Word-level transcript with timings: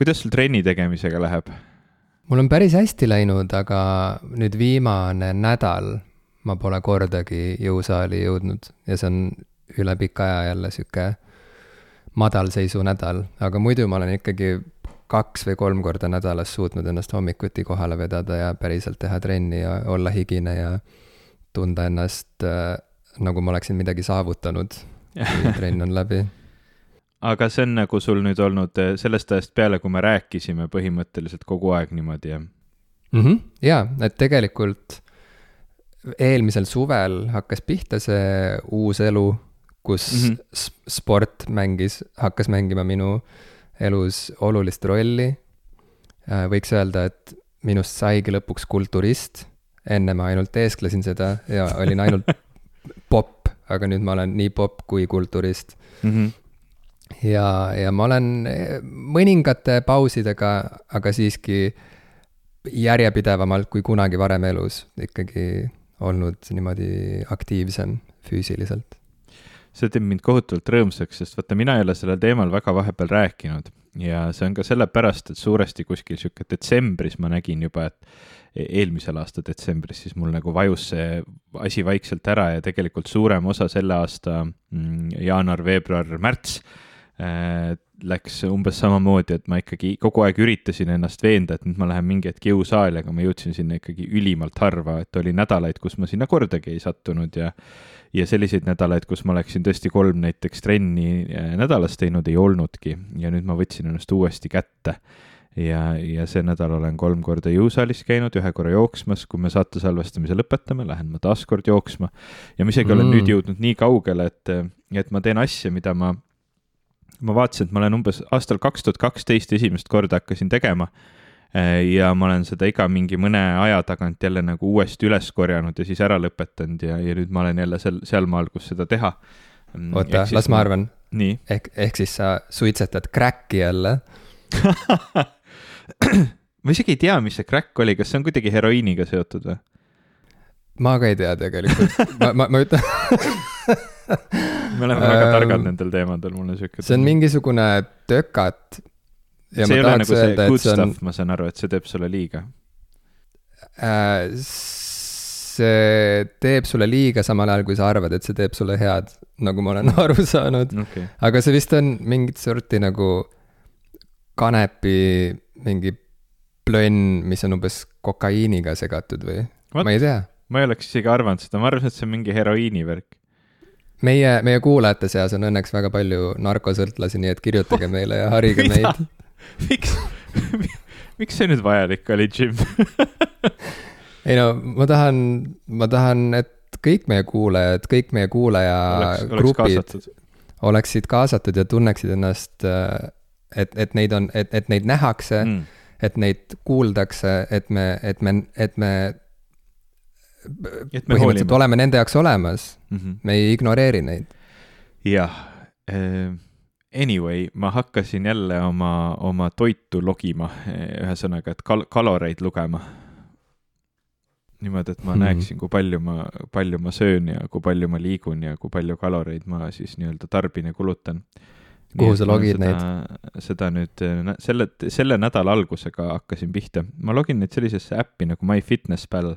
kuidas 0.00 0.22
sul 0.22 0.32
trenni 0.32 0.62
tegemisega 0.64 1.20
läheb? 1.20 1.50
mul 2.30 2.40
on 2.40 2.48
päris 2.48 2.72
hästi 2.72 3.08
läinud, 3.08 3.52
aga 3.52 3.80
nüüd 4.32 4.56
viimane 4.56 5.34
nädal 5.36 5.98
ma 6.48 6.56
pole 6.56 6.80
kordagi 6.80 7.58
jõusaali 7.60 8.22
jõudnud 8.24 8.70
ja 8.88 8.96
see 8.96 9.10
on 9.10 9.18
üle 9.78 9.96
pika 10.00 10.24
aja 10.24 10.50
jälle 10.50 10.70
sihuke 10.72 11.06
madalseisu 12.16 12.82
nädal, 12.82 13.26
aga 13.44 13.60
muidu 13.62 13.86
ma 13.88 14.00
olen 14.00 14.16
ikkagi 14.16 14.54
kaks 15.10 15.44
või 15.48 15.58
kolm 15.60 15.82
korda 15.84 16.08
nädalas 16.08 16.54
suutnud 16.54 16.86
ennast 16.86 17.12
hommikuti 17.12 17.64
kohale 17.66 17.98
vedada 17.98 18.38
ja 18.40 18.50
päriselt 18.54 18.98
teha 19.02 19.20
trenni 19.20 19.60
ja 19.60 19.82
olla 19.90 20.10
higine 20.14 20.54
ja 20.56 20.72
tunda 21.52 21.86
ennast 21.90 22.46
äh, 22.46 22.78
nagu 23.20 23.42
ma 23.42 23.52
oleksin 23.52 23.76
midagi 23.76 24.02
saavutanud, 24.06 24.76
kui 25.18 25.52
trenn 25.58 25.82
on 25.82 25.94
läbi. 25.94 26.24
Aga 27.20 27.48
see 27.52 27.66
on 27.66 27.76
nagu 27.82 28.00
sul 28.00 28.22
nüüd 28.24 28.40
olnud 28.40 28.78
äh, 28.80 28.94
sellest 29.00 29.32
ajast 29.32 29.54
peale, 29.54 29.78
kui 29.78 29.92
me 29.92 30.00
rääkisime 30.04 30.68
põhimõtteliselt 30.72 31.44
kogu 31.48 31.74
aeg 31.76 31.92
niimoodi, 31.96 32.34
jah 32.34 32.40
mm 33.12 33.22
-hmm.? 33.22 33.38
jaa, 33.62 33.86
et 34.00 34.16
tegelikult 34.16 35.00
eelmisel 36.18 36.64
suvel 36.64 37.26
hakkas 37.34 37.60
pihta 37.60 38.00
see 38.00 38.58
uus 38.72 39.00
elu, 39.04 39.34
kus 39.82 40.12
mm 40.12 40.34
-hmm. 40.34 40.72
sport 40.88 41.48
mängis, 41.48 42.04
hakkas 42.16 42.48
mängima 42.48 42.84
minu 42.84 43.20
elus 43.80 44.32
olulist 44.40 44.84
rolli. 44.84 45.36
Äh, 46.30 46.46
võiks 46.52 46.72
öelda, 46.72 47.04
et 47.04 47.36
minust 47.62 47.96
saigi 47.96 48.32
lõpuks 48.32 48.66
kulturist. 48.68 49.46
enne 49.90 50.14
ma 50.14 50.26
ainult 50.28 50.56
eesklesin 50.56 51.02
seda 51.02 51.38
ja 51.48 51.64
olin 51.80 52.00
ainult 52.00 52.26
popp, 53.12 53.48
aga 53.68 53.86
nüüd 53.86 54.04
ma 54.04 54.12
olen 54.12 54.36
nii 54.36 54.50
popp 54.50 54.82
kui 54.86 55.06
kulturist 55.06 55.76
mm. 56.02 56.10
-hmm. 56.10 56.30
Ja, 57.22 57.46
ja 57.76 57.92
ma 57.92 58.06
olen 58.08 58.30
eh, 58.50 58.76
mõningate 58.84 59.80
pausidega, 59.86 60.52
aga 60.92 61.12
siiski 61.14 61.68
järjepidevamalt 62.76 63.70
kui 63.72 63.82
kunagi 63.84 64.18
varem 64.20 64.44
elus 64.50 64.84
ikkagi 65.00 65.68
olnud 66.04 66.48
niimoodi 66.52 67.24
aktiivsem 67.32 67.98
füüsiliselt. 68.28 68.96
See 69.76 69.92
teeb 69.92 70.04
mind 70.04 70.22
kohutavalt 70.26 70.68
rõõmsaks, 70.72 71.20
sest 71.20 71.36
vaata, 71.38 71.56
mina 71.56 71.76
ei 71.78 71.84
ole 71.84 71.94
sellel 71.94 72.18
teemal 72.20 72.50
väga 72.52 72.74
vahepeal 72.74 73.12
rääkinud. 73.12 73.70
Ja 74.00 74.28
see 74.34 74.46
on 74.46 74.54
ka 74.54 74.64
sellepärast, 74.66 75.32
et 75.32 75.38
suuresti 75.38 75.84
kuskil 75.86 76.18
sihuke 76.18 76.44
detsembris 76.50 77.16
ma 77.18 77.30
nägin 77.32 77.62
juba, 77.66 77.88
et 77.90 77.96
e-, 78.54 78.66
eelmisel 78.82 79.18
aasta 79.18 79.42
detsembris 79.46 80.04
siis 80.04 80.14
mul 80.18 80.30
nagu 80.34 80.54
vajus 80.54 80.90
see 80.92 81.08
asi 81.64 81.82
vaikselt 81.86 82.28
ära 82.30 82.52
ja 82.56 82.62
tegelikult 82.62 83.10
suurem 83.10 83.46
osa 83.50 83.66
selle 83.70 83.96
aasta 83.98 84.44
mm, 84.44 85.10
jaanuar, 85.26 85.64
veebruar, 85.66 86.12
märts 86.22 86.60
läks 87.20 88.38
umbes 88.48 88.78
samamoodi, 88.80 89.36
et 89.36 89.48
ma 89.50 89.58
ikkagi 89.60 89.90
kogu 90.00 90.22
aeg 90.24 90.38
üritasin 90.40 90.88
ennast 90.94 91.20
veenda, 91.20 91.58
et 91.58 91.66
nüüd 91.68 91.80
ma 91.80 91.90
lähen 91.90 92.06
mingi 92.08 92.30
hetk 92.30 92.46
jõusaali, 92.48 93.02
aga 93.02 93.12
ma 93.12 93.24
jõudsin 93.26 93.52
sinna 93.56 93.76
ikkagi 93.76 94.06
ülimalt 94.08 94.56
harva, 94.62 95.00
et 95.04 95.20
oli 95.20 95.34
nädalaid, 95.36 95.80
kus 95.82 95.98
ma 96.00 96.08
sinna 96.08 96.28
kordagi 96.30 96.72
ei 96.72 96.80
sattunud 96.80 97.36
ja 97.36 97.52
ja 98.16 98.26
selliseid 98.26 98.64
nädalaid, 98.66 99.04
kus 99.06 99.22
ma 99.24 99.36
oleksin 99.36 99.62
tõesti 99.62 99.90
kolm 99.92 100.18
näiteks 100.24 100.64
trenni 100.64 101.26
äh, 101.28 101.52
nädalas 101.60 101.94
teinud, 102.00 102.26
ei 102.26 102.38
olnudki 102.40 102.96
ja 103.22 103.30
nüüd 103.30 103.46
ma 103.46 103.54
võtsin 103.58 103.86
ennast 103.86 104.10
uuesti 104.16 104.50
kätte 104.50 104.96
ja, 105.58 105.82
ja 105.98 106.26
see 106.30 106.42
nädal 106.46 106.74
olen 106.78 106.96
kolm 107.00 107.22
korda 107.26 107.52
jõusaalis 107.52 108.02
käinud, 108.08 108.34
ühe 108.38 108.52
korra 108.56 108.74
jooksmas, 108.74 109.26
kui 109.30 109.40
me 109.42 109.50
saate 109.52 109.82
salvestamise 109.82 110.36
lõpetame, 110.38 110.86
lähen 110.88 111.10
ma 111.12 111.22
taas 111.22 111.44
kord 111.48 111.70
jooksma. 111.70 112.10
ja 112.58 112.66
ma 112.66 112.74
isegi 112.74 112.90
mm. 112.90 112.96
olen 112.96 113.14
nüüd 113.14 113.30
jõudnud 113.30 113.62
nii 113.62 113.78
kaugele, 113.78 114.26
et, 114.30 114.54
et 114.94 115.14
ma 115.14 115.22
teen 115.24 115.40
asja, 115.42 115.72
mida 115.74 115.94
ma, 115.94 116.12
ma 117.20 117.34
vaatasin, 117.36 117.68
et 117.68 117.72
ma 117.72 117.82
olen 117.82 118.00
umbes 118.00 118.22
aastal 118.32 118.60
kaks 118.62 118.86
tuhat 118.86 119.00
kaksteist 119.00 119.52
esimest 119.52 119.88
korda 119.92 120.20
hakkasin 120.20 120.48
tegema 120.52 120.88
ja 121.90 122.12
ma 122.14 122.28
olen 122.28 122.44
seda 122.46 122.68
iga 122.70 122.86
mingi 122.88 123.18
mõne 123.18 123.40
aja 123.58 123.80
tagant 123.86 124.22
jälle 124.22 124.42
nagu 124.46 124.70
uuesti 124.70 125.08
üles 125.08 125.32
korjanud 125.34 125.78
ja 125.78 125.86
siis 125.86 126.00
ära 126.04 126.18
lõpetanud 126.22 126.84
ja, 126.86 126.98
ja 127.02 127.16
nüüd 127.18 127.32
ma 127.34 127.42
olen 127.42 127.58
jälle 127.58 127.80
seal, 127.82 127.98
sealmaal, 128.06 128.52
kus 128.54 128.68
seda 128.70 128.86
teha. 128.86 129.10
Mm, 129.74 129.96
oota, 129.98 130.22
las 130.34 130.48
ma 130.50 130.60
arvan. 130.62 130.86
ehk, 131.50 131.72
ehk 131.74 131.98
siis 131.98 132.14
sa 132.20 132.38
suitsetad 132.50 133.10
crack'i 133.14 133.64
jälle 133.64 133.98
ma 136.62 136.70
isegi 136.70 136.94
ei 136.94 137.02
tea, 137.02 137.18
mis 137.20 137.34
see 137.38 137.46
crack 137.46 137.78
oli, 137.82 137.96
kas 137.98 138.10
see 138.10 138.20
on 138.20 138.26
kuidagi 138.26 138.52
heroiiniga 138.54 139.06
seotud 139.10 139.50
või? 139.50 139.58
ma 140.86 140.98
ka 141.02 141.10
ei 141.10 141.18
tea 141.18 141.34
tegelikult, 141.38 141.98
ma, 142.20 142.32
ma, 142.34 142.46
ma 142.50 142.62
ütlen 142.62 142.82
me 144.78 144.86
oleme 144.86 145.00
väga 145.00 145.32
targad 145.34 145.66
nendel 145.66 145.90
teemadel, 145.94 146.36
mul 146.36 146.54
on 146.54 146.60
siuke. 146.60 146.84
see 146.84 146.96
on 146.98 147.06
mingisugune 147.06 147.66
tökat 148.10 148.80
see 149.50 149.66
ei 149.74 149.82
ole 149.82 149.94
nagu 149.98 150.08
see 150.08 150.34
good 150.36 150.62
stuff 150.62 150.84
on..., 150.84 150.94
ma 151.06 151.14
saan 151.14 151.34
aru, 151.34 151.48
et 151.50 151.60
see 151.60 151.70
teeb 151.70 151.88
sulle 151.90 152.10
liiga 152.12 152.44
äh,. 153.82 154.30
see 154.40 156.26
teeb 156.42 156.68
sulle 156.70 156.88
liiga 156.88 157.24
samal 157.26 157.50
ajal, 157.52 157.66
kui 157.68 157.78
sa 157.78 157.90
arvad, 157.90 158.14
et 158.16 158.26
see 158.26 158.36
teeb 158.38 158.54
sulle 158.56 158.78
head, 158.80 159.10
nagu 159.46 159.64
ma 159.64 159.74
olen 159.74 159.92
aru 160.04 160.26
saanud 160.34 160.74
okay.. 160.84 161.08
aga 161.26 161.42
see 161.44 161.56
vist 161.56 161.74
on 161.76 161.96
mingit 162.00 162.40
sorti 162.40 162.80
nagu 162.82 163.12
kanepi 164.40 164.98
mingi 165.66 165.92
plönn, 166.64 167.22
mis 167.28 167.42
on 167.44 167.58
umbes 167.58 167.82
kokaiiniga 168.04 168.76
segatud 168.78 169.26
või? 169.26 169.42
ma 169.76 169.90
ei 169.90 170.02
tea. 170.02 170.20
ma 170.50 170.62
ei 170.62 170.70
oleks 170.70 170.92
isegi 170.92 171.10
arvanud 171.10 171.42
seda, 171.42 171.58
ma 171.62 171.72
arvasin, 171.72 171.90
et 171.90 171.98
see 171.98 172.06
on 172.06 172.14
mingi 172.14 172.36
heroiini 172.36 172.86
värk 172.86 173.19
meie, 174.06 174.36
meie 174.46 174.60
kuulajate 174.64 175.08
seas 175.12 175.34
on 175.36 175.48
õnneks 175.48 175.74
väga 175.74 175.90
palju 175.94 176.34
narkosõltlasi, 176.42 177.20
nii 177.22 177.34
et 177.34 177.42
kirjutage 177.44 177.88
meile 177.90 178.22
ja 178.24 178.30
harige 178.34 178.68
meid. 178.70 179.04
Miks 179.68 179.96
miks 181.20 181.36
see 181.36 181.50
nüüd 181.50 181.62
vajalik 181.64 182.08
oli, 182.14 182.28
Jim? 182.32 182.56
Ei 184.28 184.36
no 184.36 184.52
ma 184.54 184.86
tahan, 184.88 185.20
ma 185.80 185.88
tahan, 185.90 186.30
et 186.38 186.78
kõik 186.84 187.06
meie 187.10 187.24
kuulajad, 187.28 187.86
kõik 187.90 188.14
meie 188.16 188.28
kuulajagrupid 188.32 189.80
oleks, 189.80 190.10
oleksid 190.70 191.08
kaasatud 191.10 191.56
ja 191.56 191.64
tunneksid 191.68 192.14
ennast, 192.16 192.64
et, 192.64 193.76
et 193.76 193.96
neid 193.96 194.14
on, 194.16 194.28
et, 194.36 194.52
et 194.56 194.72
neid 194.72 194.88
nähakse 194.88 195.44
mm., 195.44 195.76
et 196.00 196.14
neid 196.16 196.54
kuuldakse, 196.64 197.32
et 197.52 197.66
me, 197.68 197.98
et 198.00 198.22
me, 198.24 198.32
et 198.56 198.78
me 198.80 198.92
põhimõtteliselt 200.44 201.56
oleme 201.56 201.76
nende 201.76 202.00
jaoks 202.00 202.16
olemas 202.16 202.78
mm, 202.90 202.98
-hmm. 202.98 203.16
me 203.22 203.34
ei 203.34 203.52
ignoreeri 203.52 204.02
neid. 204.02 204.30
jah 205.04 205.34
äh 205.88 206.30
Anyway, 206.94 207.46
ma 207.54 207.70
hakkasin 207.70 208.26
jälle 208.26 208.62
oma, 208.62 209.14
oma 209.14 209.50
toitu 209.50 210.00
logima, 210.02 210.48
ühesõnaga, 211.02 211.52
et 211.54 211.62
kal-, 211.62 211.84
kaloreid 211.86 212.42
lugema. 212.42 212.80
niimoodi, 214.60 214.90
et 214.90 215.04
ma 215.04 215.14
hmm. 215.14 215.22
näeksin, 215.22 215.58
kui 215.58 215.70
palju 215.72 216.00
ma, 216.04 216.24
palju 216.52 216.78
ma 216.82 216.90
söön 216.92 217.30
ja 217.30 217.46
kui 217.48 217.62
palju 217.64 217.88
ma 217.88 218.00
liigun 218.02 218.42
ja 218.42 218.56
kui 218.60 218.70
palju 218.70 218.96
kaloreid 219.00 219.46
ma 219.46 219.70
siis 219.70 219.94
nii-öelda 219.98 220.26
tarbin 220.26 220.66
ja 220.66 220.74
kulutan. 220.74 221.22
Kuhu 221.98 222.16
sa 222.16 222.26
logid 222.28 222.58
seda, 222.58 222.66
neid? 222.70 223.40
seda 223.42 223.70
nüüd 223.74 224.04
selle, 224.42 224.68
selle 224.88 225.18
nädala 225.18 225.56
algusega 225.58 226.12
hakkasin 226.12 226.52
pihta. 226.52 226.84
ma 227.02 227.14
login 227.16 227.40
neid 227.42 227.54
sellisesse 227.56 227.98
äppi 227.98 228.28
nagu 228.30 228.46
MyFitnessPal, 228.46 229.34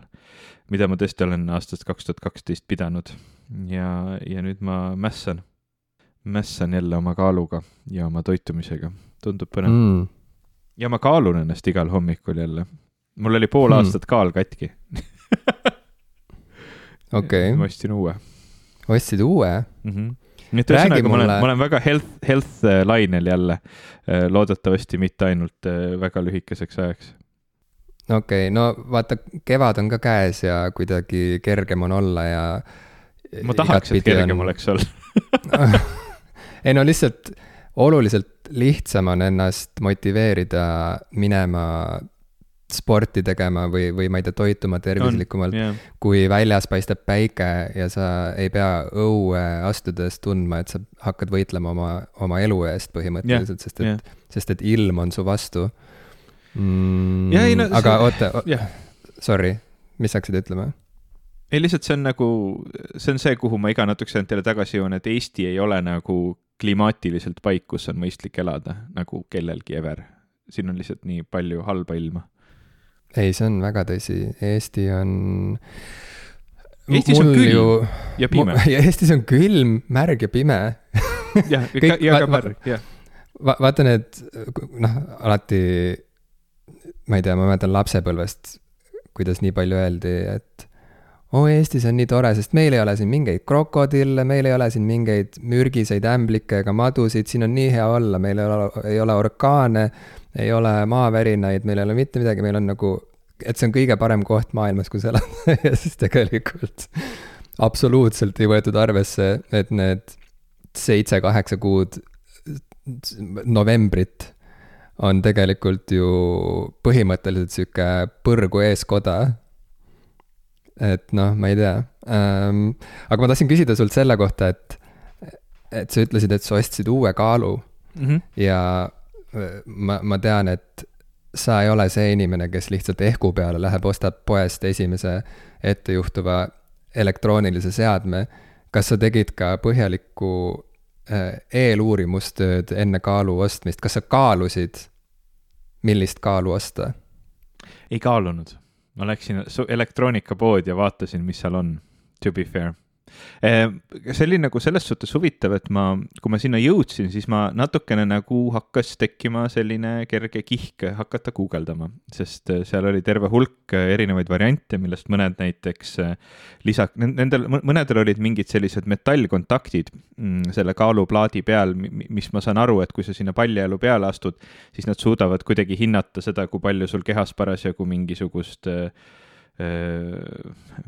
mida 0.74 0.88
ma 0.88 1.00
tõesti 1.00 1.26
olen 1.26 1.48
aastast 1.54 1.88
kaks 1.88 2.10
tuhat 2.10 2.22
kaksteist 2.24 2.68
pidanud 2.68 3.14
ja, 3.70 4.20
ja 4.28 4.46
nüüd 4.46 4.62
ma 4.62 4.96
mässan 4.96 5.42
mässan 6.24 6.74
jälle 6.74 6.96
oma 6.96 7.16
kaaluga 7.16 7.62
ja 7.92 8.08
oma 8.08 8.24
toitumisega, 8.24 8.92
tundub 9.24 9.50
põnev 9.56 9.70
mm.. 9.70 10.08
ja 10.78 10.90
ma 10.90 11.00
kaalun 11.04 11.42
ennast 11.42 11.68
igal 11.68 11.90
hommikul 11.92 12.38
jälle. 12.38 12.66
mul 13.20 13.36
oli 13.36 13.48
pool 13.48 13.70
mm. 13.70 13.78
aastat 13.82 14.06
kaal 14.06 14.32
katki 14.32 14.72
okei 17.14 17.50
okay.. 17.50 17.56
ma 17.60 17.68
ostsin 17.68 17.92
uue. 17.92 18.16
ostsid 18.88 19.22
uue 19.22 19.64
mm? 19.84 19.92
-hmm. 19.92 20.16
Nii 20.54 20.66
et 20.66 20.74
ühesõnaga, 20.74 21.10
ma 21.10 21.20
olen, 21.20 21.34
ma 21.34 21.50
olen 21.50 21.60
väga 21.60 21.82
health, 21.84 22.14
health 22.28 22.64
äh, 22.70 22.82
lainel 22.86 23.28
jälle. 23.28 23.60
Äh, 24.04 24.26
loodetavasti 24.30 25.00
mitte 25.02 25.30
ainult 25.32 25.70
äh, 25.70 25.94
väga 26.00 26.24
lühikeseks 26.26 26.80
ajaks 26.80 27.14
okei 28.10 28.48
okay,, 28.48 28.50
no 28.52 28.74
vaata, 28.92 29.18
kevad 29.46 29.80
on 29.80 29.90
ka 29.94 30.00
käes 30.04 30.44
ja 30.44 30.58
kuidagi 30.76 31.40
kergem 31.44 31.86
on 31.88 31.92
olla 32.00 32.26
ja. 32.28 32.44
ma 33.44 33.56
tahaks, 33.56 33.94
et 33.96 34.04
kergem 34.04 34.40
on... 34.40 34.46
oleks 34.48 34.68
olla 34.74 35.70
ei 36.66 36.74
no 36.76 36.84
lihtsalt 36.86 37.32
oluliselt 37.76 38.52
lihtsam 38.52 39.08
on 39.08 39.22
ennast 39.22 39.80
motiveerida 39.82 40.66
minema 41.16 41.64
sporti 42.72 43.24
tegema 43.26 43.66
või, 43.72 43.90
või 43.96 44.10
ma 44.12 44.20
ei 44.20 44.26
tea, 44.26 44.36
toituma 44.38 44.80
tervislikumalt, 44.84 45.56
yeah. 45.58 45.80
kui 46.02 46.26
väljas 46.30 46.68
paistab 46.72 47.04
päike 47.06 47.50
ja 47.76 47.90
sa 47.92 48.06
ei 48.40 48.50
pea 48.54 48.86
õue 48.90 49.42
astudes 49.68 50.20
tundma, 50.24 50.64
et 50.64 50.74
sa 50.74 50.82
hakkad 51.06 51.34
võitlema 51.34 51.74
oma, 51.74 51.90
oma 52.24 52.42
elu 52.44 52.62
eest 52.72 52.94
põhimõtteliselt 52.96 53.60
yeah., 53.60 53.66
sest 53.68 53.82
et 53.82 53.90
yeah., 53.90 54.22
sest 54.34 54.56
et 54.56 54.64
ilm 54.74 55.04
on 55.04 55.12
su 55.14 55.26
vastu 55.28 55.68
mm,. 56.56 57.34
Yeah, 57.34 57.52
no, 57.60 57.68
aga 57.72 57.98
see... 57.98 58.08
oota 58.08 58.46
yeah., 58.50 58.72
sorry, 59.20 59.56
mis 60.02 60.16
hakkasid 60.18 60.42
ütlema? 60.44 60.72
ei, 61.54 61.62
lihtsalt 61.62 61.86
see 61.86 61.98
on 61.98 62.08
nagu, 62.08 62.30
see 62.98 63.14
on 63.14 63.22
see, 63.22 63.36
kuhu 63.38 63.60
ma 63.62 63.74
iga 63.74 63.86
natukese 63.86 64.22
aja 64.22 64.32
teile 64.32 64.46
tagasi 64.46 64.80
jõuan, 64.80 64.98
et 64.98 65.08
Eesti 65.12 65.46
ei 65.52 65.60
ole 65.62 65.78
nagu 65.86 66.18
klimaatiliselt 66.62 67.42
paik, 67.44 67.68
kus 67.70 67.90
on 67.92 68.00
mõistlik 68.02 68.38
elada 68.42 68.78
nagu 68.96 69.26
kellelgi 69.30 69.78
ever. 69.78 70.04
siin 70.50 70.70
on 70.70 70.78
lihtsalt 70.78 71.06
nii 71.08 71.24
palju 71.32 71.62
halba 71.68 71.96
ilma? 71.98 72.28
Ei, 73.18 73.34
see 73.36 73.46
on 73.50 73.60
väga 73.64 73.86
tõsi, 73.90 74.18
Eesti 74.44 74.88
on. 74.94 75.12
Eestis 76.94 77.20
on 77.22 77.30
külm 77.32 77.52
ju... 77.52 77.68
ja 78.20 78.30
pime. 78.32 78.58
Eestis 78.80 79.14
on 79.16 79.24
külm, 79.28 79.78
märg 79.94 80.26
ja 80.26 80.32
pime. 80.32 80.60
jah, 81.54 81.70
ja 81.74 82.20
ka 82.24 82.30
märg, 82.32 82.58
jah. 82.68 82.84
Va-, 83.44 83.58
vaata 83.62 83.86
need, 83.88 84.20
noh, 84.84 85.00
alati, 85.26 85.62
ma 87.10 87.20
ei 87.20 87.26
tea, 87.26 87.38
ma 87.40 87.48
mäletan 87.50 87.74
lapsepõlvest, 87.74 88.58
kuidas 89.18 89.42
nii 89.44 89.56
palju 89.56 89.80
öeldi, 89.80 90.14
et 90.36 90.68
oo 91.34 91.48
oh,, 91.48 91.50
Eestis 91.50 91.88
on 91.90 91.98
nii 91.98 92.06
tore, 92.10 92.30
sest 92.38 92.54
meil 92.54 92.76
ei 92.76 92.82
ole 92.84 92.94
siin 92.98 93.10
mingeid 93.10 93.42
krokodille, 93.50 94.22
meil 94.30 94.46
ei 94.46 94.54
ole 94.54 94.68
siin 94.74 94.84
mingeid 94.86 95.40
mürgiseid 95.42 96.06
ämblikke 96.06 96.62
ega 96.62 96.76
madusid, 96.78 97.26
siin 97.30 97.48
on 97.48 97.56
nii 97.58 97.72
hea 97.74 97.88
olla, 97.90 98.20
meil 98.22 98.42
ei 98.44 98.46
ole, 98.46 98.68
ei 98.92 99.00
ole 99.02 99.16
orkaane, 99.18 99.88
ei 100.40 100.52
ole 100.54 100.74
maavärinaid, 100.90 101.66
meil 101.68 101.82
ei 101.82 101.88
ole 101.88 101.98
mitte 101.98 102.22
midagi, 102.22 102.46
meil 102.46 102.58
on 102.60 102.72
nagu, 102.74 102.94
et 103.46 103.58
see 103.58 103.70
on 103.70 103.76
kõige 103.76 103.98
parem 104.02 104.24
koht 104.28 104.56
maailmas, 104.58 104.90
kus 104.94 105.06
elada 105.10 105.58
ja 105.64 105.76
siis 105.80 105.98
tegelikult 106.02 106.88
absoluutselt 107.64 108.40
ei 108.42 108.50
võetud 108.50 108.78
arvesse, 108.80 109.36
et 109.54 109.72
need 109.74 110.16
seitse-kaheksa 110.78 111.60
kuud 111.62 112.00
novembrit 113.46 114.32
on 115.04 115.22
tegelikult 115.26 115.92
ju 115.94 116.08
põhimõtteliselt 116.86 117.54
sihuke 117.54 117.88
põrgu 118.26 118.62
eeskoda 118.66 119.18
et 120.82 121.14
noh, 121.16 121.34
ma 121.38 121.52
ei 121.52 121.58
tea 121.58 121.76
ähm,. 122.10 122.74
aga 123.10 123.22
ma 123.22 123.30
tahtsin 123.32 123.50
küsida 123.52 123.76
sult 123.78 123.94
selle 123.96 124.18
kohta, 124.20 124.50
et, 124.54 124.78
et 125.74 125.94
sa 125.94 126.06
ütlesid, 126.06 126.34
et 126.34 126.46
sa 126.46 126.58
ostsid 126.58 126.90
uue 126.92 127.14
kaalu 127.18 127.56
mm. 127.58 128.06
-hmm. 128.08 128.22
ja 128.42 128.60
ma, 129.66 130.00
ma 130.04 130.18
tean, 130.20 130.48
et 130.48 130.84
sa 131.36 131.62
ei 131.62 131.70
ole 131.70 131.88
see 131.90 132.12
inimene, 132.14 132.50
kes 132.50 132.70
lihtsalt 132.70 133.02
ehku 133.02 133.34
peale 133.34 133.62
läheb, 133.62 133.86
ostab 133.86 134.22
poest 134.26 134.64
esimese 134.64 135.22
ettejuhtuva 135.64 136.48
elektroonilise 136.96 137.72
seadme. 137.72 138.28
kas 138.72 138.88
sa 138.90 138.98
tegid 138.98 139.36
ka 139.38 139.58
põhjalikku 139.62 140.30
äh, 141.12 141.42
eeluurimustööd 141.54 142.74
enne 142.76 143.00
kaalu 143.00 143.40
ostmist, 143.46 143.82
kas 143.82 143.94
sa 143.94 144.02
kaalusid, 144.02 144.88
millist 145.82 146.20
kaalu 146.20 146.52
osta? 146.52 146.94
ei 147.92 148.00
kaalunud 148.00 148.58
ma 148.96 149.08
läksin 149.08 149.44
elektroonikapoodi 149.68 150.70
ja 150.70 150.76
vaatasin, 150.76 151.22
mis 151.22 151.42
seal 151.42 151.56
on, 151.56 151.82
to 152.24 152.32
be 152.32 152.44
fair 152.44 152.74
see 153.44 154.26
oli 154.26 154.40
nagu 154.42 154.60
selles 154.64 154.86
suhtes 154.88 155.12
huvitav, 155.16 155.54
et 155.58 155.70
ma, 155.74 155.94
kui 156.22 156.32
ma 156.32 156.40
sinna 156.42 156.60
jõudsin, 156.62 157.10
siis 157.14 157.28
ma 157.32 157.46
natukene 157.56 158.06
nagu 158.08 158.40
hakkas 158.56 158.94
tekkima 159.02 159.46
selline 159.52 159.94
kerge 160.10 160.44
kihk 160.48 160.86
hakata 160.98 161.34
guugeldama, 161.36 161.90
sest 162.14 162.52
äh, 162.54 162.64
seal 162.68 162.88
oli 162.90 163.04
terve 163.06 163.30
hulk 163.32 163.76
äh, 163.76 163.92
erinevaid 163.96 164.30
variante, 164.32 164.80
millest 164.82 165.10
mõned 165.14 165.38
näiteks 165.40 165.96
äh, 166.04 166.14
lisa, 166.68 166.88
nendel, 167.00 167.48
mõnedel 167.56 168.04
olid 168.04 168.22
mingid 168.24 168.52
sellised 168.52 168.88
metallkontaktid 168.90 169.92
mm, 169.94 170.54
selle 170.56 170.76
kaaluplaadi 170.78 171.44
peal, 171.46 171.76
mis 171.76 172.32
ma 172.34 172.44
saan 172.44 172.62
aru, 172.62 172.80
et 172.84 172.94
kui 172.96 173.06
sa 173.06 173.16
sinna 173.16 173.36
paljajalu 173.36 173.80
peale 173.82 174.10
astud, 174.10 174.40
siis 174.76 174.88
nad 174.90 175.00
suudavad 175.00 175.44
kuidagi 175.48 175.78
hinnata 175.80 176.24
seda, 176.24 176.48
kui 176.52 176.64
palju 176.64 176.90
sul 176.90 177.06
kehas 177.06 177.36
parasjagu 177.38 177.88
mingisugust 177.90 178.72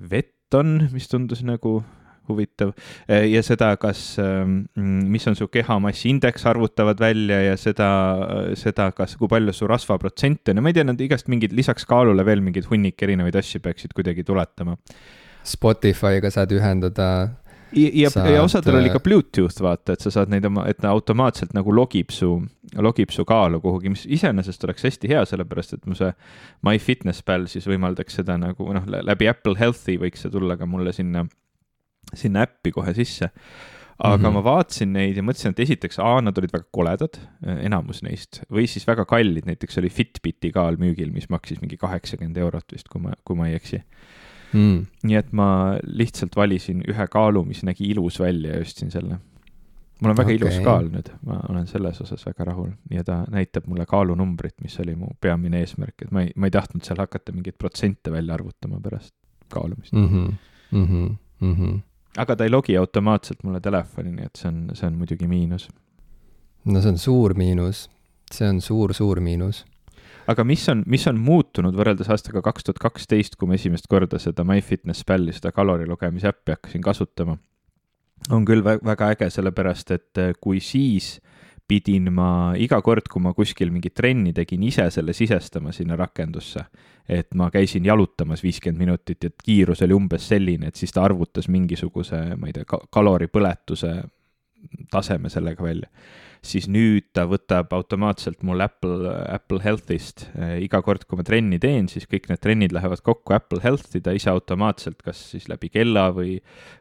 vett 0.09 0.57
on, 0.57 0.79
mis 0.89 1.05
tundus 1.11 1.43
nagu 1.45 1.77
huvitav. 2.29 2.73
Eh, 3.07 3.27
ja 3.31 3.43
seda, 3.45 3.73
kas, 3.81 4.03
ehm, 4.21 4.57
mis 5.11 5.27
on 5.27 5.37
su 5.37 5.47
kehamassiindeks, 5.51 6.45
arvutavad 6.51 7.01
välja 7.01 7.41
ja 7.41 7.59
seda, 7.59 7.89
seda, 8.59 8.89
kas, 8.95 9.15
kui 9.19 9.31
palju 9.31 9.53
su 9.55 9.69
rasvaprotsent 9.69 10.51
on 10.51 10.61
ja 10.61 10.65
ma 10.65 10.71
ei 10.71 10.77
tea, 10.77 10.87
nad 10.87 11.01
igast 11.01 11.29
mingid, 11.31 11.55
lisaks 11.55 11.87
kaalule 11.89 12.25
veel 12.25 12.43
mingeid 12.45 12.69
hunnik 12.71 13.01
erinevaid 13.01 13.35
asju 13.41 13.63
peaksid 13.65 13.95
kuidagi 13.95 14.25
tuletama. 14.27 14.77
Spotify'ga 15.45 16.31
saad 16.33 16.53
ühendada 16.57 17.09
ja, 17.75 17.89
ja, 17.93 18.09
saad... 18.09 18.29
ja 18.31 18.43
osadel 18.43 18.79
oli 18.79 18.89
ka 18.89 18.99
Bluetooth, 19.03 19.61
vaata, 19.61 19.95
et 19.95 20.03
sa 20.03 20.11
saad 20.13 20.31
neid 20.33 20.45
oma, 20.47 20.65
et 20.69 20.79
ta 20.81 20.91
automaatselt 20.93 21.55
nagu 21.57 21.73
logib 21.75 22.13
su, 22.13 22.37
logib 22.81 23.13
su 23.13 23.25
kaalu 23.27 23.61
kuhugi, 23.63 23.91
mis 23.93 24.05
iseenesest 24.17 24.63
oleks 24.67 24.85
hästi 24.87 25.11
hea, 25.11 25.23
sellepärast 25.29 25.77
et 25.77 25.87
mu 25.89 25.97
see 25.97 26.11
MyFitnessPal 26.65 27.49
siis 27.51 27.67
võimaldaks 27.69 28.21
seda 28.21 28.37
nagu 28.41 28.69
noh, 28.75 28.87
läbi 29.09 29.29
Apple 29.31 29.57
Health'i 29.59 29.99
võiks 30.01 30.25
see 30.25 30.33
tulla 30.33 30.57
ka 30.59 30.69
mulle 30.69 30.95
sinna 30.95 31.25
sinna 32.19 32.45
äppi 32.45 32.71
kohe 32.75 32.93
sisse. 32.93 33.31
aga 33.95 34.17
mm 34.17 34.23
-hmm. 34.25 34.33
ma 34.33 34.43
vaatasin 34.43 34.93
neid 34.93 35.15
ja 35.15 35.23
mõtlesin, 35.23 35.53
et 35.55 35.59
esiteks, 35.59 35.99
A, 36.03 36.19
nad 36.21 36.37
olid 36.37 36.51
väga 36.51 36.65
koledad, 36.71 37.15
enamus 37.63 38.01
neist, 38.03 38.41
või 38.51 38.67
siis 38.67 38.83
väga 38.87 39.05
kallid, 39.05 39.45
näiteks 39.47 39.77
oli 39.79 39.89
Fitbiti 39.89 40.51
kaal 40.51 40.75
müügil, 40.75 41.13
mis 41.13 41.29
maksis 41.29 41.61
mingi 41.61 41.77
kaheksakümmend 41.77 42.37
eurot 42.37 42.73
vist, 42.73 42.89
kui 42.91 43.01
ma, 43.01 43.13
kui 43.23 43.35
ma 43.39 43.47
ei 43.47 43.55
eksi 43.55 43.79
mm.. 44.51 44.85
nii 45.03 45.15
et 45.15 45.31
ma 45.31 45.47
lihtsalt 45.87 46.35
valisin 46.35 46.83
ühe 46.83 47.07
kaalu, 47.07 47.45
mis 47.47 47.63
nägi 47.63 47.87
ilus 47.93 48.19
välja 48.19 48.57
ja 48.57 48.61
ostsin 48.61 48.91
selle 48.91 49.19
mul 50.01 50.11
on 50.11 50.17
väga 50.17 50.27
okay. 50.27 50.39
ilus 50.39 50.59
kaal 50.65 50.89
nüüd, 50.91 51.09
ma 51.27 51.39
olen 51.49 51.67
selles 51.71 52.01
osas 52.03 52.25
väga 52.27 52.49
rahul 52.51 52.71
ja 52.91 53.03
ta 53.07 53.21
näitab 53.31 53.67
mulle 53.71 53.87
kaalunumbrit, 53.89 54.57
mis 54.63 54.75
oli 54.83 54.95
mu 54.99 55.13
peamine 55.21 55.61
eesmärk, 55.63 56.07
et 56.07 56.11
ma 56.15 56.25
ei, 56.25 56.33
ma 56.35 56.49
ei 56.49 56.55
tahtnud 56.55 56.83
seal 56.85 56.99
hakata 56.99 57.35
mingeid 57.35 57.57
protsente 57.59 58.11
välja 58.13 58.35
arvutama 58.35 58.81
pärast 58.83 59.15
kaalumist 59.53 59.93
mm. 59.93 60.07
-hmm. 60.07 60.33
Mm 60.71 60.87
-hmm. 60.87 61.11
Mm 61.39 61.55
-hmm 61.55 61.83
aga 62.17 62.35
ta 62.35 62.45
ei 62.45 62.51
logi 62.51 62.77
automaatselt 62.77 63.43
mulle 63.43 63.61
telefoni, 63.63 64.13
nii 64.15 64.29
et 64.29 64.39
see 64.39 64.49
on, 64.51 64.59
see 64.73 64.87
on 64.87 64.99
muidugi 64.99 65.27
miinus. 65.27 65.69
no 66.65 66.81
see 66.81 66.93
on 66.95 66.99
suur 67.01 67.35
miinus, 67.37 67.87
see 68.33 68.47
on 68.49 68.61
suur-suur 68.61 69.21
miinus. 69.23 69.63
aga 70.27 70.43
mis 70.43 70.63
on, 70.69 70.83
mis 70.87 71.07
on 71.07 71.19
muutunud 71.21 71.75
võrreldes 71.75 72.09
aastaga 72.09 72.41
kaks 72.45 72.67
tuhat 72.67 72.81
kaksteist, 72.81 73.35
kui 73.35 73.49
ma 73.49 73.59
esimest 73.59 73.87
korda 73.91 74.19
seda 74.21 74.45
MyFitnessPal'i, 74.47 75.35
seda 75.35 75.51
kalori 75.55 75.87
lugemise 75.89 76.31
äppi 76.31 76.55
hakkasin 76.55 76.85
kasutama? 76.85 77.37
on 78.31 78.45
küll 78.47 78.63
väga 78.65 79.11
äge, 79.13 79.29
sellepärast 79.29 79.91
et 79.91 80.21
eh, 80.21 80.33
kui 80.41 80.59
siis 80.63 81.19
pidin 81.67 82.11
ma 82.13 82.27
iga 82.57 82.79
kord, 82.85 83.07
kui 83.11 83.21
ma 83.23 83.33
kuskil 83.33 83.71
mingit 83.73 83.95
trenni 83.97 84.33
tegin, 84.33 84.63
ise 84.67 84.89
selle 84.93 85.13
sisestama 85.13 85.73
sinna 85.73 85.97
rakendusse. 85.99 86.65
et 87.09 87.35
ma 87.37 87.51
käisin 87.53 87.85
jalutamas 87.85 88.41
viiskümmend 88.41 88.79
minutit, 88.81 89.23
et 89.23 89.35
kiirus 89.45 89.83
oli 89.85 89.93
umbes 89.93 90.23
selline, 90.27 90.67
et 90.67 90.75
siis 90.75 90.91
ta 90.91 91.03
arvutas 91.05 91.45
mingisuguse, 91.53 92.17
ma 92.33 92.47
ei 92.49 92.53
tea, 92.53 92.65
kaloripõletuse 92.65 93.91
taseme 94.89 95.29
sellega 95.29 95.63
välja 95.63 95.89
siis 96.45 96.67
nüüd 96.71 97.07
ta 97.15 97.25
võtab 97.29 97.73
automaatselt 97.75 98.43
mul 98.45 98.63
Apple, 98.63 99.11
Apple 99.31 99.61
Health'ist. 99.63 100.27
Iga 100.61 100.81
kord, 100.85 101.05
kui 101.09 101.19
ma 101.19 101.25
trenni 101.27 101.59
teen, 101.61 101.89
siis 101.91 102.07
kõik 102.09 102.29
need 102.29 102.41
trennid 102.43 102.75
lähevad 102.75 103.01
kokku 103.05 103.35
Apple 103.35 103.61
Health'i, 103.63 104.01
ta 104.03 104.13
ise 104.15 104.29
automaatselt, 104.31 105.01
kas 105.05 105.21
siis 105.33 105.49
läbi 105.51 105.71
kella 105.73 106.07
või, 106.15 106.37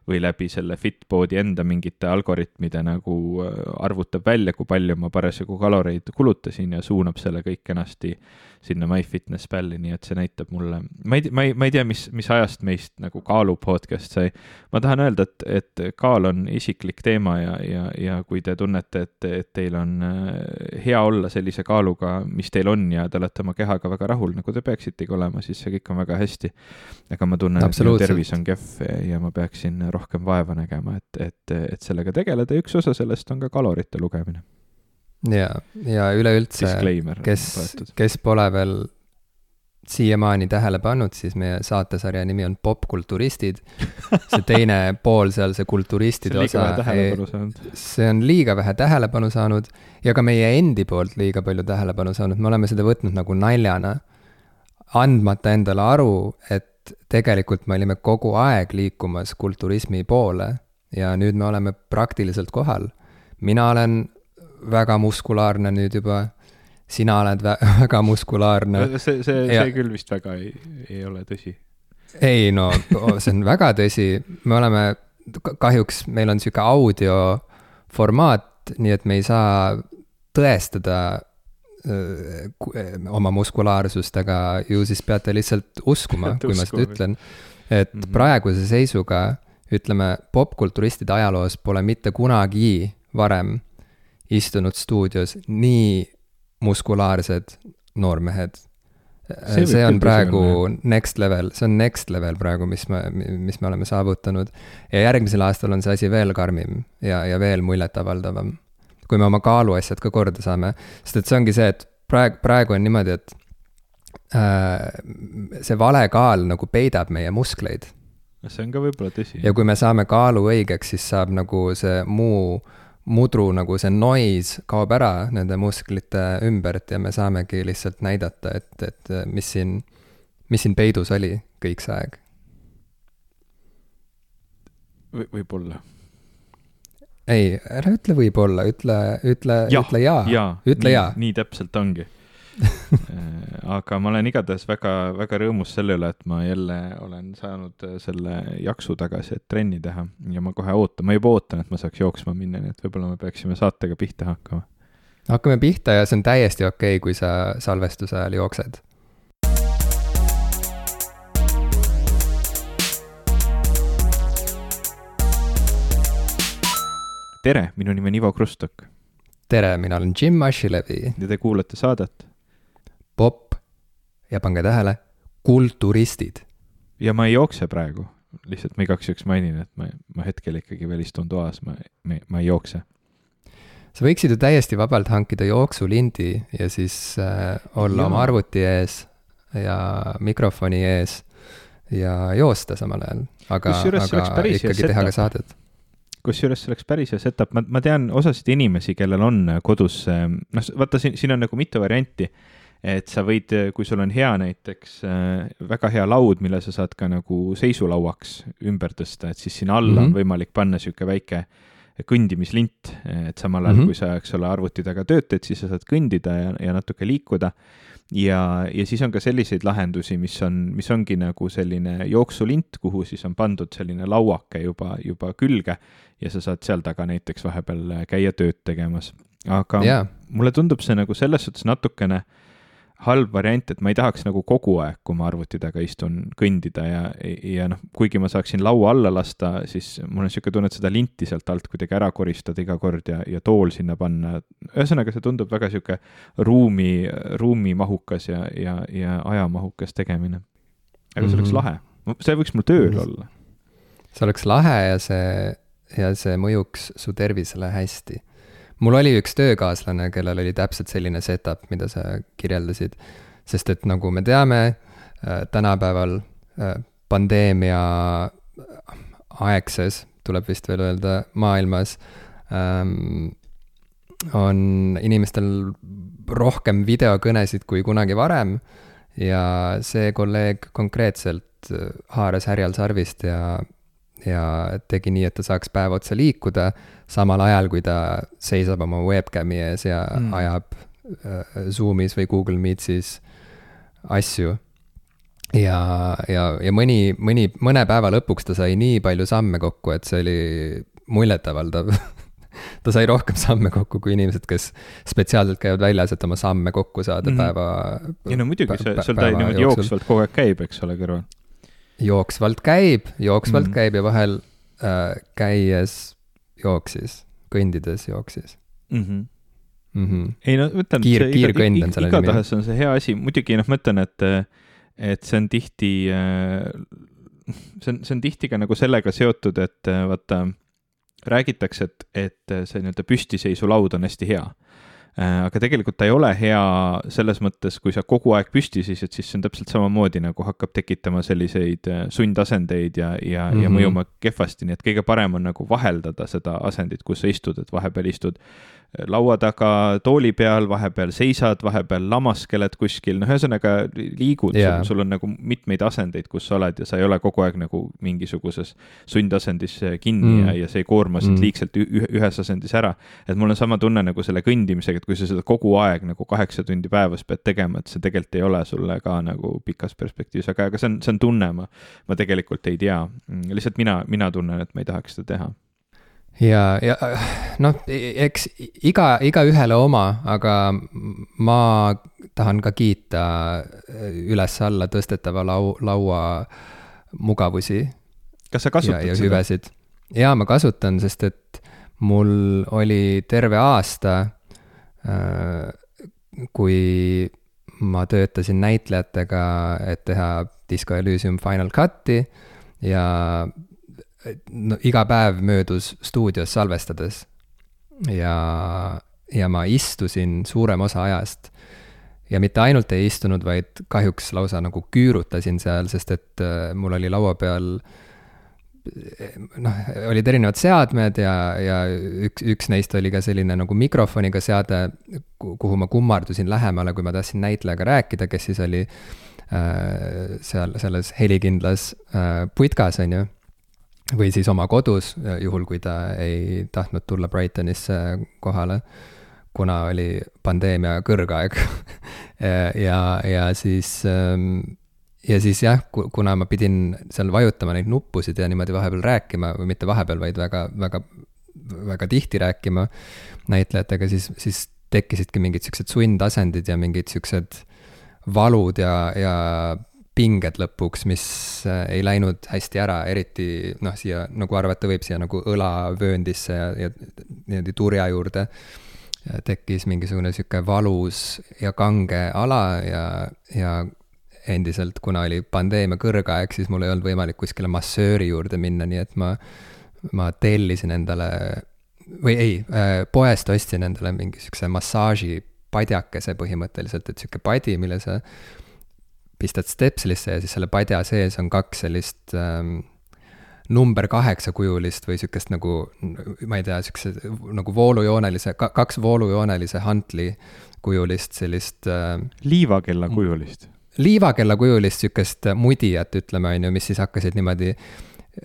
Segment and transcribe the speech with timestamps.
[0.09, 5.59] või läbi selle Fitbodi enda mingite algoritmide nagu eh, arvutab välja, kui palju ma parasjagu
[5.61, 8.15] kaloreid kulutasin ja suunab selle kõik kenasti
[8.65, 12.07] sinna MyFitnessPal'i, nii et see näitab mulle, ma ei, ma ei, ma ei tea, mis,
[12.17, 14.31] mis ajast meist nagu kaalu podcast sai.
[14.73, 19.05] ma tahan öelda, et, et kaal on isiklik teema ja, ja, ja kui te tunnete,
[19.05, 23.45] et, et teil on äh, hea olla sellise kaaluga, mis teil on ja te olete
[23.45, 26.51] oma kehaga väga rahul, nagu te peaksitegi olema, siis see kõik on väga hästi.
[27.15, 31.23] aga ma tunnen, et minu tervis on kehv ja ma peaksin rohkem vaeva nägema, et,
[31.29, 34.43] et, et sellega tegeleda ja üks osa sellest on ka kalorite lugemine.
[35.31, 35.51] ja,
[35.87, 36.75] ja üleüldse,
[37.25, 37.49] kes,
[37.97, 38.77] kes pole veel
[39.89, 43.57] siiamaani tähele pannud, siis meie saatesarja nimi on Popkulturistid.
[44.29, 46.67] see teine pool seal, see kulturistide osa,
[47.75, 49.71] see on liiga vähe tähelepanu saanud
[50.05, 53.97] ja ka meie endi poolt liiga palju tähelepanu saanud, me oleme seda võtnud nagu naljana.
[54.95, 60.53] andmata endale aru, et tegelikult me olime kogu aeg liikumas kulturismi poole
[60.97, 62.89] ja nüüd me oleme praktiliselt kohal.
[63.41, 64.09] mina olen
[64.71, 66.29] väga muskulaarne nüüd juba
[66.95, 68.87] sina oled vä väga muskulaarne.
[68.99, 70.53] see, see, see küll vist väga ei,
[70.89, 71.55] ei ole tõsi.
[72.21, 72.71] ei no,
[73.19, 74.09] see on väga tõsi,
[74.45, 74.87] me oleme,
[75.59, 79.75] kahjuks meil on sihuke audioformaat, nii et me ei saa
[80.35, 80.99] tõestada
[83.13, 84.37] oma muskulaarsust, aga
[84.69, 87.17] ju siis peate lihtsalt uskuma, kui ma seda ütlen.
[87.71, 88.13] et mm -hmm.
[88.13, 89.37] praeguse seisuga,
[89.73, 93.61] ütleme, popkulturistide ajaloos pole mitte kunagi varem
[94.31, 96.14] istunud stuudios nii
[96.61, 97.59] muskulaarsed
[97.95, 98.57] noormehed.
[99.55, 103.01] see, see on praegu on, next level, see on next level praegu, mis me,
[103.39, 104.53] mis me oleme saavutanud.
[104.93, 108.59] ja järgmisel aastal on see asi veel karmim ja, ja veel muljetavaldavam
[109.09, 110.75] kui me oma kaaluasjad ka korda saame.
[111.05, 113.35] sest et see ongi see, et praegu, praegu on niimoodi, et
[114.37, 117.87] äh, see vale kaal nagu peidab meie muskleid.
[118.47, 119.43] see on ka võib-olla tõsi.
[119.45, 122.59] ja kui me saame kaalu õigeks, siis saab nagu see muu
[123.05, 128.83] mudru nagu see noise kaob ära nende musklite ümbert ja me saamegi lihtsalt näidata, et,
[128.83, 129.79] et mis siin,
[130.49, 131.35] mis siin peidus oli
[131.65, 132.17] kõik see aeg
[135.13, 135.29] v.
[135.37, 135.83] võib-olla
[137.29, 140.49] ei, ära ütle võib-olla, ütle, ütle, ütle jaa ja,.
[140.65, 141.09] ütle nii, jaa.
[141.17, 142.09] nii täpselt ongi
[143.77, 147.97] aga ma olen igatahes väga, väga rõõmus selle üle, et ma jälle olen saanud äh,
[148.03, 151.81] selle jaksu tagasi, et trenni teha ja ma kohe ootan, ma juba ootan, et ma
[151.81, 154.67] saaks jooksma minna, nii et võib-olla me peaksime saatega pihta hakkama.
[155.29, 158.83] hakkame pihta ja see on täiesti okei okay,, kui sa salvestuse ajal jooksed
[167.45, 168.87] tere, minu nimi on Ivo Krustok.
[169.49, 171.15] tere, mina olen Jim Ashilevi.
[171.19, 172.34] ja te kuulate saadet.
[173.17, 173.55] Popp
[174.31, 174.97] ja pange tähele,
[175.43, 176.43] kulturistid.
[177.01, 178.07] ja ma ei jookse praegu,
[178.47, 181.77] lihtsalt ma igaks juhuks mainin, et ma, ma hetkel ikkagi veel istun toas, ma,
[182.09, 182.83] ma, ma ei jookse.
[183.95, 188.07] sa võiksid ju täiesti vabalt hankida jooksulindi ja siis äh, olla ja.
[188.07, 189.05] oma arvuti ees
[189.55, 189.77] ja
[190.21, 191.21] mikrofoni ees
[191.91, 193.77] ja joosta samal ajal, aga,
[194.25, 195.55] aga ikkagi teha ka saadet
[196.25, 200.71] kusjuures see oleks päris hea setup, ma, ma tean osasid inimesi, kellel on kodus, noh,
[200.81, 202.31] vaata siin, siin on nagu mitu varianti.
[202.85, 204.99] Et sa võid, kui sul on hea näiteks
[205.71, 209.93] väga hea laud, mille sa saad ka nagu seisulauaks ümber tõsta, et siis sinna alla
[209.93, 210.05] mm -hmm.
[210.05, 210.19] on mhm.
[210.19, 211.45] võimalik panna niisugune väike
[212.03, 212.91] kõndimislint,
[213.29, 213.87] et samal ajal mm, -hmm.
[213.87, 217.53] kui sa, eks ole, arvuti taga töötad, siis sa saad kõndida ja, ja natuke liikuda
[218.13, 223.05] ja, ja siis on ka selliseid lahendusi, mis on, mis ongi nagu selline jooksulint, kuhu
[223.05, 225.77] siis on pandud selline lauake juba, juba külge
[226.21, 229.15] ja sa saad seal taga näiteks vahepeal käia tööd tegemas.
[229.47, 230.07] aga yeah.
[230.29, 232.44] mulle tundub see nagu selles suhtes natukene äh,
[233.05, 236.85] halb variant, et ma ei tahaks nagu kogu aeg, kui ma arvuti taga istun, kõndida
[236.89, 237.03] ja,
[237.45, 240.93] ja noh, kuigi ma saaksin laua alla lasta, siis mul on niisugune tunne, et seda
[240.93, 244.39] linti sealt alt kuidagi ära koristada iga kord ja, ja tool sinna panna.
[244.73, 245.99] ühesõnaga, see tundub väga niisugune
[246.49, 246.93] ruumi,
[247.41, 250.43] ruumimahukas ja, ja, ja ajamahukas tegemine.
[251.15, 251.79] aga see oleks mm -hmm.
[252.09, 253.03] lahe, see võiks mul tööl mm -hmm.
[253.07, 253.27] olla.
[254.13, 255.57] see oleks lahe ja see,
[255.99, 258.23] ja see mõjuks su tervisele hästi
[258.85, 262.97] mul oli üks töökaaslane, kellel oli täpselt selline setup, mida sa kirjeldasid.
[263.45, 264.61] sest et nagu me teame,
[265.21, 266.19] äh, tänapäeval
[266.61, 267.81] äh, pandeemia
[269.41, 271.99] aegses, tuleb vist veel öelda, maailmas
[272.49, 273.35] ähm,
[274.33, 275.51] on inimestel
[276.29, 278.57] rohkem videokõnesid kui kunagi varem
[279.21, 283.61] ja see kolleeg konkreetselt äh, haaras härjal sarvist ja
[284.27, 284.45] ja
[284.91, 286.71] tegi nii, et ta saaks päev otsa liikuda,
[287.11, 287.97] samal ajal kui ta
[288.43, 290.33] seisab oma webcam'i ees ja mm.
[290.41, 293.19] ajab äh, Zoom'is või Google Meetsis
[294.09, 294.57] asju.
[295.57, 295.79] ja,
[296.29, 300.25] ja, ja mõni, mõni, mõne päeva lõpuks ta sai nii palju samme kokku, et see
[300.25, 300.39] oli
[301.15, 301.93] muljetavaldav
[302.85, 304.71] ta sai rohkem samme kokku kui inimesed, kes
[305.09, 307.43] spetsiaalselt käivad väljas, et oma samme kokku saada mm -hmm.
[307.43, 308.01] päeva.
[308.31, 311.25] ei no muidugi, see, sul ta niimoodi jooksvalt kogu aeg käib, eks ole, kõrval
[312.01, 314.39] jooksvalt käib, jooksvalt mm käib ja vahel
[314.83, 316.17] äh, käies
[316.65, 317.25] jooksis,
[317.55, 318.59] kõndides jooksis
[318.91, 319.03] mm.
[319.03, 319.25] -hmm.
[319.95, 320.33] Mm -hmm.
[320.47, 321.03] ei no ma ütlen.
[321.03, 322.19] kiir, kiirkõnd on selle nimi.
[322.19, 324.23] igatahes on see hea asi, muidugi noh, ma ütlen, et,
[324.99, 326.67] et see on tihti, äh,
[327.83, 330.49] see on, see on tihti ka nagu sellega seotud, et vaata,
[331.27, 334.64] räägitakse, et, et see nii-öelda püstiseisulaud on hästi hea Äh,
[335.15, 336.61] aga tegelikult ta ei ole hea
[337.15, 340.73] selles mõttes, kui sa kogu aeg püsti seisid, siis see on täpselt samamoodi nagu hakkab
[340.75, 343.63] tekitama selliseid äh, sundasendeid ja, ja mm, -hmm.
[343.63, 343.79] ja mhm.
[343.79, 347.73] mõjuma kehvasti, nii et kõige parem on nagu vaheldada seda asendit, kus sa istud, et
[347.73, 348.41] vahepeal istud
[349.11, 349.69] laua taga
[350.05, 355.83] tooli peal, vahepeal seisad, vahepeal lamaskeled kuskil, noh, ühesõnaga liigud yeah., sul, on nagu mitmeid
[355.83, 358.75] asendeid, kus sa oled ja sa ei ole kogu aeg nagu mingisuguses
[359.11, 360.47] sundasendis kinni mm.
[360.47, 361.43] ja, ja see ei koorma sind mm.
[361.45, 362.95] liigselt ühes asendis ära.
[363.29, 366.29] et mul on sama tunne nagu selle kõndimisega, et kui sa seda kogu aeg nagu
[366.31, 370.53] kaheksa tundi päevas pead tegema, et see tegelikult ei ole sulle ka nagu pikas perspektiivis,
[370.55, 371.69] aga, aga see on, see on tunne, ma,
[372.09, 373.03] ma tegelikult ei tea.
[373.51, 375.53] lihtsalt mina, mina tunnen, et ma ei tahaks seda teha
[376.41, 376.97] ja, ja
[377.63, 378.49] noh, eks
[378.83, 380.75] iga, igaühele oma, aga
[381.39, 381.61] ma
[382.35, 383.25] tahan ka kiita
[384.25, 386.45] üles-alla tõstetava lau-, laua
[387.19, 387.85] mugavusi.
[388.51, 389.29] kas sa kasutad ja, ja seda?
[389.29, 389.71] hüvesid.
[390.15, 391.63] jaa, ma kasutan, sest et
[392.05, 394.19] mul oli terve aasta,
[395.07, 395.71] äh,
[396.53, 397.29] kui
[397.85, 399.45] ma töötasin näitlejatega,
[399.87, 402.23] et teha Disco Elysium Final Cut'i
[402.83, 403.05] ja
[404.51, 407.27] no iga päev möödus stuudios salvestades.
[408.11, 409.01] ja,
[409.33, 411.51] ja ma istusin suurem osa ajast.
[412.31, 416.97] ja mitte ainult ei istunud, vaid kahjuks lausa nagu küürutasin seal, sest et äh, mul
[416.99, 417.79] oli laua peal
[419.65, 419.77] noh,
[420.11, 421.77] olid erinevad seadmed ja, ja
[422.29, 424.89] üks, üks neist oli ka selline nagu mikrofoniga seade,
[425.39, 431.15] kuhu ma kummardusin lähemale, kui ma tahtsin näitlejaga rääkida, kes siis oli äh, seal selles
[431.21, 433.25] helikindlas äh, putkas, on ju
[434.13, 437.97] või siis oma kodus, juhul kui ta ei tahtnud tulla Brightonisse
[438.45, 438.81] kohale,
[439.57, 441.59] kuna oli pandeemia kõrgaeg.
[442.45, 444.59] Ja, ja siis, ähm,
[445.25, 449.71] ja siis jah, kuna ma pidin seal vajutama neid nuppusid ja niimoodi vahepeal rääkima või
[449.71, 451.01] mitte vahepeal, vaid väga, väga,
[451.93, 452.85] väga tihti rääkima
[453.55, 457.63] näitlejatega, siis, siis tekkisidki mingid siuksed sundasendid ja mingid siuksed
[458.35, 459.35] valud ja, ja
[460.15, 461.25] pinged lõpuks, mis
[461.67, 466.71] äh, ei läinud hästi ära, eriti noh, siia nagu arvata võib, siia nagu õlavööndisse ja,
[466.87, 468.49] ja niimoodi turja juurde
[469.45, 473.05] tekkis mingisugune sihuke valus ja kange ala ja,
[473.57, 473.71] ja
[474.47, 479.01] endiselt, kuna oli pandeemia kõrgaeg, siis mul ei olnud võimalik kuskile massööri juurde minna, nii
[479.01, 479.33] et ma,
[480.13, 481.31] ma tellisin endale
[482.25, 488.19] või ei, äh, poest ostsin endale mingi sihukese massaažipadjakese põhimõtteliselt, et sihuke padi, mille sa
[489.39, 492.81] pistad stepslisse ja siis selle padja sees on kaks sellist ähm,
[493.69, 495.77] number kaheksa kujulist või sihukest nagu,
[496.47, 500.31] ma ei tea, sihukese nagu voolujoonelise, kaks voolujoonelise hantli
[500.85, 502.19] kujulist sellist äh,.
[502.45, 503.69] liivakella kujulist.
[503.99, 507.73] liivakella kujulist sihukest mudijat, ütleme, on ju, mis siis hakkasid niimoodi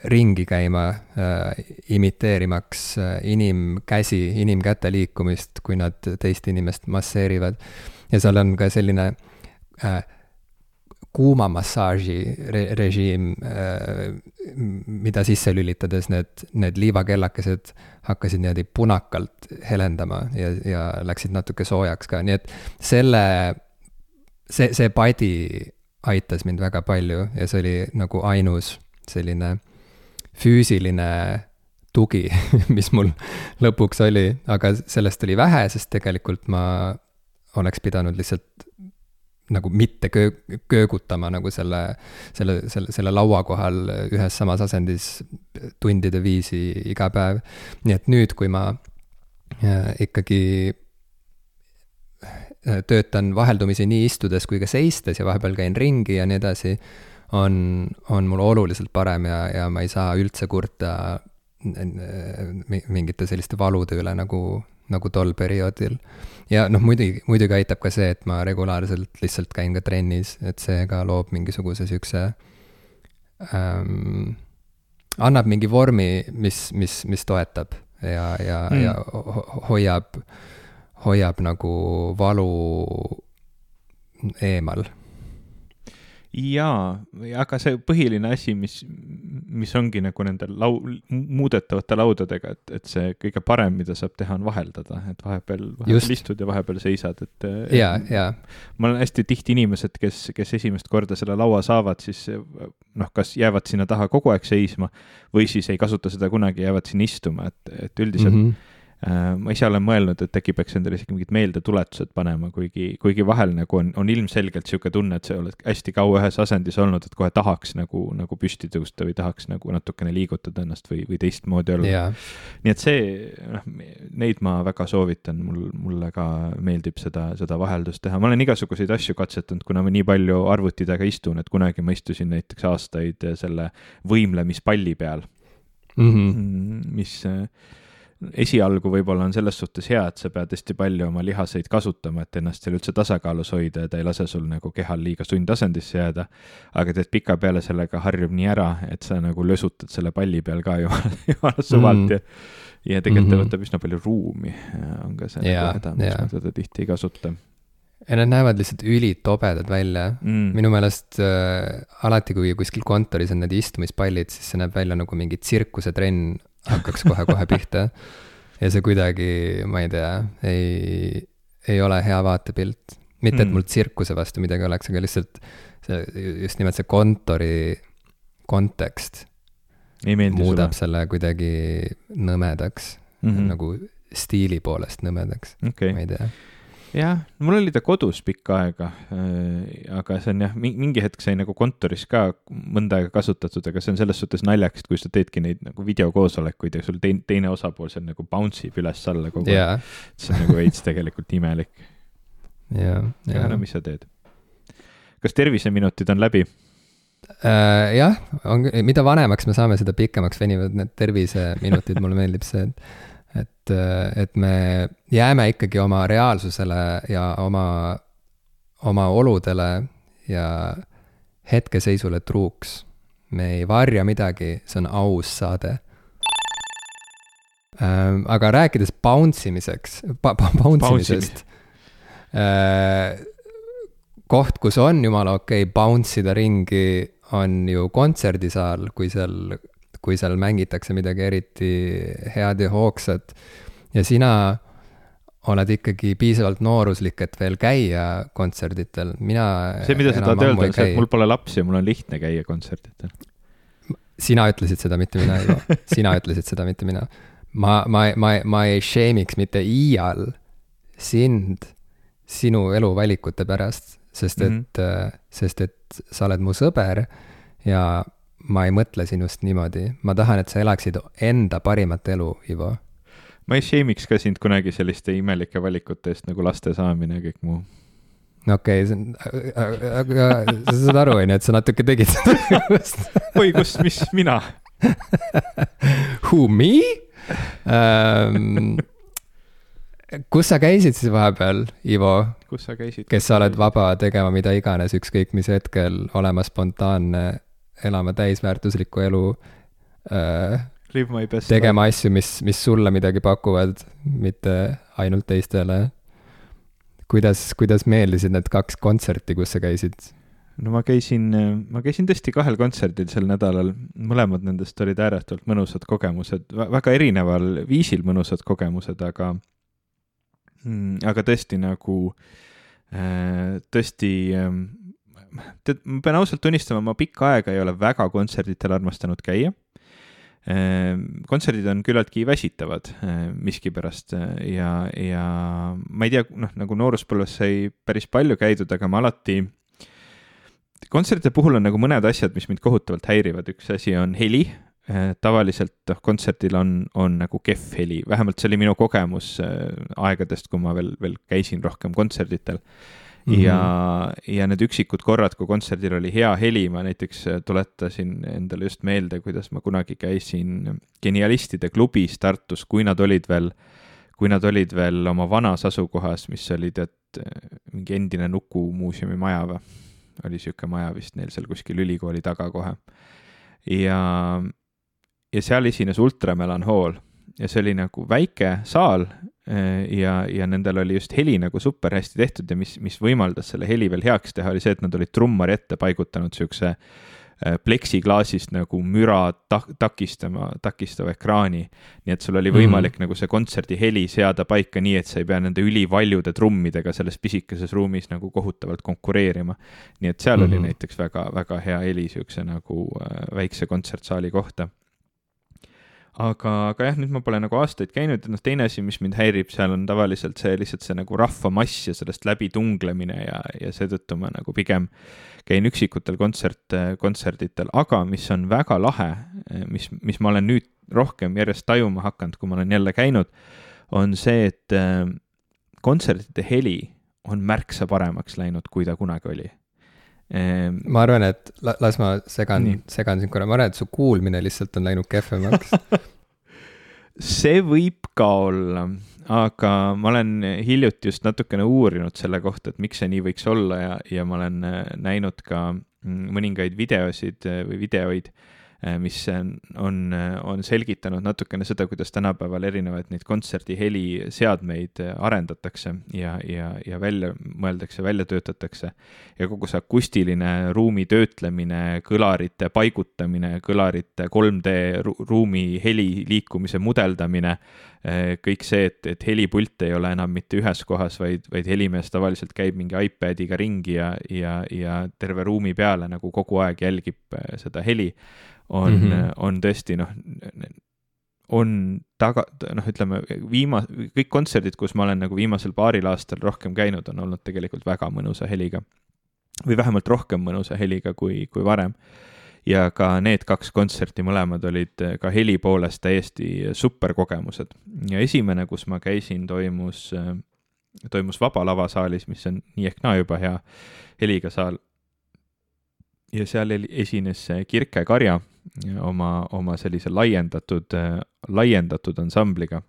[0.07, 7.59] ringi käima äh,, imiteerimaks äh, inimkäsi, inimkäte liikumist, kui nad teist inimest masseerivad.
[8.11, 9.11] ja seal on ka selline
[9.83, 9.99] äh,
[11.19, 12.19] kuumamassaaži
[12.55, 14.13] re režiim, äh,
[14.87, 17.73] mida sisse lülitades need, need liivakellakesed
[18.07, 22.47] hakkasid niimoodi punakalt helendama ja, ja läksid natuke soojaks ka, nii et
[22.91, 23.23] selle,
[24.47, 25.33] see, see padi
[26.07, 28.77] aitas mind väga palju ja see oli nagu ainus
[29.09, 29.57] selline
[30.39, 31.09] füüsiline
[31.91, 32.29] tugi,
[32.77, 33.11] mis mul
[33.59, 36.63] lõpuks oli, aga sellest oli vähe, sest tegelikult ma
[37.59, 38.69] oleks pidanud lihtsalt
[39.53, 41.81] nagu mitte köö-, köögutama nagu selle,
[42.37, 45.09] selle, selle, selle laua kohal ühes samas asendis
[45.81, 47.41] tundide viisi iga päev.
[47.85, 48.67] nii et nüüd, kui ma
[49.63, 50.41] äh, ikkagi
[52.23, 56.75] äh, töötan vaheldumisi nii istudes kui ka seistes ja vahepeal käin ringi ja nii edasi,
[57.37, 61.23] on, on mul oluliselt parem ja, ja ma ei saa üldse kurta äh,
[62.87, 65.97] mingite selliste valude üle nagu, nagu tol perioodil
[66.49, 70.61] ja noh, muidugi, muidugi aitab ka see, et ma regulaarselt lihtsalt käin ka trennis, et
[70.63, 72.25] see ka loob mingisuguse siukse
[73.53, 74.35] ähm,,
[75.17, 78.95] annab mingi vormi, mis, mis, mis toetab ja, ja mm., ja
[79.69, 80.21] hoiab,
[81.05, 81.73] hoiab nagu
[82.19, 82.49] valu
[84.43, 84.83] eemal
[86.29, 86.99] jaa,
[87.41, 90.77] aga see põhiline asi, mis, mis ongi nagu nende lau-,
[91.09, 96.15] muudetavate laudadega, et, et see kõige parem, mida saab teha, on vaheldada, et vahepeal, vahepeal
[96.15, 97.49] istud ja vahepeal seisad, et.
[97.73, 98.29] jaa, jaa.
[98.77, 103.33] ma olen hästi tihti inimesed, kes, kes esimest korda selle laua saavad, siis noh, kas
[103.39, 104.91] jäävad sinna taha kogu aeg seisma
[105.33, 108.51] või siis ei kasuta seda kunagi, jäävad sinna istuma, et, et üldiselt mm.
[108.51, 113.23] -hmm ma ise olen mõelnud, et äkki peaks endale isegi mingid meeldetuletused panema, kuigi, kuigi
[113.27, 117.07] vahel nagu on, on ilmselgelt niisugune tunne, et sa oled hästi kaua ühes asendis olnud,
[117.07, 121.21] et kohe tahaks nagu, nagu püsti tõusta või tahaks nagu natukene liigutada ennast või, või
[121.23, 122.27] teistmoodi olla yeah..
[122.67, 123.07] nii et see,
[123.55, 123.71] noh,
[124.19, 126.27] neid ma väga soovitan, mul, mulle ka
[126.59, 130.87] meeldib seda, seda vaheldust teha, ma olen igasuguseid asju katsetanud, kuna ma nii palju arvuti
[130.89, 133.71] taga istun, et kunagi ma istusin näiteks aastaid selle
[134.11, 135.23] võimlemispalli peal
[135.95, 136.09] mhm.
[136.09, 136.95] mm, -hmm.
[136.99, 137.21] mis
[138.19, 142.39] esialgu võib-olla on selles suhtes hea, et sa pead hästi palju oma lihaseid kasutama, et
[142.41, 146.25] ennast seal üldse tasakaalus hoida ja ta ei lase sul nagu kehal liiga sundasendisse jääda.
[146.81, 150.79] aga tead pikapeale sellega harjub nii ära, et sa nagu lösutad selle palli peal ka
[150.83, 152.11] jumala, suvalt mm.
[152.11, 152.19] ja
[152.85, 153.49] ja tegelikult mm -hmm.
[153.49, 154.53] ta võtab üsna palju ruumi,
[155.03, 156.21] on ka see yeah, nagu häda, miks yeah.
[156.21, 157.33] ma teda tihti ei kasuta
[158.09, 160.51] ja nad näevad lihtsalt ülitobedad välja mm..
[160.55, 165.15] minu meelest äh, alati, kui kuskil kontoris on need istumispallid, siis see näeb välja nagu
[165.19, 167.89] mingi tsirkusetrenn hakkaks kohe-kohe pihta.
[168.59, 169.29] ja see kuidagi,
[169.69, 170.11] ma ei tea,
[170.43, 171.27] ei,
[171.67, 172.97] ei ole hea vaatepilt.
[173.21, 173.53] mitte, et Mm.
[173.53, 175.41] mul tsirkuse vastu midagi oleks, aga lihtsalt
[175.85, 176.03] see,
[176.45, 177.79] just nimelt see kontori
[178.47, 179.25] kontekst
[180.07, 180.77] muudab sulle?
[180.77, 181.51] selle kuidagi
[182.15, 183.29] nõmedaks mm.
[183.29, 183.49] -hmm.
[183.51, 183.73] nagu
[184.15, 186.29] stiili poolest nõmedaks okei ma ei tea.
[186.95, 188.89] Jah, mul oli ta kodus pikka aega,
[189.99, 193.93] aga see on jah, mingi hetk sai nagu kontoris ka mõnda aega kasutatud, aga see
[193.93, 197.51] on selles suhtes naljakas, et kui sa teedki neid nagu videokoosolekuid ja sul teine, teine
[197.53, 199.57] osapool seal nagu bounce ib üles-alla kogu aeg.
[199.57, 199.75] jaa,
[200.19, 201.71] see on nagu veits tegelikult imelik.
[202.75, 204.07] jaa, aga jaa no mis sa teed?
[205.19, 206.45] kas terviseminutid on läbi?
[207.43, 212.65] Äh, jah, on, mida vanemaks me saame, seda pikemaks venivad need terviseminutid, mulle meeldib see,
[212.69, 213.71] et et,
[214.15, 217.97] et me jääme ikkagi oma reaalsusele ja oma,
[218.83, 219.83] oma oludele
[220.27, 220.75] ja
[221.51, 222.85] hetkeseisule truuks.
[223.31, 225.77] me ei varja midagi, see on aus saade.
[228.25, 231.45] aga rääkides bounce imiseks ba,, bounce imisest.
[234.27, 239.53] koht, kus on jumala okei okay, bounce ida ringi, on ju kontserdisaal, kui seal,
[240.01, 241.71] kui seal mängitakse midagi eriti
[242.35, 243.33] head ja hoogsat.
[243.93, 244.31] ja sina
[245.49, 248.03] oled ikkagi piisavalt nooruslik, et veel käia
[248.35, 249.45] kontserditel, mina.
[249.87, 252.19] see, mida sa tahad öelda, on see, et mul pole lapsi ja mul on lihtne
[252.21, 253.11] käia kontserditel.
[254.19, 255.57] sina ütlesid seda, mitte mina, Ivo.
[255.95, 257.05] sina ütlesid seda, mitte mina.
[257.53, 260.27] ma, ma, ma, ma ei shame'iks mitte iial
[260.99, 261.65] sind
[262.29, 265.19] sinu eluvalikute pärast, sest et mm, -hmm.
[265.31, 267.05] sest et sa oled mu sõber
[267.65, 268.03] ja
[268.49, 269.85] ma ei mõtle sinust niimoodi.
[270.03, 272.75] ma tahan, et sa elaksid enda parimat elu, Ivo.
[273.47, 277.39] ma ei shame'iks ka sind kunagi selliste imelike valikute eest nagu laste saamine ja kõik
[277.41, 277.61] muu.
[278.47, 279.15] no okei okay,, see on,
[280.01, 280.29] aga
[280.71, 282.61] sa saad aru, on ju, et sa natuke tegid seda
[283.41, 284.41] oi, kus, mis, mina
[286.29, 286.71] Who, me
[287.67, 288.79] um,?
[290.33, 292.13] kus sa käisid siis vahepeal, Ivo?
[292.49, 293.05] kus sa käisid?
[293.11, 297.25] kes sa oled vaba tegema mida iganes, ükskõik mis hetkel, olema spontaanne,
[297.85, 299.23] elama täisväärtuslikku elu
[300.11, 300.67] äh,.
[301.45, 304.53] Tegema asju, mis, mis sulle midagi pakuvad, mitte
[304.97, 305.91] ainult teistele.
[307.09, 309.93] kuidas, kuidas meeldisid need kaks kontserti, kus sa käisid?
[310.57, 311.29] no ma käisin,
[311.69, 317.61] ma käisin tõesti kahel kontserdil sel nädalal, mõlemad nendest olid ääretult mõnusad kogemused, väga erineval
[317.69, 319.35] viisil mõnusad kogemused, aga
[320.67, 322.13] Mm, aga tõesti nagu,
[322.91, 324.65] äh, tõesti, ähm,
[325.67, 329.53] tead, ma pean ausalt tunnistama, ma pikka aega ei ole väga kontserditel armastanud käia.
[330.49, 335.23] Ähm, kontserdid on küllaltki väsitavad äh, miskipärast äh, ja, ja
[335.75, 339.41] ma ei tea, noh, nagu nooruspõlves sai päris palju käidud, aga ma alati
[340.89, 344.45] kontsertide puhul on nagu mõned asjad, mis mind kohutavalt häirivad, üks asi on heli,
[345.21, 350.63] tavaliselt noh, kontserdil on, on nagu kehv heli, vähemalt see oli minu kogemus aegadest, kui
[350.63, 352.57] ma veel, veel käisin rohkem kontserditel
[353.29, 353.35] mm.
[353.35, 353.43] -hmm.
[353.43, 358.83] ja, ja need üksikud korrad, kui kontserdil oli hea heli, ma näiteks tuletasin endale just
[358.83, 363.51] meelde, kuidas ma kunagi käisin Genialistide klubis Tartus, kui nad olid veel,
[364.17, 367.23] kui nad olid veel oma vanas asukohas, mis oli tead
[367.73, 369.59] mingi endine Nuku muuseumi maja või,
[370.25, 372.75] oli sihuke maja vist neil seal kuskil ülikooli taga kohe
[373.69, 373.99] ja
[375.33, 376.97] ja seal esines ultramelanhool
[377.39, 379.05] ja see oli nagu väike saal
[379.89, 383.67] ja, ja nendel oli just heli nagu super hästi tehtud ja mis, mis võimaldas selle
[383.67, 386.75] heli veel heaks teha, oli see, et nad olid trummari ette paigutanud siukse
[387.63, 391.61] pleksiklaasist nagu müra tak-, takistama, takistava ekraani.
[392.05, 393.07] nii et sul oli võimalik mm -hmm.
[393.07, 397.17] nagu see kontserdi heli seada paika nii, et sa ei pea nende ülivaljude trummidega selles
[397.17, 399.55] pisikeses ruumis nagu kohutavalt konkureerima.
[399.99, 400.47] nii et seal mm -hmm.
[400.47, 404.67] oli näiteks väga, väga hea heli siukse nagu äh, väikse kontsertsaali kohta
[406.19, 409.53] aga, aga jah, nüüd ma pole nagu aastaid käinud, noh, teine asi, mis mind häirib
[409.53, 414.31] seal on tavaliselt see lihtsalt see nagu rahvamass ja sellest läbitunglemine ja, ja seetõttu ma
[414.33, 414.89] nagu pigem
[415.47, 419.09] käin üksikutel kontsert, kontserditel, aga mis on väga lahe,
[419.71, 423.31] mis, mis ma olen nüüd rohkem järjest tajuma hakanud, kui ma olen jälle käinud,
[423.95, 424.77] on see, et
[425.85, 426.79] kontsertide heli
[427.29, 429.47] on märksa paremaks läinud, kui ta kunagi oli
[430.29, 434.41] ma arvan, et la, las ma segan, segan sind korra, ma arvan, et su kuulmine
[434.45, 435.71] lihtsalt on läinud kehvemaks
[437.37, 438.83] see võib ka olla,
[439.25, 440.35] aga ma olen
[440.67, 444.37] hiljuti just natukene uurinud selle kohta, et miks see nii võiks olla ja, ja ma
[444.37, 444.61] olen
[445.01, 445.71] näinud ka
[446.05, 448.58] mõningaid videosid või videoid Äh,
[448.99, 449.17] mis
[449.75, 450.13] on,
[450.47, 457.33] on selgitanud natukene seda, kuidas tänapäeval erinevaid neid kontserdi heliseadmeid arendatakse ja, ja, ja välja
[457.35, 458.91] mõeldakse, välja töötatakse.
[459.39, 467.55] ja kogu see akustiline ruumi töötlemine, kõlarite paigutamine, kõlarite 3D ruumi heli liikumise mudeldamine,
[468.05, 472.11] äh, kõik see, et, et helipult ei ole enam mitte ühes kohas, vaid, vaid helimees
[472.11, 477.35] tavaliselt käib mingi iPadiga ringi ja, ja, ja terve ruumi peale nagu kogu aeg jälgib
[477.35, 478.13] äh, seda heli
[478.69, 479.33] on mm, -hmm.
[479.37, 480.13] on tõesti noh,
[481.49, 482.43] on taga,
[482.75, 483.83] noh, ütleme viima-,
[484.17, 488.11] kõik kontserdid, kus ma olen nagu viimasel paaril aastal rohkem käinud, on olnud tegelikult väga
[488.13, 488.81] mõnusa heliga.
[489.67, 491.93] või vähemalt rohkem mõnusa heliga kui, kui varem.
[492.65, 497.73] ja ka need kaks kontserti mõlemad olid ka heli poolest täiesti super kogemused.
[498.11, 500.13] ja esimene, kus ma käisin, toimus,
[501.11, 503.59] toimus Vaba Lava saalis, mis on nii ehk naa juba hea
[504.21, 504.77] heliga saal.
[506.33, 508.39] ja seal esines Kirke Karja
[509.01, 510.95] oma, oma sellise laiendatud,
[511.47, 512.81] laiendatud ansambliga.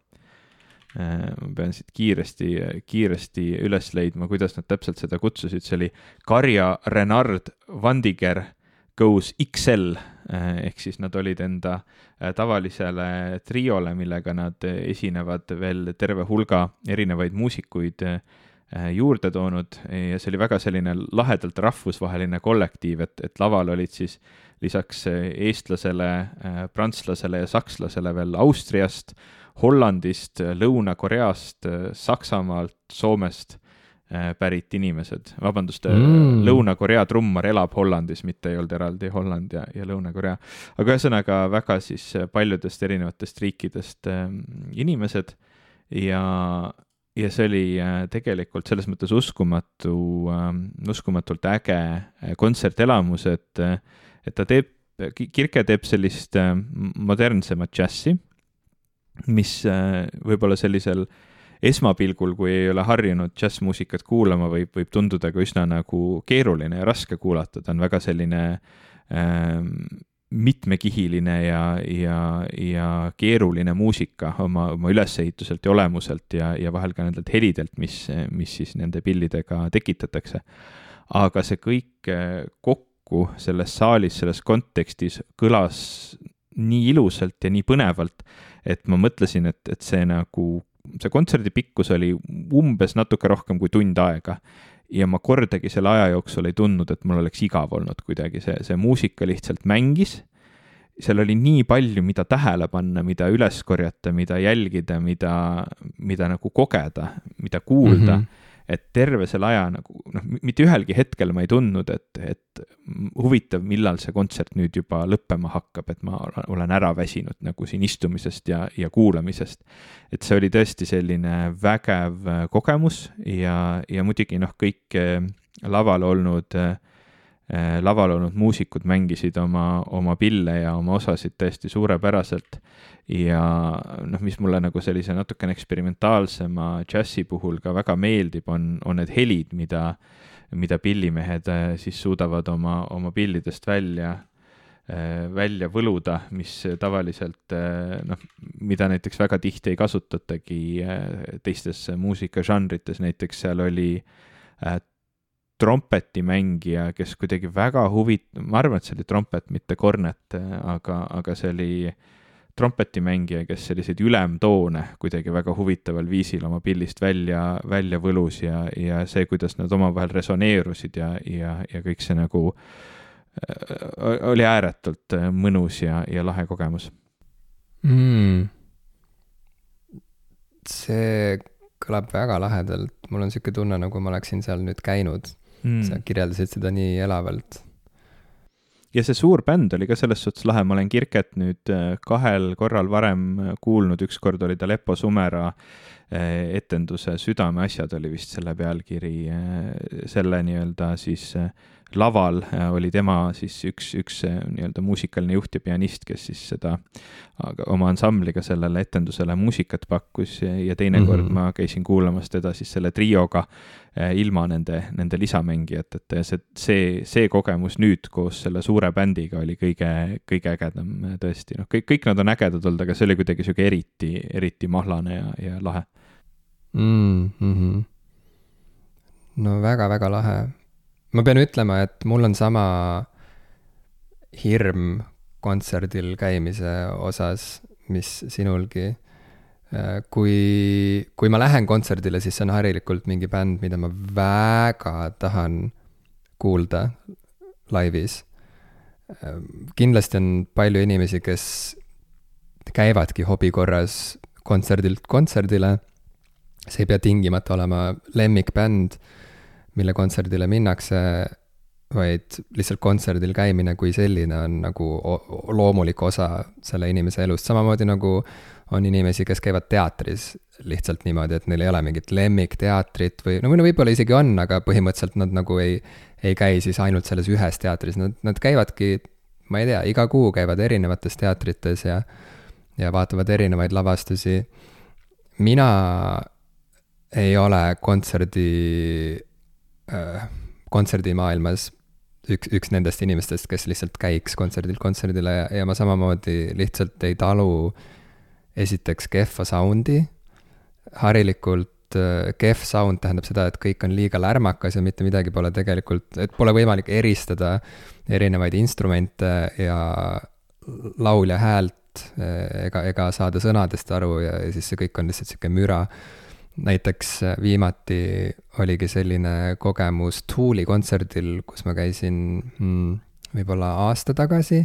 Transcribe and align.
ma 0.90 1.48
pean 1.54 1.70
siit 1.70 1.92
kiiresti, 1.94 2.46
kiiresti 2.82 3.44
üles 3.62 3.92
leidma, 3.94 4.26
kuidas 4.26 4.56
nad 4.56 4.66
täpselt 4.66 4.98
seda 4.98 5.20
kutsusid, 5.22 5.62
see 5.62 5.76
oli 5.76 5.88
Karja 6.26 6.72
Renard 6.90 7.52
Vandiger 7.82 8.42
Goes 8.98 9.30
XL 9.38 9.94
ehk 10.30 10.80
siis 10.82 10.98
nad 11.00 11.14
olid 11.16 11.40
enda 11.40 11.80
tavalisele 12.36 13.40
triole, 13.46 13.94
millega 13.98 14.34
nad 14.36 14.66
esinevad 14.66 15.54
veel 15.60 15.92
terve 15.98 16.26
hulga 16.28 16.66
erinevaid 16.88 17.34
muusikuid 17.34 18.04
juurde 18.94 19.30
toonud. 19.34 19.80
Ja 19.90 20.18
see 20.20 20.30
oli 20.30 20.42
väga 20.44 20.60
selline 20.62 20.94
lahedalt 21.16 21.58
rahvusvaheline 21.58 22.40
kollektiiv, 22.44 23.02
et, 23.06 23.16
et 23.24 23.42
laval 23.42 23.74
olid 23.74 23.90
siis 23.90 24.18
lisaks 24.60 25.06
eh, 25.06 25.30
eestlasele, 25.48 26.10
eh, 26.44 26.64
prantslasele 26.72 27.44
ja 27.44 27.48
sakslasele 27.48 28.12
veel 28.16 28.36
Austriast, 28.38 29.14
Hollandist, 29.62 30.40
Lõuna-Koreast, 30.40 31.66
eh, 31.68 31.88
Saksamaalt, 31.96 32.76
Soomest 32.92 33.58
pärit 34.10 34.74
inimesed, 34.74 35.28
vabandust 35.38 35.84
mm., 35.86 36.40
Lõuna-Korea 36.42 37.04
trummar 37.06 37.46
elab 37.46 37.76
Hollandis, 37.78 38.24
mitte 38.26 38.50
ei 38.50 38.56
olnud 38.58 38.72
eraldi 38.74 39.06
Holland 39.14 39.52
ja, 39.54 39.62
ja 39.70 39.84
Lõuna-Korea. 39.86 40.32
aga 40.82 40.96
ühesõnaga 40.96 41.36
väga 41.52 41.76
siis 41.78 42.08
paljudest 42.32 42.82
erinevatest 42.88 43.38
riikidest 43.38 44.10
inimesed 44.74 45.30
ja, 45.94 46.24
ja 47.14 47.30
see 47.30 47.46
oli 47.52 47.62
tegelikult 48.10 48.66
selles 48.66 48.90
mõttes 48.90 49.14
uskumatu, 49.14 49.94
uskumatult 50.90 51.46
äge 51.54 51.78
kontsertelamus, 52.42 53.30
et 53.30 53.62
et 54.26 54.36
ta 54.36 54.46
teeb, 54.48 54.76
Kirke 55.16 55.62
teeb 55.64 55.86
sellist 55.88 56.36
äh, 56.36 56.52
modernsemat 57.00 57.70
džässi, 57.72 58.12
mis 59.32 59.54
äh, 59.64 60.04
võib-olla 60.24 60.58
sellisel 60.60 61.06
esmapilgul, 61.62 62.34
kui 62.36 62.52
ei 62.52 62.68
ole 62.72 62.84
harjunud 62.84 63.32
džässmuusikat 63.36 64.04
kuulama, 64.04 64.48
võib, 64.52 64.70
võib 64.76 64.92
tunduda 64.92 65.30
ka 65.32 65.40
üsna 65.40 65.66
nagu 65.68 66.20
keeruline 66.28 66.80
ja 66.80 66.86
raske 66.88 67.16
kuulata, 67.20 67.60
ta 67.64 67.74
on 67.74 67.82
väga 67.84 68.00
selline 68.00 68.42
ähm, 69.12 69.74
mitmekihiline 70.30 71.36
ja, 71.44 71.62
ja, 71.84 72.18
ja 72.54 72.88
keeruline 73.18 73.74
muusika 73.74 74.34
oma, 74.38 74.70
oma 74.76 74.92
ülesehituselt 74.92 75.64
ja 75.66 75.72
olemuselt 75.74 76.38
ja, 76.38 76.52
ja 76.56 76.72
vahel 76.72 76.94
ka 76.94 77.04
nendelt 77.04 77.32
helidelt, 77.34 77.72
mis, 77.82 78.04
mis 78.30 78.54
siis 78.60 78.76
nende 78.78 79.02
pillidega 79.04 79.66
tekitatakse. 79.74 80.40
aga 81.14 81.42
see 81.42 81.58
kõik 81.58 82.08
äh, 82.08 82.46
kokku 82.62 82.89
kokku 83.10 83.34
selles 83.40 83.74
saalis, 83.74 84.20
selles 84.20 84.40
kontekstis 84.42 85.20
kõlas 85.38 86.16
nii 86.56 86.90
ilusalt 86.92 87.42
ja 87.42 87.50
nii 87.50 87.62
põnevalt, 87.66 88.22
et 88.64 88.86
ma 88.88 88.98
mõtlesin, 89.00 89.46
et, 89.50 89.60
et 89.68 89.80
see 89.82 90.04
nagu, 90.06 90.62
see 91.00 91.10
kontserdi 91.10 91.50
pikkus 91.50 91.90
oli 91.90 92.12
umbes 92.14 92.96
natuke 92.96 93.28
rohkem 93.28 93.58
kui 93.58 93.68
tund 93.68 93.98
aega. 93.98 94.38
ja 94.90 95.06
ma 95.06 95.20
kordagi 95.22 95.70
selle 95.70 95.88
aja 95.88 96.08
jooksul 96.10 96.46
ei 96.46 96.52
tundnud, 96.52 96.90
et 96.90 97.04
mul 97.04 97.20
oleks 97.20 97.42
igav 97.46 97.70
olnud 97.72 98.00
kuidagi, 98.02 98.40
see, 98.42 98.56
see 98.66 98.76
muusika 98.76 99.26
lihtsalt 99.26 99.64
mängis 99.64 100.22
seal 101.00 101.22
oli 101.22 101.34
nii 101.34 101.62
palju, 101.64 102.02
mida 102.02 102.26
tähele 102.28 102.66
panna, 102.68 103.02
mida 103.02 103.30
üles 103.32 103.62
korjata, 103.64 104.12
mida 104.12 104.36
jälgida, 104.36 104.98
mida, 105.00 105.64
mida 105.98 106.28
nagu 106.28 106.50
kogeda, 106.50 107.14
mida 107.42 107.60
kuulda 107.60 108.16
mm. 108.16 108.22
-hmm 108.22 108.48
et 108.70 108.84
terve 108.94 109.26
selle 109.26 109.48
aja 109.50 109.64
nagu 109.72 110.02
noh, 110.14 110.26
mitte 110.46 110.64
ühelgi 110.64 110.94
hetkel 110.94 111.32
ma 111.34 111.42
ei 111.44 111.50
tundnud, 111.50 111.90
et, 111.90 112.20
et 112.22 112.62
huvitav, 113.18 113.64
millal 113.66 113.98
see 114.02 114.14
kontsert 114.14 114.54
nüüd 114.58 114.76
juba 114.78 115.02
lõppema 115.10 115.50
hakkab, 115.54 115.90
et 115.90 116.04
ma 116.06 116.20
olen 116.46 116.74
ära 116.74 116.92
väsinud 116.96 117.38
nagu 117.46 117.66
siin 117.66 117.82
istumisest 117.86 118.52
ja, 118.52 118.64
ja 118.78 118.90
kuulamisest. 118.94 119.62
et 120.12 120.26
see 120.26 120.38
oli 120.38 120.52
tõesti 120.54 120.86
selline 120.88 121.54
vägev 121.62 122.30
kogemus 122.54 123.08
ja, 123.26 123.82
ja 123.88 124.06
muidugi 124.06 124.38
noh, 124.42 124.54
kõik 124.60 124.98
eh, 124.98 125.18
laval 125.66 126.06
olnud 126.06 126.58
äh, 126.58 126.76
laval 127.82 128.14
olnud 128.14 128.34
muusikud 128.38 128.84
mängisid 128.86 129.36
oma, 129.42 129.82
oma 129.90 130.14
pille 130.16 130.60
ja 130.60 130.74
oma 130.78 130.94
osasid 131.00 131.34
tõesti 131.40 131.70
suurepäraselt. 131.72 132.60
ja 133.10 133.42
noh, 134.06 134.20
mis 134.22 134.38
mulle 134.38 134.60
nagu 134.62 134.80
sellise 134.80 135.14
natukene 135.16 135.56
eksperimentaalsema 135.56 136.84
džässi 136.86 137.24
puhul 137.26 137.58
ka 137.58 137.74
väga 137.74 137.96
meeldib, 137.96 138.46
on, 138.46 138.78
on 138.84 139.00
need 139.02 139.10
helid, 139.16 139.54
mida, 139.58 139.96
mida 140.54 140.78
pillimehed 140.78 141.48
äh, 141.50 141.74
siis 141.76 142.02
suudavad 142.02 142.48
oma, 142.48 142.84
oma 142.94 143.10
pillidest 143.10 143.66
välja 143.66 144.12
äh, 144.12 145.26
välja 145.34 145.68
võluda, 145.74 146.20
mis 146.30 146.54
tavaliselt 146.78 147.56
noh, 148.06 148.22
mida 148.60 148.88
näiteks 148.90 149.18
väga 149.18 149.38
tihti 149.38 149.74
ei 149.74 149.76
kasutatagi 149.78 150.62
teistes 151.42 151.88
muusikažanrites, 151.96 153.02
näiteks 153.02 153.46
seal 153.46 153.66
oli 153.66 153.92
trompetimängija, 155.60 156.90
kes 156.96 157.16
kuidagi 157.20 157.50
väga 157.54 157.84
huvit-, 157.92 158.30
ma 158.40 158.62
arvan, 158.62 158.80
et 158.80 158.88
see 158.88 158.96
oli 158.96 159.06
trompet, 159.08 159.50
mitte 159.52 159.76
kornet, 159.76 160.38
aga, 160.62 161.02
aga 161.20 161.36
see 161.38 161.52
oli 161.52 161.72
trompetimängija, 162.56 163.44
kes 163.48 163.66
selliseid 163.70 164.00
ülemtoone 164.04 164.82
kuidagi 165.00 165.32
väga 165.32 165.54
huvitaval 165.56 166.08
viisil 166.10 166.44
oma 166.44 166.60
pillist 166.64 167.00
välja, 167.00 167.42
välja 167.68 168.00
võlus 168.02 168.42
ja, 168.42 168.64
ja 168.76 169.04
see, 169.08 169.26
kuidas 169.30 169.56
nad 169.58 169.72
omavahel 169.72 170.12
resoneerusid 170.12 170.96
ja, 171.00 171.12
ja, 171.24 171.54
ja 171.72 171.82
kõik 171.84 172.04
see 172.04 172.18
nagu 172.18 172.42
äh, 172.52 174.16
oli 174.32 174.44
ääretult 174.44 175.16
mõnus 175.32 175.82
ja, 175.84 176.02
ja 176.10 176.24
lahe 176.26 176.46
kogemus. 176.50 176.90
Mm.. 177.86 178.50
see 180.68 181.38
kõlab 181.80 182.10
väga 182.12 182.36
lahedalt, 182.42 182.92
mul 183.08 183.24
on 183.24 183.30
sihuke 183.32 183.54
tunne, 183.56 183.78
nagu 183.80 184.02
ma 184.04 184.10
oleksin 184.12 184.42
seal 184.44 184.60
nüüd 184.66 184.82
käinud 184.84 185.30
mm.. 185.62 185.82
sa 185.88 186.00
kirjeldasid 186.04 186.56
seda 186.56 186.72
nii 186.74 186.98
elavalt. 187.04 187.60
ja 188.94 189.04
see 189.06 189.14
suur 189.14 189.44
bänd 189.46 189.76
oli 189.76 189.86
ka 189.86 189.96
selles 189.98 190.24
suhtes 190.24 190.46
lahe, 190.48 190.64
ma 190.66 190.74
olen 190.76 190.90
Kirket 190.90 191.36
nüüd 191.40 191.72
äh, 191.72 191.94
kahel 192.06 192.54
korral 192.58 192.90
varem 192.90 193.26
äh, 193.38 193.54
kuulnud, 193.62 194.02
ükskord 194.02 194.42
oli 194.42 194.58
ta 194.58 194.68
Lepo 194.68 194.96
Sumera 194.96 195.46
äh, 195.48 196.56
etenduse 196.58 197.16
Südameasjad 197.18 197.94
oli 197.98 198.10
vist 198.16 198.34
selle 198.36 198.56
pealkiri, 198.58 199.14
selle 200.10 200.42
nii-öelda 200.46 200.94
siis 200.98 201.30
laval 201.96 202.42
oli 202.70 202.90
tema 202.90 203.32
siis 203.36 203.56
üks, 203.68 203.94
üks 203.98 204.22
nii-öelda 204.26 204.82
muusikaline 204.84 205.34
juht 205.36 205.54
ja 205.54 205.60
pianist, 205.64 206.04
kes 206.06 206.26
siis 206.30 206.42
seda 206.52 206.76
oma 207.66 207.88
ansambliga 207.88 208.42
sellele 208.44 208.82
etendusele 208.84 209.34
muusikat 209.38 209.86
pakkus 209.88 210.40
ja 210.42 210.76
teinekord 210.76 211.22
mm 211.22 211.28
-hmm. 211.28 211.32
ma 211.32 211.52
käisin 211.52 211.84
kuulamas 211.84 212.30
teda 212.30 212.52
siis 212.52 212.72
selle 212.72 212.90
trioga 212.90 213.44
ilma 214.14 214.46
nende, 214.46 214.84
nende 214.96 215.18
lisamängijateta 215.18 216.16
ja 216.16 216.24
see, 216.24 216.38
see, 216.56 217.00
see 217.04 217.28
kogemus 217.28 217.78
nüüd 217.78 218.10
koos 218.10 218.42
selle 218.42 218.62
suure 218.62 218.92
bändiga 218.92 219.38
oli 219.38 219.56
kõige, 219.56 220.20
kõige 220.32 220.52
ägedam 220.52 221.16
tõesti, 221.20 221.58
noh, 221.58 221.66
kõik, 221.74 221.88
kõik 221.90 222.06
nad 222.06 222.18
on 222.18 222.28
ägedad 222.28 222.66
olnud, 222.66 222.80
aga 222.80 222.94
see 222.94 223.04
oli 223.04 223.16
kuidagi 223.16 223.44
sihuke 223.44 223.66
eriti, 223.66 224.20
eriti 224.34 224.68
mahlane 224.68 225.14
ja, 225.14 225.26
ja 225.42 225.58
lahe 225.60 225.82
mm. 226.72 227.30
-hmm. 227.40 227.82
no 229.36 229.62
väga-väga 229.62 230.10
lahe 230.10 230.59
ma 231.12 231.24
pean 231.26 231.40
ütlema, 231.42 231.80
et 231.86 232.06
mul 232.08 232.28
on 232.28 232.36
sama 232.38 232.64
hirm 234.40 235.00
kontserdil 235.42 236.14
käimise 236.20 236.72
osas, 237.00 237.60
mis 237.90 238.08
sinulgi. 238.30 238.90
Äh, 239.70 240.00
kui, 240.10 241.06
kui 241.16 241.30
ma 241.30 241.38
lähen 241.38 241.66
kontserdile, 241.66 242.20
siis 242.22 242.36
see 242.36 242.46
on 242.46 242.54
harilikult 242.54 243.06
mingi 243.10 243.30
bänd, 243.30 243.60
mida 243.62 243.78
ma 243.78 243.90
väga 243.90 245.12
tahan 245.22 245.62
kuulda 246.42 246.88
laivis. 247.74 248.20
Äh, 249.10 249.38
kindlasti 249.78 250.18
on 250.18 250.32
palju 250.54 250.82
inimesi, 250.86 251.22
kes 251.22 251.44
käivadki 252.74 253.26
hobi 253.26 253.50
korras 253.54 254.18
kontserdilt 254.46 255.06
kontserdile. 255.08 255.78
see 256.70 256.84
ei 256.84 256.86
pea 256.86 257.00
tingimata 257.02 257.54
olema 257.54 257.94
lemmikbänd, 258.14 258.98
mille 259.80 259.96
kontserdile 259.96 260.46
minnakse 260.50 261.00
vaid 261.94 262.38
lihtsalt 262.56 262.78
kontserdil 262.82 263.32
käimine 263.34 263.74
kui 263.78 263.90
selline 263.92 264.36
on 264.44 264.60
nagu 264.62 264.86
loomulik 265.56 266.02
osa 266.06 266.28
selle 266.62 266.90
inimese 266.90 267.24
elust, 267.24 267.48
samamoodi 267.48 267.86
nagu 267.88 268.20
on 268.70 268.86
inimesi, 268.86 269.24
kes 269.26 269.42
käivad 269.42 269.66
teatris 269.68 270.30
lihtsalt 270.70 271.02
niimoodi, 271.04 271.40
et 271.40 271.48
neil 271.50 271.64
ei 271.64 271.70
ole 271.72 271.80
mingit 271.82 272.12
lemmikteatrit 272.14 273.24
või 273.26 273.40
no, 273.42 273.50
või 273.50 273.58
no 273.58 273.66
võib-olla 273.66 273.94
isegi 273.94 274.14
on, 274.14 274.36
aga 274.38 274.60
põhimõtteliselt 274.62 275.16
nad 275.18 275.34
nagu 275.34 275.58
ei, 275.62 275.80
ei 276.22 276.36
käi 276.38 276.60
siis 276.62 276.78
ainult 276.82 277.08
selles 277.10 277.30
ühes 277.32 277.58
teatris, 277.58 277.98
nad, 277.98 278.14
nad 278.26 278.38
käivadki, 278.42 279.00
ma 279.50 279.62
ei 279.62 279.70
tea, 279.72 279.80
iga 279.90 280.06
kuu 280.12 280.30
käivad 280.36 280.62
erinevates 280.62 281.18
teatrites 281.18 281.82
ja, 281.88 282.02
ja 282.78 282.92
vaatavad 282.94 283.32
erinevaid 283.34 283.74
lavastusi. 283.74 284.44
mina 285.38 285.66
ei 287.16 287.36
ole 287.36 287.76
kontserdi 287.80 289.18
kontserdimaailmas 290.70 291.70
üks, 292.28 292.50
üks 292.52 292.72
nendest 292.74 293.02
inimestest, 293.04 293.48
kes 293.50 293.66
lihtsalt 293.70 293.98
käiks 294.00 294.36
kontserdilt 294.38 294.80
kontserdile 294.82 295.34
ja, 295.34 295.48
ja 295.60 295.66
ma 295.68 295.76
samamoodi 295.78 296.52
lihtsalt 296.58 297.02
ei 297.08 297.16
talu 297.18 297.70
esiteks 298.60 299.08
kehva 299.10 299.46
sound'i. 299.48 300.02
harilikult 301.00 301.96
äh, 301.96 302.32
kehv 302.38 302.64
sound 302.66 303.00
tähendab 303.02 303.28
seda, 303.28 303.46
et 303.50 303.58
kõik 303.62 303.84
on 303.86 303.94
liiga 303.94 304.20
lärmakas 304.20 304.76
ja 304.76 304.82
mitte 304.82 305.06
midagi 305.06 305.30
pole 305.30 305.52
tegelikult, 305.54 306.18
et 306.18 306.32
pole 306.36 306.54
võimalik 306.56 306.88
eristada 306.90 307.58
erinevaid 308.10 308.54
instrumente 308.58 309.30
ja 309.58 309.78
laulja 310.98 311.38
häält 311.38 312.04
äh, 312.18 312.66
ega, 312.66 312.84
ega 312.90 313.10
saada 313.14 313.42
sõnadest 313.42 313.92
aru 313.94 314.18
ja, 314.24 314.34
ja 314.46 314.54
siis 314.54 314.72
see 314.72 314.80
kõik 314.84 315.00
on 315.00 315.12
lihtsalt 315.12 315.34
sihuke 315.34 315.52
müra 315.52 315.84
näiteks 316.64 317.22
äh, 317.22 317.36
viimati 317.42 318.30
oligi 318.58 318.88
selline 318.88 319.56
kogemus 319.58 320.22
Tooli 320.28 320.64
kontserdil, 320.68 321.40
kus 321.46 321.64
ma 321.64 321.74
käisin 321.76 322.18
hmm, 322.58 322.98
võib-olla 323.36 323.72
aasta 323.86 324.14
tagasi. 324.16 324.60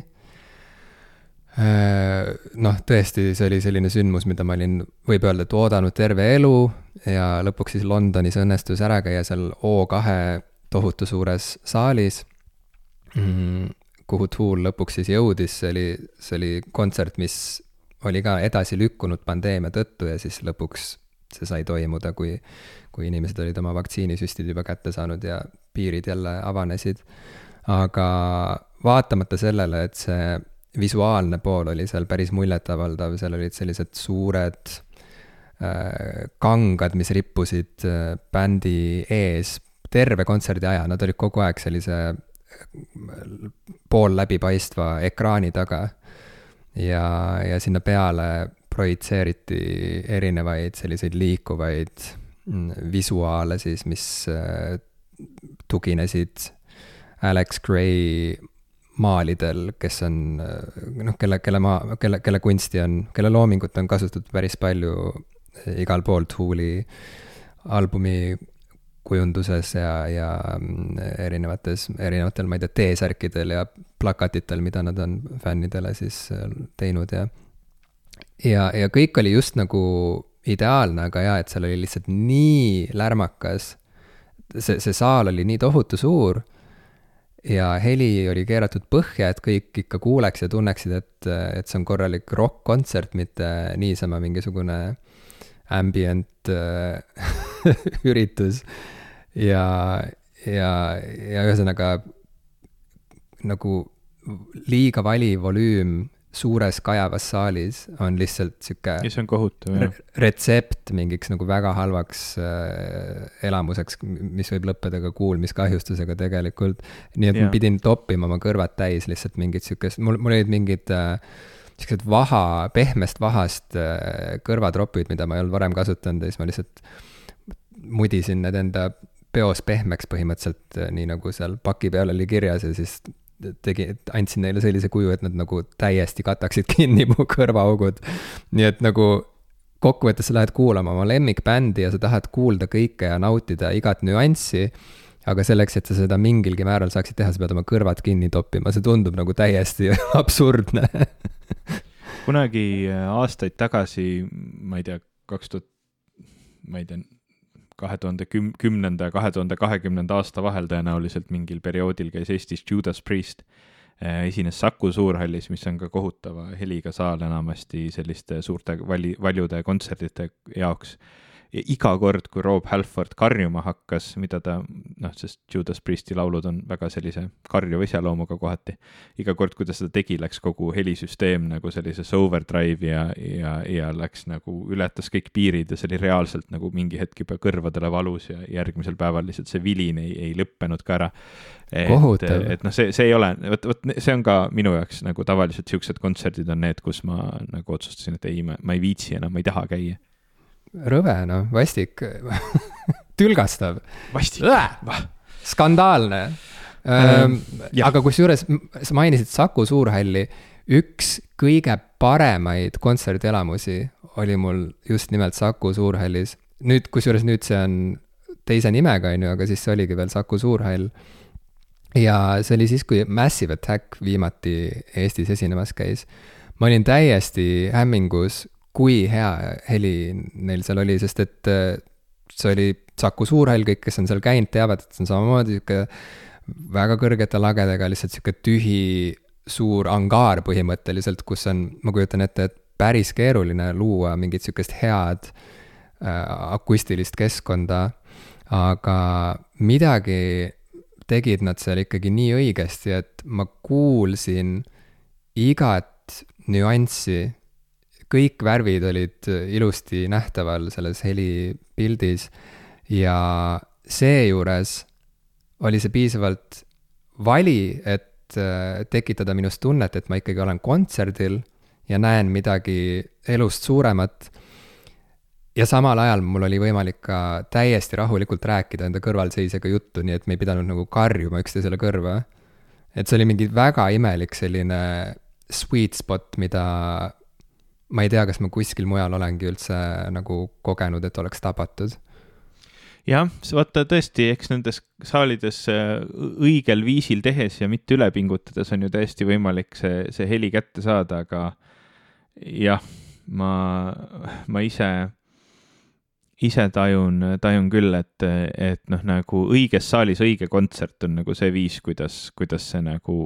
Äh, 1.55 2.33
noh, 2.59 2.81
tõesti, 2.87 3.29
see 3.37 3.47
oli 3.47 3.61
selline 3.63 3.91
sündmus, 3.91 4.25
mida 4.27 4.43
ma 4.43 4.57
olin, 4.57 4.81
võib 5.07 5.23
öelda, 5.23 5.45
et 5.45 5.55
oodanud 5.55 5.95
terve 5.95 6.27
elu 6.35 6.55
ja 7.07 7.29
lõpuks 7.47 7.77
siis 7.77 7.87
Londonis 7.87 8.35
õnnestus 8.41 8.83
ära 8.83 8.99
käia 9.05 9.23
seal 9.23 9.47
O2 9.63 10.43
tohutu 10.73 11.07
suures 11.07 11.53
saalis 11.63 12.25
mm,, 13.15 13.69
kuhu 14.09 14.27
Tool 14.27 14.65
lõpuks 14.67 14.99
siis 14.99 15.13
jõudis, 15.13 15.61
see 15.61 15.71
oli, 15.71 15.85
see 16.19 16.37
oli 16.39 16.51
kontsert, 16.75 17.19
mis 17.21 17.37
oli 18.05 18.21
ka 18.25 18.37
edasi 18.43 18.77
lükkunud 18.77 19.23
pandeemia 19.25 19.71
tõttu 19.73 20.11
ja 20.11 20.19
siis 20.21 20.41
lõpuks 20.43 20.95
see 21.35 21.49
sai 21.49 21.63
toimuda, 21.67 22.13
kui, 22.17 22.35
kui 22.91 23.09
inimesed 23.09 23.39
olid 23.43 23.57
oma 23.61 23.73
vaktsiinisüstid 23.77 24.47
juba 24.51 24.63
kätte 24.67 24.93
saanud 24.95 25.23
ja 25.23 25.41
piirid 25.73 26.07
jälle 26.07 26.39
avanesid. 26.43 27.03
aga 27.67 28.07
vaatamata 28.83 29.37
sellele, 29.41 29.83
et 29.87 29.95
see 29.97 30.35
visuaalne 30.79 31.39
pool 31.43 31.71
oli 31.73 31.87
seal 31.87 32.05
päris 32.05 32.31
muljetavaldav, 32.35 33.15
seal 33.17 33.37
olid 33.37 33.55
sellised 33.55 33.93
suured 33.97 34.73
äh, 35.63 36.27
kangad, 36.41 36.97
mis 36.99 37.11
rippusid 37.15 37.85
äh, 37.87 38.15
bändi 38.31 39.05
ees 39.09 39.57
terve 39.91 40.25
kontserdi 40.27 40.67
aja, 40.67 40.85
nad 40.91 41.01
olid 41.01 41.17
kogu 41.19 41.43
aeg 41.45 41.61
sellise 41.61 41.99
äh, 42.11 42.17
pool 43.89 44.17
läbipaistva 44.17 44.99
ekraani 45.09 45.51
taga. 45.55 45.87
ja, 46.75 47.05
ja 47.47 47.59
sinna 47.59 47.79
peale 47.79 48.47
projitseeriti 48.75 49.59
erinevaid 50.17 50.75
selliseid 50.75 51.15
liikuvaid 51.15 52.03
mm, 52.45 52.91
visuaale 52.91 53.59
siis, 53.61 53.85
mis 53.89 54.05
äh, 54.31 54.75
tuginesid 55.71 56.49
Alex 57.25 57.61
Gray 57.63 58.35
maalidel, 59.01 59.71
kes 59.79 60.01
on 60.07 60.41
äh, 60.43 60.89
noh, 61.03 61.15
kelle, 61.19 61.39
kelle 61.43 61.61
maa, 61.63 61.95
kelle, 61.99 62.19
kelle 62.23 62.41
kunsti 62.43 62.83
on, 62.83 62.99
kelle 63.15 63.31
loomingut 63.31 63.77
on 63.81 63.87
kasutatud 63.91 64.31
päris 64.33 64.59
palju 64.59 64.95
igal 65.79 66.03
pool 66.03 66.27
Tooli 66.29 66.83
albumi 67.75 68.35
kujunduses 69.05 69.75
ja, 69.77 70.07
ja 70.09 70.29
mm, 70.59 70.97
erinevates, 71.27 71.87
erinevatel, 71.99 72.47
ma 72.49 72.57
ei 72.57 72.65
tea, 72.65 72.75
T-särkidel 72.79 73.53
ja 73.53 73.65
plakatitel, 74.01 74.63
mida 74.65 74.81
nad 74.83 74.99
on 74.99 75.19
fännidele 75.43 75.93
siis 75.97 76.27
äh, 76.33 76.47
teinud 76.77 77.13
ja 77.13 77.27
ja, 78.43 78.69
ja 78.75 78.89
kõik 78.93 79.19
oli 79.21 79.35
just 79.35 79.55
nagu 79.59 79.81
ideaalne, 80.45 81.07
aga 81.09 81.23
jaa, 81.23 81.37
et 81.41 81.53
seal 81.53 81.65
oli 81.67 81.79
lihtsalt 81.83 82.09
nii 82.11 82.91
lärmakas. 82.93 83.75
see, 84.57 84.79
see 84.79 84.93
saal 84.93 85.31
oli 85.31 85.45
nii 85.47 85.57
tohutu 85.61 85.97
suur 85.97 86.41
ja 87.49 87.75
heli 87.81 88.27
oli 88.29 88.45
keeratud 88.47 88.85
põhja, 88.91 89.29
et 89.29 89.41
kõik 89.43 89.83
ikka 89.85 89.99
kuuleks 90.01 90.45
ja 90.45 90.49
tunneksid, 90.49 90.93
et, 90.97 91.27
et 91.29 91.67
see 91.69 91.79
on 91.79 91.85
korralik 91.87 92.31
rokk-kontsert, 92.31 93.13
mitte 93.17 93.47
niisama 93.81 94.19
mingisugune 94.23 94.79
ambient 95.73 96.49
äh, 96.49 97.01
üritus. 98.09 98.63
ja, 99.35 99.65
ja, 100.45 100.71
ja 101.01 101.45
ühesõnaga 101.45 101.99
nagu 103.45 103.83
liiga 104.69 105.03
vali 105.05 105.35
volüüm 105.37 106.05
suures 106.35 106.81
kajavas 106.83 107.29
saalis 107.31 107.81
on 108.03 108.19
lihtsalt 108.19 108.57
sihuke. 108.63 108.97
ja 109.05 109.11
see 109.11 109.23
on 109.23 109.29
kohutav, 109.29 109.77
jah. 109.79 109.97
retsept 110.21 110.91
mingiks 110.95 111.31
nagu 111.31 111.47
väga 111.47 111.73
halvaks 111.77 112.23
äh, 112.41 113.25
elamuseks, 113.47 113.99
mis 114.03 114.51
võib 114.53 114.69
lõppeda 114.71 115.01
ka 115.03 115.13
kuulmiskahjustusega 115.15 116.17
tegelikult. 116.19 116.83
nii 117.15 117.31
et 117.31 117.41
ja. 117.41 117.47
ma 117.47 117.55
pidin 117.55 117.79
toppima 117.83 118.29
oma 118.29 118.39
kõrvad 118.43 118.75
täis 118.79 119.09
lihtsalt 119.11 119.39
mingit 119.41 119.67
sihukest, 119.67 120.01
mul, 120.03 120.19
mul 120.21 120.37
olid 120.37 120.51
mingid 120.51 120.91
äh, 120.93 121.17
siuksed 121.79 122.05
vaha, 122.09 122.69
pehmest 122.75 123.19
vahast 123.23 123.75
äh, 123.79 124.37
kõrvatropid, 124.47 125.11
mida 125.11 125.27
ma 125.27 125.37
ei 125.37 125.43
olnud 125.43 125.55
varem 125.55 125.75
kasutanud 125.75 126.23
ja 126.23 126.31
siis 126.31 126.41
ma 126.41 126.49
lihtsalt 126.49 126.83
mudisin 127.85 128.41
need 128.45 128.55
enda 128.59 128.89
peos 129.35 129.61
pehmeks 129.65 130.07
põhimõtteliselt, 130.11 130.79
äh, 130.79 130.91
nii 130.95 131.09
nagu 131.11 131.35
seal 131.35 131.57
paki 131.63 131.91
peal 131.93 132.13
oli 132.13 132.27
kirjas 132.29 132.67
ja 132.67 132.73
siis 132.75 132.99
tegi, 133.65 133.89
andsin 134.15 134.45
neile 134.45 134.63
sellise 134.63 134.89
kuju, 134.91 135.11
et 135.13 135.23
nad 135.25 135.35
nagu 135.37 135.61
täiesti 135.81 136.25
kataksid 136.25 136.69
kinni 136.73 137.07
mu 137.09 137.27
kõrvaaugud. 137.29 138.01
nii 138.55 138.67
et 138.69 138.83
nagu 138.85 139.07
kokkuvõttes 139.85 140.31
sa 140.31 140.37
lähed 140.37 140.53
kuulama 140.55 140.95
oma 140.95 141.07
lemmikbändi 141.09 141.85
ja 141.85 141.91
sa 141.93 141.99
tahad 142.01 142.31
kuulda 142.33 142.69
kõike 142.71 143.11
ja 143.11 143.19
nautida 143.21 143.73
igat 143.75 144.05
nüanssi. 144.07 144.69
aga 145.25 145.41
selleks, 145.43 145.77
et 145.77 145.87
sa 145.89 145.95
seda 145.97 146.19
mingilgi 146.21 146.65
määral 146.67 146.91
saaksid 146.93 147.17
teha, 147.17 147.31
sa 147.33 147.41
pead 147.41 147.55
oma 147.55 147.63
kõrvad 147.65 148.01
kinni 148.05 148.29
toppima, 148.29 148.71
see 148.71 148.85
tundub 148.85 149.15
nagu 149.17 149.33
täiesti 149.33 149.89
absurdne 150.21 150.85
kunagi 152.25 152.87
äh, 152.89 153.05
aastaid 153.13 153.55
tagasi, 153.59 154.25
ma 154.31 154.79
ei 154.81 154.85
tea, 154.87 154.99
kaks 155.29 155.51
tuhat, 155.51 155.67
ma 156.69 156.81
ei 156.81 156.87
tea, 156.89 157.01
kahe 157.79 157.97
tuhande 157.97 158.25
küm-, 158.25 158.53
kümnenda 158.59 159.09
ja 159.09 159.11
kahe 159.11 159.31
tuhande 159.31 159.55
kahekümnenda 159.59 160.19
aasta 160.21 160.43
vahel 160.43 160.69
tõenäoliselt 160.71 161.31
mingil 161.33 161.61
perioodil 161.61 162.11
käis 162.13 162.29
Eestis 162.29 162.63
Judas 162.71 163.01
Priest. 163.01 163.43
Äh, 164.03 164.25
esines 164.27 164.59
Saku 164.59 164.91
Suurhallis, 164.91 165.49
mis 165.49 165.67
on 165.67 165.77
ka 165.79 165.89
kohutava 165.89 166.49
heliga 166.59 166.91
saal 166.91 167.21
enamasti 167.23 167.87
selliste 167.95 168.41
suurte 168.43 168.77
vali, 168.87 169.15
valjude 169.21 169.63
kontserdite 169.63 170.29
jaoks 170.55 170.97
ja 171.53 171.61
iga 171.71 171.91
kord, 171.99 172.27
kui 172.31 172.43
Rob 172.43 172.65
Halford 172.69 173.15
karjuma 173.17 173.63
hakkas, 173.65 174.11
mida 174.21 174.39
ta 174.43 174.57
noh, 174.61 175.13
sest 175.17 175.39
Judas 175.53 175.81
Priesti 175.83 176.15
laulud 176.17 176.45
on 176.49 176.61
väga 176.67 176.89
sellise 176.93 177.27
karjuva 177.49 177.85
iseloomuga 177.85 178.37
kohati. 178.41 178.75
iga 179.21 179.35
kord, 179.35 179.55
kui 179.55 179.65
ta 179.65 179.73
seda 179.73 179.91
tegi, 179.93 180.17
läks 180.21 180.41
kogu 180.43 180.71
helisüsteem 180.75 181.47
nagu 181.51 181.71
sellisesse 181.71 182.17
overdrive'i 182.17 182.89
ja, 182.91 183.05
ja, 183.15 183.55
ja 183.69 183.91
läks 183.95 184.25
nagu, 184.31 184.57
ületas 184.71 185.11
kõik 185.13 185.31
piirid 185.33 185.71
ja 185.71 185.79
see 185.79 185.89
oli 185.91 186.01
reaalselt 186.01 186.49
nagu 186.53 186.71
mingi 186.73 186.99
hetk 186.99 187.23
juba 187.23 187.39
kõrvadele 187.41 187.91
valus 187.91 188.29
ja 188.29 188.39
järgmisel 188.59 188.97
päeval 188.99 189.27
lihtsalt 189.27 189.51
see 189.51 189.63
vilin 189.63 190.01
ei, 190.01 190.11
ei 190.29 190.33
lõppenud 190.37 190.83
ka 190.85 190.97
ära. 190.99 191.11
et, 192.23 192.51
et 192.57 192.65
noh, 192.65 192.73
see, 192.75 192.91
see 192.95 193.09
ei 193.09 193.13
ole, 193.15 193.31
vot, 193.51 193.69
vot 193.71 193.87
see 193.97 194.13
on 194.13 194.25
ka 194.25 194.39
minu 194.55 194.75
jaoks 194.75 195.03
nagu 195.05 195.25
tavaliselt 195.27 195.71
siuksed 195.71 196.01
kontserdid 196.03 196.49
on 196.51 196.61
need, 196.65 196.81
kus 196.85 197.03
ma 197.07 197.29
nagu 197.51 197.77
otsustasin, 197.77 198.19
et 198.19 198.29
ei, 198.29 198.43
ma, 198.45 198.57
ma 198.61 198.75
ei 198.75 198.83
viitsi 198.83 199.17
enam, 199.17 199.33
ma 199.33 199.41
ei 199.41 199.47
taha 199.47 199.65
käia 199.71 200.01
rõve, 200.91 201.15
noh, 201.29 201.47
vastik 201.53 202.03
tülgastav. 203.19 203.79
vastik. 204.13 204.43
skandaalne 205.45 206.21
ähm,. 206.85 207.39
aga 207.83 208.01
kusjuures 208.01 208.45
sa 208.45 208.97
mainisid 208.97 209.29
Saku 209.31 209.65
Suurhalli, 209.65 210.25
üks 210.67 211.19
kõige 211.39 211.77
paremaid 211.99 212.79
kontserdielamusi 212.81 213.83
oli 214.17 214.35
mul 214.39 214.69
just 214.89 215.11
nimelt 215.11 215.33
Saku 215.33 215.73
Suurhallis. 215.73 216.37
nüüd, 216.63 216.87
kusjuures 216.91 217.25
nüüd 217.27 217.43
see 217.43 217.57
on 217.59 217.75
teise 218.47 218.71
nimega, 218.71 219.11
on 219.15 219.25
ju, 219.25 219.33
aga 219.35 219.47
siis 219.49 219.63
see 219.63 219.73
oligi 219.73 219.97
veel 219.97 220.09
Saku 220.13 220.39
Suurhall. 220.39 220.89
ja 221.95 222.17
see 222.43 222.55
oli 222.57 222.67
siis, 222.67 222.83
kui 222.83 223.03
Massive 223.07 223.55
Attack 223.55 223.99
viimati 224.03 224.69
Eestis 224.95 225.29
esinemas 225.29 225.73
käis. 225.73 226.05
ma 226.59 226.67
olin 226.67 226.83
täiesti 226.83 227.69
hämmingus, 227.73 228.45
kui 228.75 229.05
hea 229.09 229.31
heli 229.69 229.95
neil 230.13 230.63
seal 230.65 230.81
oli, 230.83 230.97
sest 231.01 231.21
et 231.23 231.51
äh, 231.51 231.75
see 232.31 232.51
oli 232.51 232.69
Saku 232.99 233.27
Suurhall, 233.27 233.65
kõik, 233.67 233.81
kes 233.87 233.99
on 234.01 234.09
seal 234.09 234.21
käinud, 234.23 234.51
teavad, 234.53 234.83
et 234.83 234.95
see 234.95 235.03
on 235.03 235.11
samamoodi 235.11 235.57
sihuke 235.57 235.81
väga 236.75 236.97
kõrgete 237.01 237.41
lagedega, 237.41 237.89
lihtsalt 237.91 238.13
sihuke 238.15 238.35
tühi 238.45 239.15
suur 239.49 239.89
angaar 239.91 240.41
põhimõtteliselt, 240.45 241.25
kus 241.27 241.45
on, 241.51 241.67
ma 241.85 241.93
kujutan 241.93 242.25
ette, 242.25 242.49
et 242.49 242.55
päris 242.77 243.13
keeruline 243.15 243.69
luua 243.77 244.15
mingit 244.19 244.45
sihukest 244.45 244.75
head 244.81 245.29
äh, 245.29 246.23
akustilist 246.55 247.15
keskkonda, 247.19 247.89
aga 248.53 248.99
midagi 249.59 250.51
tegid 251.09 251.43
nad 251.45 251.61
seal 251.61 251.83
ikkagi 251.83 252.11
nii 252.13 252.33
õigesti, 252.39 252.95
et 252.97 253.25
ma 253.25 253.45
kuulsin 253.45 254.59
igat 255.37 256.23
nüanssi, 256.49 257.25
kõik 258.11 258.43
värvid 258.45 258.83
olid 258.89 259.29
ilusti 259.57 260.05
nähtaval 260.11 260.69
selles 260.73 261.01
helipildis 261.05 262.29
ja 262.89 263.17
seejuures 263.85 264.77
oli 265.65 265.79
see 265.81 265.93
piisavalt 265.93 266.61
vali, 267.25 267.81
et 267.85 268.37
äh, 268.37 268.83
tekitada 268.91 269.35
minus 269.37 269.59
tunnet, 269.63 269.95
et 269.95 270.09
ma 270.09 270.19
ikkagi 270.19 270.41
olen 270.43 270.59
kontserdil 270.63 271.39
ja 271.89 271.99
näen 272.01 272.31
midagi 272.33 273.03
elust 273.27 273.63
suuremat. 273.63 274.31
ja 275.55 275.65
samal 275.65 275.99
ajal 275.99 276.21
mul 276.21 276.43
oli 276.43 276.57
võimalik 276.59 276.97
ka 277.05 277.45
täiesti 277.47 277.95
rahulikult 277.95 278.43
rääkida 278.45 278.89
enda 278.89 278.99
kõrvalseisjaga 278.99 279.69
juttu, 279.71 280.01
nii 280.03 280.15
et 280.17 280.25
me 280.27 280.35
ei 280.35 280.41
pidanud 280.41 280.67
nagu 280.67 280.85
karjuma 280.85 281.39
üksteisele 281.39 281.77
kõrva. 281.77 282.23
et 282.95 283.07
see 283.07 283.15
oli 283.17 283.25
mingi 283.25 283.47
väga 283.53 283.89
imelik 283.89 284.35
selline 284.35 285.15
sweet 285.49 285.93
spot, 285.93 286.37
mida 286.37 287.13
ma 287.95 288.03
ei 288.03 288.11
tea, 288.11 288.25
kas 288.27 288.41
ma 288.43 288.51
kuskil 288.51 288.87
mujal 288.89 289.15
olengi 289.15 289.47
üldse 289.49 289.77
nagu 290.13 290.45
kogenud, 290.65 291.05
et 291.07 291.21
oleks 291.21 291.43
tabatud. 291.43 291.95
Jah, 293.05 293.29
vaata 293.53 293.83
tõesti, 293.85 294.31
eks 294.33 294.49
nendes 294.49 294.79
saalides 295.05 295.59
äh, 295.69 295.99
õigel 296.41 296.81
viisil 296.87 297.21
tehes 297.25 297.59
ja 297.61 297.69
mitte 297.69 297.93
üle 297.93 298.07
pingutades 298.11 298.73
on 298.73 298.87
ju 298.87 298.89
täiesti 298.89 299.27
võimalik 299.29 299.77
see, 299.77 300.07
see 300.15 300.25
heli 300.25 300.49
kätte 300.53 300.81
saada, 300.81 301.21
aga 301.21 301.51
jah, 302.41 302.81
ma, 303.29 303.51
ma 304.49 304.63
ise, 304.65 304.89
ise 306.41 306.65
tajun, 306.73 307.37
tajun 307.41 307.69
küll, 307.69 307.93
et, 307.93 308.25
et 308.25 308.81
noh, 308.89 309.05
nagu 309.05 309.45
õiges 309.53 309.85
saalis 309.93 310.23
õige 310.25 310.49
kontsert 310.49 311.05
on 311.05 311.19
nagu 311.21 311.37
see 311.37 311.53
viis, 311.53 311.77
kuidas, 311.85 312.31
kuidas 312.33 312.65
see 312.73 312.81
nagu 312.89 313.19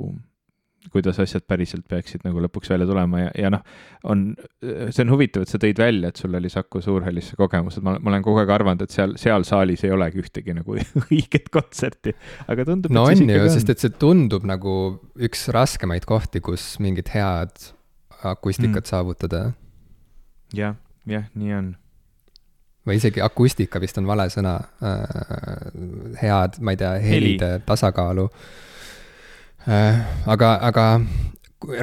kuidas 0.93 1.19
asjad 1.19 1.43
päriselt 1.47 1.83
peaksid 1.89 2.23
nagu 2.25 2.41
lõpuks 2.43 2.71
välja 2.71 2.87
tulema 2.87 3.21
ja, 3.25 3.31
ja 3.37 3.49
noh, 3.51 3.63
on, 4.09 4.23
see 4.61 5.03
on 5.03 5.11
huvitav, 5.11 5.43
et 5.43 5.51
sa 5.51 5.59
tõid 5.61 5.79
välja, 5.81 6.11
et 6.11 6.21
sul 6.21 6.35
oli 6.39 6.51
Saku 6.51 6.81
Suurhallis 6.83 7.31
see 7.31 7.39
kogemus, 7.39 7.77
et 7.77 7.85
ma, 7.85 7.97
ma 7.99 8.13
olen 8.13 8.23
kogu 8.25 8.39
aeg 8.41 8.53
arvanud, 8.55 8.85
et 8.85 8.95
seal, 8.95 9.15
seal 9.19 9.45
saalis 9.47 9.83
ei 9.85 9.91
olegi 9.95 10.23
ühtegi 10.23 10.55
nagu 10.55 10.77
õiget 11.09 11.51
kontserti, 11.53 12.15
aga 12.47 12.67
tundub. 12.69 12.95
no 12.95 13.03
on 13.09 13.33
ju, 13.35 13.49
sest 13.51 13.73
et 13.73 13.83
see 13.83 13.97
tundub 14.01 14.47
nagu 14.47 14.77
üks 15.19 15.49
raskemaid 15.55 16.07
kohti, 16.09 16.41
kus 16.45 16.71
mingit 16.83 17.11
head 17.15 17.69
akustikat 18.23 18.85
mm. 18.85 18.89
saavutada 18.93 19.43
ja,. 20.55 20.71
jah, 20.71 20.79
jah, 21.09 21.27
nii 21.35 21.53
on 21.59 21.69
või 22.87 22.97
isegi 22.97 23.21
akustika 23.21 23.83
vist 23.83 23.99
on 23.99 24.07
vale 24.09 24.29
sõna 24.31 24.55
äh,. 24.79 26.17
head, 26.23 26.57
ma 26.63 26.73
ei 26.73 26.79
tea, 26.79 26.95
helide 27.03 27.53
Heli. 27.57 27.67
tasakaalu 27.67 28.29
Äh, 28.29 28.65
aga, 29.67 30.51
aga 30.61 30.85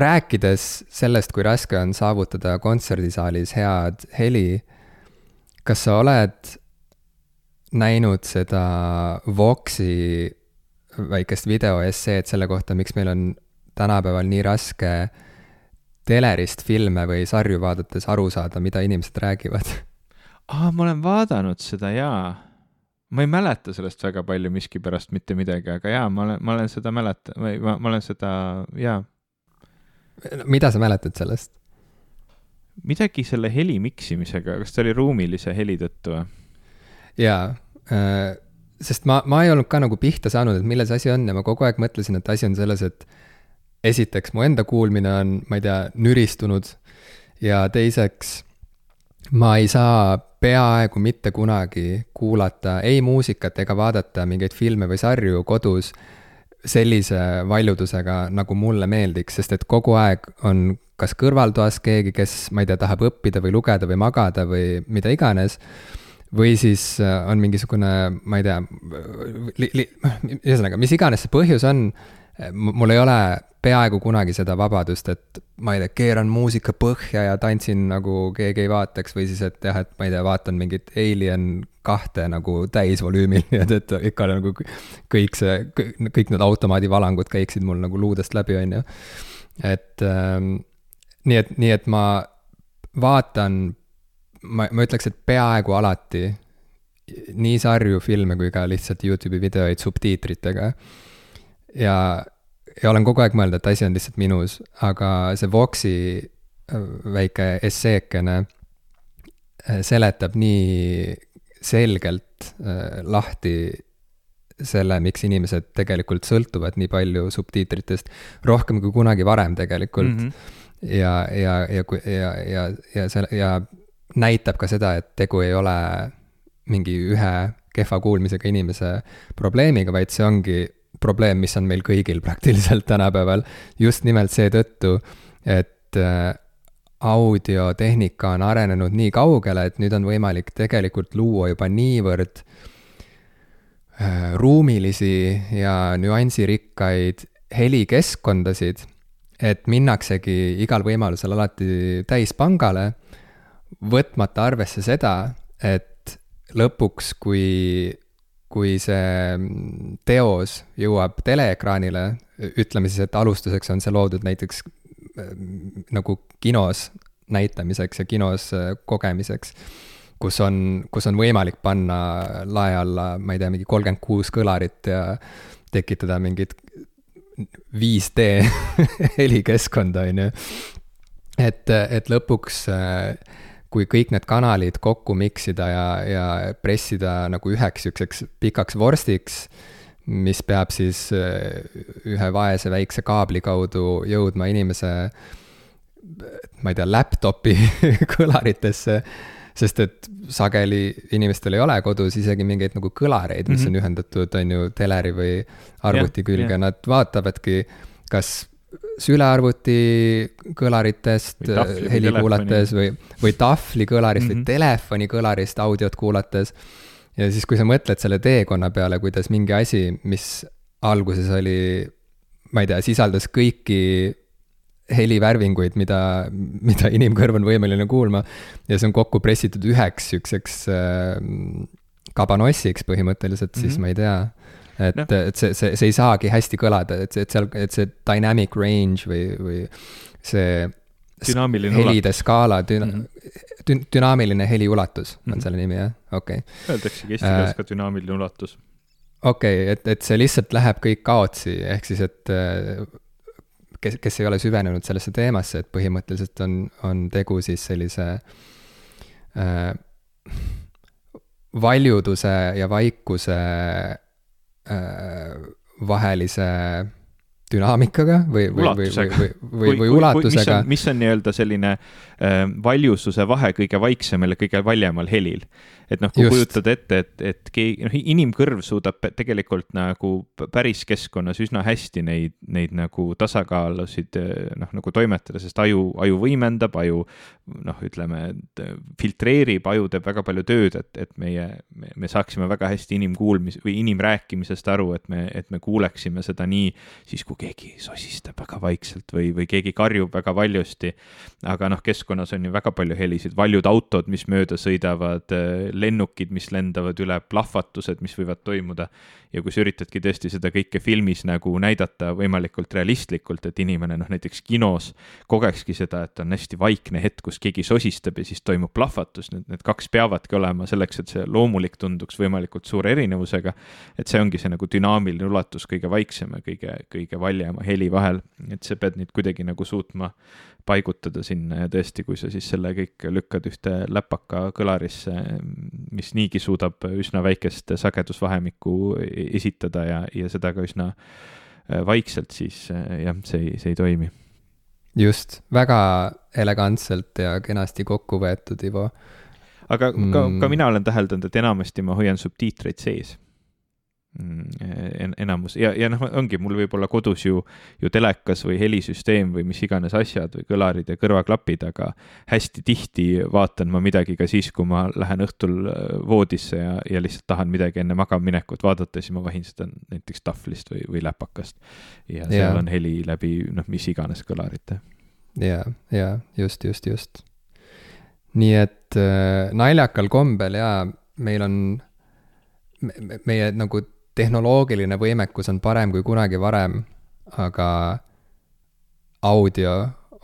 rääkides 0.00 0.84
sellest, 0.88 1.32
kui 1.32 1.44
raske 1.46 1.78
on 1.78 1.92
saavutada 1.94 2.58
kontserdisaalis 2.62 3.54
head 3.56 4.06
heli, 4.18 4.62
kas 5.66 5.84
sa 5.84 5.98
oled 6.00 6.56
näinud 7.76 8.24
seda 8.24 8.62
Voxi 9.26 10.30
väikest 10.96 11.46
videoesseed 11.46 12.28
selle 12.30 12.48
kohta, 12.48 12.74
miks 12.74 12.94
meil 12.96 13.12
on 13.12 13.26
tänapäeval 13.76 14.28
nii 14.30 14.42
raske 14.46 14.92
telerist 16.06 16.62
filme 16.64 17.04
või 17.08 17.26
sarju 17.28 17.60
vaadates 17.60 18.08
aru 18.08 18.30
saada, 18.30 18.62
mida 18.62 18.80
inimesed 18.80 19.18
räägivad? 19.20 19.68
aa, 20.48 20.70
ma 20.70 20.86
olen 20.86 21.02
vaadanud 21.02 21.60
seda 21.60 21.90
jaa 21.90 22.45
ma 23.10 23.22
ei 23.22 23.30
mäleta 23.30 23.74
sellest 23.74 24.02
väga 24.02 24.22
palju 24.26 24.50
miskipärast 24.54 25.12
mitte 25.14 25.36
midagi, 25.38 25.70
aga 25.70 25.92
jaa, 25.92 26.06
ma 26.10 26.24
olen, 26.24 26.40
ma 26.42 26.56
olen 26.56 26.70
seda 26.70 26.92
mäleta- 26.94 27.36
või 27.38 27.60
ma, 27.62 27.76
ma 27.78 27.92
olen 27.92 28.02
seda, 28.02 28.30
jaa. 28.80 29.02
mida 30.44 30.70
sa 30.70 30.82
mäletad 30.82 31.14
sellest? 31.18 31.52
midagi 32.84 33.24
selle 33.24 33.48
heli 33.54 33.78
miksimisega, 33.80 34.58
kas 34.60 34.74
ta 34.74 34.82
oli 34.82 34.92
ruumilise 34.96 35.54
heli 35.56 35.78
tõttu 35.80 36.12
või? 36.12 36.26
jaa 37.22 37.54
äh,, 37.92 38.34
sest 38.80 39.06
ma, 39.08 39.22
ma 39.24 39.44
ei 39.44 39.52
olnud 39.54 39.68
ka 39.70 39.80
nagu 39.80 39.96
pihta 40.00 40.32
saanud, 40.32 40.58
et 40.58 40.66
milles 40.66 40.90
asi 40.92 41.10
on 41.12 41.24
ja 41.28 41.36
ma 41.36 41.44
kogu 41.46 41.64
aeg 41.64 41.78
mõtlesin, 41.80 42.18
et 42.18 42.28
asi 42.28 42.48
on 42.48 42.56
selles, 42.58 42.82
et 42.84 43.06
esiteks 43.86 44.34
mu 44.34 44.44
enda 44.44 44.66
kuulmine 44.68 45.12
on, 45.22 45.38
ma 45.48 45.60
ei 45.60 45.64
tea, 45.64 45.78
nüristunud 45.94 46.68
ja 47.44 47.64
teiseks 47.72 48.40
ma 49.30 49.56
ei 49.58 49.68
saa 49.68 50.18
peaaegu 50.40 51.00
mitte 51.02 51.30
kunagi 51.34 52.06
kuulata 52.14 52.80
ei 52.80 53.00
muusikat 53.02 53.58
ega 53.58 53.76
vaadata 53.76 54.26
mingeid 54.26 54.54
filme 54.54 54.86
või 54.86 54.98
sarju 55.00 55.42
kodus 55.44 55.92
sellise 56.66 57.18
valjudusega, 57.48 58.26
nagu 58.34 58.54
mulle 58.58 58.88
meeldiks, 58.90 59.38
sest 59.38 59.54
et 59.54 59.64
kogu 59.70 59.94
aeg 59.98 60.26
on 60.44 60.72
kas 60.98 61.12
kõrvaltoas 61.18 61.78
keegi, 61.84 62.12
kes, 62.16 62.34
ma 62.56 62.64
ei 62.64 62.68
tea, 62.70 62.78
tahab 62.80 63.04
õppida 63.10 63.42
või 63.44 63.52
lugeda 63.54 63.88
või 63.88 63.98
magada 64.00 64.46
või 64.48 64.80
mida 64.88 65.12
iganes, 65.12 65.58
või 66.36 66.56
siis 66.58 66.96
äh, 67.04 67.18
on 67.30 67.40
mingisugune, 67.42 67.90
ma 68.24 68.40
ei 68.40 68.46
tea, 68.46 68.60
ühesõnaga, 70.40 70.80
mis 70.80 70.94
iganes 70.96 71.24
see 71.24 71.32
põhjus 71.32 71.66
on, 71.68 71.90
mul 72.52 72.90
ei 72.92 72.98
ole 73.00 73.18
peaaegu 73.66 73.98
kunagi 74.00 74.34
seda 74.36 74.54
vabadust, 74.58 75.08
et 75.10 75.40
ma 75.64 75.74
ei 75.74 75.82
tea, 75.82 75.94
keeran 76.02 76.28
muusika 76.30 76.74
põhja 76.76 77.24
ja 77.30 77.38
tantsin 77.42 77.88
nagu 77.90 78.30
keegi 78.36 78.66
ei 78.66 78.70
vaataks 78.70 79.16
või 79.16 79.26
siis, 79.30 79.42
et 79.46 79.64
jah, 79.64 79.80
et 79.82 79.90
ma 79.98 80.06
ei 80.06 80.14
tea, 80.14 80.22
vaatan 80.26 80.60
mingit 80.60 80.92
Alien 80.96 81.64
kahte 81.86 82.26
nagu 82.30 82.58
täisvolüümil, 82.72 83.46
nii 83.50 83.62
et, 83.64 83.74
et 83.80 83.96
ikka 84.12 84.28
nagu 84.30 84.52
kõik 85.12 85.38
see, 85.38 85.58
kõik 85.74 86.32
need 86.34 86.46
automaadivalangud 86.46 87.30
käiksid 87.32 87.66
mul 87.66 87.80
nagu 87.82 87.98
luudest 88.00 88.36
läbi, 88.38 88.58
on 88.60 88.78
ju. 88.78 88.86
et 89.64 90.06
ähm, 90.06 90.56
nii 91.26 91.42
et, 91.42 91.52
nii 91.58 91.74
et 91.74 91.86
ma 91.90 92.06
vaatan, 93.00 93.60
ma, 94.42 94.68
ma 94.70 94.86
ütleks, 94.86 95.10
et 95.10 95.18
peaaegu 95.26 95.76
alati 95.76 96.28
nii 97.38 97.58
sarju, 97.62 98.00
filme 98.02 98.36
kui 98.38 98.50
ka 98.54 98.64
lihtsalt 98.68 99.04
Youtube'i 99.06 99.42
videoid 99.42 99.82
subtiitritega. 99.82 100.72
Ja 101.76 101.96
ja 102.82 102.90
olen 102.90 103.06
kogu 103.06 103.24
aeg 103.24 103.36
mõelnud, 103.36 103.58
et 103.58 103.70
asi 103.70 103.86
on 103.86 103.96
lihtsalt 103.96 104.18
minus, 104.20 104.58
aga 104.84 105.10
see 105.38 105.50
Voxi 105.52 105.96
äh, 106.20 106.86
väike 107.16 107.48
esseekene 107.66 108.36
äh, 108.42 109.80
seletab 109.86 110.36
nii 110.38 111.16
selgelt 111.64 112.52
äh, 112.60 113.00
lahti 113.06 113.56
selle, 114.56 114.98
miks 115.04 115.24
inimesed 115.26 115.72
tegelikult 115.76 116.28
sõltuvad 116.28 116.78
nii 116.80 116.88
palju 116.88 117.26
subtiitritest, 117.32 118.08
rohkem 118.48 118.80
kui 118.80 118.92
kunagi 118.94 119.26
varem 119.28 119.56
tegelikult 119.56 120.14
mm. 120.14 120.30
-hmm. 120.30 120.92
ja, 120.96 121.14
ja, 121.32 121.56
ja, 121.68 121.84
ja, 122.04 122.30
ja, 122.40 122.62
ja 122.94 123.08
see 123.12 123.26
ja 123.36 123.50
näitab 124.16 124.56
ka 124.56 124.68
seda, 124.68 124.94
et 124.96 125.12
tegu 125.16 125.42
ei 125.44 125.52
ole 125.54 125.76
mingi 126.72 126.96
ühe 127.12 127.34
kehva 127.76 128.00
kuulmisega 128.00 128.48
inimese 128.48 129.02
probleemiga, 129.36 129.92
vaid 129.92 130.10
see 130.10 130.24
ongi 130.24 130.64
probleem, 131.00 131.40
mis 131.42 131.56
on 131.58 131.68
meil 131.68 131.84
kõigil 131.86 132.22
praktiliselt 132.24 132.86
tänapäeval, 132.88 133.44
just 133.78 134.04
nimelt 134.08 134.32
seetõttu, 134.34 134.96
et 135.46 135.98
äh, 136.00 136.34
audiotehnika 137.06 138.32
on 138.36 138.42
arenenud 138.46 138.94
nii 138.96 139.10
kaugele, 139.14 139.66
et 139.68 139.78
nüüd 139.82 139.94
on 139.96 140.06
võimalik 140.08 140.52
tegelikult 140.56 141.14
luua 141.18 141.50
juba 141.52 141.68
niivõrd 141.68 142.42
äh, 144.00 144.34
ruumilisi 144.40 145.16
ja 145.60 145.96
nüansirikkaid 146.00 147.26
helikeskkondasid, 147.56 148.80
et 149.36 149.66
minnaksegi 149.68 150.56
igal 150.64 150.82
võimalusel 150.86 151.36
alati 151.36 152.02
täispangale, 152.08 152.92
võtmata 153.84 154.46
arvesse 154.48 154.82
seda, 154.82 155.34
et 155.60 156.16
lõpuks, 156.56 157.12
kui 157.20 157.92
kui 158.52 158.76
see 158.82 159.38
teos 160.06 160.60
jõuab 160.78 161.18
teleekraanile, 161.26 162.04
ütleme 162.54 162.90
siis, 162.90 163.06
et 163.06 163.18
alustuseks 163.18 163.72
on 163.74 163.82
see 163.82 163.94
loodud 163.94 164.24
näiteks 164.26 164.62
nagu 165.96 166.18
kinos 166.44 166.90
näitamiseks 167.32 168.02
ja 168.02 168.04
kinos 168.06 168.50
kogemiseks 168.86 169.54
kus 170.20 170.38
on, 170.44 170.56
kus 170.92 171.08
on 171.10 171.18
võimalik 171.18 171.60
panna 171.64 171.98
lae 172.48 172.76
alla, 172.76 173.06
ma 173.18 173.36
ei 173.36 173.42
tea, 173.42 173.50
mingi 173.52 173.68
kolmkümmend 173.68 174.00
kuus 174.02 174.32
kõlarit 174.34 174.88
ja 174.90 175.02
tekitada 175.72 176.18
mingit 176.22 176.54
5D 177.76 178.26
helikeskkonda, 179.18 180.06
on 180.08 180.22
ju. 180.24 180.28
et, 181.38 181.72
et 181.72 182.12
lõpuks, 182.12 182.62
kui 183.76 183.84
kõik 183.92 184.12
need 184.14 184.24
kanalid 184.28 184.80
kokku 184.80 185.16
mix 185.18 185.50
ida 185.52 185.68
ja, 185.68 185.86
ja 186.08 186.26
pressida 186.64 187.26
nagu 187.32 187.52
üheks 187.52 187.84
sihukeseks 187.84 188.24
pikaks 188.40 188.78
vorstiks, 188.80 189.44
mis 190.06 190.40
peab 190.46 190.72
siis 190.72 191.08
ühe 191.12 192.28
vaese 192.32 192.72
väikse 192.72 193.04
kaabli 193.04 193.42
kaudu 193.44 194.00
jõudma 194.08 194.48
inimese, 194.48 194.92
ma 196.62 196.72
ei 196.72 196.78
tea, 196.78 196.86
laptop'i 196.88 197.56
kõlaritesse 198.16 199.00
sest 199.56 199.80
et 199.80 200.08
sageli 200.32 200.90
inimestel 201.16 201.56
ei 201.56 201.62
ole 201.64 201.78
kodus 201.84 202.18
isegi 202.20 202.44
mingeid 202.44 202.76
nagu 202.76 202.90
kõlareid, 202.92 203.48
mis 203.48 203.62
mm 203.62 203.64
-hmm. 203.64 203.68
on 203.68 203.80
ühendatud, 203.80 204.36
on 204.40 204.52
ju, 204.52 204.68
teleri 204.76 205.12
või 205.16 205.32
arvuti 205.82 206.20
yeah, 206.20 206.28
külge 206.28 206.52
yeah., 206.52 206.60
nad 206.60 206.80
vaatavadki, 206.86 207.62
kas 208.12 208.48
sülearvuti 209.00 209.76
kõlaritest 210.58 211.46
heli 211.92 212.10
kuulates 212.16 212.72
või, 212.74 212.90
või 213.22 213.32
tahvli 213.38 213.86
kõlarist 213.88 214.26
mm 214.26 214.32
-hmm. 214.32 214.34
või 214.34 214.42
mhm. 214.42 214.50
telefoni 214.50 215.08
kõlarist 215.12 215.62
audiot 215.62 215.96
kuulates. 215.96 216.52
ja 217.16 217.30
siis, 217.30 217.46
kui 217.46 217.56
sa 217.56 217.64
mõtled 217.64 217.98
selle 217.98 218.18
teekonna 218.18 218.70
peale, 218.70 218.98
kuidas 218.98 219.30
mingi 219.30 219.52
asi, 219.52 220.00
mis 220.04 220.46
alguses 220.82 221.30
oli, 221.30 221.86
ma 222.52 222.60
ei 222.64 222.66
tea, 222.66 222.80
sisaldas 222.82 223.28
kõiki 223.28 224.14
helivärvinguid, 224.92 225.74
mida, 225.74 226.28
mida 226.30 226.90
inimkõrv 226.94 227.40
on 227.40 227.46
võimeline 227.46 227.86
kuulma. 227.90 228.22
ja 228.68 228.78
see 228.78 228.86
on 228.86 228.92
kokku 228.92 229.20
pressitud 229.20 229.64
üheks 229.64 230.10
sihukeseks 230.12 230.68
äh, 230.68 231.16
kabanossiks 232.16 232.86
põhimõtteliselt 232.86 233.52
mm, 233.52 233.62
-hmm. 233.62 233.66
siis 233.66 233.78
ma 233.78 233.88
ei 233.88 233.94
tea. 233.94 234.16
Et 234.78 234.98
no., 234.98 235.06
et 235.08 235.36
see, 235.36 235.54
see, 235.54 235.76
see 235.76 235.92
ei 235.92 235.94
saagi 235.96 236.32
hästi 236.32 236.60
kõlada, 236.60 236.98
et, 237.06 237.16
et 237.16 237.32
seal, 237.32 237.48
et 237.56 237.72
see 237.72 237.88
dynamic 238.08 238.56
range 238.58 239.08
või, 239.10 239.22
või 239.40 239.62
see. 240.24 240.66
dünaamiline 241.26 241.74
helide 241.78 242.10
ulatus. 242.10 242.20
skaala, 242.20 242.60
düna- 242.68 242.90
mm, 242.90 243.06
-hmm. 243.06 243.62
dün-, 243.70 243.86
dünaamiline 243.94 244.50
heliulatus 244.50 245.16
on 245.16 245.22
mm 245.24 245.32
-hmm. 245.32 245.42
selle 245.42 245.62
nimi, 245.62 245.80
jah, 245.80 245.96
okei 246.12 246.42
okay.. 246.44 246.74
Öeldaksegi 246.74 247.12
eesti 247.12 247.26
keeles 247.26 247.50
äh, 247.50 247.56
ka 247.56 247.68
dünaamiline 247.70 248.12
ulatus 248.12 248.58
okei 249.22 249.62
okay,, 249.62 249.72
et, 249.72 249.88
et 249.88 250.02
see 250.02 250.18
lihtsalt 250.18 250.52
läheb 250.52 250.82
kõik 250.84 251.02
kaotsi, 251.02 251.56
ehk 251.64 251.84
siis, 251.88 252.00
et 252.00 252.34
kes, 253.80 253.98
kes 254.02 254.20
ei 254.20 254.28
ole 254.28 254.38
süvenenud 254.42 254.84
sellesse 254.86 255.12
teemasse, 255.14 255.62
et 255.62 255.70
põhimõtteliselt 255.72 256.42
on, 256.44 256.56
on 256.88 257.06
tegu 257.12 257.38
siis 257.44 257.64
sellise 257.70 258.06
äh, 259.36 259.72
valjuduse 261.62 262.34
ja 262.58 262.68
vaikuse 262.68 263.36
äh, 263.36 263.94
vahelise 265.88 266.46
dünaamikaga 267.52 268.24
või, 268.26 268.48
või, 268.50 268.64
või, 268.74 268.88
või, 268.90 269.10
või, 269.18 269.30
või, 269.60 269.74
või 269.78 269.90
ulatusega. 270.00 270.62
mis 270.66 270.82
on, 270.86 270.96
on 270.96 271.02
nii-öelda 271.02 271.34
selline 271.34 271.72
äh, 271.76 272.40
valjususe 272.62 273.26
vahe 273.28 273.52
kõige 273.54 273.80
vaiksemal 273.80 274.34
ja 274.34 274.40
kõige 274.40 274.62
valjemal 274.66 275.10
helil 275.10 275.44
et 275.90 276.02
noh, 276.02 276.10
kui 276.14 276.26
kujutad 276.30 276.66
ette, 276.70 276.98
et, 277.04 277.12
et 277.32 277.50
keegi, 277.54 277.86
noh, 277.86 277.94
inimkõrv 277.96 278.62
suudab 278.66 278.98
tegelikult 279.16 279.70
nagu 279.76 280.12
päris 280.54 280.82
keskkonnas 280.88 281.38
üsna 281.44 281.62
hästi 281.66 282.02
neid, 282.06 282.34
neid 282.50 282.74
nagu 282.76 283.08
tasakaalusid 283.18 284.18
noh, 284.58 284.72
nagu 284.74 284.94
toimetada, 284.94 285.40
sest 285.42 285.58
aju, 285.62 285.88
aju 286.02 286.18
võimendab, 286.22 286.74
aju 286.80 287.04
noh, 287.66 287.82
ütleme, 287.86 288.22
filtreerib, 289.00 289.66
aju 289.70 289.86
teeb 289.92 290.06
väga 290.08 290.24
palju 290.26 290.44
tööd, 290.46 290.78
et, 290.80 290.90
et 291.06 291.12
meie, 291.22 291.46
me 291.94 292.10
saaksime 292.10 292.48
väga 292.50 292.72
hästi 292.72 292.98
inimkuulmis- 292.98 293.60
või 293.62 293.78
inimrääkimisest 293.84 294.72
aru, 294.74 294.90
et 294.98 295.06
me, 295.12 295.26
et 295.34 295.50
me 295.54 295.60
kuuleksime 295.62 296.24
seda 296.26 296.48
nii 296.50 296.72
siis, 297.06 297.22
kui 297.26 297.38
keegi 297.46 297.76
sosistab 297.82 298.38
väga 298.42 298.58
vaikselt 298.62 299.14
või, 299.14 299.30
või 299.36 299.46
keegi 299.50 299.74
karjub 299.76 300.10
väga 300.14 300.34
valjusti. 300.34 300.92
aga 301.46 301.70
noh, 301.70 301.82
keskkonnas 301.84 302.32
on 302.34 302.48
ju 302.48 302.52
väga 302.52 302.72
palju 302.74 302.96
helisid, 302.98 303.36
valjud 303.38 303.66
autod, 303.70 304.10
mis 304.10 304.26
mööda 304.30 304.58
sõidavad 304.58 305.30
lennukid, 305.76 306.32
mis 306.34 306.50
lendavad 306.54 307.00
üle, 307.02 307.18
plahvatused, 307.30 308.02
mis 308.04 308.16
võivad 308.18 308.42
toimuda. 308.46 308.88
Ja 309.36 309.42
kui 309.44 309.52
sa 309.52 309.60
üritadki 309.62 310.00
tõesti 310.02 310.30
seda 310.32 310.50
kõike 310.54 310.80
filmis 310.82 311.22
nagu 311.28 311.52
näidata 311.60 312.12
võimalikult 312.16 312.72
realistlikult, 312.76 313.44
et 313.48 313.60
inimene 313.62 313.98
noh, 314.00 314.08
näiteks 314.12 314.42
kinos 314.46 314.92
kogekski 315.30 315.76
seda, 315.76 316.04
et 316.08 316.22
on 316.24 316.32
hästi 316.32 316.58
vaikne 316.60 317.02
hetk, 317.02 317.22
kus 317.26 317.40
keegi 317.42 317.64
sosistab 317.66 318.18
ja 318.20 318.26
siis 318.28 318.42
toimub 318.46 318.72
plahvatus, 318.76 319.30
need, 319.34 319.46
need 319.52 319.64
kaks 319.66 319.90
peavadki 319.92 320.38
olema 320.38 320.68
selleks, 320.70 321.02
et 321.02 321.14
see 321.14 321.26
loomulik 321.28 321.76
tunduks 321.80 322.18
võimalikult 322.20 322.68
suure 322.68 322.94
erinevusega. 322.96 323.52
et 323.98 324.08
see 324.08 324.20
ongi 324.20 324.40
see 324.40 324.52
nagu 324.52 324.68
dünaamiline 324.72 325.28
ulatus 325.28 325.68
kõige 325.68 325.90
vaiksema, 325.92 326.40
kõige, 326.46 326.78
kõige 326.92 327.20
valjema 327.20 327.64
heli 327.66 327.90
vahel, 327.92 328.22
et 328.50 328.62
sa 328.64 328.76
pead 328.80 328.96
neid 328.96 329.12
kuidagi 329.12 329.44
nagu 329.44 329.64
suutma 329.64 330.12
paigutada 330.66 331.22
sinna 331.22 331.62
ja 331.62 331.70
tõesti, 331.70 332.02
kui 332.06 332.18
sa 332.18 332.30
siis 332.32 332.48
selle 332.50 332.72
kõik 332.74 333.06
lükkad 333.14 333.46
ühte 333.48 333.74
läpaka 333.90 334.48
kõlarisse, 334.56 335.14
mis 335.94 336.12
niigi 336.18 336.40
suudab 336.42 336.82
üsna 336.90 337.22
väikest 337.24 337.76
sagedusvahemikku 337.78 338.74
esitada 339.34 339.84
ja, 339.86 339.98
ja 340.14 340.30
seda 340.32 340.52
ka 340.56 340.64
üsna 340.66 340.92
äh, 340.92 341.82
vaikselt, 341.86 342.30
siis 342.34 342.66
äh, 342.74 343.02
jah, 343.06 343.18
see 343.26 343.42
ei, 343.42 343.58
see 343.62 343.74
ei 343.74 343.78
toimi. 343.78 344.10
just, 344.96 345.40
väga 345.52 345.78
elegantselt 346.36 347.18
ja 347.20 347.36
kenasti 347.44 347.84
kokku 347.84 348.20
võetud, 348.22 348.62
Ivo. 348.64 348.88
aga 349.68 349.92
ka 349.92 349.98
mm., 349.98 350.40
ka 350.40 350.48
mina 350.52 350.70
olen 350.72 350.84
täheldanud, 350.84 351.28
et 351.28 351.36
enamasti 351.42 351.84
ma 351.84 351.98
hoian 351.98 352.18
subtiitreid 352.20 352.80
sees 352.80 353.16
enamus 355.18 355.56
ja, 355.56 355.72
ja 355.76 355.88
noh, 355.92 356.00
ongi, 356.16 356.38
mul 356.40 356.56
võib 356.60 356.74
olla 356.78 356.88
kodus 356.90 357.24
ju, 357.26 357.42
ju 357.82 357.90
telekas 357.92 358.44
või 358.46 358.58
helisüsteem 358.60 359.32
või 359.34 359.44
mis 359.48 359.60
iganes 359.66 359.94
asjad 359.96 360.34
või 360.38 360.46
kõlarid 360.48 360.90
ja 360.90 360.98
kõrvaklapid, 361.00 361.66
aga 361.68 361.90
hästi 362.30 362.64
tihti 362.66 363.06
vaatan 363.32 363.70
ma 363.72 363.82
midagi 363.84 364.16
ka 364.18 364.28
siis, 364.30 364.50
kui 364.56 364.68
ma 364.68 364.86
lähen 364.94 365.24
õhtul 365.26 365.70
äh, 365.70 365.80
voodisse 366.06 366.60
ja, 366.60 366.76
ja 366.90 367.02
lihtsalt 367.02 367.26
tahan 367.32 367.52
midagi 367.52 367.82
enne 367.82 367.96
magamaminekut 367.98 368.64
vaadata, 368.66 369.02
siis 369.02 369.14
ma 369.16 369.24
vahin 369.24 369.44
seda 369.46 369.68
näiteks 369.68 370.24
tahvlist 370.26 370.72
või, 370.72 370.84
või 370.90 371.04
läpakast. 371.06 371.56
ja 372.08 372.28
seal 372.30 372.52
ja. 372.52 372.52
on 372.58 372.70
heli 372.72 373.00
läbi 373.06 373.38
noh, 373.52 373.66
mis 373.72 373.88
iganes 373.92 374.24
kõlarite. 374.26 374.80
ja, 375.40 375.64
ja 375.92 376.18
just, 376.36 376.64
just, 376.64 376.86
just. 376.86 377.24
nii 378.34 378.54
et 378.62 379.00
äh, 379.00 379.52
naljakal 379.56 380.08
kombel 380.12 380.56
ja 380.60 380.70
meil 381.16 381.42
on 381.42 381.60
meie 383.26 383.52
nagu 383.56 383.80
tehnoloogiline 384.16 384.98
võimekus 385.00 385.50
on 385.52 385.60
parem 385.60 385.92
kui 385.94 386.02
kunagi 386.06 386.40
varem, 386.40 386.80
aga 387.36 387.68
audio 389.22 389.76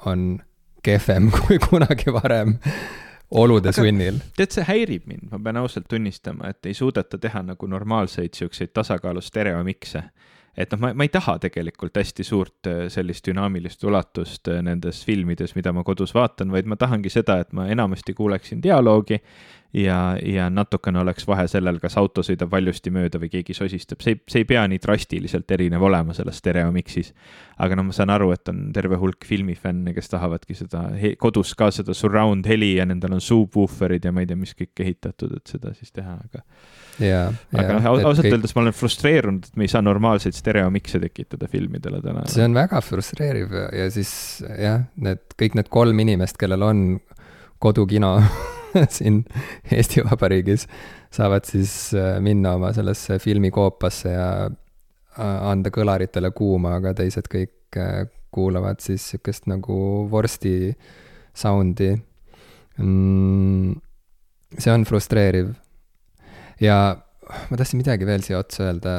on 0.08 0.40
kehvem 0.82 1.30
kui 1.38 1.60
kunagi 1.62 2.14
varem 2.14 2.56
olude 3.30 3.72
sunnil. 3.72 4.20
tead, 4.36 4.52
see 4.52 4.66
häirib 4.68 5.06
mind, 5.08 5.28
ma 5.30 5.40
pean 5.40 5.60
ausalt 5.62 5.88
tunnistama, 5.88 6.52
et 6.52 6.68
ei 6.68 6.74
suudeta 6.76 7.18
teha 7.18 7.44
nagu 7.52 7.68
normaalseid 7.68 8.34
siukseid 8.36 8.74
tasakaalu 8.76 9.22
stereomikse 9.24 10.02
et 10.56 10.72
noh, 10.74 10.82
ma, 10.82 10.92
ma 10.96 11.06
ei 11.06 11.12
taha 11.12 11.38
tegelikult 11.40 11.96
hästi 11.96 12.26
suurt 12.26 12.68
äh, 12.68 12.84
sellist 12.92 13.24
dünaamilist 13.28 13.84
ulatust 13.88 14.50
äh, 14.52 14.60
nendes 14.64 15.00
filmides, 15.08 15.56
mida 15.56 15.72
ma 15.72 15.84
kodus 15.86 16.12
vaatan, 16.16 16.52
vaid 16.52 16.68
ma 16.68 16.76
tahangi 16.80 17.12
seda, 17.12 17.38
et 17.42 17.52
ma 17.56 17.68
enamasti 17.72 18.14
kuuleksin 18.18 18.60
dialoogi 18.64 19.20
ja, 19.72 20.16
ja 20.22 20.50
natukene 20.50 21.00
oleks 21.00 21.26
vahe 21.28 21.46
sellel, 21.48 21.78
kas 21.80 21.96
auto 22.00 22.24
sõidab 22.24 22.50
valjusti 22.52 22.92
mööda 22.92 23.20
või 23.22 23.30
keegi 23.32 23.56
sosistab, 23.56 24.02
see 24.04 24.16
ei, 24.16 24.20
see 24.28 24.42
ei 24.44 24.48
pea 24.48 24.64
nii 24.68 24.80
drastiliselt 24.82 25.50
erinev 25.56 25.82
olema 25.88 26.14
selles 26.16 26.42
stereomiksis. 26.42 27.12
aga 27.62 27.78
noh, 27.78 27.86
ma 27.88 27.96
saan 27.96 28.12
aru, 28.12 28.32
et 28.34 28.48
on 28.52 28.66
terve 28.74 28.98
hulk 29.00 29.24
filmifänne, 29.26 29.94
kes 29.96 30.12
tahavadki 30.12 30.56
seda 30.58 30.84
kodus 31.20 31.54
ka 31.58 31.70
seda 31.72 31.94
surround 31.96 32.46
heli 32.48 32.74
ja 32.76 32.86
nendel 32.88 33.16
on 33.16 33.24
subwooferid 33.24 34.04
ja 34.04 34.12
ma 34.12 34.24
ei 34.24 34.30
tea, 34.30 34.36
mis 34.36 34.54
kõik 34.58 34.84
ehitatud, 34.84 35.36
et 35.38 35.56
seda 35.56 35.74
siis 35.78 35.92
teha, 35.94 36.18
aga 36.20 36.44
aga 37.56 37.78
noh, 37.78 37.90
ausalt 38.04 38.26
kõik... 38.26 38.36
öeldes 38.36 38.56
ma 38.56 38.66
olen 38.66 38.76
frustreerunud, 38.76 39.48
et 39.48 39.56
me 39.56 39.68
ei 39.68 39.72
saa 39.72 39.84
normaalseid 39.84 40.36
stereomikse 40.36 41.00
tekitada 41.00 41.48
filmidele 41.48 42.02
täna. 42.04 42.26
see 42.28 42.44
on 42.44 42.56
väga 42.56 42.82
frustreeriv 42.84 43.56
ja 43.72 43.88
siis 43.94 44.12
jah, 44.44 44.84
need 45.00 45.24
kõik 45.40 45.56
need 45.56 45.72
kolm 45.72 46.04
inimest, 46.04 46.36
kellel 46.40 46.68
on 46.68 46.82
kodukino 47.62 48.18
siin 48.96 49.22
Eesti 49.72 50.04
Vabariigis, 50.06 50.66
saavad 51.12 51.46
siis 51.48 51.92
äh, 51.98 52.16
minna 52.24 52.56
oma 52.58 52.72
sellesse 52.76 53.18
filmikoopasse 53.22 54.12
ja 54.14 54.28
anda 55.20 55.68
kõlaritele 55.68 56.30
kuuma, 56.32 56.78
aga 56.80 56.94
teised 56.96 57.28
kõik 57.32 57.76
äh, 57.76 58.06
kuulavad 58.32 58.80
siis 58.80 59.04
sihukest 59.12 59.48
nagu 59.50 59.76
vorsti 60.10 60.72
sound'i 61.36 61.90
mm,. 62.78 63.74
see 64.56 64.72
on 64.72 64.86
frustreeriv 64.88 65.52
ja 66.62 66.78
ma 67.50 67.58
tahtsin 67.58 67.80
midagi 67.82 68.08
veel 68.08 68.24
siia 68.24 68.40
otsa 68.40 68.70
öelda, 68.70 68.94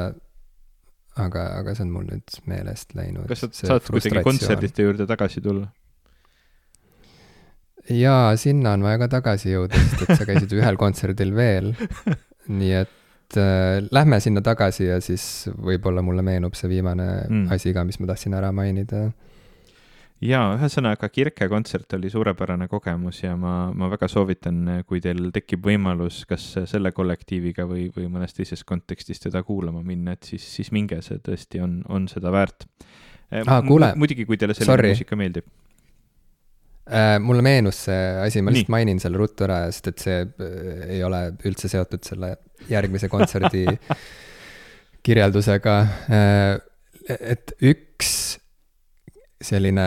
aga, 1.20 1.46
aga 1.60 1.74
see 1.74 1.86
on 1.86 1.94
mul 1.94 2.06
nüüd 2.08 2.38
meelest 2.50 2.94
läinud. 2.98 3.26
kas 3.30 3.44
sa 3.46 3.50
saad 3.74 3.90
kuidagi 3.90 4.22
kontserdite 4.26 4.86
juurde 4.86 5.08
tagasi 5.10 5.42
tulla? 5.44 5.68
Jaa, 7.90 8.36
sinna 8.40 8.74
on 8.78 8.84
vaja 8.86 9.00
ka 9.04 9.10
tagasi 9.18 9.52
jõuda, 9.52 9.80
sest 9.80 10.04
et 10.06 10.20
sa 10.20 10.28
käisid 10.28 10.52
ühel 10.56 10.78
kontserdil 10.80 11.34
veel. 11.36 11.72
nii 12.60 12.72
et 12.76 13.38
äh, 13.40 13.80
lähme 13.94 14.20
sinna 14.20 14.44
tagasi 14.44 14.88
ja 14.88 15.00
siis 15.04 15.48
võib-olla 15.52 16.04
mulle 16.04 16.24
meenub 16.26 16.56
see 16.58 16.70
viimane 16.72 17.08
mm. 17.28 17.46
asi 17.54 17.72
ka, 17.76 17.86
mis 17.88 18.00
ma 18.00 18.10
tahtsin 18.12 18.36
ära 18.36 18.52
mainida 18.52 19.08
jaa, 20.24 20.54
ühesõnaga 20.56 21.08
Kirke 21.12 21.48
kontsert 21.50 21.96
oli 21.96 22.10
suurepärane 22.12 22.68
kogemus 22.70 23.20
ja 23.22 23.34
ma, 23.40 23.70
ma 23.76 23.88
väga 23.92 24.08
soovitan, 24.10 24.60
kui 24.88 25.02
teil 25.04 25.28
tekib 25.34 25.64
võimalus 25.66 26.22
kas 26.28 26.46
selle 26.70 26.92
kollektiiviga 26.96 27.66
või, 27.70 27.88
või 27.94 28.08
mõnes 28.12 28.36
teises 28.36 28.64
kontekstis 28.68 29.22
teda 29.24 29.44
kuulama 29.46 29.82
minna, 29.84 30.16
et 30.16 30.30
siis, 30.32 30.46
siis 30.58 30.72
minge, 30.74 31.00
see 31.04 31.20
tõesti 31.24 31.62
on, 31.64 31.80
on 31.88 32.08
seda 32.12 32.32
väärt 32.34 32.68
ah,. 33.44 33.60
muidugi, 33.64 34.26
kui 34.28 34.40
teile 34.40 34.56
selline 34.56 34.94
muusika 34.94 35.18
meeldib. 35.18 35.48
Mulle 37.24 37.40
meenus 37.44 37.78
see 37.86 38.00
asi, 38.26 38.42
ma 38.44 38.52
lihtsalt 38.52 38.72
mainin 38.74 39.00
selle 39.00 39.16
ruttu 39.16 39.46
ära, 39.46 39.62
sest 39.72 39.88
et 39.88 40.02
see 40.04 40.18
äh, 40.20 40.82
ei 40.98 41.00
ole 41.06 41.22
üldse 41.48 41.70
seotud 41.72 42.04
selle 42.04 42.34
järgmise 42.68 43.08
kontserdi 43.12 43.64
kirjeldusega 45.06 45.78
äh,. 46.12 46.60
et 47.08 47.56
üks 47.64 48.12
selline 49.44 49.86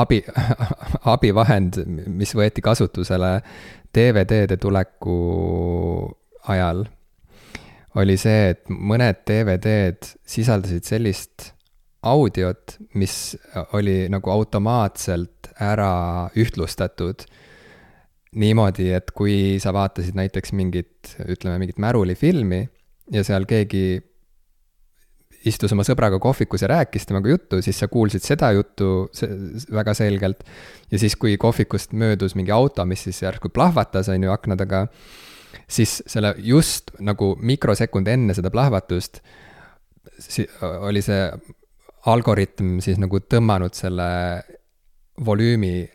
abi, 0.00 0.22
abivahend, 1.14 1.82
mis 2.08 2.32
võeti 2.36 2.64
kasutusele 2.64 3.38
DVD-de 3.94 4.56
tuleku 4.60 5.18
ajal, 6.48 6.86
oli 7.98 8.16
see, 8.20 8.52
et 8.54 8.68
mõned 8.68 9.24
DVD-d 9.28 10.12
sisaldasid 10.28 10.88
sellist 10.88 11.52
audiot, 12.02 12.76
mis 12.94 13.36
oli 13.74 14.06
nagu 14.12 14.30
automaatselt 14.30 15.50
ära 15.60 16.28
ühtlustatud 16.38 17.24
niimoodi, 18.38 18.90
et 18.94 19.10
kui 19.16 19.56
sa 19.62 19.72
vaatasid 19.74 20.18
näiteks 20.18 20.52
mingit, 20.54 21.16
ütleme, 21.26 21.58
mingit 21.62 21.80
märulifilmi 21.82 22.60
ja 23.14 23.24
seal 23.26 23.48
keegi 23.48 23.98
istus 25.48 25.72
oma 25.72 25.84
sõbraga 25.86 26.18
kohvikus 26.22 26.64
ja 26.64 26.70
rääkis 26.72 27.06
temaga 27.08 27.30
juttu, 27.30 27.60
siis 27.64 27.78
sa 27.80 27.88
kuulsid 27.90 28.24
seda 28.26 28.50
juttu 28.56 29.08
väga 29.74 29.94
selgelt. 29.94 30.44
ja 30.90 30.98
siis, 30.98 31.16
kui 31.16 31.36
kohvikust 31.36 31.92
möödus 31.92 32.34
mingi 32.34 32.52
auto, 32.52 32.84
mis 32.84 33.06
siis 33.06 33.22
järsku 33.22 33.48
plahvatas, 33.48 34.08
on 34.08 34.22
ju, 34.22 34.32
akna 34.32 34.56
taga, 34.56 34.86
siis 35.68 36.02
selle 36.06 36.34
just 36.38 36.90
nagu 37.00 37.36
mikrosekund 37.40 38.08
enne 38.08 38.34
seda 38.34 38.50
plahvatust 38.50 39.22
oli 40.82 41.00
see 41.04 41.30
algoritm 42.06 42.78
siis 42.84 42.98
nagu 43.00 43.20
tõmmanud 43.20 43.74
selle 43.74 44.08
volüümi 45.24 45.88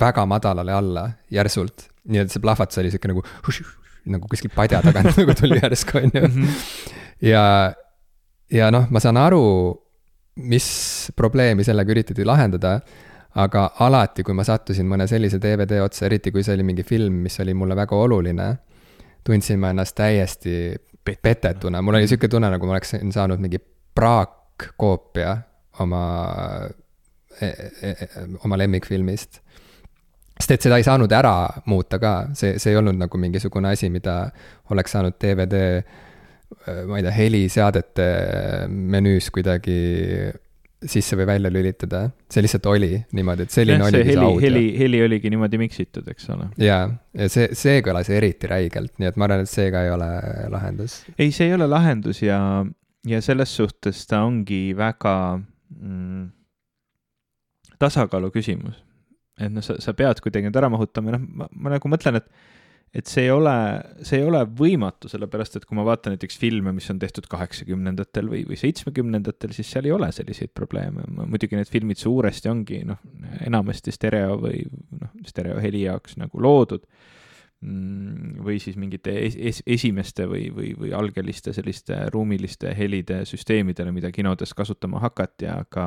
väga 0.00 0.26
madalale 0.26 0.72
alla 0.72 1.10
järsult. 1.30 1.88
nii 2.10 2.22
et 2.22 2.32
see 2.32 2.40
plahvatus 2.42 2.78
oli 2.80 2.90
sihuke 2.90 3.10
nagu, 3.10 3.22
nagu 4.10 4.28
kuskilt 4.30 4.54
padja 4.54 4.80
tagant 4.82 5.16
nagu 5.20 5.34
tuli 5.34 5.58
järsku, 5.60 5.98
on 5.98 6.10
ju. 6.14 6.26
Mhm. 6.28 6.48
ja 7.26 7.44
ja 8.50 8.70
noh, 8.70 8.88
ma 8.90 9.00
saan 9.00 9.18
aru, 9.20 9.44
mis 10.40 11.10
probleemi 11.16 11.64
sellega 11.66 11.92
üritati 11.92 12.24
lahendada, 12.26 12.80
aga 13.38 13.66
alati, 13.84 14.24
kui 14.26 14.34
ma 14.34 14.44
sattusin 14.46 14.88
mõne 14.90 15.06
sellise 15.10 15.38
DVD 15.42 15.82
otsa, 15.84 16.06
eriti 16.08 16.32
kui 16.34 16.42
see 16.42 16.56
oli 16.56 16.66
mingi 16.66 16.82
film, 16.86 17.20
mis 17.26 17.38
oli 17.42 17.54
mulle 17.54 17.76
väga 17.78 17.96
oluline, 17.96 18.48
tundsin 19.26 19.60
ma 19.62 19.70
ennast 19.74 19.94
täiesti 19.98 20.74
petetuna, 21.04 21.82
mul 21.82 22.00
oli 22.00 22.08
sihuke 22.10 22.28
tunne, 22.28 22.50
nagu 22.50 22.66
ma 22.66 22.74
oleksin 22.74 23.12
saanud 23.14 23.42
mingi 23.42 23.60
praakkoopia 24.60 25.36
oma 25.80 26.04
e, 27.40 27.46
e, 27.46 27.90
e, 27.90 28.26
oma 28.44 28.58
lemmikfilmist. 28.60 29.40
sest 30.40 30.54
et 30.56 30.68
seda 30.68 30.78
ei 30.80 30.84
saanud 30.84 31.12
ära 31.12 31.34
muuta 31.66 31.98
ka, 32.00 32.14
see, 32.34 32.58
see 32.58 32.72
ei 32.72 32.78
olnud 32.80 32.96
nagu 33.00 33.18
mingisugune 33.18 33.72
asi, 33.72 33.90
mida 33.92 34.30
oleks 34.70 34.96
saanud 34.96 35.18
DVD 35.20 35.58
Äh, 36.66 36.84
ma 36.84 36.98
ei 36.98 37.04
tea, 37.06 37.12
heliseadete 37.14 38.06
menüüs 38.68 39.30
kuidagi 39.30 39.76
sisse 40.80 41.14
või 41.18 41.26
välja 41.28 41.50
lülitada, 41.52 42.06
see 42.32 42.42
lihtsalt 42.42 42.66
oli 42.70 42.94
niimoodi, 43.14 43.44
et 43.44 43.54
selline 43.54 43.84
ja, 43.84 43.90
oligi 43.90 44.06
see 44.08 44.16
heli, 44.16 44.30
heli, 44.42 44.62
heli 44.80 45.02
oligi 45.04 45.30
niimoodi 45.30 45.60
miksitud, 45.60 46.08
eks 46.10 46.30
ole. 46.32 46.48
jaa, 46.58 46.86
ja 47.20 47.28
see, 47.30 47.50
see 47.56 47.82
kõlas 47.84 48.08
eriti 48.10 48.48
räigelt, 48.50 48.94
nii 48.98 49.10
et 49.12 49.20
ma 49.20 49.28
arvan, 49.28 49.44
et 49.44 49.52
see 49.52 49.68
ka 49.70 49.84
ei 49.86 49.92
ole 49.92 50.08
lahendus. 50.50 50.96
ei, 51.18 51.28
see 51.36 51.50
ei 51.50 51.54
ole 51.58 51.68
lahendus 51.70 52.22
ja, 52.24 52.40
ja 53.08 53.20
selles 53.24 53.54
suhtes 53.56 54.04
ta 54.08 54.22
ongi 54.26 54.70
väga 54.76 55.14
mm, 55.38 56.30
tasakaalu 57.80 58.30
küsimus. 58.34 58.80
et 59.40 59.52
noh, 59.52 59.64
sa, 59.64 59.78
sa 59.80 59.94
pead 59.96 60.20
kuidagi 60.20 60.48
nüüd 60.48 60.58
ära 60.60 60.68
mahutama, 60.72 61.14
noh, 61.16 61.28
ma, 61.40 61.46
ma 61.52 61.76
nagu 61.76 61.92
mõtlen, 61.92 62.20
et 62.20 62.32
et 62.90 63.06
see 63.06 63.28
ei 63.28 63.30
ole, 63.30 63.52
see 64.02 64.18
ei 64.18 64.24
ole 64.26 64.40
võimatu, 64.58 65.06
sellepärast 65.10 65.60
et 65.60 65.66
kui 65.66 65.76
ma 65.78 65.84
vaatan 65.86 66.16
näiteks 66.16 66.40
filme, 66.42 66.72
mis 66.74 66.88
on 66.90 66.98
tehtud 66.98 67.28
kaheksakümnendatel 67.30 68.26
või, 68.32 68.40
või 68.48 68.58
seitsmekümnendatel, 68.58 69.52
siis 69.54 69.70
seal 69.70 69.86
ei 69.86 69.94
ole 69.94 70.08
selliseid 70.14 70.50
probleeme. 70.58 71.04
muidugi 71.20 71.54
need 71.54 71.70
filmid 71.70 72.02
suuresti 72.02 72.50
ongi 72.50 72.82
noh, 72.88 72.98
enamasti 73.46 73.94
stereo 73.94 74.40
või 74.42 74.64
noh, 74.98 75.14
stereoheli 75.26 75.84
jaoks 75.86 76.18
nagu 76.18 76.42
loodud 76.42 76.82
või 77.60 78.56
siis 78.60 78.76
mingite 78.80 79.12
es 79.26 79.34
es 79.36 79.62
esimeste 79.66 80.24
või, 80.28 80.46
või, 80.54 80.70
või 80.78 80.94
algeliste 80.96 81.52
selliste 81.52 82.06
ruumiliste 82.12 82.72
helide 82.76 83.24
süsteemidele, 83.28 83.92
mida 83.92 84.10
kinodes 84.12 84.54
kasutama 84.56 85.00
hakati, 85.00 85.46
aga 85.52 85.86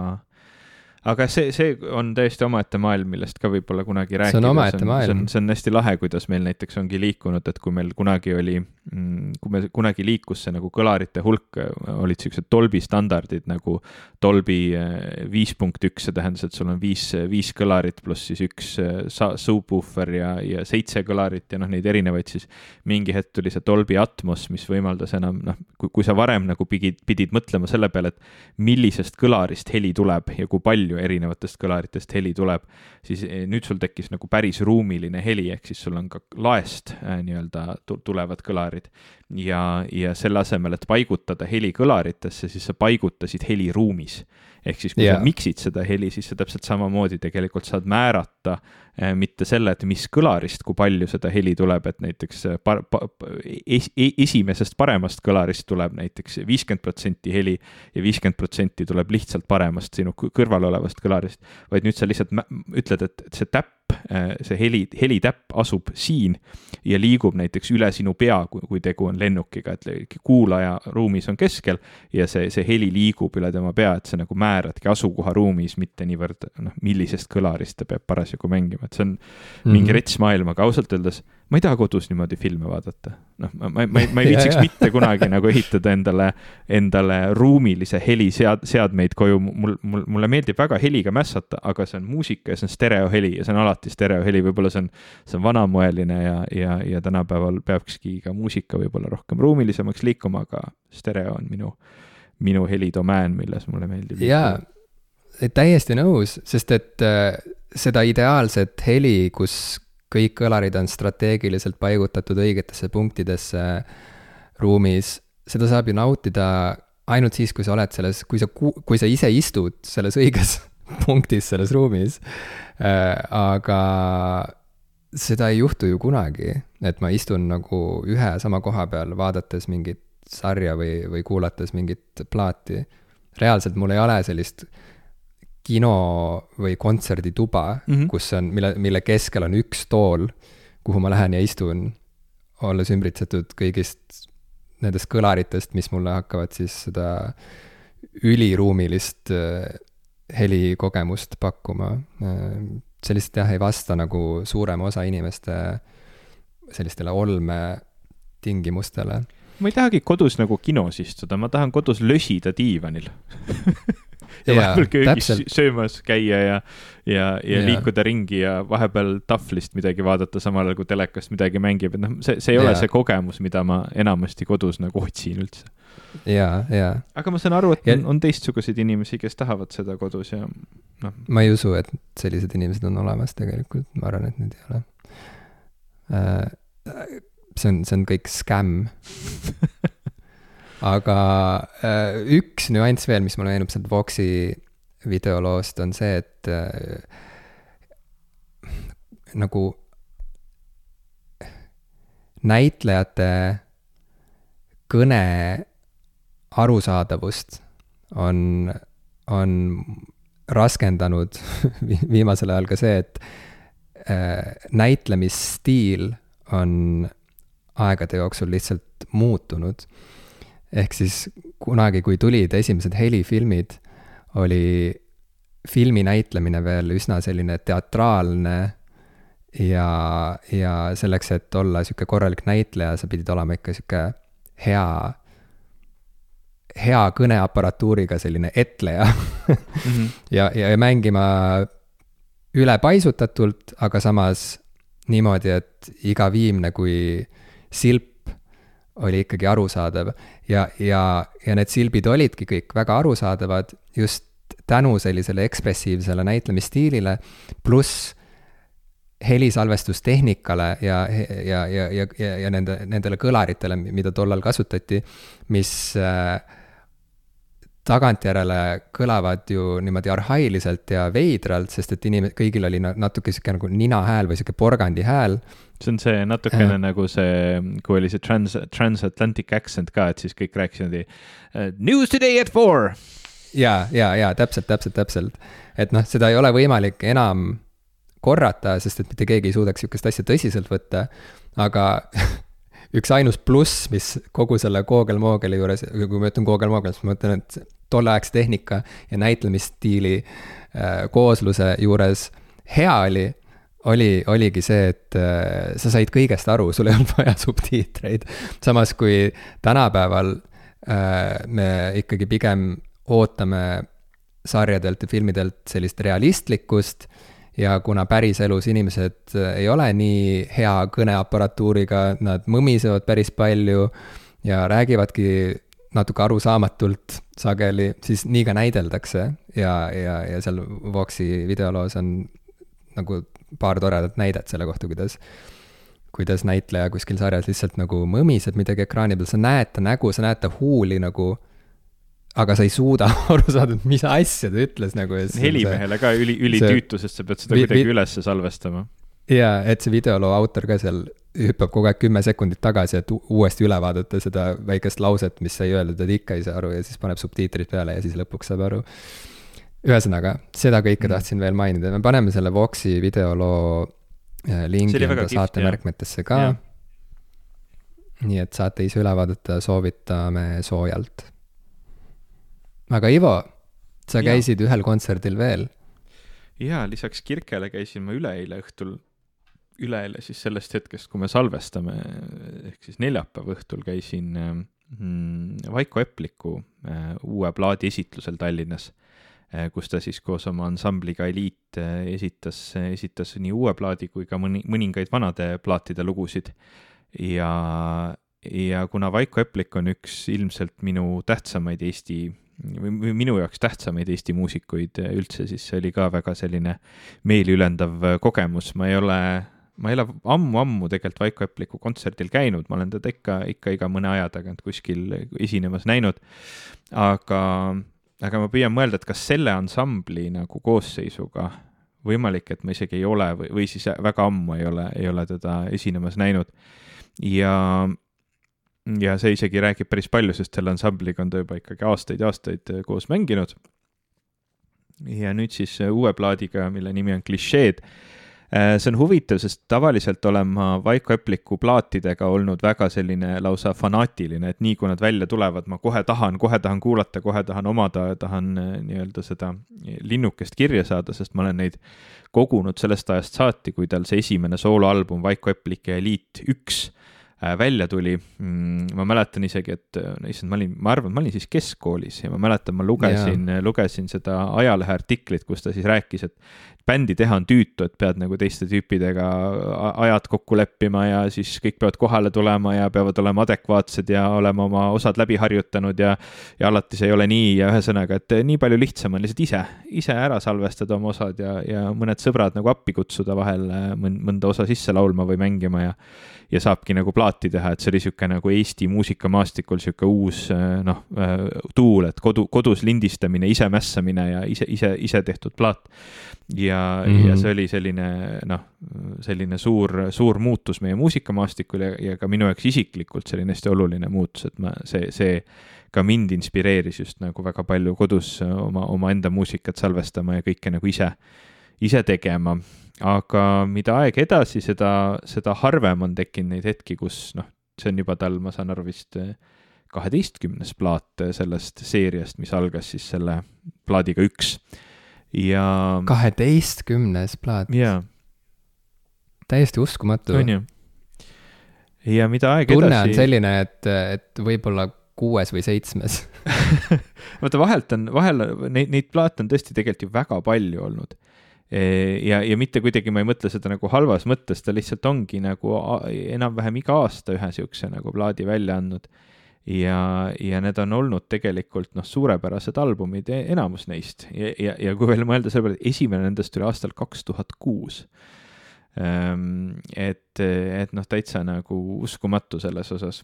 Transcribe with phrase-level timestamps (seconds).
[1.10, 4.38] aga see, see on täiesti omaette maailm, millest ka võib-olla kunagi rääkida.
[4.38, 5.26] see on omaette maailm.
[5.32, 9.34] see on hästi lahe, kuidas meil näiteks ongi liikunud, et kui meil kunagi oli, mm,
[9.44, 11.60] kui me kunagi liikus see nagu kõlarite hulk,
[11.98, 13.80] olid siuksed Dolby standardid nagu
[14.24, 18.44] Dolby eh, viis punkt üks, see tähendas, et sul on viis, viis kõlarit pluss siis
[18.46, 22.48] üks eh, subwoofer ja, ja seitse kõlarit ja noh, neid erinevaid siis.
[22.88, 26.68] mingi hetk tuli see Dolby Atmos, mis võimaldas enam noh, kui, kui sa varem nagu
[26.70, 31.58] pidid, pidid mõtlema selle peale, et millisest kõlarist heli tuleb ja kui palju palju erinevatest
[31.62, 32.64] kõlaritest heli tuleb,
[33.04, 36.96] siis eh, nüüd sul tekkis nagu päris ruumiline heli, ehk siis sul on ka laest
[37.02, 38.90] äh, nii-öelda tulevad kõlarid.
[39.34, 44.24] ja, ja selle asemel, et paigutada heli kõlaritesse, siis sa paigutasid heli ruumis
[44.66, 45.20] ehk siis kui yeah.
[45.20, 48.56] sa miksid seda heli, siis sa täpselt samamoodi tegelikult saad määrata
[48.98, 52.84] eh, mitte selle, et mis kõlarist, kui palju seda heli tuleb, et näiteks eh, par,
[52.90, 53.04] pa,
[53.66, 57.58] es, e-, esimesest paremast kõlarist tuleb näiteks viiskümmend protsenti heli
[57.94, 61.42] ja viiskümmend protsenti tuleb lihtsalt paremast sinu kõrval olevast kõlarist,
[61.72, 62.34] vaid nüüd sa lihtsalt
[62.80, 63.74] ütled, et see täpp
[64.12, 66.36] Äh, see heli, helitäpp asub siin
[66.86, 71.80] ja liigub näiteks üle sinu pea, kui tegu on lennukiga, et kuulaja ruumis on keskel
[72.14, 76.08] ja see, see heli liigub üle tema pea, et sa nagu määradki asukoha ruumis, mitte
[76.10, 79.78] niivõrd noh, millisest kõlarist ta peab parasjagu mängima, et see on mm -hmm.
[79.78, 81.24] mingi rets maailm, aga ausalt öeldes
[81.54, 83.12] ma ei taha kodus niimoodi filme vaadata.
[83.38, 86.32] noh, ma, ma, ma, ma ei viitsiks mitte kunagi nagu ehitada endale,
[86.66, 92.00] endale ruumilise heli sead-, seadmeid koju, mul, mul, mulle meeldib väga heliga mässata, aga see
[92.00, 94.90] on muusika ja see on stereoheli ja see on alati stereoheli, võib-olla see on,
[95.30, 100.66] see on vanamoeline ja, ja, ja tänapäeval peakski ka muusika võib-olla rohkem ruumilisemaks liikuma, aga
[100.90, 101.76] stereo on minu,
[102.42, 104.26] minu helidomään, milles mulle meeldib.
[104.26, 104.58] jaa,
[105.54, 107.38] täiesti nõus, sest et äh,
[107.78, 109.83] seda ideaalset heli, kus
[110.14, 113.64] kõik kõlarid on strateegiliselt paigutatud õigetesse punktidesse
[114.62, 115.18] ruumis,
[115.50, 116.48] seda saab ju nautida
[117.12, 120.58] ainult siis, kui sa oled selles, kui sa, kui sa ise istud selles õiges
[121.06, 122.20] punktis selles ruumis
[122.80, 123.18] äh,.
[123.30, 123.80] aga
[125.14, 130.02] seda ei juhtu ju kunagi, et ma istun nagu ühe sama koha peal, vaadates mingit
[130.30, 132.86] sarja või, või kuulates mingit plaati.
[133.38, 134.66] reaalselt mul ei ole sellist
[135.64, 135.96] kino
[136.60, 138.08] või kontserdituba mm, -hmm.
[138.12, 140.28] kus on, mille, mille keskel on üks tool,
[140.84, 141.94] kuhu ma lähen ja istun,
[142.64, 144.28] olles ümbritsetud kõigist
[144.84, 147.34] nendest kõlaritest, mis mulle hakkavad siis seda
[148.24, 149.66] üliruumilist äh,
[150.38, 151.92] helikogemust pakkuma.
[152.24, 152.54] Äh,
[153.04, 155.54] see lihtsalt jah, ei vasta nagu suurema osa inimeste
[156.72, 159.24] sellistele olmetingimustele
[159.60, 163.10] ma ei tahagi kodus nagu kinos istuda, ma tahan kodus lösida diivanil
[164.48, 165.54] ja vahepeal köögis täpselt.
[165.54, 166.62] söömas käia ja,
[167.06, 171.62] ja, ja, ja liikuda ringi ja vahepeal tahvlist midagi vaadata, samal ajal kui telekast midagi
[171.64, 172.66] mängib, et noh, see, see ei ja.
[172.66, 175.68] ole see kogemus, mida ma enamasti kodus nagu otsin üldse.
[176.30, 176.94] ja, ja.
[177.16, 177.98] aga ma saan aru, et ja...
[177.98, 181.14] on, on teistsuguseid inimesi, kes tahavad seda kodus ja noh.
[181.28, 184.84] ma ei usu, et sellised inimesed on olemas tegelikult, ma arvan, et need ei ole
[186.14, 187.22] äh,
[187.58, 188.88] see on, see on kõik skämm
[190.84, 191.18] aga
[191.86, 194.52] äh, üks nüanss veel, mis mulle meenub sealt Voxi
[195.08, 197.04] videoloost, on see, et äh,
[199.40, 199.70] nagu
[202.44, 203.30] näitlejate
[204.92, 205.24] kõne
[206.54, 207.62] arusaadavust
[208.20, 208.70] on,
[209.32, 209.54] on
[210.52, 211.40] raskendanud
[212.14, 213.22] viimasel ajal ka see, et
[214.04, 216.12] äh, näitlemisstiil
[216.54, 217.08] on
[217.80, 219.88] aegade jooksul lihtsalt muutunud
[220.74, 221.30] ehk siis
[221.62, 223.78] kunagi, kui tulid esimesed helifilmid,
[224.42, 224.94] oli
[225.70, 228.58] filmi näitlemine veel üsna selline teatraalne
[229.60, 229.90] ja,
[230.52, 234.02] ja selleks, et olla sihuke korralik näitleja, sa pidid olema ikka sihuke
[234.66, 234.88] hea,
[236.86, 239.56] hea kõneaparatuuriga selline etleja mm.
[239.86, 240.10] -hmm.
[240.32, 241.26] ja, ja, ja mängima
[242.54, 244.60] ülepaisutatult, aga samas
[245.08, 247.28] niimoodi, et iga viimne kui
[247.72, 248.30] silp
[248.96, 250.12] oli ikkagi arusaadav
[250.50, 254.26] ja, ja, ja need silbid olidki kõik väga arusaadavad just
[254.68, 257.18] tänu sellisele ekspressiivsele näitlemisstiilile,
[257.64, 258.14] pluss
[259.28, 261.08] helisalvestustehnikale ja,
[261.46, 265.00] ja, ja, ja, ja, ja nende, nendele kõlaritele, mida tollal kasutati,
[265.56, 266.42] mis äh,
[267.88, 268.60] tagantjärele
[268.96, 274.30] kõlavad ju niimoodi arhailiselt ja veidralt, sest et inim-, kõigil oli natuke sihuke nagu ninahääl
[274.30, 275.40] või sihuke porgandihääl
[275.84, 280.36] see on see natukene nagu see, kui oli see trans, transatlantic accent ka, et siis
[280.38, 282.94] kõik rääkisid niimoodi uh, news today at four.
[283.54, 285.52] ja, ja, ja täpselt, täpselt, täpselt.
[285.78, 287.58] et noh, seda ei ole võimalik enam
[288.24, 291.08] korrata, sest et mitte keegi ei suudaks sihukest asja tõsiselt võtta.
[291.60, 291.88] aga
[292.94, 297.42] üks ainus pluss, mis kogu selle Google-Moogeli juures, kui ma ütlen Google-Moogel, siis ma mõtlen,
[297.42, 298.82] et tolleaegse tehnika
[299.12, 302.30] ja näitlemisstiili äh, koosluse juures
[302.78, 303.28] hea oli
[303.86, 308.26] oli, oligi see, et äh, sa said kõigest aru, sul ei olnud vaja subtiitreid.
[308.64, 309.28] samas kui
[309.62, 310.36] tänapäeval
[310.88, 311.68] äh, me
[312.00, 312.70] ikkagi pigem
[313.12, 313.84] ootame
[314.46, 317.08] sarjadelt ja filmidelt sellist realistlikkust
[317.58, 323.90] ja kuna päriselus inimesed äh, ei ole nii hea kõneaparatuuriga, nad mõmisevad päris palju
[324.44, 325.30] ja räägivadki
[325.94, 329.32] natuke arusaamatult sageli, siis nii ka näideldakse.
[329.56, 330.62] Ja, ja, ja seal
[330.94, 332.16] Voxi videoloos on
[332.98, 333.22] nagu
[333.60, 335.20] paar toredat näidet selle kohta, kuidas,
[336.16, 340.26] kuidas näitleja kuskil sarjas lihtsalt nagu mõmiseb midagi ekraani peal, sa näed ta nägu, sa
[340.26, 341.36] näed ta huuli nagu,
[342.34, 345.20] aga sa ei suuda aru saada, mis asja ta ütles nagu.
[345.40, 348.88] helimehele ka üli, ülitüütu, sest sa pead seda kuidagi ülesse salvestama.
[349.30, 351.04] jaa, et see videoloo autor ka seal
[351.34, 355.72] hüppab kogu aeg kümme sekundit tagasi, et uuesti üle vaadata seda väikest lauset, mis sai
[355.74, 358.66] öeldud, et ikka ei saa aru ja siis paneb subtiitrid peale ja siis lõpuks saab
[358.68, 358.84] aru
[359.84, 361.14] ühesõnaga, seda kõike mm.
[361.16, 366.40] tahtsin veel mainida, me paneme selle Voxi videoloo äh, lingi enda saate märkmetesse ka.
[368.24, 371.33] nii et saate ise üle vaadata, soovitame soojalt.
[372.92, 373.38] Aga Ivo,
[374.08, 374.34] sa ja.
[374.34, 375.68] käisid ühel kontserdil veel.
[376.60, 378.98] jaa, lisaks Kirkele käisin ma üleeile õhtul,
[379.84, 381.96] üleeile siis sellest hetkest, kui me salvestame,
[382.72, 386.58] ehk siis neljapäeva õhtul käisin mm, Vaiko Epliku
[386.88, 388.92] äh, uue plaadi esitlusel Tallinnas
[389.54, 392.58] Äh, kus ta siis koos oma ansambliga Eliit äh, esitas,
[392.90, 396.50] esitas nii uue plaadi kui ka mõni, mõningaid vanade plaatide lugusid.
[397.22, 397.50] ja,
[398.50, 404.36] ja kuna Vaiko Eplik on üks ilmselt minu tähtsamaid Eesti või minu jaoks tähtsamaid Eesti
[404.38, 406.78] muusikuid äh, üldse, siis see oli ka väga selline
[407.30, 409.20] meeliülendav kogemus, ma ei ole
[409.82, 413.90] ma ei ole ammu-ammu tegelikult Vaiko Epliku kontserdil käinud, ma olen teda ikka, ikka iga
[413.90, 415.08] mõne aja tagant kuskil
[415.42, 416.20] esinemas näinud.
[416.92, 417.42] aga
[418.24, 421.50] aga ma püüan mõelda, et kas selle ansambli nagu koosseisuga
[422.08, 425.26] võimalik, et ma isegi ei ole või, või siis väga ammu ei ole, ei ole
[425.28, 426.50] teda esinemas näinud.
[427.22, 427.90] ja,
[429.00, 432.32] ja see isegi räägib päris palju, sest selle ansambliga on ta juba ikkagi aastaid ja
[432.32, 433.56] aastaid koos mänginud.
[435.08, 437.82] ja nüüd siis uue plaadiga, mille nimi on Klišeed
[438.56, 443.72] Äh, see on huvitav, sest tavaliselt olen ma Vaiko Äpliku plaatidega olnud väga selline lausa
[443.74, 447.66] fanaatiline, et nii kui nad välja tulevad, ma kohe tahan, kohe tahan kuulata, kohe tahan
[447.72, 449.54] omada, tahan äh, nii-öelda seda
[450.06, 451.80] linnukest kirja saada, sest ma olen neid
[452.32, 457.03] kogunud sellest ajast saati, kui tal see esimene sooloalbum Vaiko Äplik ja Eliit üks Äh,
[457.60, 458.16] välja tuli.
[458.40, 462.32] Mm, ma mäletan isegi, et issand, ma olin, ma arvan, ma olin siis keskkoolis ja
[462.34, 466.36] ma mäletan, ma lugesin, lugesin seda ajalehe artiklit, kus ta siis rääkis, et
[466.88, 469.28] bändi teha on tüütu, et pead nagu teiste tüüpidega
[470.04, 474.68] ajad kokku leppima ja siis kõik peavad kohale tulema ja peavad olema adekvaatsed ja olema
[474.68, 476.16] oma osad läbi harjutanud ja
[476.60, 479.64] ja alati see ei ole nii ja ühesõnaga, et nii palju lihtsam on lihtsalt ise,
[480.04, 484.68] ise ära salvestada oma osad ja, ja mõned sõbrad nagu appi kutsuda vahel mõnda osa
[484.68, 485.98] sisse laulma või mängima ja
[486.54, 490.46] ja saabki nagu plaati teha, et see oli sihuke nagu Eesti muusikamaastikul sihuke uus
[490.86, 491.04] noh,
[491.76, 495.82] tuul, et kodu, kodus lindistamine, ise mässamine ja ise, ise, ise tehtud plaat.
[496.58, 496.73] ja
[497.06, 497.30] mm, -hmm.
[497.30, 498.08] ja see oli selline
[498.50, 498.66] noh,
[499.22, 504.10] selline suur, suur muutus meie muusikamaastikul ja, ja ka minu jaoks isiklikult selline hästi oluline
[504.10, 505.42] muutus, et ma, see, see
[505.94, 510.88] ka mind inspireeris just nagu väga palju kodus oma, omaenda muusikat salvestama ja kõike nagu
[510.90, 511.12] ise,
[511.82, 512.58] ise tegema
[513.02, 517.48] aga mida aeg edasi, seda, seda harvem on tekkinud neid hetki, kus noh,
[517.82, 519.18] see on juba tal, ma saan aru, vist
[519.94, 523.42] kaheteistkümnes plaat sellest seeriast, mis algas siis selle
[523.88, 524.58] plaadiga üks
[525.34, 525.68] ja.
[526.06, 527.72] kaheteistkümnes plaat?
[527.74, 528.02] jaa.
[529.48, 530.38] täiesti uskumatu.
[530.40, 530.62] on ju?
[532.18, 533.00] ja mida aeg tunne edasi.
[533.00, 536.24] tunne on selline, et, et võib-olla kuues või seitsmes
[537.42, 541.18] vaata, vahelt on, vahel neid, neid plaate on tõesti tegelikult ju väga palju olnud
[542.22, 545.78] ja, ja mitte kuidagi ma ei mõtle seda nagu halvas mõttes, ta lihtsalt ongi nagu
[546.10, 549.08] enam-vähem iga aasta ühe niisuguse nagu plaadi välja andnud.
[549.66, 554.96] Ja, ja need on olnud tegelikult noh, suurepärased albumid, e-, enamus neist ja, ja, ja
[555.00, 558.04] kui veel mõelda selle peale, et esimene nendest tuli aastal kaks tuhat kuus
[559.00, 563.24] ehm, et, et noh, täitsa nagu uskumatu selles osas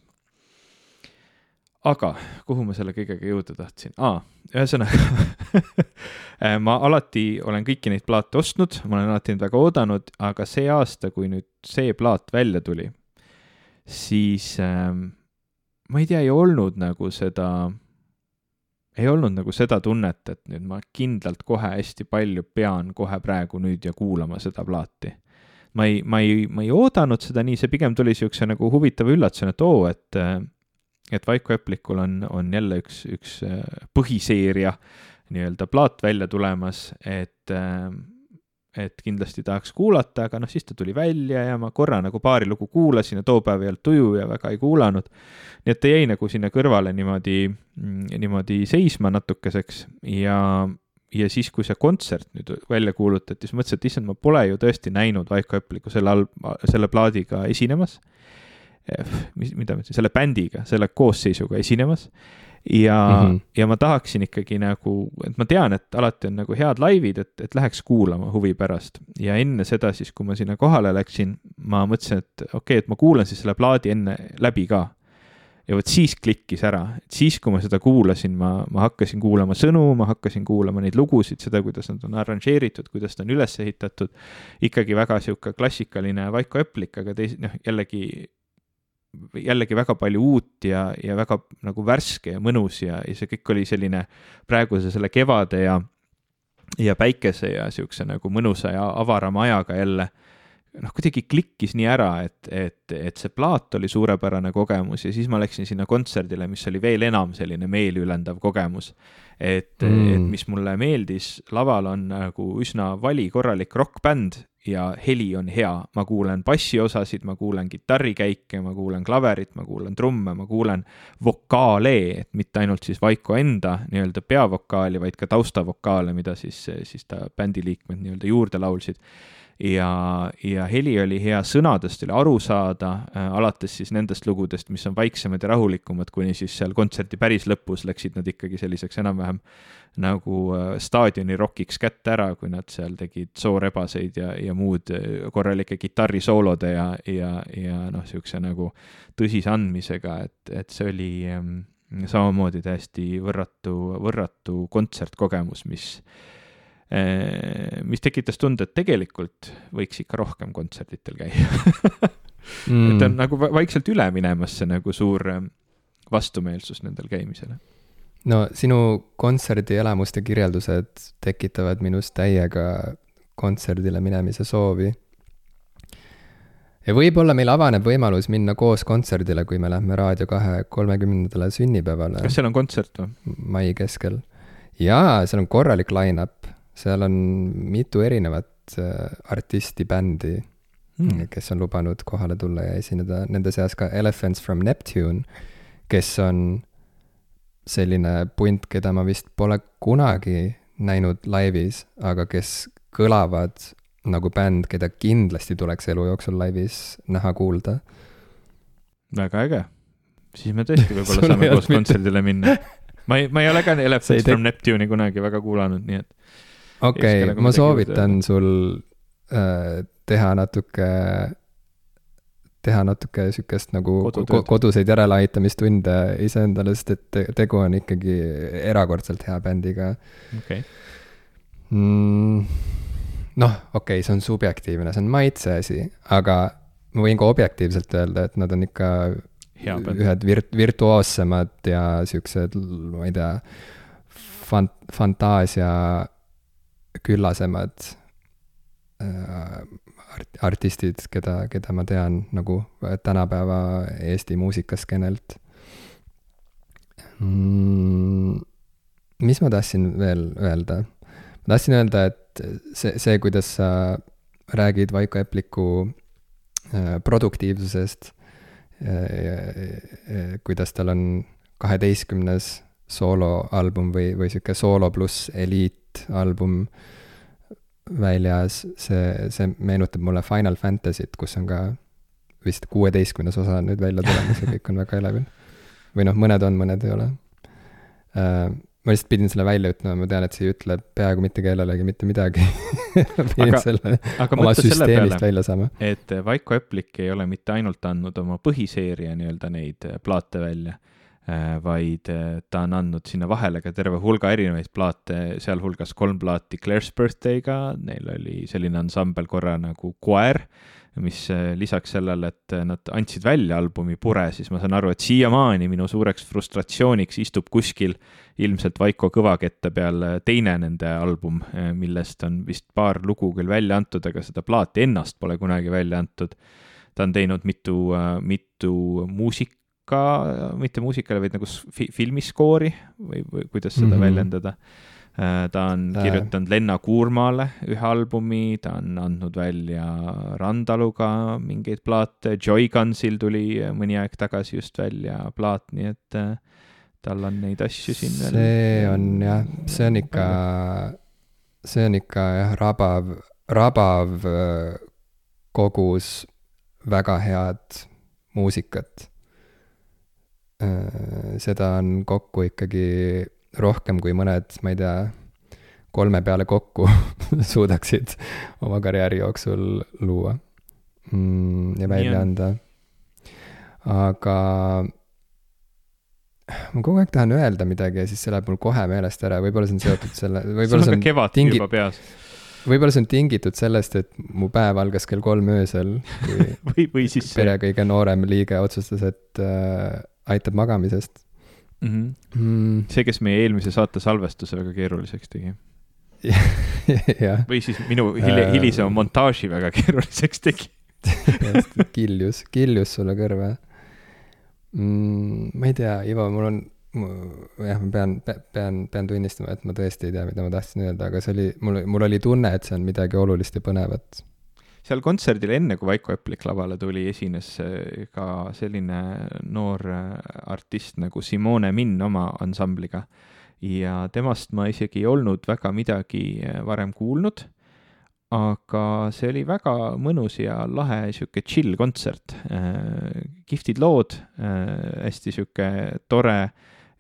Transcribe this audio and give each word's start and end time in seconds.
aga 1.87 2.13
kuhu 2.47 2.65
ma 2.67 2.75
selle 2.75 2.93
kõigega 2.95 3.27
jõuda 3.27 3.55
tahtsin 3.55 3.95
ah,? 4.03 4.21
ühesõnaga 4.49 4.97
äh, 5.59 6.57
ma 6.65 6.79
alati 6.87 7.39
olen 7.45 7.67
kõiki 7.67 7.91
neid 7.93 8.07
plaate 8.07 8.39
ostnud, 8.39 8.79
ma 8.87 8.97
olen 8.97 9.13
alati 9.13 9.35
neid 9.35 9.43
väga 9.45 9.59
oodanud, 9.59 10.11
aga 10.25 10.47
see 10.49 10.67
aasta, 10.73 11.11
kui 11.13 11.29
nüüd 11.31 11.47
see 11.67 11.93
plaat 11.93 12.33
välja 12.33 12.63
tuli, 12.65 12.87
siis 13.85 14.55
ähm, 14.63 15.11
ma 15.89 16.01
ei 16.01 16.09
tea, 16.09 16.23
ei 16.25 16.29
olnud 16.33 16.77
nagu 16.79 17.09
seda, 17.13 17.69
ei 18.97 19.07
olnud 19.07 19.37
nagu 19.39 19.53
seda 19.55 19.79
tunnet, 19.81 20.21
et 20.29 20.41
nüüd 20.51 20.67
ma 20.69 20.79
kindlalt 20.93 21.43
kohe 21.47 21.73
hästi 21.77 22.05
palju 22.09 22.45
pean 22.53 22.93
kohe 22.93 23.19
praegu 23.23 23.61
nüüd 23.63 23.85
ja 23.85 23.93
kuulama 23.93 24.39
seda 24.43 24.65
plaati. 24.65 25.13
Ma 25.77 25.85
ei, 25.85 25.99
ma 26.01 26.19
ei, 26.25 26.47
ma 26.49 26.63
ei 26.65 26.71
oodanud 26.73 27.21
seda 27.21 27.43
nii, 27.45 27.57
see 27.59 27.69
pigem 27.69 27.93
tuli 27.95 28.15
niisuguse 28.15 28.47
nagu 28.49 28.71
huvitava 28.73 29.13
üllatusena, 29.13 29.53
et 29.53 29.61
oo, 29.61 29.83
et 29.89 30.17
et 31.11 31.27
Vaiko 31.27 31.53
Eplikul 31.53 31.97
on, 31.97 32.19
on 32.29 32.53
jälle 32.53 32.79
üks, 32.83 33.03
üks 33.09 33.39
äh, 33.45 33.61
põhiseeria 33.97 34.73
nii-öelda 35.33 35.67
plaat 35.69 36.03
välja 36.03 36.27
tulemas, 36.29 36.89
et, 37.05 37.51
äh, 37.53 37.89
et 38.77 39.01
kindlasti 39.03 39.43
tahaks 39.43 39.71
kuulata, 39.73 40.27
aga 40.29 40.39
noh, 40.43 40.49
siis 40.49 40.65
ta 40.67 40.75
tuli 40.77 40.93
välja 40.95 41.41
ja 41.47 41.55
ma 41.57 41.71
korra 41.75 42.01
nagu 42.05 42.19
paari 42.21 42.45
lugu 42.45 42.67
kuulasin 42.67 43.21
ja 43.21 43.23
too 43.25 43.41
päev 43.41 43.63
ei 43.63 43.71
olnud 43.71 43.81
tuju 43.83 44.11
ja 44.19 44.27
väga 44.29 44.51
ei 44.53 44.59
kuulanud. 44.61 45.07
nii 45.65 45.73
et 45.73 45.79
ta 45.79 45.89
jäi 45.89 46.05
nagu 46.09 46.29
sinna 46.29 46.51
kõrvale 46.53 46.93
niimoodi, 46.93 47.39
niimoodi 48.17 48.59
seisma 48.69 49.09
natukeseks 49.09 49.87
ja, 50.13 50.37
ja 51.15 51.29
siis, 51.29 51.49
kui 51.51 51.65
see 51.65 51.75
kontsert 51.79 52.29
nüüd 52.37 52.53
välja 52.69 52.93
kuulutati, 52.93 53.47
siis 53.47 53.57
mõtlesin, 53.57 53.81
et 53.81 53.89
issand, 53.89 54.05
ma 54.05 54.13
pole 54.13 54.45
ju 54.51 54.61
tõesti 54.61 54.93
näinud 54.93 55.29
Vaiko 55.29 55.57
Eplikku 55.57 55.89
selle 55.89 56.13
all, 56.13 56.29
selle 56.69 56.87
plaadiga 56.93 57.45
esinemas 57.49 57.97
mis, 59.39 59.53
mida 59.57 59.75
ma 59.75 59.83
ütlesin, 59.83 59.97
selle 59.97 60.11
bändiga, 60.13 60.63
selle 60.69 60.89
koosseisuga 60.93 61.59
esinemas. 61.59 62.07
Ja 62.69 63.19
mm, 63.21 63.27
-hmm. 63.27 63.39
ja 63.57 63.67
ma 63.67 63.77
tahaksin 63.77 64.23
ikkagi 64.23 64.59
nagu, 64.59 65.09
et 65.27 65.37
ma 65.37 65.45
tean, 65.45 65.73
et 65.73 65.95
alati 65.95 66.27
on 66.27 66.35
nagu 66.35 66.55
head 66.57 66.79
laivid, 66.79 67.17
et, 67.17 67.33
et 67.41 67.55
läheks 67.55 67.81
kuulama 67.83 68.31
huvi 68.31 68.53
pärast. 68.53 68.99
ja 69.19 69.35
enne 69.35 69.63
seda 69.63 69.93
siis, 69.93 70.11
kui 70.11 70.25
ma 70.25 70.35
sinna 70.35 70.57
kohale 70.57 70.93
läksin, 70.93 71.37
ma 71.57 71.85
mõtlesin, 71.85 72.17
et 72.17 72.41
okei 72.41 72.57
okay,, 72.57 72.77
et 72.77 72.87
ma 72.87 72.95
kuulan 72.95 73.25
siis 73.25 73.41
selle 73.41 73.55
plaadi 73.55 73.89
enne 73.89 74.17
läbi 74.39 74.67
ka 74.67 74.87
ja 75.69 75.77
vot 75.77 75.87
siis 75.89 76.15
klikkis 76.17 76.63
ära, 76.65 76.81
et 76.97 77.13
siis, 77.13 77.37
kui 77.39 77.53
ma 77.53 77.61
seda 77.61 77.77
kuulasin, 77.79 78.33
ma, 78.37 78.63
ma 78.73 78.87
hakkasin 78.87 79.21
kuulama 79.21 79.53
sõnu, 79.57 79.83
ma 79.97 80.07
hakkasin 80.09 80.45
kuulama 80.45 80.81
neid 80.81 80.97
lugusid, 80.97 81.39
seda, 81.43 81.61
kuidas 81.65 81.91
nad 81.91 82.03
on 82.07 82.17
arranžeeritud, 82.17 82.89
kuidas 82.89 83.15
ta 83.15 83.23
on 83.23 83.35
üles 83.35 83.59
ehitatud. 83.61 84.09
ikkagi 84.65 84.97
väga 84.97 85.19
sihuke 85.21 85.53
klassikaline 85.53 86.31
Vaiko 86.33 86.59
Eplik, 86.63 86.97
aga 86.97 87.13
teis-, 87.13 87.37
noh, 87.41 87.53
jällegi 87.65 88.01
jällegi 89.33 89.75
väga 89.75 89.95
palju 89.95 90.21
uut 90.21 90.65
ja, 90.69 90.89
ja 91.03 91.15
väga 91.17 91.39
nagu 91.65 91.85
värske 91.85 92.35
ja 92.35 92.41
mõnus 92.43 92.83
ja, 92.83 93.01
ja 93.07 93.15
see 93.17 93.29
kõik 93.31 93.53
oli 93.55 93.65
selline 93.65 94.03
praeguse 94.47 94.91
selle 94.93 95.09
kevade 95.09 95.63
ja, 95.63 95.79
ja 96.77 96.95
päikese 96.95 97.53
ja 97.55 97.69
siukse 97.73 98.05
nagu 98.05 98.29
mõnusa 98.33 98.73
ja 98.75 98.85
avarama 99.01 99.47
ajaga 99.47 99.79
jälle 99.79 100.09
noh, 100.77 100.93
kuidagi 100.93 101.23
klikkis 101.29 101.73
nii 101.77 101.87
ära, 101.89 102.09
et, 102.27 102.49
et, 102.53 102.93
et 102.93 103.17
see 103.17 103.33
plaat 103.33 103.79
oli 103.79 103.89
suurepärane 103.89 104.51
kogemus 104.53 105.07
ja 105.07 105.13
siis 105.15 105.29
ma 105.31 105.39
läksin 105.41 105.65
sinna 105.65 105.87
kontserdile, 105.89 106.47
mis 106.51 106.67
oli 106.69 106.81
veel 106.81 107.07
enam 107.09 107.33
selline 107.37 107.67
meeliülendav 107.67 108.37
kogemus. 108.41 108.93
et 109.39 109.81
mm., 109.81 110.13
et 110.13 110.29
mis 110.35 110.45
mulle 110.51 110.75
meeldis, 110.77 111.39
laval 111.55 111.89
on 111.93 112.07
nagu 112.11 112.49
üsna 112.61 112.93
vali 113.01 113.29
korralik 113.33 113.75
rokkbänd 113.75 114.43
ja 114.67 114.95
heli 115.07 115.35
on 115.35 115.47
hea, 115.47 115.71
ma 115.95 116.05
kuulen 116.05 116.43
bassiosasid, 116.43 117.23
ma 117.23 117.35
kuulen 117.35 117.69
kitarrikäike, 117.69 118.61
ma 118.61 118.73
kuulen 118.73 119.03
klaverit, 119.03 119.55
ma 119.55 119.65
kuulen 119.65 119.95
trumme, 119.95 120.33
ma 120.33 120.45
kuulen 120.45 120.85
vokaale, 121.25 121.95
et 122.21 122.29
mitte 122.33 122.59
ainult 122.59 122.83
siis 122.83 123.01
Vaiko 123.01 123.35
enda 123.39 123.79
nii-öelda 123.91 124.21
peavokaali, 124.21 125.01
vaid 125.01 125.17
ka 125.17 125.27
taustavokaale, 125.27 126.13
mida 126.13 126.35
siis, 126.35 126.65
siis 126.83 127.05
ta 127.05 127.25
bändi 127.35 127.63
liikmed 127.65 128.03
nii-öelda 128.03 128.27
juurde 128.27 128.59
laulsid 128.59 128.99
ja, 129.59 130.31
ja 130.43 130.65
heli 130.71 130.93
oli 131.01 131.19
hea, 131.23 131.41
sõnadest 131.43 132.05
oli 132.05 132.15
aru 132.15 132.37
saada 132.43 132.91
äh,, 133.11 133.27
alates 133.39 133.75
siis 133.79 133.91
nendest 133.95 134.27
lugudest, 134.27 134.69
mis 134.69 134.85
on 134.87 134.95
vaiksemad 134.95 135.43
ja 135.43 135.51
rahulikumad, 135.53 136.11
kuni 136.15 136.33
siis 136.37 136.55
seal 136.57 136.73
kontserti 136.77 137.19
päris 137.19 137.47
lõpus 137.49 137.83
läksid 137.89 138.15
nad 138.19 138.27
ikkagi 138.27 138.59
selliseks 138.61 139.01
enam-vähem 139.03 139.41
nagu 139.99 140.39
äh, 140.55 140.69
staadioni 140.79 141.37
rokiks 141.37 141.79
kätte 141.81 142.13
ära, 142.13 142.29
kui 142.39 142.51
nad 142.51 142.69
seal 142.71 142.95
tegid 142.99 143.33
soorebaseid 143.37 144.19
ja, 144.21 144.33
ja 144.39 144.55
muud 144.55 144.93
äh, 144.95 145.27
korralike 145.33 145.77
kitarrisoolode 145.81 146.73
ja, 146.73 146.87
ja, 147.07 147.33
ja 147.57 147.81
noh, 147.91 148.05
niisuguse 148.05 148.39
nagu 148.43 148.71
tõsise 149.19 149.51
andmisega, 149.51 150.21
et, 150.29 150.53
et 150.61 150.71
see 150.73 150.87
oli 150.93 151.11
ähm, 151.29 151.55
samamoodi 152.07 152.61
täiesti 152.63 153.17
võrratu, 153.23 153.75
võrratu 153.99 154.67
kontsertkogemus, 154.71 155.65
mis, 155.69 155.87
mis 156.89 158.01
tekitas 158.01 158.39
tunde, 158.41 158.65
et 158.65 158.73
tegelikult 158.73 159.51
võiks 159.77 160.01
ikka 160.01 160.17
rohkem 160.17 160.53
kontserditel 160.55 161.19
käia 161.19 161.45
mm.. 162.65 162.95
et 162.95 163.03
on 163.05 163.17
nagu 163.19 163.37
vaikselt 163.37 163.91
üle 163.93 164.07
minemas 164.15 164.55
see 164.57 164.65
nagu 164.69 164.93
suur 164.95 165.27
vastumeelsus 166.09 166.81
nendel 166.81 167.05
käimisele 167.11 167.59
no 168.25 168.47
sinu 168.53 168.79
kontserdielamuste 169.15 170.21
kirjeldused 170.25 171.05
tekitavad 171.23 171.83
minus 171.85 172.11
täiega 172.11 172.95
kontserdile 173.39 174.01
minemise 174.03 174.43
soovi. 174.43 174.89
ja 176.87 176.95
võib-olla 176.95 177.35
meil 177.37 177.51
avaneb 177.53 177.85
võimalus 177.85 178.27
minna 178.33 178.55
koos 178.59 178.83
kontserdile, 178.87 179.45
kui 179.45 179.59
me 179.61 179.71
lähme 179.71 179.95
Raadio 179.95 180.27
kahe 180.27 180.63
kolmekümnendale 180.69 181.51
sünnipäevale. 181.53 182.23
kas 182.25 182.35
seal 182.39 182.49
on 182.49 182.55
kontsert 182.55 182.99
või? 182.99 183.13
mai 183.57 183.73
keskel. 183.77 184.19
jaa, 184.79 185.25
seal 185.25 185.45
on 185.45 185.47
korralik 185.47 185.93
line-up, 185.95 186.38
seal 186.79 187.03
on 187.07 187.15
mitu 187.73 188.03
erinevat 188.05 188.79
äh, 188.79 189.09
artisti, 189.31 189.85
bändi 189.85 190.37
mm., 190.99 191.27
kes 191.31 191.51
on 191.51 191.59
lubanud 191.63 192.03
kohale 192.05 192.37
tulla 192.39 192.69
ja 192.69 192.79
esineda, 192.79 193.25
nende 193.29 193.51
seas 193.55 193.75
ka 193.75 193.89
Elephants 193.91 194.41
from 194.43 194.63
Neptune, 194.65 195.23
kes 195.91 196.13
on 196.23 196.61
selline 197.69 198.13
punt, 198.37 198.65
keda 198.71 198.93
ma 198.95 199.03
vist 199.07 199.29
pole 199.37 199.59
kunagi 199.83 200.55
näinud 200.79 201.27
laivis, 201.29 201.83
aga 202.01 202.25
kes 202.29 202.69
kõlavad 202.95 203.73
nagu 204.09 204.31
bänd, 204.33 204.67
keda 204.71 204.89
kindlasti 204.89 205.57
tuleks 205.59 205.89
elu 205.91 206.07
jooksul 206.09 206.37
laivis 206.39 206.97
näha-kuulda. 207.11 207.79
väga 209.15 209.41
äge. 209.45 209.63
siis 210.35 210.55
me 210.55 210.63
tõesti 210.63 210.95
võib-olla 210.95 211.27
saame 211.33 211.49
koos 211.49 211.67
kontserdile 211.67 212.21
minna. 212.25 212.55
ma 213.07 213.17
ei, 213.17 213.27
ma 213.27 213.43
ei 213.43 213.49
ole 213.51 213.63
ka 213.63 213.75
Elephants 213.89 214.25
from 214.25 214.45
Neptune'i 214.47 214.87
kunagi 214.87 215.21
väga 215.21 215.41
kuulanud, 215.41 215.85
nii 215.85 216.01
et. 216.01 216.09
Okei 216.81 217.23
okay,, 217.23 217.35
ma 217.41 217.51
soovitan 217.55 218.21
sul 218.25 218.49
äh, 219.33 219.83
teha 220.09 220.33
natuke 220.39 220.89
teha 222.65 222.83
natuke 222.83 223.29
sihukest 223.35 223.71
nagu 223.75 224.01
Kodutööd. 224.09 224.43
koduseid 224.47 224.89
järeleaitamistunde 224.91 225.95
iseendale, 226.25 226.73
sest 226.75 226.91
et 226.95 227.19
tegu 227.37 227.61
on 227.61 227.77
ikkagi 227.79 228.17
erakordselt 228.71 229.23
hea 229.27 229.39
bändiga. 229.43 229.93
okei 230.41 230.59
okay. 230.59 230.63
mm,. 231.69 232.43
noh, 233.39 233.57
okei 233.73 233.99
okay,, 233.99 234.05
see 234.05 234.17
on 234.17 234.23
subjektiivne, 234.25 234.93
see 234.93 235.05
on 235.05 235.11
maitse 235.13 235.55
asi, 235.61 235.85
aga 236.15 236.39
ma 236.95 237.07
võin 237.07 237.19
ka 237.19 237.31
objektiivselt 237.31 237.95
öelda, 237.95 238.27
et 238.27 238.39
nad 238.41 238.51
on 238.55 238.67
ikka 238.67 238.91
ühed 239.59 240.25
virt-, 240.27 240.55
virtuoossemad 240.55 241.51
ja 241.67 241.83
siuksed, 242.07 242.55
ma 242.95 243.07
ei 243.07 243.15
tea, 243.15 243.31
fant-, 244.51 244.77
fantaasia 244.95 245.71
küllasemad 247.03 247.73
äh, 249.01 249.61
art-, 250.15 250.39
artistid, 250.41 251.05
keda, 251.11 251.47
keda 251.51 251.73
ma 251.75 251.85
tean 251.87 252.23
nagu 252.35 252.61
tänapäeva 253.03 253.59
Eesti 254.11 254.37
muusikaskenelt 254.39 255.37
mm,. 257.19 258.39
mis 259.23 259.41
ma 259.41 259.49
tahtsin 259.53 259.91
veel 259.99 260.29
öelda? 260.37 260.83
ma 260.83 261.55
tahtsin 261.55 261.79
öelda, 261.79 262.05
et 262.11 262.43
see, 262.73 262.95
see, 262.97 263.17
kuidas 263.19 263.55
sa 263.59 263.97
räägid 264.53 264.93
Vaiko 264.93 265.19
Epliku 265.19 265.67
äh, 266.73 266.97
produktiivsusest 267.03 268.11
äh,, 268.81 270.39
kuidas 270.43 270.73
tal 270.73 270.95
on 270.95 271.03
kaheteistkümnes 271.59 272.63
sooloalbum 272.89 273.91
või, 273.93 274.13
või 274.17 274.31
sihuke 274.31 274.55
soolo 274.57 274.89
pluss 274.91 275.29
eliitalbum 275.33 275.78
äh, 276.09 276.65
väljas, 277.99 278.67
see, 278.77 279.29
see 279.33 279.49
meenutab 279.57 280.01
mulle 280.05 280.21
Final 280.21 280.55
Fantasy't, 280.55 281.17
kus 281.17 281.37
on 281.39 281.47
ka 281.49 281.59
vist 282.45 282.69
kuueteistkümnes 282.71 283.37
osa 283.37 283.59
on 283.59 283.69
nüüd 283.69 283.81
välja 283.81 284.03
tulemas 284.05 284.41
ja 284.43 284.53
kõik 284.53 284.71
on 284.71 284.81
väga 284.83 284.97
elevil. 285.01 285.27
või 285.97 286.07
noh, 286.07 286.17
mõned 286.23 286.45
on, 286.45 286.57
mõned 286.59 286.85
ei 286.85 286.93
ole 286.95 287.09
uh,. 287.09 288.49
ma 288.85 288.93
lihtsalt 288.93 289.09
pidin 289.11 289.31
selle 289.31 289.43
välja 289.45 289.73
ütlema, 289.73 289.97
ma 289.99 290.07
tean, 290.09 290.23
et 290.25 290.37
see 290.37 290.47
ei 290.47 290.53
ütle 290.53 290.77
peaaegu 290.95 291.23
mitte 291.25 291.43
kellelegi 291.43 291.87
mitte 291.87 292.07
midagi 292.09 292.45
pidin 293.33 293.49
aga, 293.49 293.63
selle 293.65 293.97
aga 293.97 294.39
oma 294.39 294.53
süsteemist 294.57 295.17
peale, 295.17 295.23
välja 295.25 295.43
saama. 295.45 295.71
et 295.83 296.13
Vaiko 296.25 296.55
Eplik 296.55 297.01
ei 297.03 297.11
ole 297.11 297.27
mitte 297.29 297.57
ainult 297.57 297.89
andnud 297.89 298.17
oma 298.23 298.39
põhiseeria 298.43 299.17
nii-öelda 299.19 299.51
neid 299.53 299.89
plaate 300.05 300.41
välja 300.45 300.77
vaid 301.63 302.09
äh, 302.09 302.39
ta 302.49 302.63
on 302.65 302.73
andnud 302.77 303.07
sinna 303.09 303.27
vahele 303.29 303.61
ka 303.61 303.73
terve 303.75 303.99
hulga 304.01 304.31
erinevaid 304.35 304.71
plaate, 304.73 305.19
sealhulgas 305.43 305.93
kolm 305.97 306.19
plaati 306.21 306.59
Claire's 306.61 306.91
Birthday'ga, 306.95 307.75
neil 307.83 308.11
oli 308.15 308.43
selline 308.49 308.79
ansambel 308.79 309.27
korra 309.29 309.57
nagu 309.59 309.93
Koer, 309.99 310.41
mis 311.03 311.25
äh, 311.33 311.51
lisaks 311.59 311.93
sellele, 311.97 312.31
et 312.31 312.55
nad 312.67 312.93
andsid 312.95 313.27
välja 313.27 313.59
albumi 313.59 313.99
Pure, 313.99 314.29
siis 314.35 314.49
ma 314.51 314.61
saan 314.63 314.77
aru, 314.79 314.93
et 314.93 315.03
siiamaani 315.03 315.69
minu 315.71 315.89
suureks 315.91 316.25
frustratsiooniks 316.31 317.21
istub 317.21 317.51
kuskil 317.51 317.93
ilmselt 318.39 318.79
Vaiko 318.79 319.11
kõvakette 319.13 319.73
peal 319.75 320.07
teine 320.25 320.55
nende 320.63 320.89
album, 320.95 321.43
millest 321.75 322.23
on 322.23 322.41
vist 322.47 322.69
paar 322.73 323.01
lugu 323.03 323.33
küll 323.35 323.51
välja 323.51 323.77
antud, 323.79 324.05
aga 324.07 324.23
seda 324.23 324.43
plaati 324.47 324.87
ennast 324.87 325.19
pole 325.19 325.35
kunagi 325.37 325.71
välja 325.71 325.99
antud. 325.99 326.33
Ta 326.95 327.05
on 327.05 327.13
teinud 327.15 327.43
mitu, 327.47 327.75
mitu 328.23 328.73
muusik, 329.07 329.58
muusika, 329.89 330.57
mitte 330.59 330.81
muusikale, 330.81 331.19
vaid 331.23 331.35
nagu 331.35 331.47
fi 331.47 331.89
filmiskoori 331.91 332.71
või, 332.99 333.23
või 333.25 333.49
kuidas 333.49 333.75
seda 333.75 333.87
mm 333.87 333.93
-hmm. 333.93 334.05
väljendada. 334.05 334.53
Äh, 335.19 335.49
ta 335.51 335.65
on 335.73 335.95
äh. 335.95 336.03
kirjutanud 336.03 336.49
Lenna 336.49 336.77
Kuurmale 336.77 337.49
ühe 337.67 337.85
albumi, 337.85 338.57
ta 338.61 338.77
on 338.77 338.97
andnud 338.97 339.35
välja 339.35 339.85
Randaluga 340.37 341.39
mingeid 341.39 341.83
plaate, 341.83 342.37
Joy-Gunsil 342.37 343.17
tuli 343.19 343.59
mõni 343.73 343.97
aeg 343.99 344.15
tagasi 344.17 344.55
just 344.55 344.77
välja 344.77 345.31
plaat, 345.35 345.65
nii 345.71 345.85
et 345.85 346.15
äh, 346.15 346.37
tal 347.01 347.23
on 347.23 347.41
neid 347.41 347.61
asju 347.61 347.93
siin 347.93 348.15
veel. 348.19 348.33
see 348.33 348.87
on 348.87 349.21
jah, 349.21 349.45
see 349.65 349.87
on 349.87 349.95
ikka, 349.95 350.25
see 351.65 351.85
on 351.85 351.95
ikka 351.95 352.21
jah, 352.39 352.55
rabav, 352.59 353.13
rabav 353.49 354.25
kogus 355.51 356.25
väga 356.85 357.17
head 357.19 357.87
muusikat 358.35 359.08
Äh, 359.08 359.08
seda 361.39 361.69
on 361.79 362.01
kokku 362.07 362.49
ikkagi 362.49 362.85
rohkem 363.63 364.01
kui 364.03 364.11
mõned, 364.17 364.59
ma 364.63 364.73
ei 364.73 364.77
tea, 364.79 364.93
kolme 365.95 366.21
peale 366.25 366.45
kokku 366.49 366.87
suudaksid 367.53 368.13
oma 368.65 368.81
karjääri 368.83 369.21
jooksul 369.23 369.81
luua 370.03 370.35
mm, 371.11 371.79
ja 371.81 371.89
välja 371.89 372.21
anda. 372.21 372.53
aga 373.89 374.37
ma 376.49 376.83
kogu 376.85 377.01
aeg 377.01 377.11
tahan 377.13 377.33
öelda 377.37 377.65
midagi 377.69 378.03
ja 378.03 378.07
siis 378.09 378.21
see 378.23 378.33
läheb 378.33 378.49
mul 378.49 378.59
kohe 378.61 378.85
meelest 378.91 379.23
ära, 379.25 379.39
võib-olla 379.43 379.69
see 379.69 379.77
on 379.79 379.85
seotud 379.85 380.15
selle, 380.17 380.43
võib-olla 380.59 380.85
see 380.85 380.97
on 380.97 381.33
tingi-, 381.35 381.61
võib-olla 382.69 382.93
see 382.93 383.03
on 383.03 383.09
tingitud 383.09 383.57
sellest, 383.57 383.97
et 384.01 384.09
mu 384.29 384.51
päev 384.53 384.79
algas 384.81 385.09
kell 385.09 385.23
kolm 385.25 385.49
öösel, 385.55 385.97
või, 386.69 386.87
või 386.93 387.09
siis 387.11 387.33
pere 387.37 387.57
kõige 387.61 387.85
noorem 387.87 388.25
liige 388.29 388.61
otsustas, 388.61 389.05
et 389.09 389.43
äh, 389.43 389.99
aitab 390.33 390.57
magamisest 390.59 391.23
mm. 391.81 391.89
-hmm. 391.89 392.41
Mm. 392.41 392.83
see, 392.91 393.03
kes 393.07 393.21
meie 393.25 393.43
eelmise 393.43 393.73
saate 393.75 394.01
salvestuse 394.03 394.59
väga 394.59 394.73
keeruliseks 394.77 395.29
tegi 395.29 395.53
või 397.49 397.61
siis 397.63 397.79
minu 397.87 398.11
hili, 398.17 398.43
äh. 398.43 398.51
hilisema 398.51 398.89
montaaži 398.91 399.49
väga 399.51 399.71
keeruliseks 399.71 400.43
tegi 400.43 400.69
kiljus, 401.95 402.43
kiljus 402.51 402.97
sulle 402.97 403.15
kõrva 403.15 403.53
mm,. 404.75 405.51
ma 405.53 405.69
ei 405.69 405.77
tea, 405.77 406.01
Ivo, 406.11 406.27
mul 406.33 406.49
on, 406.49 406.57
jah, 407.63 407.79
ma 407.79 407.91
pean, 407.93 408.17
pean, 408.25 408.81
pean 408.91 409.07
tunnistama, 409.07 409.53
et 409.55 409.63
ma 409.67 409.75
tõesti 409.77 410.09
ei 410.09 410.15
tea, 410.15 410.25
mida 410.27 410.45
ma 410.45 410.51
tahtsin 410.53 410.87
öelda, 410.87 411.07
aga 411.09 411.21
see 411.23 411.35
oli, 411.35 411.47
mul, 411.65 411.83
mul 411.89 412.07
oli 412.09 412.19
tunne, 412.23 412.51
et 412.55 412.67
see 412.67 412.75
on 412.77 412.83
midagi 412.87 413.19
olulist 413.19 413.55
ja 413.55 413.63
põnevat 413.65 414.23
seal 414.89 415.03
kontserdil, 415.05 415.53
enne 415.53 415.77
kui 415.77 415.91
Vaiko 415.91 416.13
Eplik 416.15 416.45
lavale 416.49 416.77
tuli, 416.81 417.05
esines 417.11 417.51
äh, 417.61 418.07
ka 418.13 418.49
selline 418.57 419.01
noor 419.53 419.85
äh, 419.85 420.15
artist 420.49 420.97
nagu 421.01 421.21
Simone 421.21 421.71
Minn 421.75 421.99
oma 422.01 422.29
ansambliga. 422.41 423.05
ja 423.59 424.07
temast 424.07 424.53
ma 424.55 424.69
isegi 424.71 425.01
ei 425.01 425.07
olnud 425.11 425.43
väga 425.47 425.73
midagi 425.75 426.39
äh, 426.47 426.61
varem 426.65 426.93
kuulnud, 426.95 427.43
aga 428.33 428.83
see 429.11 429.29
oli 429.33 429.43
väga 429.43 429.75
mõnus 429.99 430.39
ja 430.39 430.63
lahe 430.69 431.09
sihuke 431.13 431.41
chill 431.41 431.75
kontsert. 431.77 432.35
kihvtid 433.49 433.81
lood, 433.81 434.13
hästi 434.37 435.33
sihuke 435.33 435.69
tore 436.07 436.37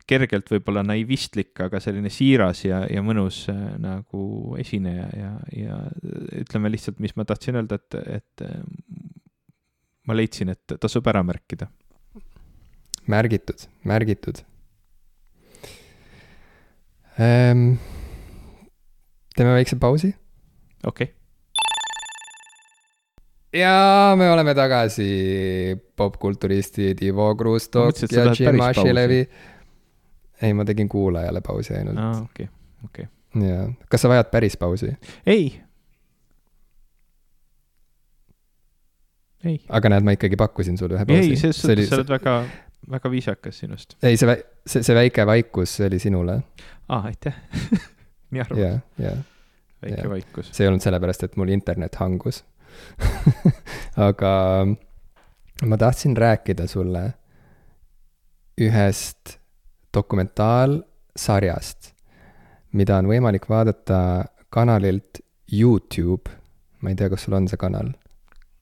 kergelt 0.09 0.49
võib-olla 0.49 0.83
naivistlik, 0.85 1.53
aga 1.61 1.81
selline 1.83 2.09
siiras 2.13 2.63
ja, 2.65 2.81
ja 2.89 3.03
mõnus 3.05 3.43
äh, 3.51 3.59
nagu 3.81 4.55
esineja 4.61 5.07
ja, 5.13 5.33
ja 5.53 5.79
ütleme 6.41 6.71
lihtsalt, 6.73 6.99
mis 7.03 7.15
ma 7.19 7.25
tahtsin 7.29 7.59
öelda, 7.59 7.79
et, 7.79 7.99
et 8.19 8.45
äh, 8.45 8.57
ma 10.09 10.17
leidsin, 10.17 10.53
et 10.55 10.77
tasub 10.81 11.07
ära 11.11 11.21
märkida. 11.25 11.69
märgitud, 13.09 13.67
märgitud. 13.83 14.41
ähm,. 17.19 17.77
teeme 19.35 19.53
väikse 19.53 19.77
pausi. 19.79 20.13
okei 20.85 21.11
okay. 21.11 21.15
ja 23.61 24.15
me 24.17 24.31
oleme 24.31 24.55
tagasi, 24.55 25.77
popkulturistid 25.95 27.01
Ivo 27.03 27.35
Krustok 27.35 28.03
ja 28.11 28.33
Jim 28.33 28.61
Ashilevi. 28.61 29.23
Ei, 30.41 30.53
ma 30.53 30.65
tegin 30.65 30.89
kuulajale 30.89 31.41
pausi 31.41 31.73
ainult. 31.77 31.97
aa, 31.97 32.21
okei, 32.21 32.49
okei. 32.85 33.07
jaa, 33.47 33.65
kas 33.89 34.05
sa 34.05 34.11
vajad 34.11 34.31
päris 34.31 34.57
pausi? 34.57 34.91
ei. 35.25 35.61
ei. 39.43 39.61
aga 39.69 39.93
näed, 39.95 40.07
ma 40.07 40.15
ikkagi 40.17 40.39
pakkusin 40.39 40.77
sulle 40.77 40.99
ühe 40.99 41.05
pausi. 41.05 41.33
ei, 41.33 41.41
selles 41.43 41.61
suhtes 41.61 41.89
sa 41.91 41.99
oled 41.99 42.13
väga, 42.15 42.35
väga 42.91 43.11
viisakas 43.11 43.63
sinust. 43.63 43.97
ei, 44.03 44.17
see, 44.17 44.37
see, 44.65 44.83
see 44.83 44.97
väike 44.97 45.25
vaikus, 45.29 45.75
see 45.79 45.89
oli 45.89 45.99
sinule. 45.99 46.39
aa, 46.89 47.01
aitäh 47.11 47.35
nii 48.31 48.45
arvad? 48.45 48.63
jaa, 48.63 48.79
jaa. 49.07 49.17
väike 49.83 50.05
ja. 50.05 50.13
vaikus. 50.15 50.53
see 50.53 50.65
ei 50.65 50.71
olnud 50.71 50.85
sellepärast, 50.85 51.27
et 51.27 51.37
mul 51.39 51.51
internet 51.55 51.99
hangus 52.01 52.43
aga 54.09 54.31
ma 55.65 55.77
tahtsin 55.77 56.17
rääkida 56.17 56.67
sulle 56.67 57.09
ühest 58.61 59.38
dokumentaalsarjast, 59.93 61.93
mida 62.73 62.97
on 63.01 63.07
võimalik 63.09 63.49
vaadata 63.49 64.25
kanalilt 64.49 65.21
Youtube. 65.51 66.31
ma 66.81 66.89
ei 66.89 66.95
tea, 66.95 67.09
kas 67.09 67.23
sul 67.25 67.33
on 67.37 67.47
see 67.47 67.57
kanal? 67.59 67.89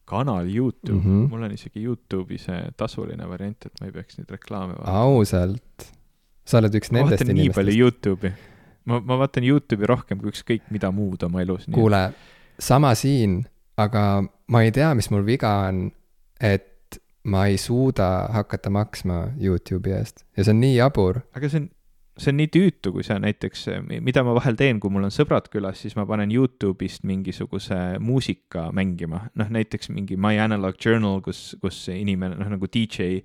kanal 0.07 0.47
Youtube 0.47 0.99
mm, 0.99 1.05
-hmm. 1.05 1.29
mul 1.29 1.43
on 1.43 1.51
isegi 1.51 1.83
Youtube'i 1.83 2.37
see 2.39 2.71
tasuline 2.77 3.29
variant, 3.29 3.65
et 3.65 3.73
ma 3.81 3.87
ei 3.87 3.91
peaks 3.91 4.17
neid 4.17 4.29
reklaame 4.31 4.73
vaatama. 4.77 4.97
ausalt? 4.97 5.91
sa 6.45 6.57
oled 6.57 6.75
üks 6.79 6.91
ma 6.91 6.97
nendest 7.01 7.21
inimestest. 7.21 7.43
nii 7.43 7.49
palju 7.59 7.73
Youtube'i. 7.83 8.31
ma, 8.85 8.99
ma 8.99 9.17
vaatan 9.19 9.43
Youtube'i 9.43 9.87
rohkem 9.87 10.17
kui 10.23 10.29
ükskõik 10.31 10.61
mida 10.71 10.91
muud 10.91 11.23
oma 11.23 11.41
elus. 11.41 11.65
kuule, 11.71 12.13
sama 12.59 12.95
siin 12.95 13.43
aga 13.77 14.03
ma 14.49 14.63
ei 14.65 14.73
tea, 14.73 14.89
mis 14.97 15.09
mul 15.13 15.23
viga 15.25 15.53
on, 15.69 15.87
et 16.41 16.65
ma 17.33 17.45
ei 17.51 17.57
suuda 17.61 18.09
hakata 18.37 18.71
maksma 18.73 19.17
Youtube'i 19.45 19.95
eest 19.99 20.23
ja 20.37 20.43
see 20.43 20.53
on 20.55 20.61
nii 20.63 20.75
jabur. 20.77 21.21
aga 21.35 21.49
see 21.51 21.63
on, 21.63 21.69
see 22.17 22.31
on 22.33 22.39
nii 22.41 22.49
tüütu, 22.53 22.91
kui 22.95 23.05
sa 23.05 23.19
näiteks, 23.21 23.67
mida 24.03 24.23
ma 24.25 24.33
vahel 24.37 24.57
teen, 24.57 24.81
kui 24.81 24.91
mul 24.93 25.05
on 25.07 25.13
sõbrad 25.13 25.49
külas, 25.53 25.81
siis 25.83 25.95
ma 25.97 26.07
panen 26.09 26.31
Youtube'ist 26.33 27.05
mingisuguse 27.07 27.99
muusika 28.03 28.67
mängima. 28.75 29.27
noh, 29.37 29.51
näiteks 29.53 29.91
mingi 29.93 30.17
My 30.17 30.39
Analog 30.41 30.79
Journal, 30.83 31.21
kus, 31.25 31.55
kus 31.61 31.83
inimene, 31.93 32.39
noh 32.39 32.49
nagu 32.55 32.69
DJ 32.73 33.21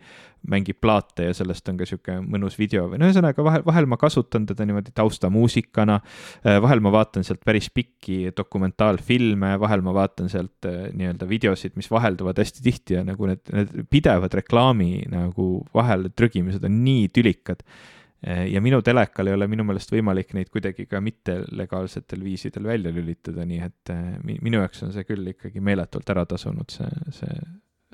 mängib 0.51 0.81
plaate 0.83 1.29
ja 1.29 1.35
sellest 1.37 1.69
on 1.71 1.79
ka 1.79 1.87
sihuke 1.87 2.17
mõnus 2.21 2.57
video 2.59 2.89
või 2.91 2.99
no 2.99 3.07
ühesõnaga 3.07 3.45
vahel, 3.47 3.63
vahel 3.67 3.87
ma 3.91 3.99
kasutan 4.01 4.47
teda 4.49 4.67
niimoodi 4.67 4.91
taustamuusikana. 4.97 6.01
vahel 6.65 6.83
ma 6.83 6.91
vaatan 6.95 7.25
sealt 7.25 7.45
päris 7.47 7.71
pikki 7.71 8.35
dokumentaalfilme, 8.37 9.55
vahel 9.63 9.87
ma 9.87 9.95
vaatan 9.95 10.29
sealt 10.33 10.69
eh, 10.69 10.91
nii-öelda 10.99 11.29
videosid, 11.31 11.79
mis 11.79 11.91
vahelduvad 11.91 12.43
hästi 12.43 12.67
tihti 12.67 12.99
ja 12.99 13.07
nagu 13.07 13.31
need, 13.31 13.45
need 13.55 13.89
pidevad 13.91 14.35
reklaami 14.43 15.07
nagu 15.13 15.49
vahele 15.75 16.11
trügimised 16.11 16.65
on 16.67 16.83
nii 16.83 17.09
tülikad 17.15 17.63
ja 18.23 18.61
minu 18.63 18.79
telekal 18.87 19.27
ei 19.27 19.35
ole 19.35 19.49
minu 19.51 19.65
meelest 19.67 19.91
võimalik 19.91 20.31
neid 20.37 20.51
kuidagi 20.53 20.87
ka 20.91 21.01
mittelegaalsetel 21.03 22.23
viisidel 22.23 22.69
välja 22.71 22.93
lülitada, 22.95 23.47
nii 23.49 23.63
et 23.65 23.93
eh, 23.95 24.05
minu 24.23 24.61
jaoks 24.61 24.85
on 24.87 24.93
see 24.95 25.07
küll 25.09 25.33
ikkagi 25.33 25.63
meeletult 25.65 26.13
ära 26.15 26.25
tasunud, 26.31 26.71
see, 26.71 26.91
see 27.17 27.41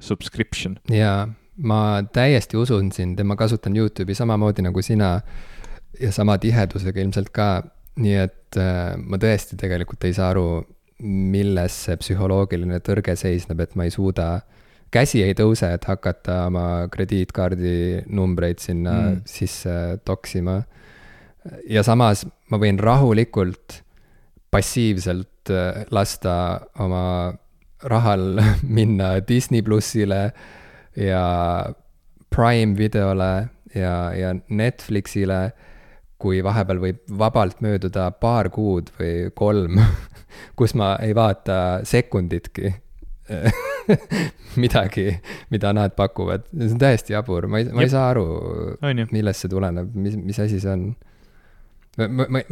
subscription. 0.05 0.77
jaa, 0.93 1.25
ma 1.65 1.81
täiesti 2.13 2.61
usun 2.61 2.93
sind 2.93 3.21
ja 3.21 3.25
ma 3.25 3.39
kasutan 3.41 3.77
Youtube'i 3.77 4.17
samamoodi 4.19 4.67
nagu 4.69 4.85
sina 4.85 5.15
ja 5.99 6.13
sama 6.13 6.37
tihedusega 6.39 7.01
ilmselt 7.01 7.33
ka, 7.33 7.49
nii 7.99 8.21
et 8.21 8.61
äh, 8.61 8.99
ma 9.01 9.21
tõesti 9.21 9.57
tegelikult 9.61 10.05
ei 10.05 10.17
saa 10.17 10.35
aru, 10.35 10.61
milles 11.09 11.85
see 11.87 11.97
psühholoogiline 12.03 12.83
tõrge 12.85 13.17
seisneb, 13.17 13.65
et 13.65 13.77
ma 13.79 13.89
ei 13.89 13.95
suuda 13.95 14.33
äh, 14.37 14.58
käsi 14.91 15.23
ei 15.25 15.35
tõuse, 15.37 15.71
et 15.75 15.85
hakata 15.89 16.45
oma 16.49 16.65
krediitkaardi 16.93 18.05
numbreid 18.15 18.63
sinna 18.63 18.95
mm. 18.95 19.21
sisse 19.29 19.99
toksima. 20.05 20.63
ja 21.69 21.83
samas 21.83 22.27
ma 22.51 22.59
võin 22.61 22.79
rahulikult 22.81 23.83
passiivselt 24.51 25.53
äh, 25.53 25.85
lasta 25.91 26.61
oma 26.79 27.35
rahal 27.85 28.41
minna 28.79 29.19
Disney 29.29 29.63
plussile 29.63 30.33
ja 30.97 31.25
Prime 32.31 32.77
videole 32.77 33.49
ja, 33.75 34.13
ja 34.15 34.35
Netflixile, 34.49 35.53
kui 36.19 36.43
vahepeal 36.45 36.81
võib 36.83 37.01
vabalt 37.19 37.63
mööduda 37.65 38.11
paar 38.11 38.51
kuud 38.51 38.91
või 38.99 39.31
kolm, 39.35 39.79
kus 40.59 40.75
ma 40.75 40.97
ei 41.05 41.15
vaata 41.17 41.81
sekunditki 41.87 42.75
midagi, 44.63 45.07
mida 45.53 45.73
nad 45.77 45.95
pakuvad, 45.97 46.47
see 46.53 46.73
on 46.73 46.81
täiesti 46.81 47.15
jabur, 47.15 47.47
ma 47.51 47.61
ei, 47.61 47.69
ma 47.73 47.85
ei 47.85 47.93
saa 47.93 48.09
aru, 48.13 48.25
millest 49.13 49.45
see 49.45 49.53
tuleneb, 49.53 49.93
mis, 49.97 50.17
mis 50.21 50.41
asi 50.43 50.61
see 50.63 50.73
on. 50.73 50.87
ma, 52.01 52.27
ma, 52.29 52.43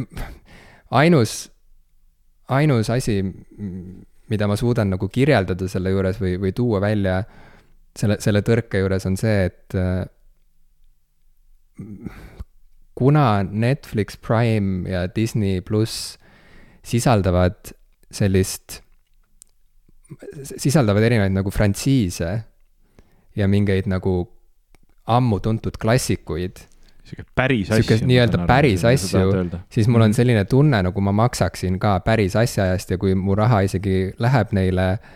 ainus, 1.01 1.39
ainus 2.53 2.91
asi, 2.93 3.19
mida 4.31 4.49
ma 4.49 4.57
suudan 4.59 4.93
nagu 4.95 5.09
kirjeldada 5.11 5.69
selle 5.71 5.93
juures 5.93 6.21
või, 6.21 6.37
või 6.41 6.53
tuua 6.55 6.81
välja 6.83 7.21
selle, 7.97 8.19
selle 8.23 8.43
tõrke 8.45 8.83
juures 8.83 9.07
on 9.09 9.17
see, 9.19 9.49
et 9.49 9.77
kuna 12.97 13.27
Netflix, 13.43 14.17
Prime 14.17 14.89
ja 14.89 15.05
Disney 15.07 15.61
pluss 15.61 16.17
sisaldavad 16.87 17.73
sellist 18.13 18.81
sisaldavad 20.57 21.03
erinevaid 21.03 21.35
nagu 21.35 21.51
frantsiise 21.51 22.31
ja 23.35 23.47
mingeid 23.47 23.89
nagu 23.91 24.19
ammu 25.07 25.39
tuntud 25.39 25.77
klassikuid. 25.79 26.63
sihuke 27.07 27.23
päris 27.35 27.71
asju. 27.71 28.01
nii-öelda 28.07 28.43
päris 28.47 28.83
asju, 28.85 29.29
siis 29.71 29.87
mul 29.87 30.01
on 30.01 30.09
mhm. 30.09 30.17
selline 30.17 30.45
tunne, 30.45 30.81
nagu 30.83 31.01
ma 31.01 31.13
maksaksin 31.15 31.79
ka 31.79 31.99
päris 32.03 32.35
asja 32.35 32.71
eest 32.73 32.91
ja 32.91 32.97
kui 32.97 33.15
mu 33.15 33.35
raha 33.35 33.61
isegi 33.67 34.11
läheb 34.19 34.51
neile 34.55 34.89
äh, 34.91 35.15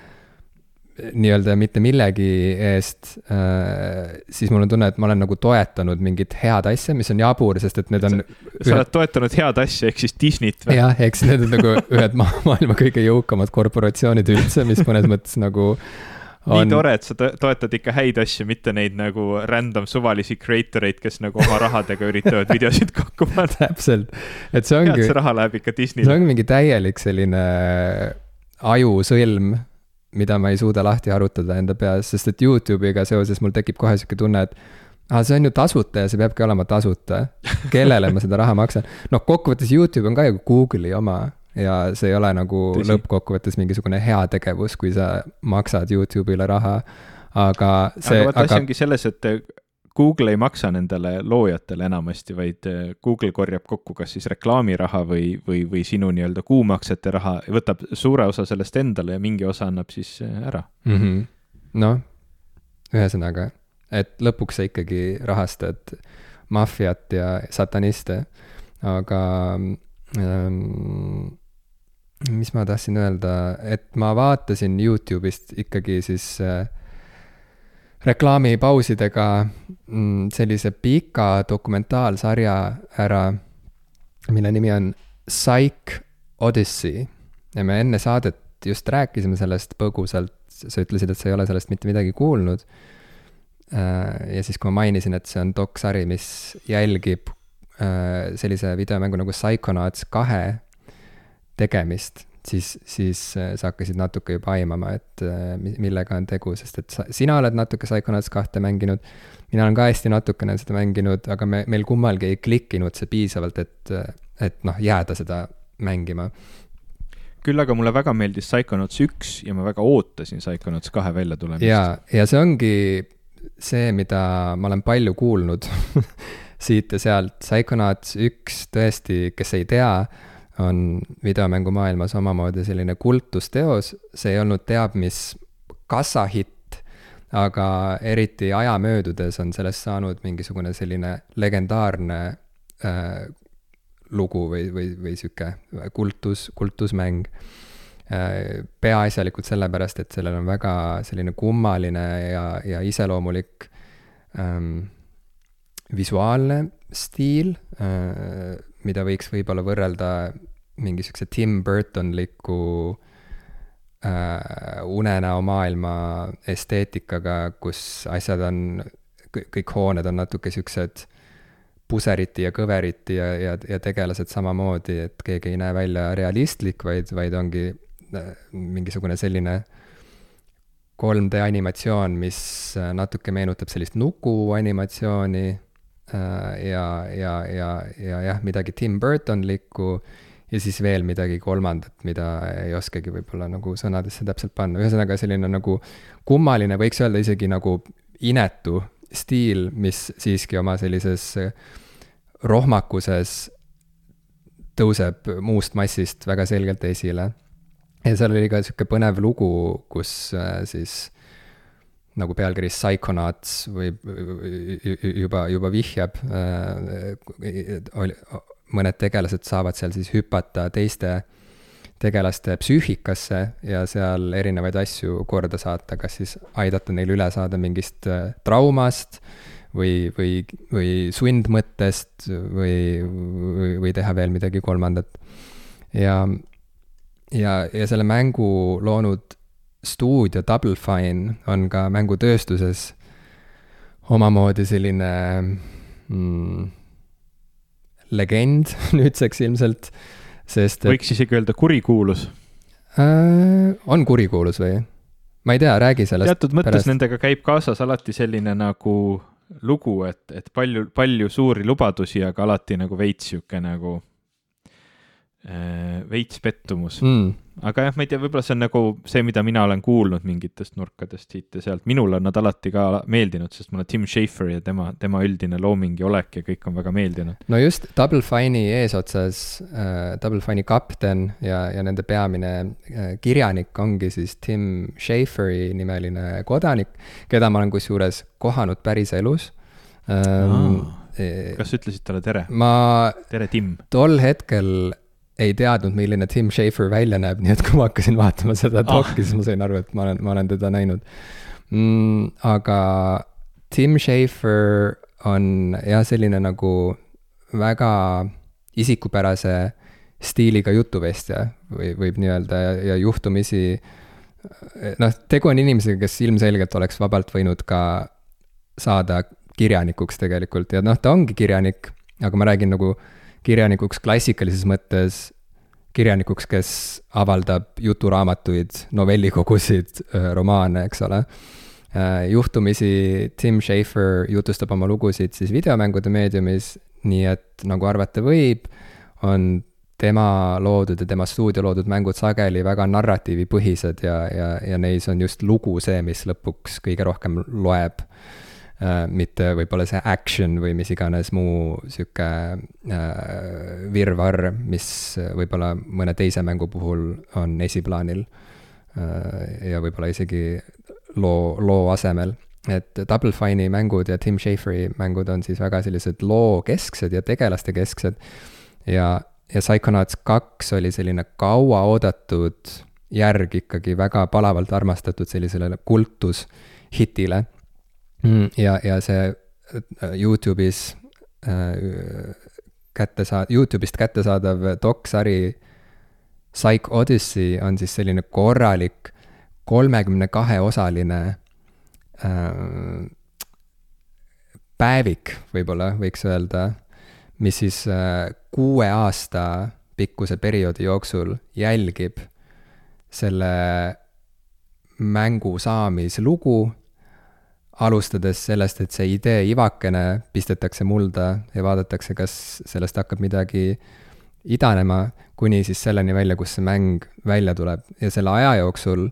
nii-öelda 1.14 1.56
mitte 1.60 1.82
millegi 1.84 2.30
eest 2.56 3.16
äh,, 3.32 4.20
siis 4.30 4.52
mul 4.54 4.66
on 4.66 4.72
tunne, 4.72 4.92
et 4.92 5.00
ma 5.02 5.10
olen 5.10 5.24
nagu 5.24 5.38
toetanud 5.42 6.04
mingit 6.04 6.36
head 6.42 6.70
asja, 6.70 6.96
mis 6.98 7.12
on 7.14 7.22
jabur, 7.24 7.60
sest 7.64 7.82
et 7.82 7.92
need 7.94 8.06
on. 8.08 8.22
sa 8.22 8.62
ühed... 8.62 8.76
oled 8.78 8.94
toetanud 8.94 9.36
head 9.40 9.62
asja, 9.64 9.92
ehk 9.92 10.02
siis 10.04 10.16
Disneyt 10.22 10.68
või? 10.68 10.78
jah, 10.80 10.96
eks 11.08 11.26
need 11.28 11.46
on 11.48 11.54
nagu 11.58 11.76
ühed 11.98 12.18
ma 12.20 12.30
maailma 12.46 12.78
kõige 12.80 13.04
jõukamad 13.06 13.54
korporatsioonid 13.54 14.32
üldse, 14.36 14.66
mis 14.68 14.84
mõnes 14.88 15.08
mõttes 15.12 15.38
nagu 15.42 15.72
on... 15.74 16.62
nii 16.62 16.72
tore, 16.74 16.94
et 16.98 17.08
sa 17.08 17.18
toetad 17.18 17.74
ikka 17.78 17.96
häid 17.98 18.22
asju, 18.22 18.46
mitte 18.50 18.74
neid 18.76 18.98
nagu 19.00 19.42
random 19.50 19.88
suvalisi 19.90 20.38
creator 20.42 20.86
eid, 20.90 21.02
kes 21.04 21.22
nagu 21.26 21.42
oma 21.42 21.60
rahadega 21.66 22.10
üritavad 22.10 22.52
videosid 22.56 22.94
kokku 22.96 23.30
panna 23.34 23.50
täpselt, 23.56 24.14
et 24.54 24.70
see 24.70 24.80
ongi. 24.80 25.02
see 25.06 25.18
raha 25.18 25.36
läheb 25.42 25.60
ikka 25.62 25.76
Disneyle. 25.78 26.10
see 26.10 26.20
ongi 26.20 26.32
mingi 26.34 26.48
täielik 26.48 27.02
selline 27.02 27.44
ajusõlm 28.62 29.56
mida 30.16 30.38
ma 30.40 30.52
ei 30.52 30.58
suuda 30.60 30.84
lahti 30.84 31.14
harutada 31.14 31.58
enda 31.60 31.76
peas, 31.76 32.12
sest 32.12 32.32
et 32.32 32.42
Youtube'iga 32.42 33.06
seoses 33.08 33.42
mul 33.42 33.54
tekib 33.56 33.78
kohe 33.80 33.96
sihuke 33.98 34.18
tunne, 34.20 34.42
et 34.48 34.56
aa, 35.12 35.24
see 35.24 35.38
on 35.40 35.48
ju 35.48 35.52
tasuta 35.56 36.06
ja 36.06 36.12
see 36.12 36.20
peabki 36.22 36.44
olema 36.44 36.66
tasuta. 36.68 37.26
kellele 37.74 38.12
ma 38.12 38.24
seda 38.24 38.42
raha 38.44 38.56
maksan? 38.58 38.88
noh, 39.12 39.24
kokkuvõttes 39.28 39.72
Youtube 39.76 40.12
on 40.12 40.18
ka 40.18 40.28
ju 40.28 40.40
Google'i 40.48 40.94
oma 40.98 41.20
ja 41.56 41.78
see 41.96 42.12
ei 42.12 42.16
ole 42.16 42.34
nagu 42.36 42.62
lõppkokkuvõttes 42.88 43.58
mingisugune 43.60 44.00
heategevus, 44.04 44.78
kui 44.80 44.94
sa 44.96 45.14
maksad 45.42 45.92
Youtube'ile 45.92 46.48
raha. 46.48 46.82
aga 47.36 47.72
see. 48.00 48.20
aga 48.20 48.28
vot 48.28 48.44
asi 48.44 48.60
ongi 48.60 48.76
selles, 48.76 49.06
et 49.08 49.32
Google 49.96 50.32
ei 50.32 50.38
maksa 50.38 50.72
nendele 50.72 51.18
loojatele 51.22 51.86
enamasti, 51.86 52.36
vaid 52.36 52.68
äh, 52.70 52.96
Google 53.04 53.32
korjab 53.32 53.66
kokku 53.68 53.94
kas 53.94 54.14
siis 54.16 54.26
reklaamiraha 54.32 55.04
või, 55.08 55.34
või, 55.48 55.66
või 55.72 55.84
sinu 55.88 56.12
nii-öelda 56.16 56.44
kuumaksete 56.48 57.12
raha, 57.12 57.34
võtab 57.52 57.84
suure 57.94 58.30
osa 58.32 58.46
sellest 58.48 58.78
endale 58.80 59.18
ja 59.18 59.24
mingi 59.24 59.46
osa 59.46 59.68
annab 59.68 59.92
siis 59.92 60.22
äh, 60.24 60.48
ära. 60.48 60.64
Mm 60.86 60.98
-hmm.. 60.98 61.28
noh, 61.84 62.00
ühesõnaga, 62.94 63.50
et 63.92 64.16
lõpuks 64.22 64.62
sa 64.62 64.68
ikkagi 64.70 65.20
rahastad 65.28 65.96
maffiat 66.50 67.14
ja 67.14 67.28
sataniste, 67.50 68.24
aga 68.82 69.22
ähm, 70.18 71.36
mis 72.30 72.54
ma 72.54 72.66
tahtsin 72.66 72.98
öelda, 72.98 73.58
et 73.64 73.96
ma 73.96 74.16
vaatasin 74.16 74.80
Youtube'ist 74.80 75.56
ikkagi 75.58 76.02
siis 76.02 76.38
äh, 76.42 76.68
reklaamipausidega 78.06 79.26
mm, 79.88 80.30
sellise 80.34 80.72
pika 80.72 81.44
dokumentaalsarja 81.50 82.56
ära, 83.00 83.26
mille 84.32 84.52
nimi 84.52 84.72
on 84.72 84.94
Psych 85.26 86.02
Odyssey. 86.40 87.08
ja 87.56 87.64
me 87.64 87.80
enne 87.80 88.00
saadet 88.00 88.40
just 88.66 88.90
rääkisime 88.90 89.38
sellest 89.38 89.74
põgusalt, 89.78 90.34
sa 90.48 90.82
ütlesid, 90.84 91.12
et 91.12 91.18
sa 91.18 91.30
ei 91.30 91.36
ole 91.36 91.46
sellest 91.50 91.70
mitte 91.74 91.90
midagi 91.90 92.14
kuulnud. 92.14 92.64
Äh, 93.74 94.36
ja 94.38 94.44
siis, 94.44 94.58
kui 94.58 94.72
ma 94.72 94.82
mainisin, 94.84 95.16
et 95.18 95.30
see 95.30 95.42
on 95.42 95.54
doksari, 95.58 96.04
mis 96.10 96.26
jälgib 96.70 97.32
äh, 97.82 98.34
sellise 98.36 98.76
videomängu 98.78 99.20
nagu 99.22 99.34
Psychonauts 99.34 100.06
kahe 100.10 100.60
tegemist, 101.58 102.26
siis, 102.48 102.74
siis 102.88 103.22
äh, 103.38 103.54
sa 103.60 103.72
hakkasid 103.72 103.98
natuke 104.00 104.38
juba 104.38 104.56
aimama, 104.56 104.96
et 104.98 105.24
äh, 105.26 105.54
millega 105.82 106.18
on 106.18 106.28
tegu, 106.30 106.56
sest 106.60 106.82
et 106.82 106.90
sa, 106.94 107.06
sina 107.14 107.38
oled 107.42 107.58
natuke 107.58 107.90
Psychonauts 107.90 108.32
kahte 108.34 108.64
mänginud, 108.64 109.04
mina 109.54 109.66
olen 109.66 109.78
ka 109.78 109.88
hästi 109.90 110.12
natukene 110.14 110.58
seda 110.60 110.78
mänginud, 110.78 111.30
aga 111.32 111.48
me, 111.50 111.64
meil 111.72 111.86
kummalgi 111.88 112.32
ei 112.32 112.42
klikkinud 112.42 112.98
see 112.98 113.10
piisavalt, 113.12 113.62
et, 113.62 113.94
et 114.42 114.60
noh, 114.68 114.80
jääda 114.82 115.18
seda 115.18 115.44
mängima. 115.86 116.30
Küll 117.42 117.62
aga 117.62 117.74
mulle 117.74 117.94
väga 117.94 118.14
meeldis 118.14 118.50
Psychonauts 118.52 119.02
üks 119.02 119.40
ja 119.48 119.56
ma 119.58 119.66
väga 119.66 119.82
ootasin 119.86 120.44
Psychonauts 120.44 120.94
kahe 120.94 121.14
väljatulemist. 121.16 121.66
ja, 121.66 121.98
ja 122.14 122.28
see 122.30 122.42
ongi 122.42 122.76
see, 123.62 123.90
mida 123.98 124.22
ma 124.58 124.70
olen 124.70 124.84
palju 124.86 125.16
kuulnud 125.18 125.66
siit 126.66 126.94
ja 126.94 127.00
sealt, 127.02 127.40
Psychonauts 127.42 128.14
üks 128.22 128.68
tõesti, 128.74 129.32
kes 129.38 129.56
ei 129.58 129.66
tea, 129.70 129.90
on 130.62 131.02
videomängumaailmas 131.24 132.16
omamoodi 132.16 132.66
selline 132.66 132.96
kultusteos, 132.96 133.96
see 134.16 134.36
ei 134.36 134.40
olnud 134.42 134.66
teab 134.68 134.96
mis 135.00 135.36
kassahitt, 135.92 136.80
aga 137.32 137.68
eriti 138.02 138.52
aja 138.54 138.78
möödudes 138.80 139.40
on 139.40 139.54
sellest 139.56 139.88
saanud 139.88 140.20
mingisugune 140.24 140.74
selline 140.76 141.14
legendaarne 141.40 142.20
äh, 142.86 143.28
lugu 144.12 144.46
või, 144.52 144.68
või, 144.74 144.94
või 145.00 145.16
sihuke 145.20 145.54
kultus, 145.96 146.50
kultusmäng. 146.56 147.28
Äh, 148.12 148.66
peaasjalikult 148.84 149.48
sellepärast, 149.48 150.02
et 150.04 150.12
sellel 150.12 150.36
on 150.42 150.48
väga 150.50 150.74
selline 151.08 151.32
kummaline 151.38 152.08
ja, 152.34 152.46
ja 152.68 152.82
iseloomulik 152.84 153.70
ähm, 154.40 154.90
visuaalne 155.96 156.66
stiil 156.92 157.54
äh,, 157.80 158.60
mida 158.84 159.06
võiks 159.08 159.32
võib-olla 159.32 159.64
võrrelda 159.64 160.10
mingi 160.78 161.04
siukse 161.04 161.26
Tim 161.26 161.64
Burtonliku 161.64 162.98
äh, 164.06 164.86
unenäomaailma 164.86 165.94
esteetikaga, 166.48 167.52
kus 167.60 168.08
asjad 168.12 168.44
on, 168.48 168.84
kõik 169.32 169.76
hooned 169.76 170.06
on 170.06 170.22
natuke 170.22 170.52
siuksed 170.52 171.06
puseriti 171.92 172.46
ja 172.46 172.54
kõveriti 172.56 173.18
ja, 173.18 173.28
ja, 173.36 173.58
ja 173.68 173.80
tegelased 173.84 174.32
samamoodi, 174.32 174.98
et 175.10 175.24
keegi 175.26 175.52
ei 175.52 175.60
näe 175.60 175.76
välja 175.76 176.12
realistlik, 176.16 176.86
vaid, 176.88 177.12
vaid 177.16 177.36
ongi 177.36 177.68
äh, 178.16 178.32
mingisugune 178.52 179.18
selline 179.20 179.62
3D 181.02 181.42
animatsioon, 181.42 182.16
mis 182.22 182.40
äh, 182.80 182.92
natuke 182.96 183.34
meenutab 183.36 183.72
sellist 183.74 183.98
nukuanimatsiooni 184.00 185.46
äh, 185.50 186.68
ja, 186.70 186.86
ja, 187.18 187.36
ja, 187.50 187.72
ja 188.00 188.22
jah, 188.30 188.44
midagi 188.46 188.76
Tim 188.78 189.00
Burtonlikku 189.02 189.96
ja 190.52 190.60
siis 190.60 190.82
veel 190.84 191.06
midagi 191.08 191.40
kolmandat, 191.40 191.96
mida 192.08 192.28
ei 192.66 192.74
oskagi 192.76 193.14
võib-olla 193.14 193.48
nagu 193.52 193.76
sõnadesse 193.80 194.26
täpselt 194.28 194.54
panna, 194.56 194.82
ühesõnaga 194.84 195.18
selline 195.20 195.48
nagu 195.48 195.78
kummaline, 196.28 196.78
võiks 196.80 197.00
öelda 197.04 197.22
isegi 197.24 197.48
nagu 197.52 197.78
inetu 198.28 198.82
stiil, 199.12 199.70
mis 199.74 200.10
siiski 200.22 200.60
oma 200.60 200.78
sellises 200.80 201.34
rohmakuses 202.48 203.36
tõuseb 204.80 205.28
muust 205.44 205.76
massist 205.78 206.28
väga 206.28 206.46
selgelt 206.50 206.84
esile. 206.90 207.32
ja 208.04 208.14
seal 208.18 208.34
oli 208.34 208.50
ka 208.50 208.64
sihuke 208.66 208.88
põnev 208.90 209.20
lugu, 209.22 209.50
kus 209.92 210.34
äh, 210.34 210.64
siis 210.66 211.12
nagu 212.20 212.36
pealkiri 212.36 212.68
Psychonauts 212.72 213.68
võib 213.72 214.02
juba, 215.16 215.46
juba 215.52 215.72
vihjab, 215.72 216.18
äh, 216.28 217.86
oli, 218.02 218.18
mõned 218.76 218.98
tegelased 219.00 219.46
saavad 219.48 219.78
seal 219.78 219.94
siis 219.96 220.12
hüpata 220.14 220.70
teiste 220.74 221.22
tegelaste 222.02 222.56
psüühikasse 222.58 223.42
ja 223.68 223.84
seal 223.90 224.32
erinevaid 224.34 224.76
asju 224.82 225.22
korda 225.30 225.60
saata, 225.62 225.98
kas 226.02 226.18
siis 226.18 226.38
aidata 226.58 226.94
neil 226.96 227.14
üle 227.14 227.28
saada 227.34 227.60
mingist 227.62 228.08
äh, 228.10 228.32
traumast 228.48 229.20
või, 229.78 230.10
või, 230.18 230.32
või 230.74 230.94
sundmõttest 231.16 232.28
või, 232.30 233.04
või, 233.04 233.76
või 233.86 233.94
teha 233.96 234.16
veel 234.18 234.34
midagi 234.34 234.64
kolmandat. 234.66 235.14
ja, 235.94 236.26
ja, 237.32 237.54
ja 237.74 237.88
selle 237.88 238.04
mängu 238.08 238.80
loonud 238.84 239.38
stuudio 239.84 240.44
Double 240.48 240.76
Fine 240.76 241.38
on 241.48 241.70
ka 241.70 241.88
mängutööstuses 241.90 242.92
omamoodi 244.10 244.66
selline 244.66 245.14
mm, 246.10 246.70
legend 248.12 248.74
nüüdseks 248.98 249.44
ilmselt, 249.46 249.92
sest 250.50 250.86
et, 250.86 250.92
võiks 250.94 251.12
isegi 251.16 251.38
öelda 251.38 251.56
kurikuulus 251.58 252.28
äh,. 253.00 253.74
on 253.88 254.06
kurikuulus 254.08 254.62
või? 254.62 254.80
ma 255.48 255.58
ei 255.58 255.62
tea, 255.64 255.76
räägi 255.82 256.06
sellest. 256.10 256.34
teatud 256.34 256.56
mõttes 256.58 256.72
pärast. 256.72 256.92
nendega 256.92 257.20
käib 257.22 257.44
kaasas 257.46 257.82
alati 257.84 258.14
selline 258.16 258.56
nagu 258.58 258.96
lugu, 259.68 259.98
et, 260.08 260.24
et 260.32 260.48
palju, 260.54 260.88
palju 260.96 261.28
suuri 261.32 261.66
lubadusi, 261.68 262.24
aga 262.24 262.46
alati 262.46 262.78
nagu 262.80 262.98
veits 263.00 263.32
sihuke 263.34 263.60
nagu 263.64 263.98
äh, 265.48 266.02
veits 266.10 266.40
pettumus 266.44 267.02
mm.. 267.04 267.32
Aga 267.62 267.86
jah, 267.88 267.98
ma 267.98 268.06
ei 268.06 268.10
tea, 268.10 268.20
võib-olla 268.22 268.44
see 268.46 268.56
on 268.56 268.64
nagu 268.64 268.82
see, 269.10 269.22
mida 269.26 269.44
mina 269.46 269.64
olen 269.68 269.82
kuulnud 269.86 270.26
mingitest 270.28 270.78
nurkadest 270.80 271.34
siit 271.34 271.58
ja 271.58 271.64
sealt, 271.64 271.84
minule 271.90 272.18
on 272.18 272.26
nad 272.26 272.38
alati 272.42 272.72
ka 272.74 272.86
meeldinud, 273.12 273.54
sest 273.54 273.72
mulle 273.74 273.86
Tim 273.90 274.08
Schafer 274.10 274.50
ja 274.56 274.62
tema, 274.66 274.90
tema 275.00 275.22
üldine 275.26 275.60
looming 275.62 276.00
ja 276.02 276.08
olek 276.10 276.40
ja 276.40 276.46
kõik 276.48 276.70
on 276.70 276.78
väga 276.80 276.94
meeldinud. 276.96 277.46
no 277.52 277.62
just, 277.62 277.88
Double 277.98 278.24
Fine'i 278.26 278.64
eesotsas 278.82 279.44
äh,, 279.70 280.16
Double 280.22 280.42
Fine'i 280.46 280.66
kapten 280.68 281.28
ja, 281.46 281.64
ja 281.76 281.86
nende 281.86 282.06
peamine 282.08 282.54
äh, 282.62 283.12
kirjanik 283.22 283.78
ongi 283.80 284.12
siis 284.14 284.38
Tim 284.42 284.96
Schaferi 284.98 285.72
nimeline 285.78 286.42
kodanik, 286.48 286.96
keda 287.30 287.52
ma 287.52 287.62
olen 287.62 287.74
kusjuures 287.74 288.24
kohanud 288.42 288.82
päriselus 288.84 289.52
ähm,. 290.10 290.82
kas 291.58 291.76
ütlesid 291.76 292.02
talle 292.08 292.24
tere? 292.26 292.46
ma. 292.50 293.12
tere, 293.30 293.50
Tim. 293.52 293.76
tol 293.94 294.18
hetkel 294.24 294.94
ei 295.42 295.56
teadnud, 295.58 295.96
milline 295.98 296.28
Tim 296.30 296.52
Schafer 296.54 296.90
välja 296.92 297.20
näeb, 297.22 297.42
nii 297.42 297.56
et 297.56 297.64
kui 297.66 297.80
ma 297.80 297.90
hakkasin 297.90 298.18
vaatama 298.20 298.56
seda 298.60 298.84
dok'i 298.88 299.16
ah., 299.16 299.22
siis 299.22 299.34
ma 299.38 299.46
sain 299.48 299.64
aru, 299.66 299.82
et 299.82 299.94
ma 299.98 300.06
olen, 300.06 300.22
ma 300.22 300.36
olen 300.36 300.52
teda 300.52 300.72
näinud 300.74 301.02
mm,. 301.72 302.32
aga 302.48 302.80
Tim 303.74 303.98
Schafer 304.02 304.98
on 305.30 305.76
jah, 305.86 306.04
selline 306.08 306.42
nagu 306.44 306.74
väga 307.58 307.92
isikupärase 308.80 309.56
stiiliga 310.22 310.74
jutuvestja 310.76 311.48
või 311.74 311.96
võib 311.98 312.20
nii 312.22 312.30
öelda 312.30 312.62
ja, 312.62 312.72
ja 312.92 312.98
juhtumisi 313.02 313.80
noh, 315.02 315.14
tegu 315.30 315.50
on 315.52 315.62
inimesega, 315.62 316.00
kes 316.04 316.20
ilmselgelt 316.28 316.76
oleks 316.78 317.00
vabalt 317.02 317.34
võinud 317.34 317.64
ka 317.68 317.82
saada 318.80 319.24
kirjanikuks 319.58 320.22
tegelikult 320.22 320.78
ja 320.78 320.84
noh, 320.86 320.98
ta 320.98 321.14
ongi 321.14 321.36
kirjanik, 321.38 321.92
aga 322.24 322.40
ma 322.40 322.48
räägin 322.50 322.72
nagu 322.74 322.94
kirjanikuks 323.46 324.02
klassikalises 324.04 324.66
mõttes, 324.70 325.22
kirjanikuks, 325.96 326.48
kes 326.48 326.70
avaldab 327.20 327.82
juturaamatuid, 327.82 328.86
novellikogusid, 328.96 330.04
romaane, 330.38 330.86
eks 330.88 331.02
ole. 331.08 331.24
juhtumisi 332.32 333.32
Tim 333.36 333.60
Schafer 333.60 334.30
jutustab 334.32 334.72
oma 334.72 334.88
lugusid 334.88 335.36
siis 335.36 335.52
videomängude 335.52 336.10
meediumis, 336.10 336.78
nii 337.04 337.26
et 337.28 337.66
nagu 337.68 337.90
arvata 337.90 338.24
võib, 338.24 338.70
on 339.28 339.64
tema 340.02 340.58
loodud 340.64 341.02
ja 341.02 341.06
tema 341.06 341.28
stuudio 341.30 341.62
loodud 341.66 341.90
mängud 341.92 342.18
sageli 342.18 342.64
väga 342.66 342.88
narratiivipõhised 342.90 344.02
ja, 344.06 344.16
ja, 344.34 344.48
ja 344.66 344.80
neis 344.82 345.06
on 345.12 345.22
just 345.22 345.44
lugu 345.44 345.76
see, 345.84 346.00
mis 346.06 346.24
lõpuks 346.30 346.80
kõige 346.88 347.06
rohkem 347.06 347.44
loeb 347.52 348.02
Äh, 348.02 348.51
mitte 349.08 349.52
võib-olla 349.58 349.86
see 349.86 350.00
action 350.10 350.56
või 350.62 350.74
mis 350.78 350.90
iganes 350.94 351.30
muu 351.38 351.76
sihuke 351.92 352.26
äh, 352.26 353.10
virvarr, 353.94 354.50
mis 354.58 354.88
võib-olla 355.38 355.76
mõne 355.78 356.16
teise 356.18 356.42
mängu 356.46 356.66
puhul 356.72 357.12
on 357.38 357.60
esiplaanil 357.62 358.24
äh,. 358.98 359.70
ja 359.74 359.82
võib-olla 359.84 360.10
isegi 360.10 360.58
loo, 361.16 361.58
loo 361.62 361.92
asemel. 361.94 362.34
et 362.70 363.04
Double 363.10 363.32
Fine'i 363.32 363.70
mängud 363.70 364.10
ja 364.10 364.18
Tim 364.18 364.40
Schaferi 364.42 364.90
mängud 364.98 365.30
on 365.30 365.44
siis 365.44 365.62
väga 365.62 365.84
sellised 365.86 366.26
lookesksed 366.26 367.14
ja 367.14 367.22
tegelaste 367.22 367.74
kesksed. 367.74 368.18
ja, 368.88 369.22
ja 369.54 369.62
Psychonauts 369.62 370.18
kaks 370.24 370.74
oli 370.74 370.92
selline 370.92 371.26
kauaoodatud 371.38 372.78
järg 373.12 373.56
ikkagi 373.62 373.98
väga 373.98 374.26
palavalt 374.28 374.74
armastatud 374.74 375.28
sellisele 375.28 375.78
kultushitile 375.86 377.46
Mm, 377.46 377.61
ja, 378.58 378.80
ja 378.84 379.00
see 379.02 379.30
äh, 379.30 380.14
Youtube'is 380.14 380.98
äh, 381.48 382.36
kätte 382.94 383.26
saa-, 383.26 383.48
Youtube'ist 383.50 383.98
kättesaadav 383.98 384.78
doksari 384.84 385.56
Psych 386.52 386.92
Odyssey 386.92 387.60
on 387.62 387.78
siis 387.78 387.96
selline 387.96 388.22
korralik 388.22 389.14
kolmekümne 389.66 390.28
kahe 390.28 390.60
osaline 390.60 391.20
äh, 392.26 393.06
päevik, 394.78 395.36
võib-olla 395.54 395.94
võiks 396.00 396.26
öelda, 396.26 396.72
mis 397.40 397.60
siis 397.62 397.84
kuue 398.52 398.88
aasta 398.90 399.70
pikkuse 399.98 400.38
perioodi 400.42 400.88
jooksul 400.88 401.36
jälgib 401.56 402.18
selle 403.12 403.52
mängu 404.98 405.60
saamislugu, 405.60 406.72
alustades 407.82 408.46
sellest, 408.46 408.84
et 408.84 408.94
see 408.94 409.16
idee 409.16 409.46
ivakene 409.50 410.22
pistetakse 410.34 410.86
mulda 410.88 411.32
ja 411.56 411.66
vaadatakse, 411.66 412.16
kas 412.18 412.34
sellest 412.70 413.00
hakkab 413.02 413.22
midagi 413.24 413.74
idanema, 414.46 415.08
kuni 415.38 415.64
siis 415.66 415.82
selleni 415.82 416.14
välja, 416.14 416.38
kus 416.38 416.58
see 416.58 416.66
mäng 416.66 417.06
välja 417.26 417.56
tuleb. 417.58 417.84
Ja 418.02 418.12
selle 418.14 418.34
aja 418.38 418.56
jooksul 418.62 419.10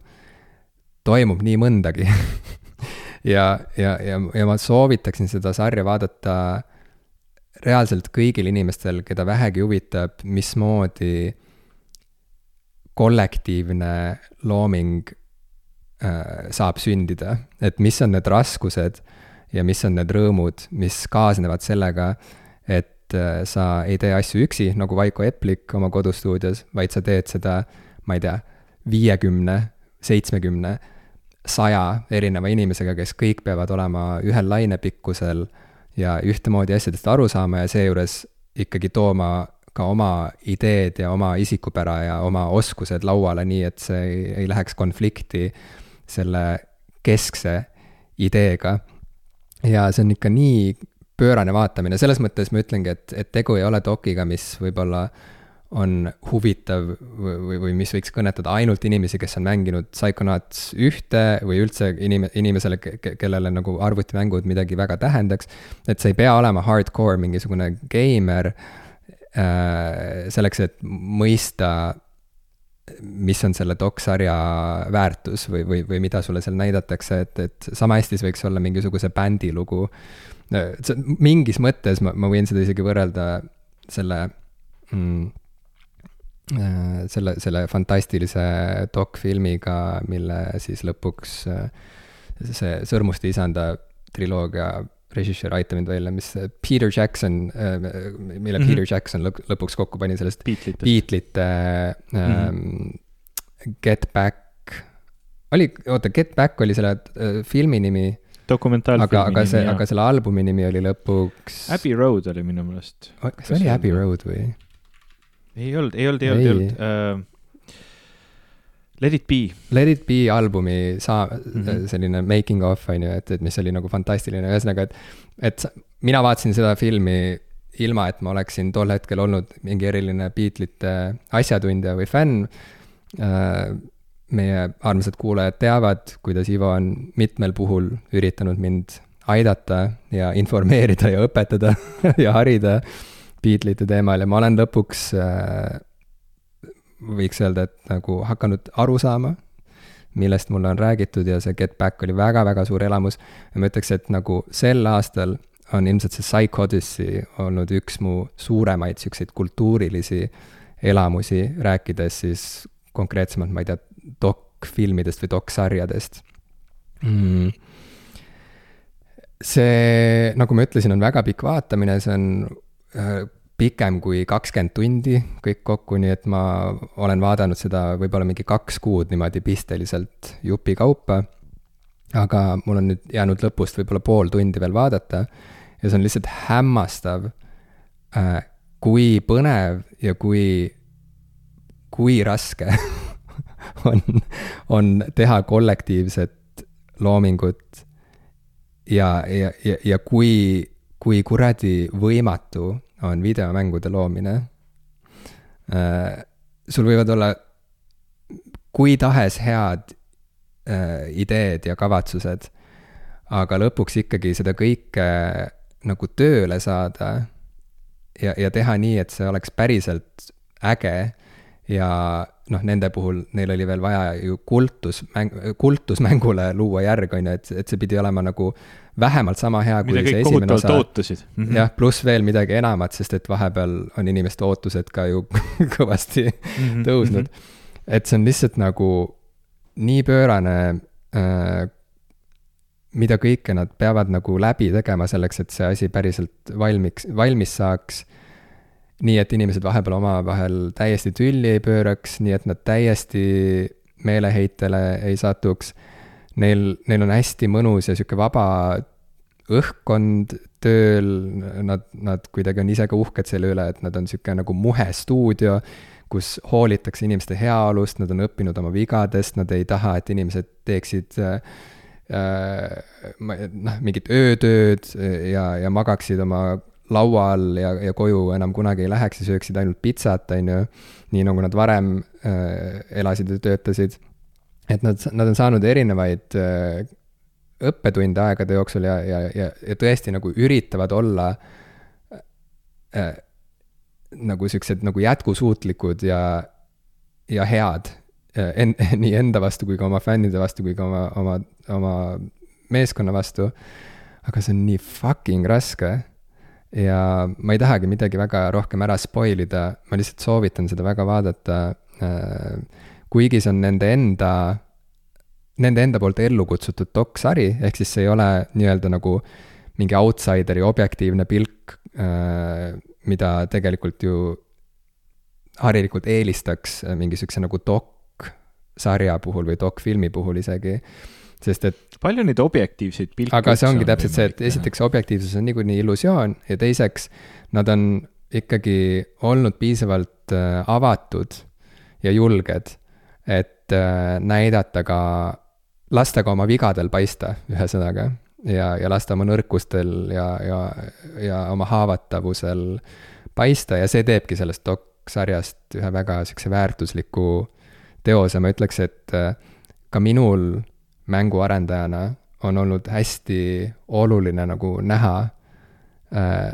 toimub 1.08 1.44
nii 1.46 1.60
mõndagi. 1.62 2.10
Ja, 3.28 3.60
ja, 3.76 3.98
ja, 4.00 4.16
ja 4.16 4.46
ma 4.48 4.54
soovitaksin 4.56 5.28
seda 5.28 5.52
sarja 5.52 5.84
vaadata 5.84 6.34
reaalselt 7.66 8.08
kõigil 8.16 8.48
inimestel, 8.48 9.02
keda 9.04 9.26
vähegi 9.28 9.60
huvitab, 9.60 10.22
mismoodi 10.24 11.34
kollektiivne 12.96 13.91
looming 14.48 15.12
saab 15.99 16.77
sündida, 16.80 17.34
et 17.59 17.80
mis 17.84 17.97
on 18.01 18.13
need 18.15 18.27
raskused 18.31 19.01
ja 19.53 19.63
mis 19.65 19.81
on 19.85 19.97
need 19.97 20.11
rõõmud, 20.13 20.67
mis 20.80 21.01
kaasnevad 21.11 21.63
sellega, 21.65 22.13
et 22.69 23.17
äh, 23.17 23.41
sa 23.49 23.84
ei 23.89 23.97
tee 24.01 24.13
asju 24.15 24.45
üksi, 24.45 24.69
nagu 24.77 24.97
Vaiko 24.97 25.26
Eplik 25.26 25.73
oma 25.77 25.89
kodustuudios, 25.93 26.65
vaid 26.76 26.93
sa 26.93 27.01
teed 27.05 27.31
seda, 27.31 27.63
ma 28.05 28.17
ei 28.17 28.23
tea, 28.23 28.38
viiekümne, 28.89 29.57
seitsmekümne, 30.05 30.77
saja 31.49 31.84
erineva 32.13 32.51
inimesega, 32.51 32.93
kes 32.97 33.15
kõik 33.17 33.43
peavad 33.45 33.71
olema 33.73 34.03
ühel 34.26 34.49
lainepikkusel 34.51 35.47
ja 35.99 36.19
ühtemoodi 36.23 36.76
asjadest 36.76 37.07
aru 37.09 37.27
saama 37.31 37.63
ja 37.63 37.71
seejuures 37.71 38.21
ikkagi 38.59 38.91
tooma 38.93 39.47
ka 39.73 39.85
oma 39.89 40.30
ideed 40.49 40.99
ja 41.01 41.11
oma 41.13 41.35
isikupära 41.39 41.97
ja 42.03 42.15
oma 42.26 42.47
oskused 42.55 43.05
lauale, 43.07 43.45
nii 43.47 43.63
et 43.67 43.81
see 43.81 44.01
ei, 44.35 44.47
läheks 44.49 44.76
konflikti 44.77 45.49
selle 46.11 46.44
keskse 47.06 47.56
ideega. 48.19 48.80
ja 49.64 49.90
see 49.91 50.06
on 50.06 50.14
ikka 50.15 50.30
nii 50.31 50.73
pöörane 51.19 51.53
vaatamine, 51.53 51.98
selles 51.99 52.22
mõttes 52.23 52.53
ma 52.56 52.64
ütlengi, 52.64 52.94
et, 52.95 53.14
et 53.18 53.31
tegu 53.36 53.57
ei 53.60 53.65
ole 53.68 53.81
dokiga, 53.84 54.26
mis 54.27 54.53
võib-olla 54.61 55.10
on 55.69 56.07
huvitav 56.31 56.88
või, 56.98 57.36
või, 57.44 57.57
või 57.65 57.73
mis 57.77 57.91
võiks 57.94 58.14
kõnetada 58.14 58.56
ainult 58.57 58.86
inimesi, 58.90 59.19
kes 59.22 59.38
on 59.38 59.45
mänginud 59.45 59.91
Psychonauts 59.94 60.72
ühte 60.73 61.23
või 61.45 61.60
üldse 61.61 61.91
inim-, 62.02 62.30
inimesele, 62.34 62.80
kellele 62.81 63.52
nagu 63.53 63.76
arvutimängud 63.86 64.49
midagi 64.49 64.77
väga 64.80 64.98
tähendaks. 64.98 65.49
et 65.88 65.99
see 65.99 66.15
ei 66.15 66.18
pea 66.18 66.34
olema 66.40 66.64
hardcore 66.65 67.19
mingisugune 67.22 67.76
geimer 67.91 68.53
äh, 68.56 70.26
selleks, 70.34 70.64
et 70.65 70.80
mõista 70.81 71.69
mis 73.02 73.44
on 73.48 73.53
selle 73.57 73.76
doksarja 73.80 74.36
väärtus 74.94 75.48
või, 75.52 75.64
või, 75.68 75.84
või 75.90 75.99
mida 76.03 76.22
sulle 76.26 76.41
seal 76.45 76.57
näidatakse, 76.60 77.22
et, 77.26 77.40
et 77.40 77.70
sama 77.74 77.99
hästi 77.99 78.20
see 78.20 78.30
võiks 78.30 78.45
olla 78.48 78.61
mingisuguse 78.64 79.11
bändi 79.16 79.52
lugu. 79.56 79.88
mingis 81.20 81.60
mõttes 81.61 82.02
ma, 82.02 82.14
ma 82.14 82.30
võin 82.32 82.48
seda 82.49 82.64
isegi 82.66 82.86
võrrelda 82.86 83.28
selle 83.90 84.20
mm, 84.91 85.28
äh, 86.57 87.03
selle, 87.07 87.36
selle 87.38 87.66
fantastilise 87.70 88.45
dokfilmiga, 88.94 90.02
mille 90.07 90.40
siis 90.64 90.84
lõpuks 90.88 91.36
äh, 91.49 91.68
see 92.40 92.80
Sõrmuste 92.88 93.30
isanda 93.30 93.74
triloogia 94.16 94.72
režissöör, 95.15 95.53
aita 95.57 95.76
mind 95.77 95.90
välja, 95.90 96.11
mis 96.14 96.34
Peter 96.61 96.91
Jackson, 96.94 97.52
äh, 97.56 97.80
mille 97.80 98.60
mm 98.60 98.64
-hmm. 98.64 98.68
Peter 98.68 98.86
Jackson 98.94 99.26
lõp 99.26 99.41
lõpuks 99.49 99.77
kokku 99.77 99.98
pani 99.98 100.18
sellest 100.18 100.44
Beatlesite 100.45 101.41
ähm, 101.44 101.95
mm 102.14 102.60
-hmm. 102.60 102.99
Get 103.84 104.06
Back, 104.14 104.76
oli, 105.52 105.73
oota, 105.88 106.10
Get 106.10 106.36
Back 106.36 106.61
oli 106.61 106.73
selle 106.73 106.91
äh, 106.91 107.44
filmi 107.45 107.80
nimi. 107.80 108.18
dokumentaalfilmi 108.49 109.18
aga, 109.18 109.26
aga 109.30 109.45
see, 109.45 109.68
aga 109.68 109.86
selle 109.86 110.02
albumi 110.02 110.44
nimi 110.44 110.65
oli 110.65 110.80
lõpuks. 110.81 111.57
Abbey 111.73 111.94
Road 111.94 112.27
oli 112.27 112.44
minu 112.44 112.64
meelest. 112.64 113.11
kas 113.22 113.48
see 113.48 113.57
oli 113.57 113.69
Abbey 113.69 113.91
Road 113.91 114.26
või? 114.26 114.53
ei 115.56 115.76
olnud, 115.77 115.95
ei 115.95 116.07
olnud, 116.07 116.22
ei 116.22 116.31
olnud, 116.31 116.45
ei 116.45 116.52
olnud 116.52 116.72
uh, 116.73 117.26
Let 119.01 119.13
it 119.15 119.27
be. 119.27 119.53
Let 119.71 119.88
it 119.88 120.05
be 120.07 120.27
albumi 120.31 120.99
saa- 120.99 121.27
mm, 121.27 121.63
-hmm. 121.63 121.88
selline 121.88 122.21
making 122.21 122.63
of 122.63 122.89
on 122.89 123.03
ju, 123.03 123.09
et, 123.09 123.31
et 123.31 123.41
mis 123.41 123.59
oli 123.59 123.71
nagu 123.71 123.88
fantastiline, 123.88 124.47
ühesõnaga, 124.47 124.81
et, 124.81 124.93
et 125.41 125.65
mina 126.01 126.23
vaatasin 126.23 126.53
seda 126.53 126.76
filmi 126.76 127.38
ilma, 127.80 128.07
et 128.09 128.21
ma 128.21 128.34
oleksin 128.34 128.71
tol 128.76 128.91
hetkel 128.91 129.19
olnud 129.19 129.53
mingi 129.63 129.88
eriline 129.89 130.30
Beatlesite 130.35 130.95
asjatundja 131.31 131.95
või 131.95 132.09
fänn 132.09 132.47
äh,. 133.19 133.77
meie 134.30 134.69
armsad 134.85 135.15
kuulajad 135.17 135.55
teavad, 135.57 136.11
kuidas 136.21 136.49
Ivo 136.53 136.67
on 136.69 136.89
mitmel 137.17 137.53
puhul 137.57 137.88
üritanud 138.13 138.59
mind 138.61 138.99
aidata 139.27 139.80
ja 140.13 140.27
informeerida 140.38 141.09
ja 141.09 141.23
õpetada 141.26 141.73
ja 142.23 142.34
harida 142.35 142.80
Beatlesite 143.41 143.88
teemal 143.89 144.21
ja 144.21 144.27
ma 144.30 144.38
olen 144.38 144.59
lõpuks 144.59 145.07
äh, 145.17 145.80
võiks 147.01 147.41
öelda, 147.41 147.67
et 147.67 147.91
nagu 147.91 148.21
hakanud 148.27 148.71
aru 148.81 148.97
saama, 149.01 149.35
millest 150.19 150.49
mulle 150.49 150.71
on 150.73 150.80
räägitud 150.80 151.27
ja 151.27 151.39
see 151.43 151.53
Get 151.53 151.77
Back 151.77 152.03
oli 152.03 152.15
väga-väga 152.15 152.65
suur 152.65 152.84
elamus. 152.84 153.19
ja 153.53 153.61
ma 153.61 153.69
ütleks, 153.69 153.91
et 153.91 154.09
nagu 154.09 154.43
sel 154.51 154.85
aastal 154.89 155.38
on 155.73 155.88
ilmselt 155.88 156.15
see 156.15 156.26
Psych 156.26 156.59
Odyssey 156.59 157.23
olnud 157.39 157.71
üks 157.71 157.99
mu 158.01 158.26
suuremaid 158.38 158.97
siukseid 158.97 159.31
kultuurilisi 159.38 160.23
elamusi, 160.84 161.43
rääkides 161.61 162.19
siis 162.23 162.43
konkreetsemalt, 162.95 163.51
ma 163.53 163.61
ei 163.61 163.69
tea, 163.69 163.77
dokfilmidest 164.21 165.21
või 165.23 165.31
doksarjadest 165.35 166.21
mm.. 167.03 167.51
see, 169.43 170.31
nagu 170.39 170.57
ma 170.57 170.65
ütlesin, 170.65 170.95
on 170.95 171.03
väga 171.03 171.23
pikk 171.27 171.45
vaatamine, 171.45 171.99
see 172.03 172.15
on 172.15 172.26
äh, 172.97 173.21
pikem 173.60 173.99
kui 174.03 174.23
kakskümmend 174.27 174.73
tundi 174.76 175.19
kõik 175.44 175.61
kokku, 175.68 175.99
nii 175.99 176.14
et 176.14 176.26
ma 176.31 176.41
olen 176.98 177.22
vaadanud 177.22 177.60
seda 177.60 177.94
võib-olla 177.99 178.27
mingi 178.27 178.45
kaks 178.48 178.80
kuud 178.84 179.11
niimoodi 179.11 179.41
pisteliselt 179.45 180.36
jupikaupa. 180.44 181.23
aga 182.15 182.41
mul 182.65 182.81
on 182.81 182.88
nüüd 182.90 183.11
jäänud 183.14 183.44
lõpust 183.45 183.77
võib-olla 183.77 184.02
pool 184.02 184.31
tundi 184.34 184.60
veel 184.60 184.73
vaadata 184.73 185.26
ja 185.81 185.90
see 185.90 185.98
on 185.98 186.03
lihtsalt 186.03 186.30
hämmastav, 186.48 187.30
äh, 188.18 188.40
kui 188.81 189.19
põnev 189.22 189.84
ja 190.02 190.15
kui, 190.15 190.72
kui 191.91 192.23
raske 192.23 192.72
on, 193.90 194.02
on 194.69 194.91
teha 195.15 195.41
kollektiivset 195.44 196.65
loomingut 196.99 197.86
ja, 198.90 199.23
ja, 199.27 199.52
ja, 199.65 199.77
ja 199.86 199.99
kui, 199.99 200.65
kui 200.99 201.23
kuradi 201.23 201.90
võimatu 201.94 202.73
on 203.01 203.23
videomängude 203.23 203.89
loomine. 203.89 204.35
Äh, 205.73 206.23
sul 206.69 206.89
võivad 206.89 207.09
olla 207.13 207.34
kui 208.76 208.97
tahes 208.97 209.39
head 209.41 209.93
äh, 210.69 211.09
ideed 211.21 211.65
ja 211.69 211.76
kavatsused, 211.80 212.49
aga 213.30 213.59
lõpuks 213.61 213.99
ikkagi 214.03 214.34
seda 214.38 214.55
kõike 214.57 215.05
nagu 215.88 216.09
tööle 216.17 216.59
saada 216.59 217.11
ja, 218.21 218.34
ja 218.38 218.51
teha 218.51 218.76
nii, 218.81 218.97
et 219.01 219.13
see 219.13 219.27
oleks 219.30 219.53
päriselt 219.55 220.30
äge 220.65 221.13
ja 221.69 221.89
noh, 222.49 222.63
nende 222.65 222.89
puhul 222.93 223.23
neil 223.38 223.53
oli 223.53 223.67
veel 223.69 223.81
vaja 223.81 224.13
ju 224.17 224.39
kultusmäng, 224.45 225.53
kultusmängule 225.57 226.49
luua 226.57 226.84
järg, 226.88 227.13
on 227.13 227.30
ju, 227.30 227.35
et, 227.38 227.51
et 227.61 227.71
see 227.71 227.80
pidi 227.81 227.99
olema 228.01 228.23
nagu 228.26 228.51
vähemalt 228.99 229.38
sama 229.38 229.61
hea 229.65 229.80
kui 229.84 229.97
mida 229.97 230.11
see 230.11 230.21
esimene 230.26 230.53
osa. 230.53 230.73
ootasid 230.73 231.23
mm. 231.23 231.45
-hmm. 231.45 231.55
jah, 231.55 231.71
pluss 231.76 232.05
veel 232.05 232.26
midagi 232.27 232.57
enamat, 232.59 232.97
sest 232.97 233.13
et 233.13 233.30
vahepeal 233.30 233.80
on 233.97 234.07
inimeste 234.07 234.45
ootused 234.45 234.91
ka 234.93 235.07
ju 235.07 235.26
kõvasti 235.77 236.27
mm 236.27 236.67
-hmm. 236.67 236.85
tõusnud 236.88 237.26
mm. 237.26 237.34
-hmm. 237.34 237.84
et 237.88 238.05
see 238.05 238.19
on 238.19 238.26
lihtsalt 238.26 238.57
nagu 238.57 238.91
nii 239.76 240.03
pöörane 240.03 240.55
äh,, 241.15 241.69
mida 242.93 243.17
kõike 243.21 243.53
nad 243.53 243.71
peavad 243.77 244.09
nagu 244.09 244.39
läbi 244.41 244.71
tegema 244.73 245.07
selleks, 245.07 245.39
et 245.39 245.49
see 245.49 245.65
asi 245.65 245.89
päriselt 245.89 246.53
valmiks, 246.57 247.07
valmis 247.15 247.55
saaks. 247.55 248.05
nii, 249.01 249.17
et 249.17 249.34
inimesed 249.34 249.63
vahepeal 249.63 249.93
omavahel 249.95 250.71
täiesti 250.76 251.11
tülli 251.15 251.53
ei 251.55 251.59
pööraks, 251.59 252.17
nii 252.19 252.34
et 252.35 252.45
nad 252.45 252.57
täiesti 252.67 253.21
meeleheitele 254.03 254.99
ei 255.07 255.17
satuks 255.17 255.73
neil, 256.40 256.64
neil 256.90 257.06
on 257.06 257.14
hästi 257.14 257.49
mõnus 257.52 257.90
ja 257.90 257.98
sihuke 257.98 258.18
vaba 258.20 258.45
õhkkond 259.49 260.36
tööl, 260.61 261.07
nad, 261.66 261.86
nad 261.98 262.28
kuidagi 262.34 262.61
on 262.61 262.70
ise 262.74 262.86
ka 262.90 262.98
uhked 262.99 263.30
selle 263.30 263.53
üle, 263.53 263.70
et 263.72 263.80
nad 263.86 263.95
on 263.98 264.07
sihuke 264.10 264.36
nagu 264.38 264.53
muhe 264.53 264.90
stuudio, 264.94 265.57
kus 266.10 266.38
hoolitakse 266.52 267.06
inimeste 267.06 267.38
heaolust, 267.38 267.99
nad 268.02 268.11
on 268.14 268.26
õppinud 268.26 268.57
oma 268.61 268.72
vigadest, 268.74 269.38
nad 269.40 269.52
ei 269.56 269.66
taha, 269.70 269.98
et 269.99 270.10
inimesed 270.14 270.49
teeksid 270.70 271.20
äh, 271.22 271.60
äh 272.10 273.45
noh, 273.53 273.78
mingit 273.86 274.10
öötööd 274.10 274.90
ja, 275.30 275.52
ja 275.61 275.70
magaksid 275.74 276.22
oma 276.26 276.60
laua 276.90 277.26
all 277.36 277.57
ja, 277.61 277.74
ja 277.90 277.94
koju 277.94 278.32
enam 278.34 278.53
kunagi 278.53 278.86
ei 278.86 278.91
läheks 278.91 279.22
ja 279.22 279.30
sööksid 279.30 279.57
ainult 279.61 279.82
pitsat, 279.82 280.32
on 280.34 280.49
ju. 280.49 280.61
nii 281.14 281.26
nagu 281.26 281.41
nad 281.41 281.56
varem 281.57 281.98
äh, 282.26 282.82
elasid 283.02 283.30
ja 283.34 283.40
töötasid. 283.41 283.98
Et 284.70 284.84
nad, 284.86 285.02
nad 285.12 285.32
on 285.32 285.38
saanud 285.38 285.66
erinevaid 285.66 286.38
äh, 286.38 286.84
õppetunde 287.70 288.22
aegade 288.24 288.56
jooksul 288.56 288.86
ja, 288.88 289.00
ja, 289.04 289.22
ja, 289.36 289.50
ja 289.68 289.78
tõesti 289.80 290.14
nagu 290.16 290.32
üritavad 290.32 290.94
olla 290.96 291.30
äh, 292.96 293.16
nagu 294.16 294.50
siuksed 294.50 294.86
nagu 294.88 295.02
jätkusuutlikud 295.04 296.06
ja, 296.08 296.22
ja 297.30 297.48
head 297.50 297.91
äh, 298.38 298.54
en, 298.64 298.76
nii 299.04 299.16
enda 299.20 299.41
vastu 299.44 299.68
kui 299.70 299.80
ka 299.80 299.90
oma 299.90 300.02
fännide 300.04 300.41
vastu 300.41 300.66
kui 300.66 300.78
ka 300.78 300.88
oma, 300.88 301.06
oma, 301.20 301.40
oma 301.76 301.96
meeskonna 302.74 303.14
vastu. 303.14 303.50
aga 304.30 304.41
see 304.44 304.54
on 304.54 304.66
nii 304.68 304.78
fucking 304.78 305.48
raske 305.50 305.90
ja 306.76 307.00
ma 307.38 307.56
ei 307.56 307.62
tahagi 307.62 307.90
midagi 307.90 308.20
väga 308.20 308.50
rohkem 308.54 308.84
ära 308.86 308.98
spoil 309.00 309.41
ida, 309.41 309.72
ma 309.90 309.98
lihtsalt 309.98 310.22
soovitan 310.22 310.68
seda 310.70 310.86
väga 310.86 311.06
vaadata. 311.08 311.58
Äh, 312.00 312.86
kuigi 313.10 313.41
see 313.41 313.52
on 313.53 313.61
nende 313.64 313.91
enda, 313.94 314.31
nende 315.64 315.86
enda 315.86 316.02
poolt 316.02 316.19
ellu 316.23 316.45
kutsutud 316.49 316.91
doksari, 316.95 317.49
ehk 317.61 317.80
siis 317.80 317.94
see 317.95 318.06
ei 318.06 318.11
ole 318.14 318.27
nii-öelda 318.53 318.91
nagu 318.94 319.18
mingi 319.80 319.95
outsideri 319.98 320.61
objektiivne 320.65 321.26
pilk, 321.30 321.77
äh, 321.98 322.76
mida 323.10 323.31
tegelikult 323.52 324.03
ju 324.03 324.18
harilikult 325.60 326.07
eelistaks 326.07 326.84
mingi 326.99 327.18
sihukese 327.19 327.41
nagu 327.44 327.60
dok-sarja 327.68 329.18
puhul 329.23 329.48
või 329.49 329.57
dok-filmi 329.60 330.11
puhul 330.14 330.40
isegi 330.40 330.77
sest 331.44 331.65
et. 331.69 331.98
palju 332.03 332.23
neid 332.27 332.40
objektiivseid 332.44 333.14
pilte. 333.15 333.36
aga 333.36 333.56
see 333.60 333.68
ongi 333.69 333.88
täpselt 333.88 334.15
see, 334.15 334.27
et 334.31 334.41
esiteks 334.52 334.84
objektiivsus 334.86 335.36
on 335.40 335.48
niikuinii 335.48 335.80
illusioon 335.84 336.36
ja 336.49 336.57
teiseks 336.60 337.10
nad 337.56 337.72
on 337.72 337.86
ikkagi 338.36 339.06
olnud 339.26 339.57
piisavalt 339.60 340.36
äh, 340.36 340.61
avatud 340.69 341.40
ja 342.03 342.14
julged, 342.15 342.76
et 343.30 343.73
äh, 343.73 344.18
näidata 344.19 344.84
ka, 344.84 344.99
lasta 345.91 346.23
ka 346.26 346.34
oma 346.34 346.47
vigadel 346.49 346.89
paista, 346.89 347.35
ühesõnaga. 347.51 348.10
ja, 348.45 348.72
ja 348.80 348.89
lasta 348.89 349.14
oma 349.14 349.27
nõrkustel 349.27 350.11
ja, 350.15 350.27
ja, 350.43 350.60
ja 351.22 351.39
oma 351.53 351.68
haavatavusel 351.69 352.80
paista 353.35 353.77
ja 353.77 353.88
see 353.91 354.03
teebki 354.07 354.38
sellest 354.39 354.64
dok-sarjast 354.65 355.77
ühe 355.77 355.91
väga 355.93 356.23
sihukese 356.26 356.49
väärtusliku 356.49 357.30
teose, 358.03 358.39
ma 358.39 358.51
ütleks, 358.53 358.80
et 358.80 359.14
äh, 359.14 359.35
ka 359.89 360.01
minul 360.01 360.61
mänguarendajana 361.10 362.07
on 362.43 362.57
olnud 362.57 362.88
hästi 362.88 363.41
oluline 363.88 364.45
nagu 364.47 364.77
näha, 364.81 365.15
äh, 366.15 366.51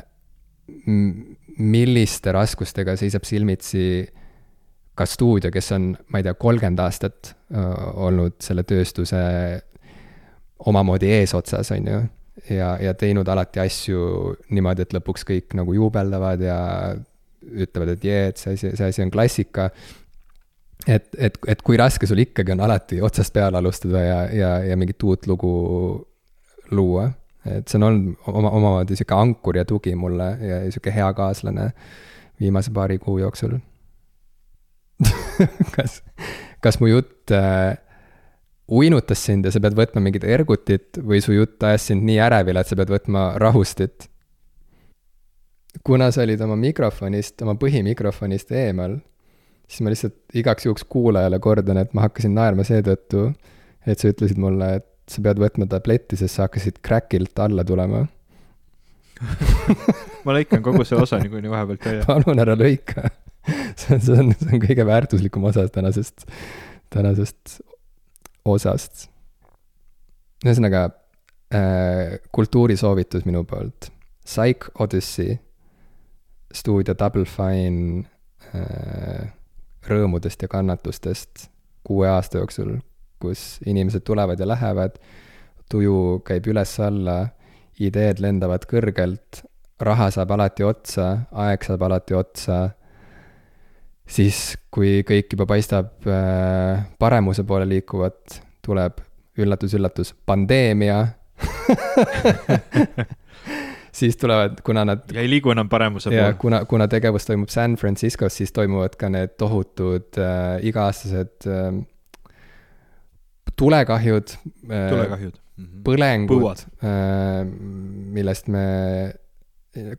milliste 1.58 2.34
raskustega 2.36 2.96
seisab 3.00 3.24
silmitsi 3.24 4.08
ka 4.96 5.06
stuudio, 5.06 5.52
kes 5.52 5.72
on, 5.76 5.90
ma 6.12 6.20
ei 6.20 6.26
tea, 6.26 6.36
kolmkümmend 6.40 6.80
aastat 6.80 7.34
olnud 8.08 8.38
selle 8.44 8.64
tööstuse 8.68 9.20
omamoodi 10.66 11.12
eesotsas, 11.18 11.72
on 11.76 11.90
ju. 11.92 12.00
ja, 12.56 12.76
ja 12.82 12.94
teinud 12.98 13.28
alati 13.28 13.60
asju 13.64 14.00
niimoodi, 14.56 14.86
et 14.86 14.96
lõpuks 14.96 15.28
kõik 15.28 15.58
nagu 15.60 15.76
juubeldavad 15.76 16.42
ja 16.42 16.58
ütlevad, 17.46 17.96
et 17.96 18.08
jee, 18.08 18.24
et 18.32 18.42
see 18.42 18.56
asi, 18.56 18.72
see 18.78 18.90
asi 18.90 19.04
on 19.04 19.12
klassika 19.14 19.70
et, 20.88 21.12
et, 21.18 21.38
et 21.48 21.62
kui 21.66 21.78
raske 21.78 22.08
sul 22.10 22.24
ikkagi 22.24 22.56
on 22.56 22.64
alati 22.66 23.02
otsast 23.04 23.34
peale 23.34 23.60
alustada 23.60 24.02
ja, 24.02 24.18
ja, 24.34 24.52
ja 24.72 24.78
mingit 24.78 25.04
uut 25.04 25.28
lugu 25.28 25.54
luua. 26.72 27.10
et 27.46 27.68
see 27.68 27.78
on 27.78 27.88
olnud 27.90 28.28
oma, 28.32 28.50
omamoodi 28.50 28.98
sihuke 28.98 29.16
ankur 29.16 29.58
ja 29.60 29.66
tugi 29.70 29.96
mulle 29.96 30.32
ja 30.42 30.60
sihuke 30.72 30.94
hea 30.94 31.14
kaaslane 31.14 31.70
viimase 32.40 32.74
paari 32.74 32.98
kuu 32.98 33.20
jooksul 33.22 33.60
kas, 35.76 36.00
kas 36.64 36.80
mu 36.82 36.90
jutt 36.92 37.34
äh, 37.36 37.76
uinutas 38.72 39.22
sind 39.28 39.46
ja 39.46 39.54
sa 39.54 39.62
pead 39.64 39.76
võtma 39.78 40.04
mingit 40.04 40.24
ergutit 40.24 41.02
või 41.02 41.22
su 41.24 41.36
jutt 41.36 41.64
ajas 41.64 41.90
sind 41.92 42.06
nii 42.08 42.20
ärevile, 42.28 42.62
et 42.62 42.72
sa 42.72 42.78
pead 42.80 42.94
võtma 42.94 43.34
rahustit? 43.42 44.10
kuna 45.86 46.08
sa 46.16 46.24
olid 46.24 46.40
oma 46.42 46.56
mikrofonist, 46.56 47.42
oma 47.44 47.58
põhimikrofonist 47.60 48.54
eemal 48.56 48.96
siis 49.68 49.84
ma 49.84 49.94
lihtsalt 49.94 50.38
igaks 50.38 50.68
juhuks 50.68 50.86
kuulajale 50.90 51.40
kordan, 51.40 51.80
et 51.82 51.94
ma 51.98 52.06
hakkasin 52.06 52.36
naerma 52.38 52.66
seetõttu, 52.68 53.30
et 53.86 54.02
sa 54.02 54.12
ütlesid 54.12 54.40
mulle, 54.42 54.76
et 54.80 55.12
sa 55.12 55.22
pead 55.26 55.42
võtma 55.42 55.68
tabletti, 55.70 56.18
sest 56.20 56.38
sa 56.38 56.48
hakkasid 56.48 56.82
crack'ilt 56.86 57.42
alla 57.42 57.66
tulema 57.68 58.06
ma 60.26 60.34
lõikan 60.36 60.64
kogu 60.66 60.84
see 60.84 60.98
osa 61.00 61.22
niikuinii 61.22 61.52
vahepealt 61.52 61.86
välja. 61.88 62.08
palun 62.08 62.42
ära 62.44 62.58
lõika. 62.60 63.06
see 63.80 63.96
on, 63.96 64.02
see 64.02 64.20
on, 64.20 64.34
see 64.40 64.54
on 64.58 64.64
kõige 64.64 64.86
väärtuslikum 64.88 65.44
osa 65.50 65.68
tänasest, 65.70 66.28
tänasest 66.94 67.60
osast. 68.46 69.08
ühesõnaga 70.46 70.86
äh, 71.54 72.20
kultuurisoovitus 72.32 73.26
minu 73.26 73.44
poolt. 73.50 73.90
Psych 74.26 74.70
Odyssey, 74.82 75.38
stuudio 76.54 76.96
Double 76.98 77.26
Fine 77.30 78.06
äh, 78.54 79.34
rõõmudest 79.90 80.42
ja 80.42 80.50
kannatustest 80.50 81.50
kuue 81.86 82.10
aasta 82.10 82.42
jooksul, 82.42 82.78
kus 83.22 83.60
inimesed 83.66 84.02
tulevad 84.06 84.40
ja 84.42 84.48
lähevad, 84.48 84.98
tuju 85.70 86.22
käib 86.26 86.48
üles-alla, 86.50 87.20
ideed 87.82 88.22
lendavad 88.24 88.66
kõrgelt, 88.70 89.44
raha 89.82 90.10
saab 90.14 90.32
alati 90.36 90.66
otsa, 90.66 91.08
aeg 91.32 91.66
saab 91.68 91.86
alati 91.88 92.18
otsa, 92.18 92.60
siis 94.08 94.56
kui 94.72 95.02
kõik 95.08 95.34
juba 95.34 95.48
paistab 95.50 96.08
äh, 96.10 96.86
paremuse 97.00 97.44
poole 97.44 97.68
liikuvat, 97.70 98.42
tuleb 98.66 99.02
üllatus-üllatus, 99.42 100.14
pandeemia 100.26 101.02
siis 103.96 104.18
tulevad, 104.18 104.62
kuna 104.64 104.86
nad. 104.86 105.00
ja 105.14 105.22
ei 105.22 105.30
liigu 105.30 105.52
enam 105.52 105.70
paremuse 105.70 106.10
poole. 106.10 106.34
kuna, 106.40 106.66
kuna 106.66 106.88
tegevus 106.88 107.28
toimub 107.28 107.50
San 107.50 107.76
Franciscos, 107.76 108.38
siis 108.38 108.52
toimuvad 108.56 108.96
ka 109.00 109.10
need 109.10 109.36
tohutud 109.40 110.20
äh, 110.22 110.60
iga-aastased 110.70 111.48
äh, 111.52 111.72
tulekahjud 113.56 114.36
äh,. 114.36 114.90
tulekahjud 114.90 115.36
mm. 115.36 115.66
-hmm. 115.66 115.84
põlengud, 115.88 116.66
äh, 116.84 117.46
millest 118.20 118.48
me 118.48 118.66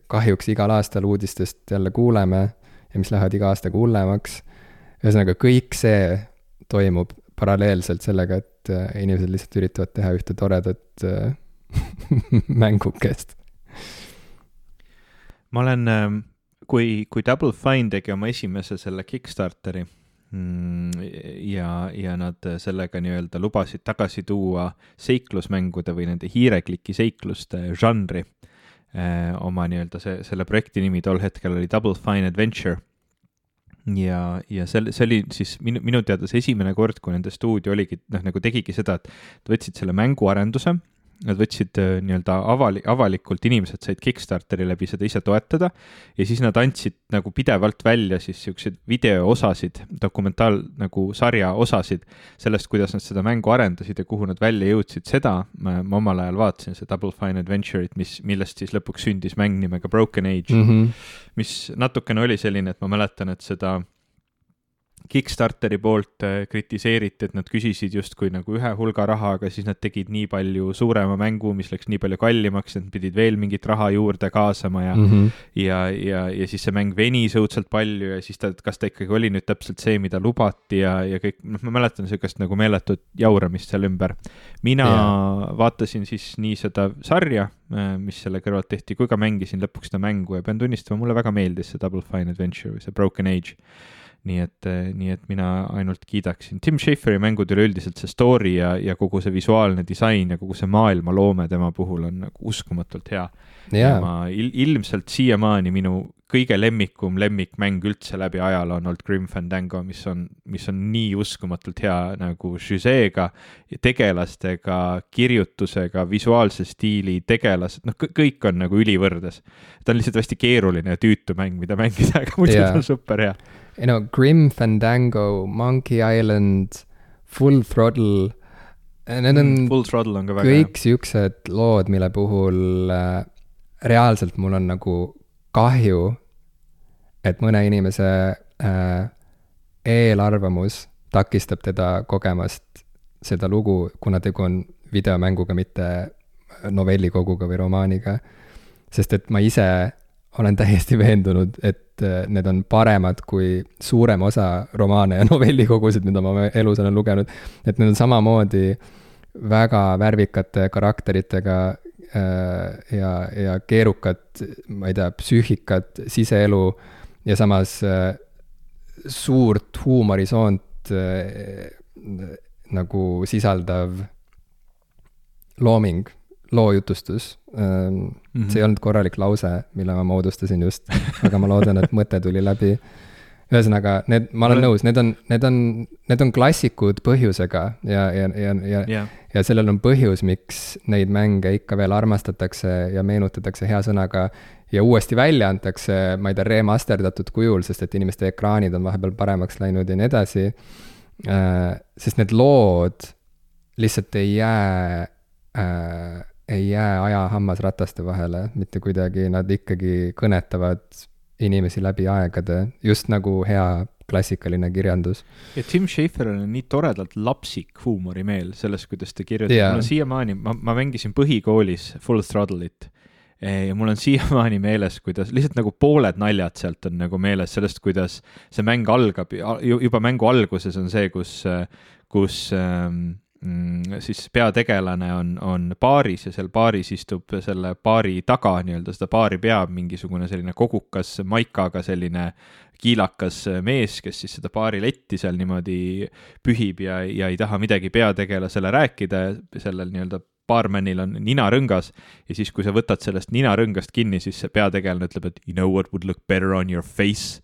kahjuks 0.09 0.49
igal 0.49 0.71
aastal 0.73 1.05
uudistest 1.05 1.59
jälle 1.71 1.91
kuuleme 1.91 2.49
ja 2.97 3.05
mis 3.05 3.13
lähevad 3.13 3.37
iga 3.37 3.53
aastaga 3.53 3.79
hullemaks. 3.79 4.41
ühesõnaga, 5.05 5.37
kõik 5.37 5.77
see 5.77 6.17
toimub 6.73 7.13
paralleelselt 7.37 8.03
sellega, 8.03 8.41
et 8.41 8.73
äh, 8.73 8.89
inimesed 9.05 9.31
lihtsalt 9.31 9.61
üritavad 9.61 9.93
teha 9.95 10.15
ühte 10.17 10.35
toredat 10.35 11.05
äh, 11.05 11.37
mängukest 12.65 13.37
ma 15.57 15.63
olen, 15.65 15.89
ähm, 15.89 16.19
kui, 16.69 17.07
kui 17.11 17.25
Double 17.27 17.53
Fine 17.57 17.91
tegi 17.93 18.13
oma 18.13 18.29
esimese 18.29 18.77
selle 18.81 19.07
Kickstarteri 19.09 19.85
mm, 19.85 21.07
ja, 21.49 21.71
ja 21.95 22.17
nad 22.21 22.51
sellega 22.63 23.01
nii-öelda 23.03 23.41
lubasid 23.43 23.85
tagasi 23.87 24.27
tuua 24.29 24.71
seiklusmängude 25.01 25.95
või 25.97 26.11
nende 26.11 26.31
hiirekliki 26.33 26.97
seikluste 26.97 27.69
žanri. 27.79 28.25
Äh, 28.27 28.46
oma 29.45 29.67
nii-öelda 29.69 30.01
see, 30.03 30.21
selle 30.25 30.47
projekti 30.49 30.81
nimi 30.85 31.03
tol 31.05 31.21
hetkel 31.21 31.57
oli 31.57 31.69
Double 31.71 31.95
Fine 31.95 32.31
Adventure. 32.33 32.79
ja, 33.97 34.41
ja 34.51 34.67
selle, 34.67 34.93
see 34.93 35.05
oli 35.07 35.23
siis 35.35 35.57
minu, 35.63 35.83
minu 35.85 36.03
teada 36.03 36.27
see 36.27 36.41
esimene 36.43 36.73
kord, 36.75 36.99
kui 37.03 37.15
nende 37.15 37.31
stuudio 37.31 37.75
oligi, 37.77 38.01
noh, 38.13 38.25
nagu 38.27 38.43
tegigi 38.43 38.75
seda, 38.75 38.99
et 38.99 39.53
võtsid 39.53 39.79
selle 39.79 39.95
mänguarenduse 39.97 40.75
Nad 41.25 41.39
võtsid 41.41 41.79
äh, 41.81 41.95
nii-öelda 42.05 42.35
avali-, 42.53 42.83
avalikult, 42.85 43.45
inimesed 43.49 43.81
said 43.81 44.01
Kickstarteri 44.05 44.67
läbi 44.69 44.89
seda 44.91 45.07
ise 45.09 45.23
toetada 45.25 45.71
ja 46.19 46.27
siis 46.29 46.43
nad 46.45 46.57
andsid 46.61 46.99
nagu 47.15 47.33
pidevalt 47.33 47.81
välja 47.87 48.19
siis 48.21 48.43
siukseid 48.45 48.77
videoosasid, 48.91 49.81
dokumentaal 50.03 50.61
nagu 50.83 51.07
sarja 51.17 51.55
osasid 51.57 52.05
sellest, 52.43 52.69
kuidas 52.73 52.93
nad 52.93 53.05
seda 53.05 53.25
mängu 53.25 53.55
arendasid 53.55 53.99
ja 53.99 54.05
kuhu 54.05 54.29
nad 54.29 54.41
välja 54.43 54.75
jõudsid, 54.75 55.07
seda 55.09 55.39
ma, 55.57 55.79
ma 55.83 56.01
omal 56.03 56.21
ajal 56.27 56.41
vaatasin, 56.43 56.77
see 56.77 56.91
Double 56.91 57.15
Fine 57.17 57.41
Adventure'it, 57.41 57.97
mis, 57.97 58.19
millest 58.27 58.61
siis 58.61 58.77
lõpuks 58.77 59.09
sündis 59.09 59.39
mäng 59.41 59.57
nimega 59.63 59.89
Broken 59.89 60.29
Age 60.29 60.53
mm, 60.55 60.69
-hmm. 60.69 61.11
mis 61.41 61.59
natukene 61.77 62.27
oli 62.27 62.37
selline, 62.41 62.77
et 62.77 62.81
ma 62.85 62.93
mäletan, 62.93 63.33
et 63.33 63.41
seda 63.41 63.79
Kickstarteri 65.11 65.79
poolt 65.83 66.25
äh, 66.27 66.45
kritiseeriti, 66.51 67.29
et 67.29 67.35
nad 67.37 67.47
küsisid 67.51 67.95
justkui 67.97 68.31
nagu 68.35 68.57
ühe 68.57 68.73
hulga 68.79 69.07
raha, 69.11 69.35
aga 69.39 69.51
siis 69.53 69.67
nad 69.69 69.79
tegid 69.83 70.11
nii 70.13 70.27
palju 70.31 70.73
suurema 70.77 71.17
mängu, 71.21 71.53
mis 71.57 71.71
läks 71.73 71.91
nii 71.93 72.01
palju 72.03 72.19
kallimaks, 72.21 72.77
et 72.77 72.87
nad 72.87 72.93
pidid 72.95 73.17
veel 73.17 73.39
mingit 73.41 73.67
raha 73.69 73.89
juurde 73.95 74.31
kaasama 74.35 74.85
ja 74.85 74.95
mm, 74.97 75.07
-hmm. 75.11 75.31
ja, 75.63 75.81
ja, 75.91 76.23
ja 76.33 76.49
siis 76.51 76.67
see 76.67 76.75
mäng 76.75 76.97
venis 76.97 77.37
õudselt 77.39 77.71
palju 77.71 78.15
ja 78.15 78.21
siis 78.23 78.39
ta, 78.39 78.53
kas 78.53 78.79
ta 78.79 78.91
ikkagi 78.91 79.13
oli 79.13 79.31
nüüd 79.35 79.47
täpselt 79.47 79.83
see, 79.83 79.99
mida 80.03 80.21
lubati 80.23 80.83
ja, 80.83 80.99
ja 81.05 81.21
kõik, 81.23 81.39
noh, 81.45 81.63
ma 81.69 81.77
mäletan 81.79 82.09
sihukest 82.09 82.41
nagu 82.43 82.57
meeletut 82.57 83.03
jauramist 83.19 83.71
seal 83.71 83.87
ümber. 83.87 84.17
mina 84.63 84.87
yeah. 84.87 85.59
vaatasin 85.59 86.07
siis 86.07 86.35
nii 86.39 86.57
seda 86.57 86.91
sarja, 87.03 87.51
äh, 87.73 87.97
mis 87.99 88.23
selle 88.23 88.41
kõrvalt 88.41 88.69
tehti, 88.69 88.95
kui 88.95 89.09
ka 89.09 89.17
mängisin 89.17 89.63
lõpuks 89.63 89.93
seda 89.93 90.03
mängu 90.03 90.39
ja 90.39 90.43
pean 90.43 90.59
tunnistama, 90.59 90.99
mulle 91.01 91.15
väga 91.15 91.31
meeldis 91.31 91.71
see 91.73 91.83
Double 91.83 92.03
Fine 92.03 92.33
Adventure 92.35 92.75
või 92.75 92.83
see 92.83 92.95
Broken 92.95 93.31
Age 93.31 93.57
nii 94.27 94.43
et, 94.43 94.67
eh, 94.67 94.91
nii 94.95 95.15
et 95.15 95.23
mina 95.31 95.49
ainult 95.77 96.05
kiidaksin. 96.09 96.61
Tim 96.65 96.81
Schaferi 96.83 97.21
mängud 97.23 97.53
üleüldiselt, 97.55 97.99
see 98.01 98.11
story 98.11 98.57
ja, 98.59 98.75
ja 98.83 98.97
kogu 98.99 99.23
see 99.25 99.35
visuaalne 99.35 99.87
disain 99.87 100.35
ja 100.35 100.41
kogu 100.41 100.57
see 100.59 100.69
maailmaloome 100.71 101.49
tema 101.53 101.71
puhul 101.77 102.09
on 102.11 102.27
nagu 102.27 102.51
uskumatult 102.51 103.11
hea 103.15 103.25
yeah.. 103.73 103.97
ja 103.97 104.01
ma 104.03 104.15
il, 104.33 104.51
ilmselt 104.67 105.09
siiamaani 105.13 105.73
minu 105.75 105.99
kõige 106.33 106.57
lemmikum 106.59 107.21
lemmikmäng 107.23 107.85
üldse 107.87 108.19
läbi 108.19 108.41
ajaloo 108.43 108.81
on 108.81 108.89
olnud 108.91 109.03
Grim 109.07 109.29
Fandango, 109.31 109.83
mis 109.87 110.01
on, 110.11 110.25
mis 110.51 110.67
on 110.71 110.81
nii 110.93 111.13
uskumatult 111.23 111.83
hea 111.85 111.99
nagu 112.19 112.55
žüžeega, 112.59 113.29
tegelastega, 113.83 114.79
kirjutusega, 115.15 116.07
visuaalse 116.11 116.67
stiili, 116.67 117.21
tegelased, 117.27 117.87
noh, 117.87 117.95
kõik 117.95 118.49
on 118.51 118.59
nagu 118.65 118.83
ülivõrdes. 118.83 119.43
ta 119.85 119.93
on 119.95 120.01
lihtsalt 120.01 120.19
hästi 120.23 120.41
keeruline 120.41 120.97
ja 120.97 121.01
tüütu 121.01 121.39
mäng, 121.39 121.61
mida 121.63 121.79
mängida, 121.79 122.25
aga 122.25 122.35
muidu 122.37 122.59
yeah. 122.59 122.73
ta 122.75 122.83
on 122.83 122.87
super 122.87 123.23
hea 123.23 123.37
you 123.79 123.87
know, 123.87 124.01
Grim 124.01 124.51
Fandango, 124.51 125.47
Monkey 125.47 126.03
Island, 126.03 126.85
Full 127.25 127.63
Throttle. 127.63 128.33
Eh, 129.07 129.21
need 129.21 129.39
on 129.39 129.69
mm, 129.69 129.71
on 129.71 130.33
kõik 130.35 130.81
siuksed 130.81 131.51
lood, 131.53 131.91
mille 131.93 132.09
puhul 132.11 132.91
äh, 132.91 133.23
reaalselt 133.87 134.39
mul 134.41 134.57
on 134.59 134.67
nagu 134.73 134.97
kahju, 135.57 136.11
et 137.25 137.41
mõne 137.43 137.63
inimese 137.67 138.09
äh, 138.63 139.09
eelarvamus 139.87 140.85
takistab 141.15 141.63
teda 141.65 142.03
kogemast 142.09 142.85
seda 143.25 143.49
lugu, 143.49 143.91
kuna 144.01 144.21
tegu 144.21 144.45
on 144.45 144.61
videomänguga, 144.93 145.55
mitte 145.57 145.87
novellikoguga 146.71 147.49
või 147.49 147.61
romaaniga. 147.65 148.19
sest 148.93 149.13
et 149.13 149.31
ma 149.31 149.41
ise 149.43 149.67
olen 150.39 150.57
täiesti 150.61 150.99
veendunud, 150.99 151.57
et 151.63 152.03
äh, 152.05 152.29
need 152.29 152.47
on 152.47 152.63
paremad 152.65 153.25
kui 153.27 153.65
suurem 153.83 154.23
osa 154.23 154.67
romaane 154.75 155.23
ja 155.23 155.27
novellikogusid, 155.33 156.05
mida 156.05 156.21
ma 156.21 156.51
elus 156.55 156.79
olen 156.85 156.95
lugenud. 156.95 157.33
et 157.67 157.79
need 157.79 157.89
on 157.89 157.97
samamoodi 157.97 158.77
väga 159.51 159.99
värvikate 159.99 160.69
karakteritega 160.73 161.57
äh, 161.69 161.86
ja, 162.93 163.13
ja 163.37 163.57
keerukat, 163.61 164.43
ma 164.69 164.91
ei 164.91 164.97
tea, 164.97 165.11
psüühikat, 165.19 166.05
siseelu 166.13 166.61
ja 167.27 167.37
samas 167.37 167.79
äh, 167.85 168.15
suurt 169.07 169.85
huumorisoont 169.85 170.93
nagu 172.77 173.03
sisaldav 173.27 173.97
looming 175.61 176.07
loojutustus 176.53 177.39
mm. 177.57 178.09
-hmm. 178.09 178.49
see 178.49 178.61
ei 178.61 178.65
olnud 178.65 178.79
korralik 178.81 179.19
lause, 179.19 179.51
mille 179.75 179.95
ma 179.95 180.05
moodustasin 180.05 180.63
just, 180.63 180.85
aga 181.27 181.39
ma 181.39 181.49
loodan, 181.49 181.79
et 181.83 181.93
mõte 181.93 182.21
tuli 182.21 182.45
läbi. 182.45 182.79
Ühesõnaga, 183.53 184.01
need, 184.11 184.27
ma 184.35 184.49
olen 184.49 184.65
nõus, 184.65 184.83
need 184.87 184.99
on, 184.99 185.13
need 185.31 185.45
on, 185.47 185.57
need 186.11 186.23
on 186.25 186.33
klassikud 186.35 186.99
põhjusega 187.07 187.63
ja, 187.87 188.09
ja, 188.15 188.27
ja, 188.35 188.55
ja 188.67 188.83
yeah., 188.89 189.13
ja 189.37 189.43
sellel 189.47 189.69
on 189.71 189.79
põhjus, 189.85 190.25
miks 190.27 190.61
neid 190.91 191.11
mänge 191.13 191.53
ikka 191.59 191.77
veel 191.79 191.93
armastatakse 191.95 192.73
ja 192.95 193.05
meenutatakse 193.07 193.69
hea 193.69 193.83
sõnaga 193.85 194.29
ja 194.73 194.83
uuesti 194.83 195.19
välja 195.19 195.51
antakse, 195.53 196.17
ma 196.19 196.33
ei 196.33 196.39
tea, 196.39 196.47
remasterdatud 196.49 197.31
kujul, 197.37 197.63
sest 197.67 197.85
et 197.87 197.99
inimeste 197.99 198.31
ekraanid 198.33 198.75
on 198.75 198.87
vahepeal 198.89 199.13
paremaks 199.19 199.61
läinud 199.63 199.89
ja 199.89 199.99
nii 199.99 200.09
edasi. 200.09 200.47
Äh, 201.31 201.77
sest 202.01 202.19
need 202.21 202.33
lood 202.37 203.13
lihtsalt 203.81 204.17
ei 204.19 204.35
jää 204.39 205.05
äh, 205.57 206.25
ei 206.49 206.71
jää 206.71 207.03
aja 207.03 207.29
hammasrataste 207.29 208.05
vahele 208.05 208.49
mitte 208.55 208.81
kuidagi, 208.81 209.29
nad 209.33 209.51
ikkagi 209.51 210.13
kõnetavad 210.19 210.83
inimesi 211.41 211.83
läbi 211.85 212.09
aegade, 212.09 212.67
just 212.85 213.11
nagu 213.13 213.43
hea 213.49 213.87
klassikaline 214.07 214.71
kirjandus. 214.71 215.25
ja 215.57 215.63
Tim 215.67 215.89
Schaferil 215.91 216.39
on 216.39 216.53
nii 216.53 216.67
toredalt 216.71 217.17
lapsik 217.17 217.83
huumorimeel 217.85 218.53
selles, 218.55 218.87
kuidas 218.87 219.15
ta 219.15 219.27
kirjutab 219.27 219.57
yeah., 219.57 219.73
mul 219.73 219.83
on 219.83 219.89
siiamaani, 219.89 220.37
ma, 220.39 220.55
ma 220.55 220.77
mängisin 220.79 221.15
põhikoolis 221.17 221.97
Full 222.05 222.23
Throttle'it 222.27 222.89
ja 223.43 223.75
mul 223.77 223.93
on 223.93 224.01
siiamaani 224.07 224.61
meeles, 224.63 225.01
kuidas 225.05 225.35
lihtsalt 225.35 225.59
nagu 225.59 225.75
pooled 225.75 226.23
naljad 226.23 226.57
sealt 226.57 226.89
on 226.89 226.99
nagu 227.03 227.19
meeles 227.21 227.53
sellest, 227.57 227.83
kuidas 227.85 228.21
see 228.51 228.65
mäng 228.67 228.89
algab, 228.89 229.35
juba 229.35 230.01
mängu 230.01 230.31
alguses 230.31 230.79
on 230.81 230.91
see, 230.93 231.11
kus, 231.13 231.43
kus 232.13 232.41
ähm, 232.57 233.19
siis 234.01 234.29
peategelane 234.33 235.09
on, 235.15 235.33
on 235.43 235.67
baaris 235.81 236.27
ja 236.27 236.33
seal 236.33 236.49
baaris 236.53 236.93
istub 236.97 237.37
selle 237.45 237.75
baari 237.75 238.21
taga 238.27 238.57
nii-öelda, 238.67 238.95
seda 238.97 239.09
baari 239.13 239.39
peab 239.43 239.73
mingisugune 239.75 240.29
selline 240.29 240.55
kogukas 240.57 241.19
maikaga 241.25 241.83
selline 241.87 242.31
kiilakas 242.81 243.43
mees, 243.65 244.01
kes 244.05 244.23
siis 244.25 244.37
seda 244.39 244.51
baariletti 244.53 245.19
seal 245.21 245.37
niimoodi 245.39 246.09
pühib 246.45 246.83
ja, 246.85 247.03
ja 247.05 247.31
ei 247.33 247.39
taha 247.41 247.59
midagi 247.61 247.91
peategelasele 247.91 248.73
rääkida, 248.75 249.23
sellel 249.63 249.93
nii-öelda 249.93 250.21
baarmenil 250.47 251.03
on 251.03 251.17
ninarõngas 251.27 251.91
ja 252.29 252.37
siis, 252.37 252.53
kui 252.55 252.65
sa 252.67 252.75
võtad 252.75 253.03
sellest 253.03 253.33
ninarõngast 253.35 253.93
kinni, 253.95 254.21
siis 254.23 254.39
see 254.43 254.53
peategelane 254.53 255.09
ütleb, 255.09 255.33
et 255.33 255.41
you 255.47 255.57
know 255.57 255.71
what 255.73 255.91
would 255.93 256.07
look 256.07 256.23
better 256.29 256.55
on 256.55 256.71
your 256.71 256.85
face? 256.87 257.43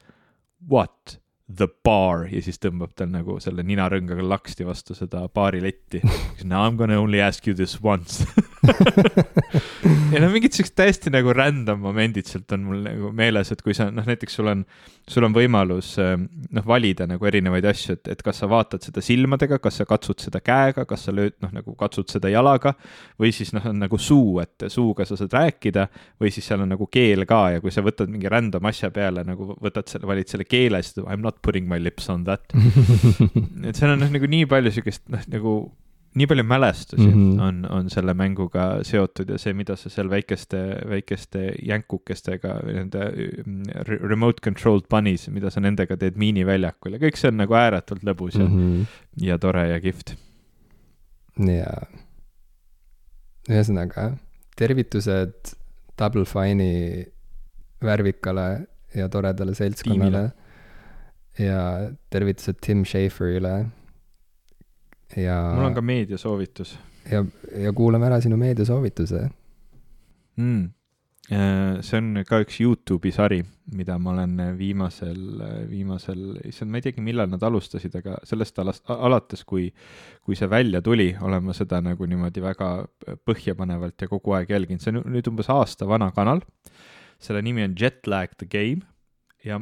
What? 0.71 1.22
The 1.59 1.69
bar 1.85 2.27
ja 2.31 2.43
siis 2.45 2.61
tõmbab 2.63 2.95
tal 2.97 3.11
nagu 3.13 3.39
selle 3.43 3.65
ninarõngaga 3.67 4.25
laksti 4.25 4.67
vastu 4.69 4.97
seda 4.99 5.27
baariletti. 5.35 6.03
Now 6.45 6.67
I 6.67 6.73
m 6.73 6.79
gonna 6.81 7.01
only 7.01 7.21
ask 7.23 7.47
you 7.47 7.55
this 7.57 7.79
once 7.83 8.25
ja 10.13 10.21
no 10.23 10.29
mingid 10.31 10.55
siuksed 10.55 10.75
täiesti 10.79 11.11
nagu 11.11 11.33
random 11.35 11.81
momendid 11.83 12.29
sealt 12.31 12.53
on 12.55 12.67
mul 12.69 12.83
nagu 12.85 13.11
meeles, 13.17 13.51
et 13.53 13.63
kui 13.65 13.75
sa 13.75 13.89
noh, 13.91 14.07
näiteks 14.07 14.37
sul 14.39 14.51
on, 14.53 14.63
sul 15.11 15.27
on 15.27 15.35
võimalus 15.35 15.95
noh, 15.99 16.67
valida 16.69 17.09
nagu 17.11 17.27
erinevaid 17.27 17.67
asju, 17.73 17.97
et, 17.99 18.13
et 18.15 18.23
kas 18.23 18.43
sa 18.43 18.49
vaatad 18.51 18.85
seda 18.87 19.03
silmadega, 19.05 19.59
kas 19.63 19.81
sa 19.81 19.87
katsud 19.89 20.23
seda 20.23 20.43
käega, 20.45 20.87
kas 20.89 21.09
sa 21.09 21.15
lööd 21.15 21.35
noh, 21.43 21.51
nagu 21.57 21.75
katsud 21.79 22.13
seda 22.13 22.31
jalaga 22.33 22.75
või 23.21 23.33
siis 23.35 23.51
noh, 23.57 23.67
on 23.73 23.83
nagu 23.83 23.99
suu, 23.99 24.39
et 24.45 24.69
suuga 24.73 25.07
sa 25.09 25.19
saad 25.19 25.35
rääkida 25.35 25.89
või 26.23 26.31
siis 26.35 26.47
seal 26.47 26.63
on 26.63 26.71
nagu 26.77 26.87
keel 26.93 27.27
ka 27.29 27.43
ja 27.57 27.65
kui 27.65 27.75
sa 27.75 27.83
võtad 27.85 28.13
mingi 28.13 28.31
random 28.31 28.71
asja 28.71 28.93
peale 28.95 29.27
nagu 29.27 29.57
võtad 29.59 29.91
selle, 29.91 30.07
valid 30.09 30.31
selle 30.31 30.47
keele, 30.47 30.85
siis 30.87 31.03
I 31.03 31.19
m 31.19 31.27
not 31.27 31.42
putting 31.43 31.69
my 31.69 31.79
lips 31.83 32.09
on 32.13 32.25
that 32.25 32.43
et 33.67 33.77
seal 33.77 33.93
on 33.93 34.03
noh, 34.03 34.11
nagu 34.13 34.29
nii 34.31 34.49
palju 34.51 34.75
siukest 34.79 35.09
noh, 35.13 35.25
nagu 35.33 35.55
nii 36.15 36.27
palju 36.27 36.45
mälestusi 36.45 37.09
mm 37.09 37.13
-hmm. 37.13 37.43
on, 37.43 37.67
on 37.71 37.91
selle 37.91 38.15
mänguga 38.15 38.85
seotud 38.85 39.31
ja 39.31 39.39
see, 39.39 39.53
mida 39.53 39.77
sa 39.77 39.91
seal 39.91 40.11
väikeste, 40.11 40.61
väikeste 40.89 41.53
jänkukestega, 41.63 42.59
nende 42.67 43.07
remote 43.87 44.41
controlled 44.45 44.85
bunnies, 44.91 45.29
mida 45.29 45.51
sa 45.51 45.61
nendega 45.61 45.97
teed 45.97 46.17
miiniväljakul 46.17 46.93
ja 46.93 46.99
kõik 46.99 47.17
see 47.17 47.33
on 47.33 47.41
nagu 47.41 47.57
ääretult 47.57 48.05
lõbus 48.05 48.37
ja 48.39 48.45
mm, 48.45 48.59
-hmm. 48.59 48.87
ja 49.27 49.39
tore 49.39 49.69
ja 49.69 49.81
kihvt. 49.81 50.15
jaa. 51.39 51.87
ühesõnaga, 53.49 54.13
tervitused 54.57 55.57
Double 55.99 56.25
Fine'i 56.25 57.07
värvikale 57.83 58.67
ja 58.95 59.09
toredale 59.09 59.55
seltskonnale 59.55 60.31
ja 61.39 61.91
tervitused 62.13 62.61
Tim 62.61 62.85
Schaferile 62.85 63.55
ja. 65.17 65.39
mul 65.55 65.71
on 65.71 65.75
ka 65.75 65.85
meediasoovitus. 65.85 66.77
ja, 67.11 67.25
ja 67.57 67.73
kuulame 67.73 68.07
ära 68.09 68.21
sinu 68.21 68.37
meediasoovituse 68.41 69.25
mm.. 70.37 70.69
see 71.81 71.99
on 71.99 72.23
ka 72.29 72.43
üks 72.43 72.59
Youtube'i 72.61 73.13
sari, 73.15 73.41
mida 73.79 73.97
ma 74.03 74.13
olen 74.13 74.37
viimasel, 74.59 75.21
viimasel, 75.71 76.25
issand, 76.49 76.73
ma 76.73 76.81
ei 76.81 76.87
teagi, 76.89 77.05
millal 77.05 77.31
nad 77.33 77.45
alustasid, 77.47 77.95
aga 78.03 78.19
sellest 78.29 78.59
alast, 78.61 78.85
alates, 78.93 79.45
kui, 79.49 79.69
kui 80.27 80.37
see 80.37 80.51
välja 80.51 80.83
tuli, 80.85 81.13
olen 81.23 81.47
ma 81.47 81.57
seda 81.57 81.81
nagu 81.85 82.09
niimoodi 82.11 82.45
väga 82.45 82.73
põhjapanevalt 83.29 84.05
ja 84.05 84.11
kogu 84.11 84.37
aeg 84.37 84.53
jälginud, 84.53 84.85
see 84.85 84.93
on 84.93 85.07
nüüd 85.15 85.31
umbes 85.31 85.49
aasta 85.53 85.89
vana 85.89 86.11
kanal. 86.13 86.43
selle 87.23 87.43
nimi 87.43 87.63
on 87.63 87.77
Jetlag 87.79 88.35
the 88.37 88.49
Game 88.51 88.83
ja 89.47 89.61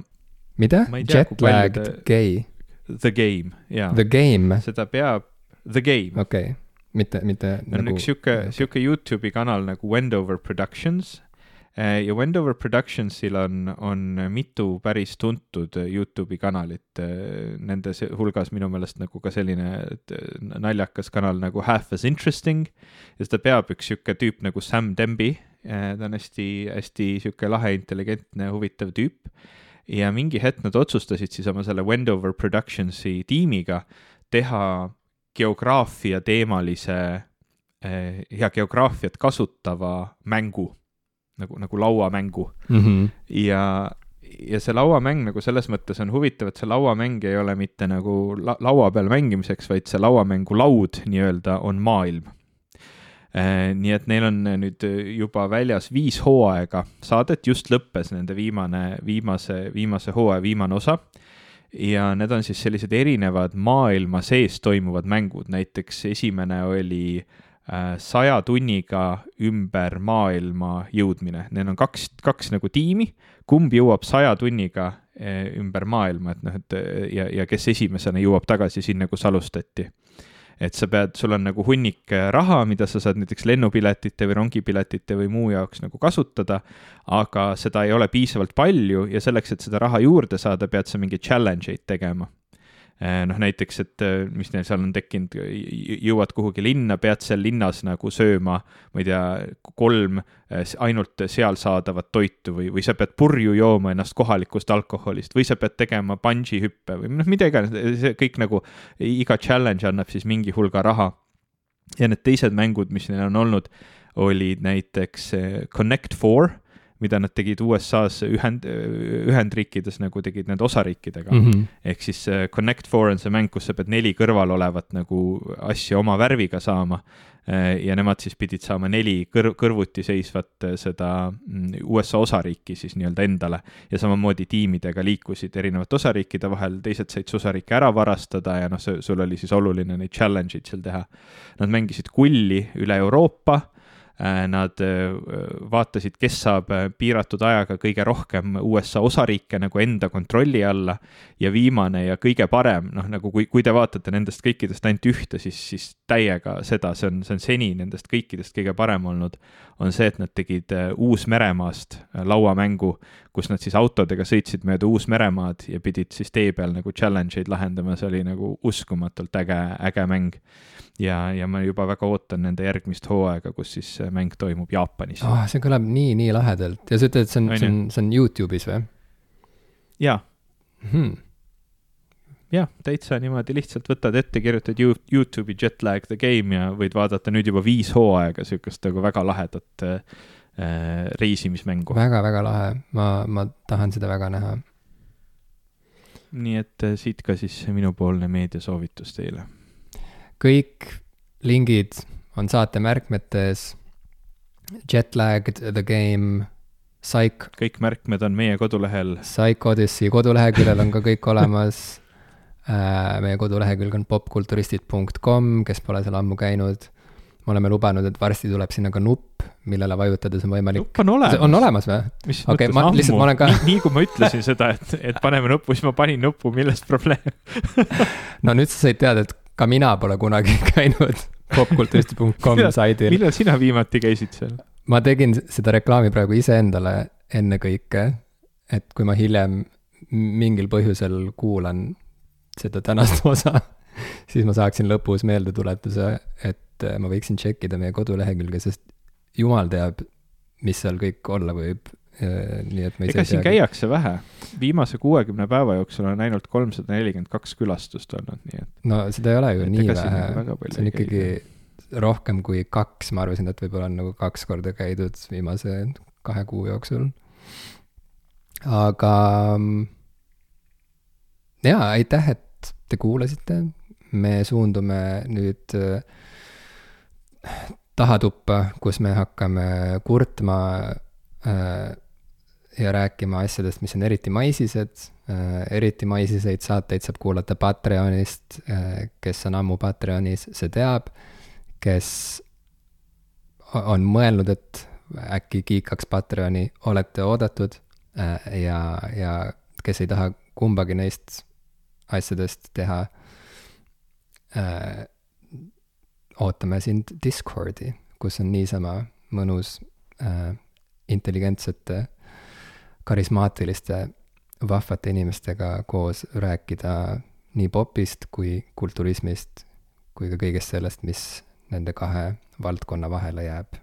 mida? 0.60 0.84
Jetlagged 0.92 1.80
te... 1.80 1.96
gay? 2.08 2.44
The 2.90 3.12
Game, 3.14 3.54
jaa. 3.70 3.92
The 3.96 4.04
Game? 4.04 4.60
seda 4.64 4.86
peab, 4.90 5.26
The 5.64 5.82
Game. 5.84 6.14
okei 6.20 6.52
okay., 6.52 6.58
mitte, 6.92 7.24
mitte 7.24 7.56
on 7.70 7.84
nagu... 7.86 7.96
üks 7.96 8.08
sihuke, 8.08 8.36
sihuke 8.54 8.82
Youtube'i 8.82 9.32
kanal 9.34 9.66
nagu 9.68 9.90
Wendover 9.90 10.40
Productions 10.42 11.18
Äh, 11.78 12.02
ja 12.02 12.14
Wendover 12.14 12.54
Productionsil 12.54 13.36
on, 13.36 13.68
on 13.78 14.18
mitu 14.28 14.80
päris 14.82 15.14
tuntud 15.16 15.76
Youtube'i 15.76 16.38
kanalit, 16.38 16.98
äh, 16.98 17.54
nende 17.58 17.94
hulgas 18.18 18.50
minu 18.50 18.66
meelest 18.68 18.98
nagu 18.98 19.20
ka 19.22 19.30
selline 19.30 19.86
naljakas 20.40 21.12
kanal 21.14 21.38
nagu 21.38 21.62
Half 21.62 21.92
as 21.94 22.04
Interesting 22.04 22.66
ja 23.18 23.28
seda 23.28 23.38
peab 23.38 23.70
üks 23.70 23.86
sihuke 23.86 24.16
tüüp 24.18 24.42
nagu 24.42 24.60
Sam 24.60 24.96
Demby. 24.98 25.36
Ta 25.60 26.06
on 26.06 26.16
hästi, 26.16 26.72
hästi 26.72 27.06
sihuke 27.20 27.48
lahe, 27.50 27.74
intelligentne, 27.76 28.46
huvitav 28.48 28.94
tüüp. 28.96 29.28
Ja 29.90 30.12
mingi 30.14 30.40
hetk 30.42 30.62
nad 30.64 30.76
otsustasid 30.76 31.32
siis 31.34 31.48
oma 31.50 31.64
selle 31.66 31.82
Wendover 31.86 32.32
Productionsi 32.32 33.20
tiimiga 33.26 33.82
teha 34.30 34.90
geograafia 35.36 36.20
teemalise 36.20 37.00
ja 38.30 38.50
geograafiat 38.50 39.16
kasutava 39.18 40.16
mängu 40.24 40.68
nagu, 41.40 41.58
nagu 41.58 41.80
lauamängu 41.80 42.52
mm. 42.68 42.80
-hmm. 42.84 43.08
ja, 43.28 43.90
ja 44.46 44.60
see 44.60 44.74
lauamäng 44.74 45.24
nagu 45.24 45.40
selles 45.40 45.68
mõttes 45.68 46.00
on 46.02 46.12
huvitav, 46.12 46.48
et 46.48 46.60
see 46.60 46.68
lauamäng 46.68 47.24
ei 47.24 47.36
ole 47.36 47.54
mitte 47.54 47.86
nagu 47.86 48.36
la 48.38 48.56
laua 48.60 48.90
peal 48.90 49.08
mängimiseks, 49.08 49.70
vaid 49.70 49.88
see 49.88 50.00
lauamängu 50.00 50.58
laud 50.58 51.02
nii-öelda 51.06 51.58
on 51.58 51.80
maailm 51.82 52.22
eh,. 52.26 52.39
Nii 53.30 53.92
et 53.94 54.06
neil 54.10 54.24
on 54.26 54.38
nüüd 54.58 54.82
juba 55.14 55.44
väljas 55.50 55.90
viis 55.94 56.16
hooaega, 56.24 56.82
saadet 57.06 57.46
just 57.46 57.70
lõppes 57.70 58.10
nende 58.10 58.34
viimane, 58.34 58.96
viimase, 59.06 59.68
viimase 59.74 60.10
hooaja 60.16 60.42
viimane 60.42 60.74
osa. 60.74 60.96
Ja 61.70 62.08
need 62.18 62.32
on 62.34 62.42
siis 62.42 62.58
sellised 62.58 62.90
erinevad 62.90 63.54
maailma 63.54 64.24
sees 64.26 64.58
toimuvad 64.58 65.06
mängud, 65.06 65.46
näiteks 65.54 66.08
esimene 66.10 66.64
oli 66.66 67.20
äh, 67.20 67.44
Äh, 67.70 67.98
saja 68.02 68.40
tunniga 68.42 69.20
ümber 69.46 70.00
maailma 70.02 70.88
jõudmine, 70.90 71.44
neil 71.54 71.68
on 71.70 71.76
kaks, 71.78 72.08
kaks 72.24 72.48
nagu 72.50 72.66
tiimi, 72.72 73.12
kumb 73.46 73.70
jõuab 73.76 74.02
saja 74.08 74.32
tunniga 74.40 74.88
äh, 75.14 75.52
ümber 75.60 75.86
maailma, 75.86 76.34
et 76.34 76.40
noh, 76.42 76.56
et 76.56 76.76
ja, 77.14 77.28
ja 77.30 77.46
kes 77.46 77.68
esimesena 77.70 78.18
jõuab 78.18 78.48
tagasi 78.50 78.82
sinna, 78.82 79.06
kus 79.06 79.22
alustati. 79.28 79.86
Et 80.60 80.76
sa 80.76 80.88
pead, 80.92 81.14
sul 81.16 81.32
on 81.32 81.46
nagu 81.48 81.64
hunnik 81.66 82.12
äh, 82.12 82.28
raha, 82.34 82.62
mida 82.68 82.86
sa 82.90 83.00
saad 83.00 83.20
näiteks 83.20 83.46
lennupiletite 83.48 84.28
või 84.28 84.36
rongipiletite 84.42 85.16
või 85.16 85.30
muu 85.32 85.52
jaoks 85.54 85.84
nagu 85.84 85.98
kasutada, 85.98 86.60
aga 87.20 87.52
seda 87.56 87.86
ei 87.86 87.94
ole 87.96 88.10
piisavalt 88.12 88.52
palju 88.54 89.06
ja 89.10 89.22
selleks, 89.24 89.56
et 89.56 89.64
seda 89.64 89.80
raha 89.82 90.02
juurde 90.04 90.38
saada, 90.38 90.68
pead 90.68 90.90
sa 90.90 91.00
mingeid 91.00 91.24
challenge 91.24 91.72
eid 91.72 91.86
tegema 91.88 92.28
noh, 93.00 93.38
näiteks, 93.40 93.80
et 93.80 94.02
eh, 94.04 94.26
mis 94.28 94.50
neil 94.52 94.66
seal 94.68 94.82
on 94.82 94.90
tekkinud, 94.92 95.32
jõuad 96.04 96.34
kuhugi 96.36 96.64
linna, 96.64 96.98
pead 97.00 97.24
seal 97.24 97.40
linnas 97.40 97.80
nagu 97.86 98.12
sööma, 98.12 98.58
ma 98.60 99.00
ei 99.00 99.06
tea, 99.08 99.20
kolm 99.80 100.20
eh, 100.20 100.74
ainult 100.84 101.24
seal 101.32 101.56
saadavat 101.60 102.10
toitu 102.12 102.58
või, 102.58 102.68
või 102.74 102.84
sa 102.84 102.92
pead 102.98 103.14
purju 103.20 103.56
jooma 103.56 103.94
ennast 103.94 104.12
kohalikust 104.18 104.72
alkoholist 104.74 105.36
või 105.36 105.46
sa 105.48 105.56
pead 105.60 105.78
tegema 105.80 106.18
bungee 106.20 106.60
hüppe 106.66 106.98
või 107.00 107.14
noh, 107.14 107.30
mida 107.30 107.48
iganes, 107.48 107.72
see 108.02 108.12
kõik 108.20 108.36
nagu, 108.42 108.60
iga 109.00 109.40
challenge 109.40 109.88
annab 109.88 110.12
siis 110.12 110.28
mingi 110.28 110.52
hulga 110.56 110.84
raha. 110.84 111.10
ja 111.98 112.06
need 112.06 112.20
teised 112.22 112.52
mängud, 112.54 112.92
mis 112.92 113.08
neil 113.08 113.30
on 113.30 113.40
olnud, 113.40 113.72
olid 114.20 114.60
näiteks 114.60 115.32
Connect 115.72 116.14
Four 116.18 116.52
mida 117.00 117.18
nad 117.22 117.32
tegid 117.34 117.62
USA-s 117.64 118.24
ühend, 118.28 118.66
Ühendriikides 118.66 120.00
nagu 120.02 120.22
tegid 120.22 120.48
need 120.50 120.60
osariikidega 120.60 121.32
mm. 121.32 121.50
-hmm. 121.50 121.64
ehk 121.84 122.02
siis 122.02 122.26
Connect 122.54 122.88
Four 122.88 123.10
on 123.10 123.18
see 123.18 123.32
mäng, 123.32 123.50
kus 123.50 123.70
sa 123.70 123.74
pead 123.74 123.88
neli 123.88 124.14
kõrval 124.18 124.56
olevat 124.56 124.92
nagu 124.96 125.40
asja 125.60 125.98
oma 125.98 126.18
värviga 126.18 126.60
saama. 126.60 127.00
Äh, 127.48 127.86
ja 127.86 127.96
nemad 127.96 128.20
siis 128.20 128.36
pidid 128.36 128.60
saama 128.60 128.88
neli 128.92 129.24
kõr-, 129.32 129.54
kõrvuti 129.58 130.02
seisvat 130.04 130.66
äh, 130.68 130.74
seda 130.78 131.30
mm, 131.32 131.80
USA 131.88 132.20
osariiki 132.20 132.76
siis 132.76 132.94
nii-öelda 133.00 133.24
endale. 133.24 133.60
ja 133.90 133.98
samamoodi 133.98 134.46
tiimidega 134.46 135.04
liikusid 135.04 135.56
erinevate 135.56 135.96
osariikide 135.96 136.50
vahel, 136.50 136.78
teised 136.84 137.10
said 137.10 137.32
osariike 137.34 137.74
ära 137.74 137.88
varastada 137.94 138.58
ja 138.60 138.68
noh, 138.68 138.78
sul 138.78 139.24
oli 139.24 139.40
siis 139.40 139.52
oluline 139.56 139.96
neid 139.96 140.12
challenge'id 140.12 140.68
seal 140.68 140.84
teha. 140.84 141.02
Nad 141.60 141.72
mängisid 141.72 142.12
kulli 142.12 142.60
üle 142.76 143.00
Euroopa 143.00 143.60
Äh, 143.60 143.79
nad 144.48 144.80
äh, 144.84 145.14
vaatasid, 145.72 146.18
kes 146.20 146.40
saab 146.44 146.70
äh, 146.74 146.88
piiratud 146.92 147.40
ajaga 147.46 147.78
kõige 147.80 148.04
rohkem 148.04 148.58
USA 148.60 149.00
osariike 149.00 149.58
nagu 149.62 149.80
enda 149.80 150.10
kontrolli 150.12 150.60
alla 150.66 150.98
ja 151.40 151.52
viimane 151.52 152.04
ja 152.04 152.18
kõige 152.20 152.44
parem, 152.52 152.90
noh 152.92 153.08
nagu 153.08 153.32
kui, 153.32 153.46
kui 153.48 153.64
te 153.64 153.72
vaatate 153.72 154.12
nendest 154.12 154.44
kõikidest 154.44 154.84
ainult 154.86 155.08
ühte, 155.08 155.40
siis, 155.40 155.56
siis 155.72 155.88
täiega 156.10 156.58
seda, 156.66 156.92
see 156.98 157.08
on, 157.08 157.22
see 157.24 157.38
on 157.38 157.42
seni 157.44 157.70
nendest 157.78 158.10
kõikidest 158.12 158.56
kõige 158.56 158.76
parem 158.76 159.08
olnud, 159.08 159.38
on 159.80 159.92
see, 159.96 160.10
et 160.10 160.18
nad 160.20 160.30
tegid 160.36 160.72
Uus-Meremaast 160.96 161.96
lauamängu, 162.28 162.92
kus 163.32 163.48
nad 163.48 163.62
siis 163.62 163.76
autodega 163.78 164.26
sõitsid 164.28 164.66
mööda 164.68 164.88
Uus-Meremaad 164.88 165.64
ja 165.72 165.80
pidid 165.80 166.12
siis 166.12 166.32
tee 166.34 166.52
peal 166.56 166.74
nagu 166.76 166.92
challenge 166.92 167.40
eid 167.40 167.48
lahendama, 167.48 167.96
see 167.96 168.10
oli 168.10 168.20
nagu 168.26 168.52
uskumatult 168.66 169.40
äge, 169.40 169.58
äge 169.90 170.06
mäng. 170.10 170.36
Ja, 171.00 171.30
ja 171.32 171.46
ma 171.48 171.62
juba 171.64 171.86
väga 171.88 172.04
ootan 172.04 172.42
nende 172.44 172.66
järgmist 172.66 173.06
hooaega, 173.08 173.54
kus 173.56 173.72
siis 173.78 173.94
mäng 174.12 174.34
toimub 174.38 174.72
Jaapanis. 174.72 175.24
Oh,. 175.24 175.46
see 175.48 175.62
kõlab 175.64 175.86
nii, 175.86 176.12
nii 176.18 176.32
lahedalt. 176.36 176.84
Ja 176.92 177.00
sa 177.00 177.08
ütled, 177.08 177.24
et 177.24 177.32
see 177.32 177.40
on, 177.40 177.52
see 177.56 177.70
on, 177.70 177.78
see 177.94 178.02
on 178.04 178.10
Youtube'is 178.18 178.68
või? 178.68 178.82
jaa. 180.00 180.20
Hmm.. 180.90 181.16
Jah, 182.54 182.70
täitsa 182.84 183.20
niimoodi 183.22 183.54
lihtsalt 183.56 183.88
võtad 183.90 184.16
ette, 184.18 184.42
kirjutad 184.42 184.80
Youtube'i 184.80 185.56
Jetlag 185.60 186.08
the 186.10 186.18
game 186.20 186.56
ja 186.56 186.70
võid 186.76 186.96
vaadata 186.96 187.32
nüüd 187.34 187.50
juba 187.50 187.62
viis 187.64 187.92
hooaega 187.94 188.44
sihukest 188.46 188.84
nagu 188.88 189.04
väga 189.04 189.24
lahedat 189.26 189.86
äh, 189.86 190.02
reisimismängu 191.20 191.94
väga,. 191.94 192.08
väga-väga 192.08 192.42
lahe, 192.44 192.74
ma, 192.96 193.12
ma 193.26 193.46
tahan 193.70 193.94
seda 193.94 194.10
väga 194.10 194.32
näha. 194.34 194.58
nii 196.32 196.60
et 196.64 196.86
äh, 196.86 196.98
siit 197.00 197.22
ka 197.26 197.38
siis 197.38 197.62
minupoolne 197.70 198.28
meediasoovitus 198.28 199.16
teile 199.16 199.46
kõik 200.40 200.88
lingid 201.44 202.00
on 202.38 202.48
saate 202.48 202.80
märkmetes. 202.80 203.74
Jetlagged, 204.92 205.58
The 205.58 205.82
Game, 205.82 206.46
Psych. 207.02 207.50
kõik 207.58 207.80
märkmed 207.82 208.22
on 208.22 208.36
meie 208.38 208.58
kodulehel. 208.58 209.16
Psych 209.24 209.66
Odyssey 209.66 210.12
koduleheküljel 210.14 210.80
on 210.80 210.92
ka 210.94 211.02
kõik 211.04 211.26
olemas 211.32 211.99
meie 212.68 213.38
kodulehekülg 213.40 213.94
on 213.96 214.06
popkulturistid.com, 214.08 215.52
kes 215.66 215.80
pole 215.84 216.02
seal 216.04 216.18
ammu 216.18 216.36
käinud. 216.38 216.88
me 217.46 217.54
oleme 217.54 217.70
lubanud, 217.72 218.04
et 218.04 218.18
varsti 218.20 218.50
tuleb 218.52 218.70
sinna 218.70 218.90
ka 218.92 219.00
nupp, 219.00 219.42
millele 219.66 219.96
vajutades 219.96 220.44
on 220.44 220.52
võimalik. 220.54 220.84
nupp 220.84 221.00
on 221.00 221.08
olemas. 221.16 221.40
on 221.40 221.54
olemas 221.54 221.88
või? 221.88 222.00
mis 222.28 222.42
okay, 222.44 222.68
mõttes 222.68 222.74
ma, 222.76 222.84
ammu? 222.86 223.00
lihtsalt 223.00 223.18
ma 223.18 223.26
olen 223.26 223.38
ka 223.40 223.48
nii, 223.50 223.60
nii 223.66 223.82
kui 223.84 223.94
ma 223.96 224.04
ütlesin 224.04 224.44
seda, 224.46 224.70
et, 224.76 224.94
et 225.00 225.20
paneme 225.24 225.50
nuppu, 225.54 225.74
siis 225.74 225.88
ma 225.88 225.94
panin 225.96 226.20
nuppu, 226.20 226.52
milles 226.54 226.84
probleem 226.86 227.32
no 228.46 228.56
nüüd 228.56 228.70
sa 228.70 228.84
said 228.86 229.00
teada, 229.00 229.24
et 229.24 229.34
ka 229.56 229.68
mina 229.70 229.94
pole 230.00 230.18
kunagi 230.20 230.56
käinud 230.74 231.24
popkulturisti.com 231.56 232.66
saidil. 232.76 233.10
millal 233.16 233.34
sina 233.34 233.56
viimati 233.60 234.02
käisid 234.04 234.36
seal? 234.36 234.54
ma 234.92 235.00
tegin 235.04 235.34
seda 235.48 235.74
reklaami 235.78 236.12
praegu 236.14 236.36
iseendale 236.38 236.94
ennekõike, 237.40 238.04
et 238.72 238.86
kui 238.94 239.06
ma 239.06 239.14
hiljem 239.18 239.62
mingil 240.10 240.66
põhjusel 240.70 241.30
kuulan 241.38 241.90
seda 242.60 242.82
tänast 242.84 243.24
osa, 243.32 243.60
siis 244.30 244.48
ma 244.48 244.56
saaksin 244.56 244.88
lõpus 244.90 245.24
meeldetuletuse, 245.28 246.12
et 246.46 246.88
ma 246.98 247.12
võiksin 247.12 247.38
tšekkida 247.40 247.80
meie 247.80 247.94
kodulehekülge, 247.96 248.62
sest 248.62 248.82
jumal 249.38 249.70
teab, 249.72 250.04
mis 250.66 250.80
seal 250.82 251.00
kõik 251.00 251.28
olla 251.32 251.56
võib 251.56 251.88
nii 252.20 252.84
et 252.84 252.98
ma 252.98 253.06
ise 253.06 253.14
ega 253.14 253.24
siin 253.28 253.44
käiakse 253.44 253.88
vähe, 253.88 254.12
viimase 254.60 254.98
kuuekümne 255.00 255.46
päeva 255.48 255.78
jooksul 255.78 256.08
on 256.10 256.20
ainult 256.20 256.50
kolmsada 256.52 256.92
nelikümmend 256.92 257.30
kaks 257.32 257.54
külastust 257.56 258.12
olnud, 258.18 258.42
nii 258.50 258.60
et. 258.60 258.68
no 258.90 259.00
seda 259.14 259.32
ei 259.32 259.40
ole 259.40 259.52
ju 259.54 259.68
nii 259.72 259.86
vähe, 259.88 260.26
see 260.74 260.82
on 260.82 260.90
ikkagi 260.90 261.22
rohkem 262.04 262.42
kui 262.46 262.64
kaks, 262.68 263.12
ma 263.16 263.24
arvasin, 263.24 263.48
et 263.50 263.62
võib-olla 263.64 263.88
on 263.88 263.96
nagu 264.02 264.12
kaks 264.18 264.44
korda 264.50 264.74
käidud 264.76 265.16
viimase 265.32 265.78
kahe 266.26 266.44
kuu 266.48 266.66
jooksul. 266.68 267.08
aga 268.66 269.14
jaa, 271.64 271.88
aitäh, 271.88 272.30
et 272.34 272.44
te 272.90 272.98
kuulasite, 272.98 273.62
me 274.12 274.40
suundume 274.44 275.00
nüüd 275.30 275.74
äh, 275.78 276.02
tahatuppa, 277.96 278.64
kus 278.82 278.98
me 279.00 279.14
hakkame 279.14 279.66
kurtma 280.04 280.58
äh, 281.46 281.96
ja 282.78 282.92
rääkima 282.92 283.44
asjadest, 283.46 283.82
mis 283.84 283.94
on 283.96 284.06
eriti 284.08 284.30
maisised 284.30 285.10
äh,. 285.30 285.66
eriti 285.70 286.06
maisiseid 286.06 286.62
saateid 286.64 287.06
saab 287.06 287.18
kuulata 287.22 287.54
Patreonist 287.54 288.60
kes 289.20 289.46
on 289.46 289.58
ammu 289.58 289.76
Patreonis, 289.78 290.48
see 290.52 290.70
teab. 290.72 291.10
kes 291.80 292.08
on 293.74 294.02
mõelnud, 294.04 294.48
et 294.52 294.86
äkki 295.30 295.62
kiikaks 295.62 296.06
Patreoni, 296.10 296.66
olete 296.86 297.22
oodatud 297.24 297.76
ja, 298.52 298.80
ja 299.16 299.32
kes 299.84 300.02
ei 300.04 300.10
taha 300.10 300.30
kumbagi 300.54 300.94
neist 300.98 301.40
asjadest 302.12 302.70
teha 302.74 303.00
äh,. 304.56 305.06
ootame 306.40 306.80
sind 306.80 307.12
Discordi, 307.24 307.92
kus 308.18 308.40
on 308.40 308.52
niisama 308.52 308.94
mõnus 309.36 309.78
äh, 310.22 310.54
intelligentsete, 311.08 312.06
karismaatiliste, 313.04 314.08
vahvate 314.68 315.10
inimestega 315.10 315.82
koos 315.86 316.24
rääkida 316.34 316.94
nii 317.54 317.68
popist 317.68 318.26
kui 318.30 318.60
kulturismist 318.76 319.66
kui 320.14 320.30
ka 320.32 320.40
kõigest 320.40 320.74
sellest, 320.74 321.04
mis 321.04 321.44
nende 321.70 321.92
kahe 321.96 322.34
valdkonna 322.62 323.10
vahele 323.10 323.46
jääb 323.46 323.80